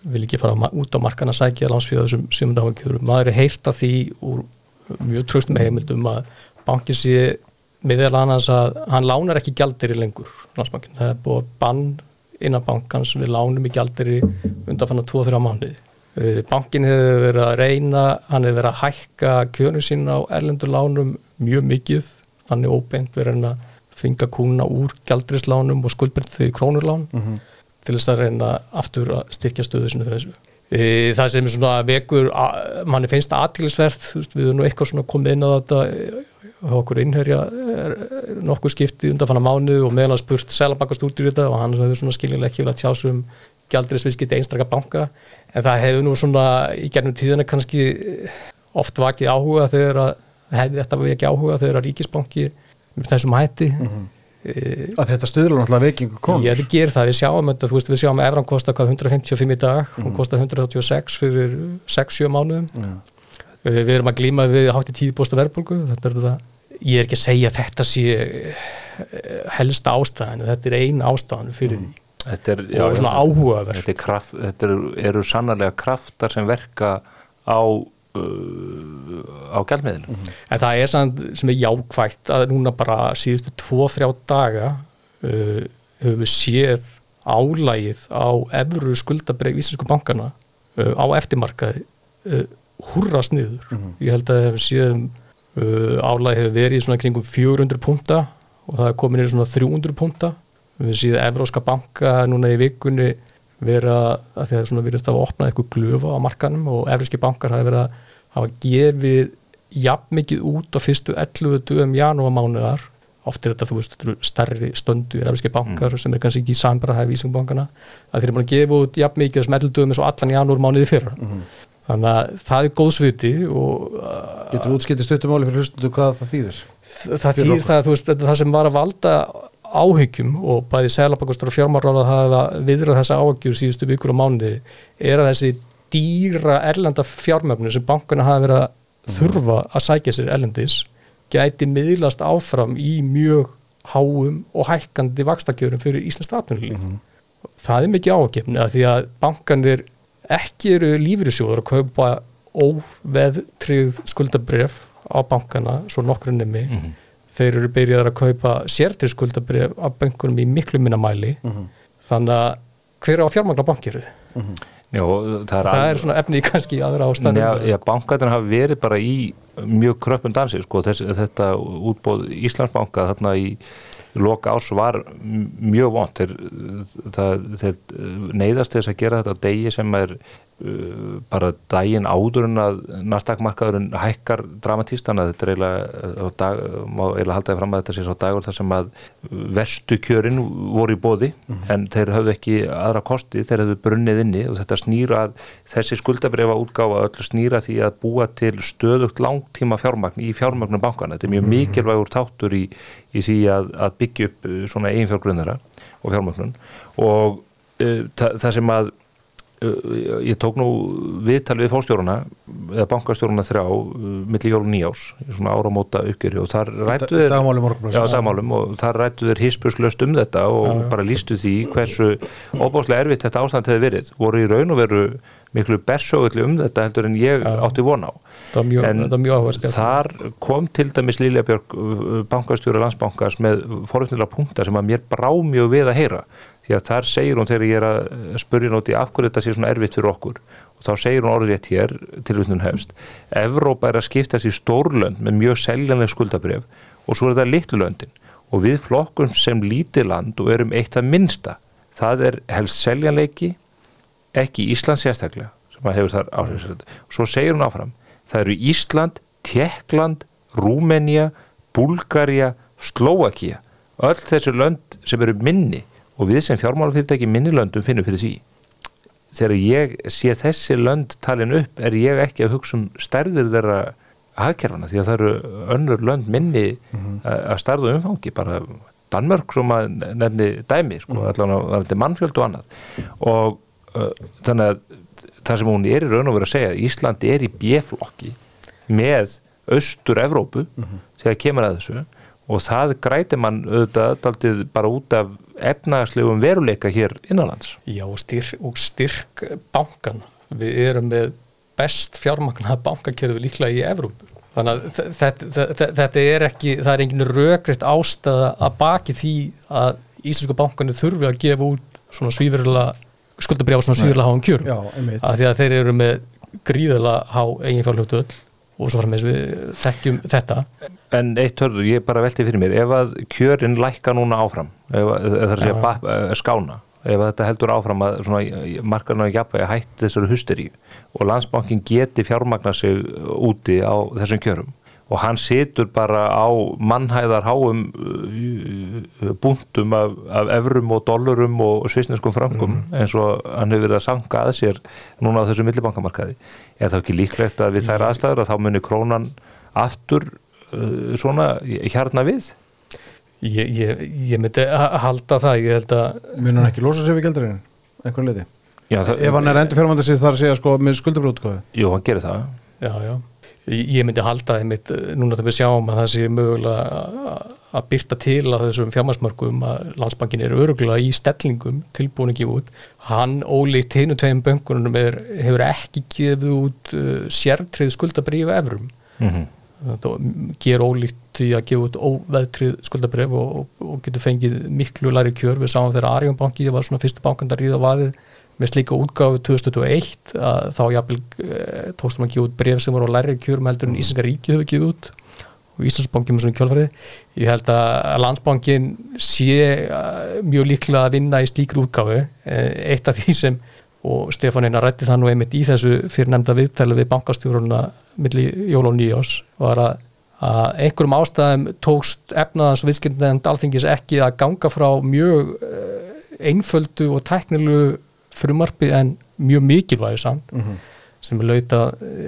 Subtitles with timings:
[0.06, 3.06] vil ekki fara út á markan að sækja lánsfíða þessum sjömundafangjörum.
[3.08, 4.44] Maður er heyrt af því úr
[5.02, 6.28] mjög tröstum heimildum að
[6.66, 7.16] bankin sé
[7.86, 10.94] meðal annars að hann lánar ekki gjaldir í lengur landsbankin.
[10.98, 11.82] Það er búið að bann
[12.46, 14.20] innan bankans við lánum í gjaldir í
[14.68, 15.74] undanfanna 2-3 mánuði.
[16.16, 20.70] Eh, Bankin hefur verið að reyna, hann hefur verið að hækka kjörnum sín á erlendur
[20.72, 22.06] lánum mjög mikið,
[22.50, 23.64] hann er óbeint verið að
[23.96, 27.06] þvinga kúna úr gjaldrislánum og skuldbyrð þau krónurlán
[27.86, 30.52] til þess að reyna aftur að styrkja stöðu sinni fyrir þessu.
[30.74, 34.90] E, það sem er svona vekur, a- manni finnst það aðtilsvert, við erum nú eitthvað
[34.90, 35.78] svona komið inn á þetta
[36.56, 37.92] hjá okkur innherja er,
[38.32, 41.76] er nokkuð skipti undanfanna mánuð og meðan að spurt selabakast út í þetta og hann
[41.78, 43.20] hefur svona skiljanlega ekki viljað tjá sig um
[43.70, 45.02] gjaldrisviðskipti einstaka banka
[45.54, 46.44] en það hefur nú svona
[46.80, 47.86] í gernum tíðina kannski
[48.76, 50.12] oft vakið áhuga þegar að
[50.56, 52.48] hefði þetta ekki áhuga þegar að ríkisbanki
[53.04, 53.70] þessum hætti.
[54.46, 54.52] E,
[54.94, 58.02] að þetta stuðlar náttúrulega veikingu Já, þetta gerir það, við sjáum þetta, þú veist, við
[58.04, 61.56] sjáum að Evran kostar hvað 155 í dag, hún kostar 186 fyrir
[61.90, 62.68] 6-7 mánuðum.
[63.66, 66.36] Eh, við erum að glíma við hátt í 10% verðbólgu, þetta er þetta
[66.80, 68.66] ég er ekki að segja að þetta sé eh,
[69.56, 71.90] helsta ástæðan, þetta er ein ástæðan fyrir því.
[72.26, 73.78] Þetta er, og svona áhugavert.
[73.78, 74.78] þetta, er kraft, þetta eru,
[75.10, 76.96] eru sannarlega kraftar sem verka
[77.46, 77.60] á
[78.16, 80.20] á gjaldmiðlum
[80.50, 84.72] en það er samt sem er jákvægt að núna bara síðustu 2-3 daga
[85.26, 85.62] uh,
[86.02, 86.92] höfum við séð
[87.26, 88.28] álægið á
[88.62, 91.82] efru skuldabreið íslensku bankana uh, á eftirmarkaði
[92.30, 92.46] uh,
[92.92, 93.64] hurrast niður.
[94.04, 98.24] Ég held að hefur séð uh, álægið hefur verið svona kringum 400 punta
[98.66, 100.34] og það er komin í svona 300 punta
[100.82, 103.14] við séð Evróska banka núna í vikunni
[103.64, 107.54] vera að því að svona virðist að opna eitthvað glöfa á markanum og evríski bankar
[107.54, 108.02] hafa verið að
[108.36, 109.32] hafa gefið
[109.86, 112.84] jafn mikið út á fyrstu 11 dögum janúarmánuðar
[113.26, 117.14] oft er þetta, þú veist, stærri stöndu evríski bankar sem er kannski ekki sambara hæfi
[117.14, 117.66] vísingubankana,
[118.12, 120.34] að þeir eru búin að gefa út jafn mikið þessum 11 dögum eins og allan
[120.36, 121.14] janúarmánuði fyrra.
[121.86, 124.14] Þannig að það er góðsviti og uh,
[124.52, 126.62] getur útskiptið stuttumáli fyrir hlustundu hvað það þýðir?
[127.06, 127.66] Það okkur.
[127.66, 129.12] það, þú veist, það sem var að valda
[129.66, 134.52] áhyggjum og bæði Sælabakastur og fjármárála hafa viðrað þessa áhyggjur síðustu vikur og mánuði
[134.98, 135.52] er að þessi
[135.94, 140.80] dýra erlenda fjármöfnu sem bankana hafa verið að þurfa að sækja sér erlendis
[141.32, 143.52] gæti miðlast áfram í mjög
[143.92, 146.80] háum og hækkandi vakstakjörum fyrir Íslands statunulíf
[147.62, 149.84] það er mikið áhyggjum að því að bankanir
[150.36, 152.08] ekki eru lífyrirsjóður að kaupa
[152.56, 156.64] óveðtrið skuldabref á bankana svo nokkru nemi.
[157.36, 161.34] Þeir eru byrjaðar að kaupa sértrið skuldabref á bankunum í miklu minna mæli.
[162.08, 162.56] Þannig að
[163.04, 164.00] hver á fjármagna bankir
[164.96, 167.40] Já, það er, það er svona efni kannski í aðra ástæðum.
[167.42, 169.16] Já, já bankarnir hafa verið bara í
[169.56, 173.52] mjög kröppum dansi, sko, þess, þetta útbóð Íslandsbanka þarna í
[174.16, 176.20] loka árs var mjög vont.
[176.22, 176.34] Þeir,
[177.60, 177.78] þeir
[178.32, 180.16] neyðast þess að gera þetta á degi sem er
[181.28, 186.62] bara daginn áður en að nastakmarkaðurinn hækkar dramatíst, þannig að þetta er eiginlega á dag,
[186.88, 188.88] má eiginlega halda því fram að þetta sé svo dagur þar sem að
[189.58, 190.40] verstu kjörin
[190.72, 191.30] voru í bóði
[191.68, 195.22] en þeir höfðu ekki aðra kosti, þeir höfðu brunnið inni og þetta snýra
[195.68, 201.18] þessi skuldabrefa útgáfa öllu snýra því að búa til stöðugt langtíma fjármagn í fjármagnum bankana,
[201.18, 202.64] þetta er mjög mikilvægur tátur í,
[203.12, 205.60] í því að, að byggja upp uh, svona eigin fjárgrunara
[206.00, 206.56] og fjármagnun
[206.96, 207.42] og
[207.84, 209.02] uh, það, það sem að uh,
[209.64, 210.66] ég tók nú
[211.24, 212.16] viðtal við fórstjóruna
[212.74, 213.86] eða bankastjóruna þrjá uh,
[214.28, 217.30] milli jól og nýjás, í svona áramóta uppgjöri og þar rættu þeir.
[217.94, 222.12] Já, dagmálum og þar rættu þeir hispurslaust um þetta og bara lístu því hversu
[222.60, 224.12] óbáslega erfitt þetta ástand hefði verið.
[224.20, 225.02] Voru í raun og veru
[225.56, 228.12] miklu bersögulli um þetta heldur en ég átti von á.
[228.56, 230.10] Mjög, en þar
[230.42, 231.76] kom til dæmis Lilja Björg
[232.28, 236.22] bankastjóra landsbankars með forutnilega punktar sem að mér brá mjög við að heyra
[236.66, 239.54] því að þar segir hún þegar ég er að spurja nóti af hverju þetta sé
[239.54, 240.40] svona erfitt fyrir okkur
[240.76, 241.94] og þá segir hún orðið rétt hér
[242.26, 242.94] tilvitnum hefst
[243.30, 246.66] Evrópa er að skiptast í stórlönd með mjög seljanleg skuldabref
[247.06, 248.10] og svo er þetta litlu löndin.
[248.54, 251.56] Og við flokkum sem lítið land og erum eitt að minnsta
[251.96, 253.54] það er helst seljanleiki
[254.36, 257.92] ekki Ísland sérstaklega sem að hefur þar áhrifsrætt svo segir hún áfram,
[258.28, 260.24] það eru Ísland Tjekkland,
[260.58, 261.30] Rúmenía
[261.76, 263.60] Búlgaria, Slóakia
[264.04, 265.84] öll þessi lönd sem eru minni
[266.16, 268.32] og við sem fjármálafyrirtæki minni löndum finnum fyrir því.
[269.36, 273.78] Þegar ég sé þessi lönd talin upp er ég ekki að hugsa um stærðir þeirra
[274.36, 275.32] hagkerfana því að það eru
[275.76, 276.66] önnur lönd minni
[277.24, 278.60] að að stærðu umfangi bara
[279.12, 279.84] Danmörk sem að
[280.18, 282.64] nefni dæmi sko, allan að það er mannfjöld og annað.
[283.22, 283.58] Og
[283.94, 284.10] uh,
[284.42, 284.80] þannig að
[285.46, 288.32] það sem hún er í raun og verið að segja Ísland er í bjeflokki
[288.90, 289.38] með
[289.76, 290.66] austur Evrópu
[291.22, 292.04] þegar kemur að þessu
[292.46, 297.74] og það græti mann auðvitað daldið bara út af efnagslegum veruleika hér innanlands.
[297.88, 299.44] Já, og styrk, og styrk
[299.74, 300.22] bankan.
[300.54, 301.32] Við erum með
[301.76, 304.30] best fjármagnað bankakerfi líklega í Evrópu.
[304.56, 309.34] Þannig að þetta, er ekki, það er engin rökriðt ástæða að baki því
[309.82, 312.86] að Íslandsku bankanir þurfi að gefa út svona svífurlega
[313.44, 314.70] skuldabrjá svona svífurlega háum kjörum.
[314.70, 315.20] Já, einmitt.
[315.20, 316.14] Af því að þeir eru með
[316.66, 318.38] gríðilega há eigin fjárlöftu öll
[318.78, 319.38] og svo frammeins við
[319.82, 320.58] þekkjum þetta.
[321.16, 325.00] En eitt hörður, ég bara velti fyrir mér, ef að kjörin lækka núna áfram, ef,
[325.00, 325.80] það er að segja Já.
[325.82, 328.18] ba- eh, skána, ef þetta heldur áfram að
[328.82, 330.72] markarnar jafnvegi hætti þessari husteríu
[331.14, 332.98] og landsbankin geti fjármagna sig
[333.32, 334.72] úti á þessum kjörum
[335.06, 336.46] og hann situr bara á
[336.82, 343.70] mannhæðar háum uh, búntum af, af evrum og dollurum og svisneskum frangum eins og hann
[343.74, 344.80] hefur verið að sanga að sér
[345.22, 346.34] núna á þessu millibankamarkaði.
[346.80, 349.28] Er það ekki líklegt að við þær aðstæður að þá muni krónan
[349.78, 350.26] aftur
[350.74, 351.52] uh, svona
[351.92, 352.50] hjarna við?
[353.46, 353.98] Ég, ég,
[354.32, 357.58] ég myndi ha- halda það, ég held að mun hann ekki losa sig við gældarinn
[358.06, 358.46] einhver leiti
[358.88, 361.90] Já, það, ef hann er endur fjármænda sér þar að segja sko með skuldabrútkofi Jú,
[361.92, 362.44] hann gerir það.
[362.80, 363.12] Já, já.
[363.66, 367.00] Ég myndi halda einmitt eh, núna þegar við sjáum að það sé mögulega
[367.32, 372.46] að- að byrta til á þessum fjármarsmörkum að landsbankin er öruglega í stellingum tilbúin ekki
[372.46, 372.70] út.
[373.10, 378.88] Hann ólíkt hinu tveim böngunum er, hefur ekki gefið út uh, sértrið skuldabrýfu efrum.
[379.18, 379.46] mm -hmm.
[379.86, 380.10] Þetta
[380.64, 385.32] ger ólíkt því að gefa út óveðtrið skuldabrif og, og, og getur fengið miklu læri
[385.36, 385.58] kjör.
[385.60, 388.14] Við sáum þegar Arjón banki var svona fyrstu bankan að ríða vaðið
[388.56, 391.60] með slíka útgáfu 2021 að þá jafnvel e,
[392.00, 394.68] tókstum að gefa út bref sem voru á læri kjörum heldur en Íslandska ríki hefur
[394.70, 395.10] gefið út
[395.76, 397.08] og Íslandsbankin með svona kjálfarið.
[397.36, 398.86] Ég held að landsbankin
[399.20, 402.22] sé eh, mjög líklega að vinna í slíkri útgáfu.
[402.48, 403.58] Eh, Eitt af því sem
[404.06, 407.80] og Stefán Einar rætti það nú einmitt í þessu fyrir nefnda viðtæli við bankastjóruna
[408.22, 410.04] milli jól og nýjós var að,
[410.46, 416.12] að einhverjum ástæðum tókst efnaðans viðskipnefnd alþingis ekki að ganga frá mjög eh,
[416.52, 417.80] einföldu og tæknilu
[418.36, 420.54] frumarpi en mjög mikilvægu samt
[421.24, 421.80] sem er lauta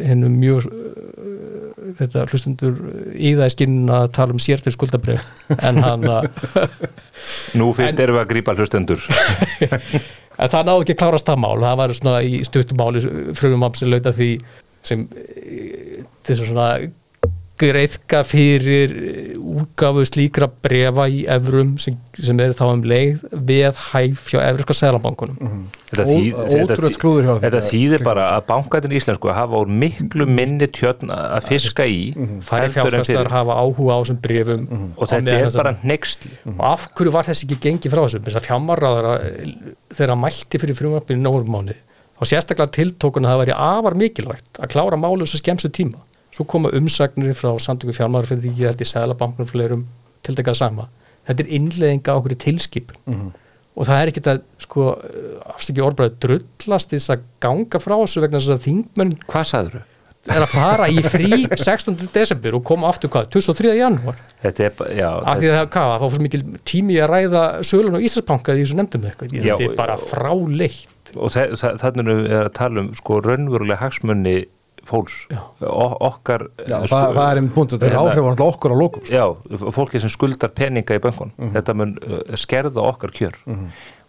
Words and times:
hennu 0.09 0.31
mjög 0.33 0.67
uh, 0.67 1.91
þetta 1.99 2.25
hlustundur 2.31 2.79
í 3.15 3.35
það 3.39 3.51
í 3.51 3.55
skinnun 3.55 3.93
að 3.95 4.07
tala 4.17 4.35
um 4.35 4.41
sér 4.43 4.63
til 4.65 4.75
skuldabrif 4.75 5.25
en 5.69 5.83
hann 5.85 6.09
að 6.09 6.31
Nú 7.59 7.71
fyrst 7.77 8.01
erum 8.01 8.19
við 8.19 8.23
að 8.23 8.31
grípa 8.33 8.57
hlustendur. 8.57 9.05
En 10.39 10.51
það 10.53 10.69
náðu 10.69 10.83
ekki 10.85 10.95
að 10.95 10.99
klárast 11.01 11.27
það 11.27 11.41
mál, 11.43 11.55
það 11.65 11.79
var 11.81 11.93
svona 11.99 12.19
í 12.23 12.37
stuttumáli 12.47 13.01
frumum 13.35 13.75
sem 13.75 13.89
lauta 13.91 14.13
því 14.15 14.29
sem 14.87 15.01
eh, 15.19 16.05
þess 16.23 16.53
að 16.55 16.85
greiðka 18.09 18.25
fyrir 18.25 18.93
eh, 18.97 19.39
útgáfu 19.39 20.05
slíkra 20.09 20.49
brefa 20.49 21.07
í 21.13 21.25
evrum 21.29 21.75
sem, 21.79 21.95
sem 22.17 22.39
er 22.41 22.55
þá 22.57 22.65
um 22.73 22.83
leið 22.89 23.25
við 23.49 23.77
hæf 23.93 24.31
hjá 24.33 24.41
evriska 24.49 24.75
sælabankunum. 24.77 25.37
Þetta, 25.89 26.05
Ó- 26.05 26.09
þýð, 26.09 26.39
þetta, 27.43 27.61
þýðir 27.69 28.05
bara 28.05 28.27
að 28.37 28.47
bankatin 28.49 28.95
íslensku 28.99 29.33
hafa 29.33 29.61
úr 29.63 29.69
miklu 29.69 30.27
minni 30.29 30.69
tjörn 30.69 31.13
að 31.13 31.47
fiska 31.49 31.87
í 31.89 32.13
Færi 32.45 32.69
heldur 32.75 32.99
en 32.99 33.05
fjárfæstar 33.09 33.31
hafa 33.33 33.57
áhuga 33.63 33.97
á 33.97 33.99
þessum 34.03 34.21
brefum 34.25 34.67
og 34.97 35.09
þetta 35.09 35.37
er 35.39 35.51
bara 35.57 35.75
nexli 35.83 36.33
og 36.57 36.65
af 36.73 36.89
hverju 36.95 37.15
var 37.15 37.29
þessi 37.29 37.47
ekki 37.49 37.61
gengið 37.69 37.95
frá 37.95 38.03
þessu? 38.05 38.23
Þess 38.27 38.41
að 38.41 38.49
fjármarraðara 38.51 39.15
þegar 39.95 40.13
hann 40.15 40.23
mælti 40.27 40.61
fyrir 40.61 40.77
frumvarpinu 40.81 41.25
nógurum 41.25 41.55
mánu 41.57 41.77
og 42.19 42.27
sérstaklega 42.27 42.73
tiltókun 42.75 43.25
að 43.25 43.33
það 43.33 43.43
væri 43.45 43.57
afar 43.57 43.97
mikilvægt 43.97 44.61
að 44.61 44.73
klára 44.75 44.99
málu 45.01 45.25
þessu 45.25 45.41
skemstu 45.41 45.71
tíma 45.73 46.05
svo 46.35 46.45
koma 46.47 46.71
umsagnir 46.77 47.35
frá 47.35 47.51
samtöku 47.61 47.95
fjármarra 47.97 48.27
fyrir 48.29 48.43
því 48.45 48.55
ég 48.63 48.71
held 48.73 48.85
í 48.85 48.89
sælabanknum 48.93 49.49
fleirum 49.51 49.85
til 50.23 50.35
þetta 50.39 50.55
sama. 50.55 50.89
Þetta 51.29 51.45
er 51.45 51.53
innleðinga 51.59 52.15
okkur 52.19 52.35
tilskipun. 52.41 53.33
Og 53.79 53.87
það 53.87 54.01
er 54.03 54.11
ekkit 54.11 54.27
að 54.33 54.41
sko 54.65 54.89
afstakki 55.55 55.83
orðbræði 55.87 56.17
drullast 56.25 56.91
þess 56.95 57.13
að 57.15 57.21
ganga 57.45 57.79
frá 57.83 57.95
þessu 58.01 58.23
vegna 58.25 58.41
þess 58.41 58.55
að 58.57 58.65
þingmenn 58.67 59.13
Hvað 59.31 59.47
sagður 59.53 59.85
er 60.29 60.43
að 60.45 60.51
fara 60.53 60.89
í 60.93 60.99
frí 61.01 61.29
16. 61.57 61.95
desember 62.13 62.57
og 62.59 62.65
koma 62.69 62.89
aftur 62.91 63.09
hvað, 63.15 63.29
23. 63.33 63.71
janúar? 63.79 64.19
Er 64.45 64.53
af 65.31 65.39
því 65.41 65.53
að 65.55 65.69
hvað, 65.73 65.93
það 65.93 66.03
fór 66.03 66.13
svo 66.17 66.25
mikil 66.27 66.43
tími 66.69 66.99
að 67.01 67.09
ræða 67.15 67.45
sölun 67.65 67.97
og 67.97 68.05
Íslandsbanka 68.05 68.57
í 68.59 68.65
þessu 68.65 68.77
nefndum 68.77 69.07
eitthvað, 69.09 69.33
þetta 69.39 69.69
er 69.71 69.77
bara 69.79 69.97
fráleitt. 69.97 71.15
og 71.17 71.33
þa- 71.33 71.47
þa- 71.57 71.73
þannig 71.81 72.03
erum 72.05 72.21
við 72.27 72.37
að 72.43 72.51
tala 72.59 72.81
um 72.83 72.91
sko 72.99 73.21
raunverulega 73.25 73.81
hagsmunni 73.81 74.35
fólks 74.89 75.19
okkar 75.61 76.47
Já, 76.65 76.79
sko, 76.81 76.89
það, 76.95 77.13
það 77.19 77.23
er 77.27 77.41
einmitt 77.43 77.55
punkt, 77.55 77.75
þetta 77.75 77.87
er 77.89 77.95
hérna- 77.95 78.15
áhrif 78.15 78.25
á 78.25 78.29
náttúrulega 78.29 78.55
okkur 78.55 78.75
á 78.75 78.77
lókum 78.81 79.05
sko. 79.05 79.21
Já, 79.21 79.71
fólki 79.77 80.03
sem 80.03 80.13
skuldar 80.15 80.55
peninga 80.57 80.99
í 80.99 81.05
bönkun 81.05 81.33
þetta 81.55 81.77
mun 81.77 81.95
uh, 82.01 82.19
skerða 82.41 82.89
okkar 82.89 83.15
kjör. 83.15 83.39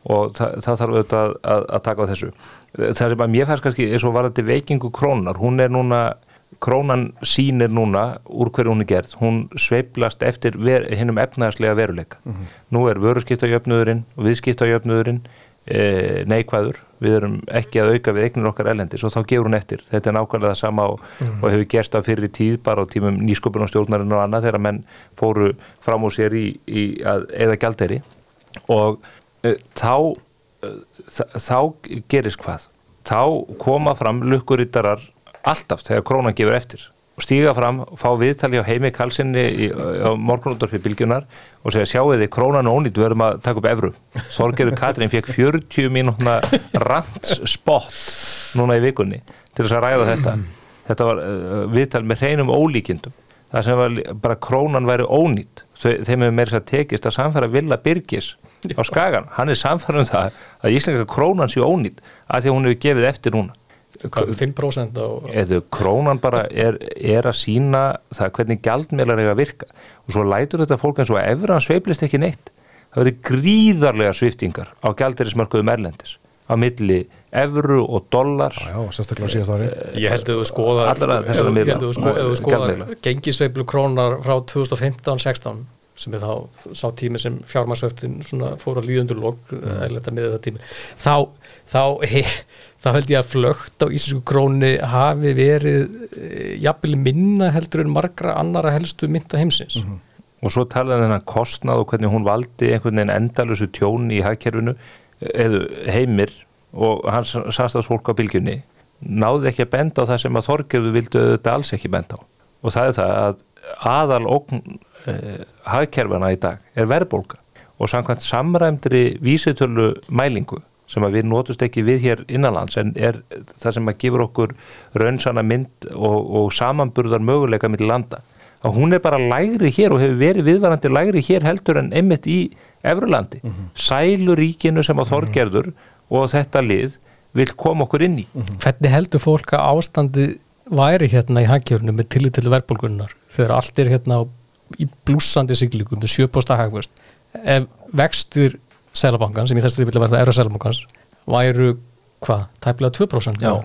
Og 0.10 0.32
það, 0.38 0.56
það 0.64 0.80
þarf 0.80 0.96
auðvitað 0.96 1.34
að, 1.44 1.64
að, 1.68 1.82
taka 1.84 2.06
á 2.08 2.10
þessu. 2.14 2.32
Það 2.80 3.00
sem 3.02 3.24
að 3.26 3.32
mér 3.36 3.50
fannst 3.50 3.66
kannski 3.66 3.88
er 3.92 4.00
svo 4.02 4.12
varandi 4.16 4.46
veikingu 4.48 4.92
krónar, 4.96 5.40
hún 5.42 5.60
er 5.60 5.74
núna 5.74 6.00
krónan 6.64 7.10
sýnir 7.24 7.72
núna 7.72 8.20
úr 8.26 8.50
hverju 8.52 8.74
hún 8.74 8.84
er 8.84 8.90
gerð, 8.90 9.14
hún 9.22 9.42
sveiplast 9.60 10.24
eftir 10.26 10.58
ver, 10.58 10.88
hinnum 10.96 11.20
efnaðslega 11.22 11.76
veruleika. 11.78 12.20
Nú 12.74 12.88
er 12.90 13.00
vöruskiptajöfnuðurinn 13.04 14.02
og 14.18 14.26
viðskiptajöfnuðurinn 14.28 15.22
e, 15.22 15.39
neikvæður, 16.30 16.80
við 17.04 17.16
erum 17.20 17.36
ekki 17.60 17.82
að 17.82 17.92
auka 17.96 18.14
við 18.16 18.26
eignir 18.26 18.50
okkar 18.50 18.70
elendis 18.72 19.04
og 19.06 19.14
þá 19.14 19.20
gefur 19.30 19.50
hún 19.50 19.58
eftir. 19.58 19.84
Þetta 19.90 20.10
er 20.10 20.16
nákvæmlega 20.18 20.58
sama 20.58 20.88
og, 20.94 21.04
og 21.28 21.46
hefur 21.46 21.68
gerst 21.74 21.96
á 21.96 22.02
fyrir 22.06 22.32
tíð 22.34 22.58
bara 22.66 22.84
á 22.84 22.90
tímum 22.90 23.20
nýsköpunarstjórnarinn 23.28 24.16
og 24.16 24.24
annað 24.24 24.48
þegar 24.48 24.64
menn 24.66 24.82
fóru 25.20 25.52
fram 25.86 26.08
úr 26.08 26.16
sér 26.16 26.36
í, 26.36 26.46
í 26.66 26.86
að 27.06 27.28
eða 27.46 27.60
gjalderi 27.62 28.02
og 28.74 29.00
e, 29.46 29.56
þá 29.78 29.96
e, 30.66 30.74
þá 31.38 31.60
gerist 32.12 32.42
hvað? 32.42 32.68
Þá 33.10 33.22
koma 33.62 33.96
fram 33.98 34.24
lukkurittarar 34.26 35.06
alltaf 35.48 35.86
þegar 35.86 36.08
krónan 36.08 36.38
gefur 36.38 36.58
eftir 36.58 36.90
og 37.20 37.26
stíga 37.26 37.52
fram, 37.58 37.82
fá 38.00 38.08
viðtali 38.16 38.62
á 38.62 38.64
heimi 38.64 38.94
kalsinni 38.96 39.44
í, 39.66 39.70
á 39.76 40.16
morgunúttarfi 40.16 40.80
bylgjunar 40.86 41.26
og 41.66 41.76
segja 41.76 41.90
sjáu 41.98 42.14
þið 42.14 42.30
krónan 42.32 42.70
er 42.70 42.78
ónýtt 42.80 42.96
við 42.96 43.10
verðum 43.10 43.26
að 43.26 43.42
taka 43.44 43.60
upp 43.60 43.68
evru. 43.68 43.90
Þorgerður 44.38 44.80
Katrín 44.80 45.12
fekk 45.12 45.34
40 45.36 45.92
mínútna 45.92 46.38
rants 46.86 47.42
spott 47.52 47.92
núna 48.56 48.80
í 48.80 48.86
vikunni 48.88 49.20
til 49.52 49.66
þess 49.66 49.76
að 49.76 49.84
ræða 49.86 50.08
þetta. 50.14 50.38
Þetta 50.90 51.10
var 51.10 51.20
uh, 51.22 51.66
viðtal 51.76 52.06
með 52.08 52.24
hreinum 52.24 52.54
ólíkindum 52.56 53.18
það 53.50 53.66
sem 53.66 53.80
var 53.80 53.98
bara 54.24 54.38
krónan 54.42 54.88
væri 54.88 55.06
ónýtt 55.06 55.64
þeim 55.80 56.24
hefur 56.24 56.36
meira 56.38 56.52
þess 56.52 56.60
að 56.62 56.68
tekist 56.70 57.08
að 57.10 57.16
samfæra 57.18 57.52
Villa 57.52 57.78
Byrgis 57.82 58.34
á 58.78 58.82
Skagan 58.86 59.30
hann 59.36 59.50
er 59.50 59.60
samfæra 59.60 60.04
um 60.04 60.10
það 60.10 60.38
að 60.62 60.76
íslenska 60.78 61.08
krónan 61.10 61.52
sé 61.52 61.64
ónýtt 61.64 62.04
að 62.28 62.46
því 62.46 62.52
að 62.52 62.56
hún 62.56 62.70
hefur 62.70 62.82
gefið 62.86 63.10
eftir 63.10 63.36
núna 63.36 63.58
5% 64.04 64.96
á, 64.96 65.08
eða 65.44 65.60
krónan 65.76 66.20
bara 66.24 66.46
er, 66.52 66.78
er 66.96 67.28
að 67.28 67.36
sína 67.36 67.82
það 68.16 68.32
hvernig 68.38 68.62
gjaldmiðlar 68.64 69.20
eiga 69.24 69.34
að 69.36 69.42
virka. 69.44 69.68
Og 70.08 70.16
svo 70.16 70.24
lætur 70.24 70.64
þetta 70.64 70.78
fólk 70.80 71.00
eins 71.04 71.12
og 71.12 71.20
að 71.20 71.32
efran 71.36 71.62
sveiflist 71.66 72.06
ekki 72.08 72.22
neitt. 72.24 72.52
Það 72.90 73.04
verið 73.04 73.18
gríðarlega 73.30 74.14
sviftingar 74.18 74.72
á 74.82 74.88
gjaldirismarkuðum 74.98 75.74
erlendis. 75.76 76.16
Á 76.50 76.58
milli 76.58 77.04
evru 77.30 77.84
og 77.86 78.08
dollar 78.10 78.56
Já, 78.58 78.72
já, 78.74 78.80
sérstaklega 78.98 79.30
síðast 79.36 79.52
ári. 79.54 79.68
Ég 80.02 80.10
held 80.10 80.32
að 80.32 80.40
þú 80.40 80.46
skoða 80.50 80.86
sko- 82.40 82.50
Gjaldmiðla. 82.50 82.88
gengisveiflu 83.06 83.66
krónar 83.70 84.16
frá 84.26 84.40
2015-16 84.50 85.60
sem 86.00 86.16
er 86.16 86.24
þá 86.24 86.76
sá 86.78 86.88
tími 86.96 87.20
sem 87.22 87.40
fjármarsöftin 87.50 88.20
fór 88.62 88.80
á 88.80 88.84
líðundur 88.86 89.20
lók 89.20 89.54
tími 90.46 90.62
þá, 91.00 91.28
þá, 91.70 91.84
he, 92.08 92.24
þá 92.84 92.90
held 92.96 93.14
ég 93.14 93.22
að 93.22 93.32
flögt 93.34 93.84
á 93.84 93.88
íslensku 93.88 94.24
króni 94.32 94.76
hafi 94.94 95.34
verið 95.38 95.82
e, 96.16 96.54
jafnvel 96.64 96.96
minna 97.00 97.52
heldur 97.56 97.84
en 97.84 97.94
margra 97.96 98.38
annara 98.40 98.74
helstu 98.76 99.10
mynda 99.12 99.42
heimsins. 99.42 99.80
Mm 99.80 99.90
-hmm. 99.90 100.00
og 100.42 100.56
svo 100.56 100.66
talaði 100.66 101.08
hennar 101.08 101.26
kostnað 101.28 101.84
og 101.84 101.92
hvernig 101.92 102.14
hún 102.14 102.28
valdi 102.28 102.74
einhvern 102.74 102.96
veginn 102.96 103.16
endalusu 103.16 103.68
tjón 103.68 104.12
í 104.12 104.24
hagkerfinu 104.24 104.76
eða 105.20 105.92
heimir 105.92 106.32
og 106.72 107.04
hans 107.12 107.36
sastafsfólk 107.52 108.08
á 108.08 108.14
bylgjunni 108.16 108.62
náði 109.00 109.50
ekki 109.52 109.66
að 109.66 109.74
benda 109.74 110.04
á 110.04 110.10
það 110.10 110.22
sem 110.24 110.40
að 110.40 110.48
Þorgerðu 110.48 110.92
vildu 110.96 111.24
þetta 111.34 111.54
alls 111.56 111.74
ekki 111.76 111.92
benda 111.92 112.20
á. 112.20 112.22
Og 112.60 112.74
það 112.76 112.88
er 112.88 112.96
það 112.98 113.12
að 113.20 113.38
aðal 113.90 114.26
ógn 114.28 114.64
eh, 115.08 115.46
hagkerfana 115.66 116.32
í 116.34 116.40
dag 116.40 116.60
er 116.76 116.90
verðbólka 116.90 117.38
og 117.80 117.90
samkvæmt 117.90 118.26
samræmdri 118.26 119.04
vísitölu 119.24 119.94
mælingu 120.10 120.60
sem 120.90 121.06
að 121.06 121.20
við 121.20 121.30
nótust 121.30 121.62
ekki 121.62 121.86
við 121.86 122.02
hér 122.08 122.24
innanlands 122.28 122.78
en 122.82 122.96
er 122.98 123.22
það 123.56 123.76
sem 123.78 123.92
að 123.92 124.00
gefur 124.02 124.26
okkur 124.26 124.56
raunsana 124.98 125.44
mynd 125.46 125.92
og, 125.94 126.18
og 126.42 126.52
samanburðar 126.54 127.22
möguleika 127.22 127.70
mitt 127.70 127.86
landa 127.86 128.24
að 128.66 128.76
hún 128.76 128.96
er 128.96 129.04
bara 129.04 129.20
lægri 129.22 129.72
hér 129.72 129.94
og 129.96 130.02
hefur 130.04 130.18
verið 130.20 130.50
viðvarandi 130.50 130.92
lægri 130.92 131.24
hér 131.30 131.46
heldur 131.48 131.80
en 131.80 131.94
einmitt 131.96 132.28
í 132.28 132.40
Efrulandi. 132.84 133.40
Mm 133.44 133.52
-hmm. 133.52 133.70
Sæluríkinu 133.76 134.84
sem 134.84 135.00
að 135.00 135.10
þorgerður 135.12 135.66
mm 135.68 135.74
-hmm. 135.74 136.18
og 136.18 136.30
þetta 136.30 136.62
lið 136.62 136.98
vil 137.34 137.52
koma 137.56 137.84
okkur 137.84 138.02
inn 138.02 138.20
í. 138.20 138.26
Mm 138.34 138.42
-hmm. 138.42 138.60
Hvernig 138.64 138.92
heldur 138.92 139.20
fólk 139.20 139.54
að 139.54 139.66
ástandi 139.72 140.38
væri 140.70 141.08
hérna 141.08 141.42
í 141.42 141.50
hagkjörnum 141.50 141.96
með 141.96 142.10
tillit 142.10 142.34
til 142.34 142.50
verðbólgunnar 142.50 143.12
þegar 143.36 143.52
allt 143.52 143.80
er 143.80 143.90
hérna 143.90 144.28
í 144.78 144.88
blúsandi 145.08 145.58
siglíkum 145.58 146.02
með 146.02 146.14
7% 146.18 146.60
hagvöst 146.60 147.06
ef 147.44 147.70
vextur 147.96 148.60
Sælabankan 149.00 149.48
sem 149.48 149.58
í 149.58 149.64
þessu 149.64 149.86
vilja 149.86 150.02
verða 150.02 150.22
erra 150.24 150.36
Sælabankans 150.36 150.84
væru 151.30 151.76
hvað, 152.26 152.46
tæmlega 152.64 152.96
2% 153.00 153.46
Já, 153.46 153.56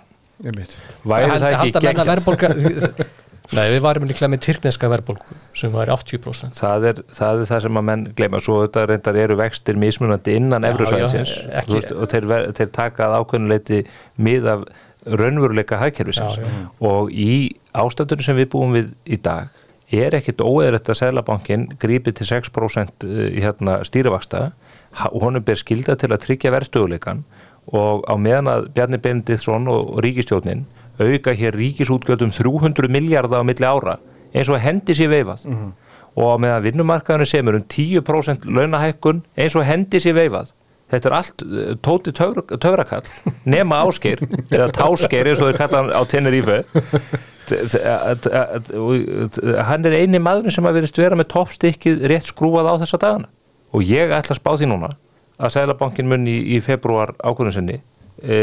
ég 0.45 0.59
veit 0.59 0.79
Væri 1.05 1.39
það 1.43 1.61
ekki 1.61 1.85
gegn 1.85 3.13
Nei, 3.53 3.67
við 3.75 3.83
varum 3.85 4.07
líklega 4.09 4.31
með 4.33 4.41
tyrkneska 4.47 4.89
verðbólku 4.89 5.37
sem 5.57 5.73
var 5.75 5.91
80%. 5.93 6.57
Það 6.57 6.87
er, 6.89 7.01
það 7.13 7.43
er 7.43 7.51
það 7.51 7.61
sem 7.67 7.79
að 7.81 7.85
menn 7.91 8.05
gleyma, 8.17 8.41
svo 8.43 8.63
þetta 8.63 8.85
reyndar 8.89 9.19
eru 9.21 9.37
vextir 9.37 9.77
mismunandi 9.81 10.37
innan 10.39 10.65
efruðsvæðisins 10.71 11.35
og 11.93 12.09
þeir, 12.13 12.31
þeir 12.57 12.71
takað 12.75 13.19
ákveðnuleiti 13.19 13.83
mið 14.25 14.49
af 14.55 14.65
raunveruleika 15.05 15.83
hagkerfisins. 15.83 16.41
Og 16.81 17.13
í 17.13 17.53
ástandunum 17.77 18.25
sem 18.25 18.41
við 18.41 18.49
búum 18.57 18.73
við 18.79 18.95
í 19.05 19.21
dag 19.21 19.53
er 20.01 20.15
ekkit 20.19 20.43
óeðrætt 20.45 20.89
að 20.91 21.01
Sælabankin 21.01 21.67
grípi 21.81 22.13
til 22.13 22.27
6% 22.27 23.07
eh, 23.07 23.41
hérna, 23.43 23.81
stýrivaksta 23.87 24.51
og 25.11 25.21
honum 25.25 25.43
ber 25.45 25.59
skilda 25.59 25.97
til 25.99 26.13
að 26.15 26.23
tryggja 26.27 26.53
verðstöðuleikan 26.55 27.25
og 27.75 28.05
á 28.07 28.15
meðan 28.21 28.51
að 28.51 28.67
Bjarni 28.77 29.01
Bendithsson 29.03 29.69
og 29.73 29.99
ríkistjónin 30.05 30.67
auka 31.01 31.35
hér 31.35 31.57
ríkisútgjöldum 31.59 32.31
300 32.31 32.91
miljardar 32.93 33.43
á 33.43 33.45
milli 33.47 33.67
ára 33.67 33.99
eins 34.35 34.51
og 34.51 34.61
hendi 34.63 34.95
sér 34.95 35.11
veifað. 35.11 35.47
Mm 35.47 35.55
-hmm. 35.55 35.73
og 36.15 36.41
meðan 36.41 36.63
vinnumarkaðinu 36.63 37.25
semur 37.27 37.55
um 37.55 37.65
10% 37.69 38.45
launahækkun 38.45 39.23
eins 39.37 39.57
og 39.57 39.65
hendi 39.65 39.99
sér 39.99 40.15
veifað. 40.15 40.53
Þetta 40.91 41.09
er 41.09 41.15
allt 41.15 41.43
eh, 41.43 41.75
tóti 41.83 42.13
töfrakall 42.61 43.03
nema 43.45 43.83
áskeir 43.83 44.21
eða 44.51 44.69
táskeir 44.71 45.27
eins 45.27 45.41
og 45.41 45.51
þeir 45.51 45.59
kalla 45.59 45.81
á 45.91 46.03
Tenerife 46.07 46.65
hann 49.69 49.89
er 49.89 49.97
eini 50.01 50.21
maður 50.23 50.55
sem 50.55 50.69
að 50.69 50.81
verist 50.81 51.01
vera 51.01 51.19
með 51.19 51.33
toppstykkið 51.35 52.07
rétt 52.13 52.31
skrúað 52.31 52.71
á 52.71 52.75
þessa 52.85 53.01
dagana. 53.03 53.33
Og 53.75 53.83
ég 53.87 54.15
ætla 54.15 54.37
að 54.37 54.41
spá 54.41 54.53
því 54.55 54.71
núna 54.71 54.93
að 55.39 55.57
Sælabankin 55.57 56.09
mun 56.09 56.29
í, 56.31 56.37
í 56.55 56.61
februar 56.63 57.15
ákvörðinsinni 57.19 57.81
e, 58.23 58.39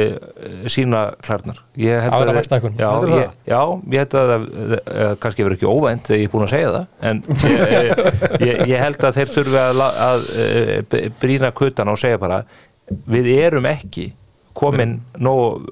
sína 0.71 1.03
klarnar 1.23 1.61
ég 1.79 2.01
held 2.03 2.15
að, 2.17 2.31
að 2.35 2.65
já, 2.77 2.89
ég, 3.07 3.35
já, 3.47 3.61
ég 3.93 4.03
held 4.03 4.17
að 4.19 4.31
það 4.31 5.15
kannski 5.23 5.45
verður 5.45 5.57
ekki 5.57 5.69
óvænt 5.71 6.09
þegar 6.09 6.21
ég 6.21 6.27
er 6.27 6.33
búin 6.33 6.47
að 6.47 6.53
segja 6.55 6.73
það 6.75 6.85
en 7.09 7.21
ég, 8.47 8.63
ég 8.73 8.83
held 8.83 9.07
að 9.07 9.19
þeir 9.19 9.33
þurfi 9.37 9.61
að, 9.61 9.83
að, 9.87 9.93
að 10.07 10.97
brína 11.21 11.53
kuttana 11.55 11.95
og 11.95 12.01
segja 12.01 12.21
bara 12.21 12.41
við 13.11 13.31
erum 13.37 13.69
ekki 13.71 14.11
komin 14.57 14.97
nóg 15.21 15.67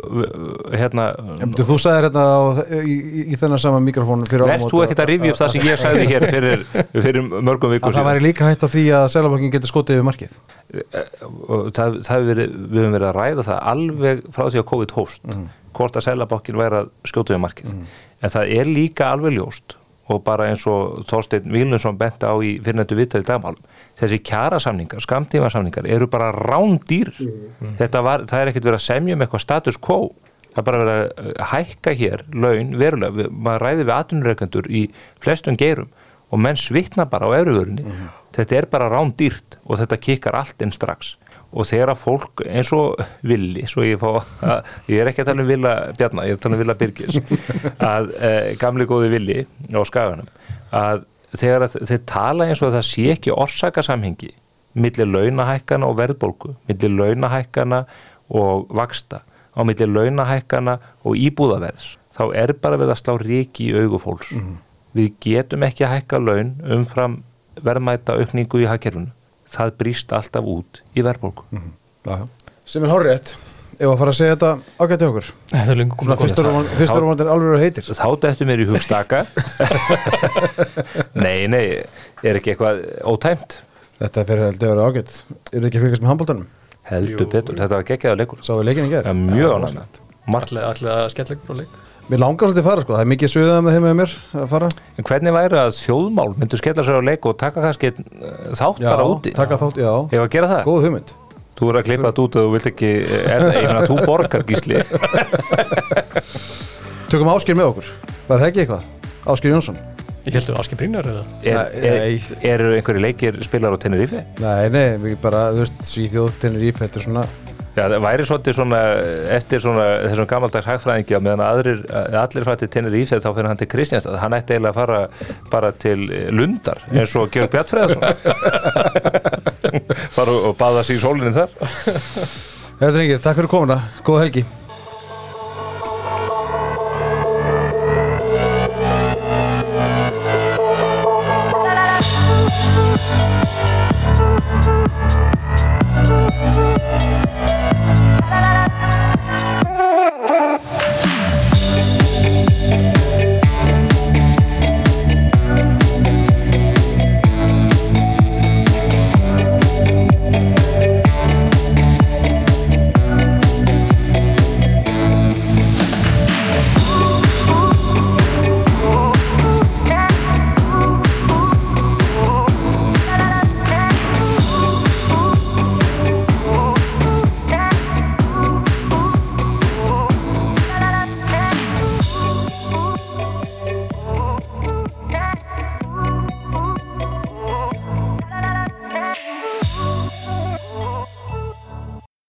hérna 0.71 1.09
Þú, 1.55 1.65
þú 1.67 1.77
sagði 1.83 2.05
hérna 2.05 2.23
á, 2.23 2.39
í, 2.79 2.95
í, 3.25 3.37
þennan 3.39 3.61
sama 3.61 3.81
mikrofón 3.83 4.23
Verðst 4.29 4.71
þú 4.71 4.83
ekkert 4.85 5.03
að 5.03 5.11
rifja 5.11 5.33
upp 5.33 5.41
það 5.41 5.53
sem 5.55 5.67
ég 5.67 5.81
sagði 5.81 6.05
hér 6.09 6.25
fyrir, 6.33 6.63
fyrir 6.93 7.27
mörgum 7.27 7.73
vikur? 7.75 7.95
Það 7.95 8.09
væri 8.09 8.25
líka 8.29 8.47
hægt 8.47 8.63
á 8.63 8.67
því 8.71 8.85
að 8.99 9.07
Sælabankin 9.15 9.53
getur 9.55 9.73
skotið 9.73 9.99
yfir 9.99 10.07
markið 10.09 10.37
það, 10.69 11.99
það 12.05 12.29
verið, 12.29 12.55
við 12.69 12.83
höfum 12.83 12.95
verið 12.95 13.09
að 13.09 13.17
ræða 13.17 13.47
það 13.49 13.61
alveg 13.73 14.23
frá 14.35 14.45
því 14.45 14.61
að 14.61 14.69
COVID 14.71 14.95
hóst 14.99 15.25
mm. 15.25 15.45
hvort 15.79 15.99
að 15.99 16.05
Sælabankin 16.05 16.59
væri 16.59 16.83
að 16.83 16.91
skjóta 17.09 17.35
við 17.35 17.43
markið 17.47 17.73
mm. 17.73 17.91
en 18.21 18.33
það 18.35 18.55
er 18.59 18.71
líka 18.77 19.09
alveg 19.09 19.37
ljóst 19.39 19.78
og 20.09 20.23
bara 20.25 20.49
eins 20.49 20.65
og 20.69 21.03
Þorstein 21.09 21.51
Vilninsson 21.53 21.97
benta 21.99 22.31
á 22.33 22.35
í 22.41 22.55
fyrirnættu 22.63 22.97
vittæði 22.97 23.27
dagmálum 23.27 23.67
þessi 23.99 24.19
kjærasamningar, 24.23 25.03
skamtímasamningar 25.03 25.87
eru 25.89 26.07
bara 26.11 26.31
rándýr. 26.33 27.11
Mm. 27.19 27.77
var, 28.03 28.25
það 28.29 28.41
er 28.41 28.51
ekkert 28.51 28.67
verið 28.69 28.79
að 28.79 28.85
semja 28.85 29.15
um 29.15 29.23
eitthvað 29.25 29.45
status 29.45 29.79
quo. 29.79 30.01
Það 30.49 30.61
er 30.61 30.67
bara 30.69 30.81
verið 30.83 30.99
að 30.99 31.41
hækka 31.51 31.95
hér 31.99 32.23
laun 32.33 32.71
verulega, 32.79 33.27
maður 33.29 33.65
ræði 33.65 33.83
við 33.83 33.95
atvinnureikendur 33.95 34.69
í 34.69 34.83
flestum 35.21 35.57
gerum 35.59 35.91
og 36.29 36.41
menn 36.41 36.57
svitna 36.57 37.05
bara 37.09 37.29
á 37.29 37.37
efruvörunni 37.37 37.85
mm. 37.85 38.07
Þetta 38.33 38.57
er 38.57 38.67
bara 38.69 38.89
rán 38.91 39.11
dýrt 39.17 39.57
og 39.65 39.79
þetta 39.81 39.97
kikkar 40.01 40.37
allt 40.41 40.65
inn 40.65 40.73
strax 40.73 41.15
og 41.49 41.67
þegar 41.69 41.93
að 41.93 42.01
fólk 42.03 42.43
eins 42.45 42.71
og 42.75 42.99
villi 43.25 43.65
svo 43.69 43.85
ég 43.85 43.99
fá, 44.01 44.21
að, 44.45 44.69
ég 44.91 45.01
er 45.01 45.09
ekki 45.11 45.23
að 45.23 45.31
tala 45.31 45.43
um 45.43 45.49
Villa 45.49 45.73
Bjarnar, 45.97 46.27
ég 46.29 46.35
er 46.35 46.39
að 46.39 46.43
tala 46.45 46.57
um 46.57 46.61
Villa 46.63 46.75
Birgis 46.77 47.17
að 47.93 48.11
e, 48.15 48.33
gamli 48.61 48.87
góði 48.89 49.09
villi 49.15 49.39
á 49.73 49.81
skaganum, 49.89 50.29
að 50.75 51.03
þegar 51.33 51.65
að 51.65 51.79
þeir 51.89 52.05
tala 52.13 52.49
eins 52.49 52.63
og 52.65 52.75
það 52.75 52.87
sé 52.91 53.07
ekki 53.15 53.33
orsakasamhengi 53.33 54.31
millir 54.79 55.09
launahækkana 55.09 55.89
og 55.89 55.97
verðbólku, 55.97 56.53
millir 56.69 56.95
launahækkana 56.95 57.83
og 58.29 58.69
vaksta, 58.77 59.23
á 59.57 59.61
millir 59.65 59.89
launahækkana 59.89 60.77
og 61.01 61.17
íbúðaverðs 61.17 61.95
þá 62.13 62.25
er 62.37 62.53
bara 62.61 62.77
við 62.77 62.93
að 62.93 62.99
slá 63.01 63.13
ríki 63.21 63.71
í 63.71 63.77
augufólks 63.79 64.33
mm 64.37 64.57
við 64.95 65.13
getum 65.23 65.65
ekki 65.67 65.85
að 65.85 65.95
hækka 65.97 66.19
laun 66.21 66.53
umfram 66.77 67.19
verðmæta 67.59 68.17
aukningu 68.19 68.63
í 68.63 68.67
hagkerfunu. 68.69 69.11
Það 69.49 69.75
brýst 69.81 70.11
alltaf 70.13 70.45
út 70.45 70.81
í 70.93 71.05
verðbólku. 71.05 71.45
Mm 71.51 71.71
-hmm. 72.05 72.27
Sem 72.69 72.83
er 72.83 72.93
horrið 72.93 73.35
ef 73.79 73.87
að 73.87 73.97
fara 74.01 74.11
að 74.11 74.17
segja 74.17 74.35
þetta 74.35 74.49
ágætti 74.83 75.07
okkur. 75.07 75.27
Fyrstur 76.19 77.03
og 77.03 77.07
vandir 77.07 77.31
alveg 77.31 77.63
heitir. 77.63 77.87
Þá 77.95 78.09
dættu 78.25 78.47
mér 78.49 78.63
í 78.63 78.67
hugstaka. 78.67 79.23
nei, 81.23 81.47
nei, 81.47 81.79
er 82.23 82.39
ekki 82.39 82.53
eitthvað 82.53 82.83
ótæmt. 83.07 83.59
Þetta 83.99 84.25
fyrir 84.27 84.45
heldur 84.49 84.67
að 84.67 84.75
vera 84.75 84.87
ágætt. 84.89 85.15
Er 85.53 85.67
ekki 85.69 85.83
fyrkast 85.83 86.03
með 86.03 86.11
handbóltanum? 86.13 86.47
Heldur 86.89 87.29
betur, 87.31 87.55
þetta 87.55 87.75
var 87.77 87.87
geggjaða 87.87 88.19
leikur. 88.19 88.43
Sáðu 88.43 88.65
leikinni 88.67 88.91
gerð? 88.91 89.13
Mjög 89.15 89.55
ánægt. 89.69 90.01
Allega 90.35 90.99
skellleikur 91.13 91.55
og 91.55 91.61
leik. 91.63 91.79
Mér 92.09 92.23
langar 92.23 92.49
svolítið 92.49 92.63
að 92.63 92.65
fara 92.65 92.81
sko, 92.81 92.93
það 92.95 93.03
er 93.03 93.09
mikið 93.11 93.29
sögðað 93.29 93.59
með 93.61 93.75
þeim 93.75 93.83
með 93.85 93.91
mér 93.99 94.13
að 94.33 94.45
fara. 94.49 94.67
En 94.97 95.05
hvernig 95.05 95.33
væri 95.35 95.57
að 95.61 95.75
þjóðmál 95.77 96.31
myndur 96.39 96.61
skella 96.61 96.85
sér 96.87 96.95
á 96.97 97.01
leik 97.05 97.27
og 97.29 97.35
taka 97.37 97.61
kannski 97.61 97.91
eh, 97.91 97.99
þátt 98.57 98.79
já, 98.81 98.87
bara 98.89 99.03
úti? 99.05 99.29
Já, 99.29 99.37
taka 99.37 99.59
þátt, 99.61 99.77
já. 99.77 99.91
Hefur 100.09 100.23
að 100.25 100.31
gera 100.33 100.49
það? 100.49 100.63
Góð 100.65 100.87
hugmynd. 100.87 101.13
Þú 101.59 101.69
er 101.69 101.77
að 101.77 101.85
klippa 101.85 102.09
þetta 102.09 102.23
út 102.23 102.37
og 102.39 102.47
þú 102.47 102.55
vilt 102.55 102.69
ekki, 102.71 102.89
eh, 103.03 103.29
er 103.29 103.45
það 103.45 103.59
einhvern 103.59 103.77
að 103.83 103.91
þú 103.91 103.97
borgar 104.09 104.45
gísli? 104.49 104.81
Tökum 107.13 107.29
Áskil 107.35 107.57
með 107.59 107.69
okkur, 107.75 107.91
var 108.25 108.41
það 108.41 108.47
ekki 108.47 108.63
eitthvað? 108.63 108.89
Áskil 109.29 109.53
Jónsson. 109.53 109.77
Ég 110.25 110.33
held 110.33 110.49
að 110.49 110.59
Áskil 110.63 110.79
Brynjar 110.81 111.11
eða? 111.13 111.27
Eru 111.45 111.93
er, 111.93 112.33
er 112.49 112.65
einhverju 112.79 113.05
leikir 113.05 113.37
spilar 113.45 113.77
á 113.77 113.81
Tenerife? 113.81 114.25
Nei, 114.41 114.65
nei, 114.73 115.13
bara, 115.21 115.51
þú 115.53 115.61
veist, 115.61 115.85
Svíþjóð, 115.85 116.33
Tenerife, 116.41 116.81
þetta 116.81 117.01
er 117.01 117.05
svona 117.05 117.27
Já, 117.79 117.85
það 117.87 118.03
væri 118.03 118.25
svolítið 118.27 118.57
svona 118.57 118.79
eftir 119.37 119.61
svona 119.63 119.85
þessum 120.03 120.27
gammaldags 120.29 120.67
hagfræðingi 120.67 121.15
að 121.15 121.25
meðan 121.27 121.43
aðrir, 121.45 121.79
allir 122.19 122.47
fætti 122.49 122.69
tinnir 122.73 122.97
í 122.99 123.05
þegar 123.07 123.23
þá 123.23 123.29
fyrir 123.29 123.49
hann 123.51 123.61
til 123.61 123.69
Kristjánstad, 123.71 124.19
hann 124.19 124.35
ætti 124.35 124.57
eiginlega 124.57 124.73
að 124.73 124.79
fara 124.81 124.99
bara 125.53 125.71
til 125.85 125.99
Lundar 126.35 126.83
eins 126.91 127.15
og 127.15 127.31
Georg 127.31 127.55
Bjartfræðarsson 127.55 128.03
fara 130.17 130.37
og 130.51 130.55
baða 130.59 130.83
sér 130.83 130.99
í 130.99 131.03
sólinin 131.03 131.37
þar. 131.39 131.51
Þetta 132.79 132.95
er 132.95 133.03
yngir, 133.05 133.23
takk 133.23 133.39
fyrir 133.39 133.53
komuna, 133.55 133.83
góða 134.03 134.25
helgi 134.27 134.43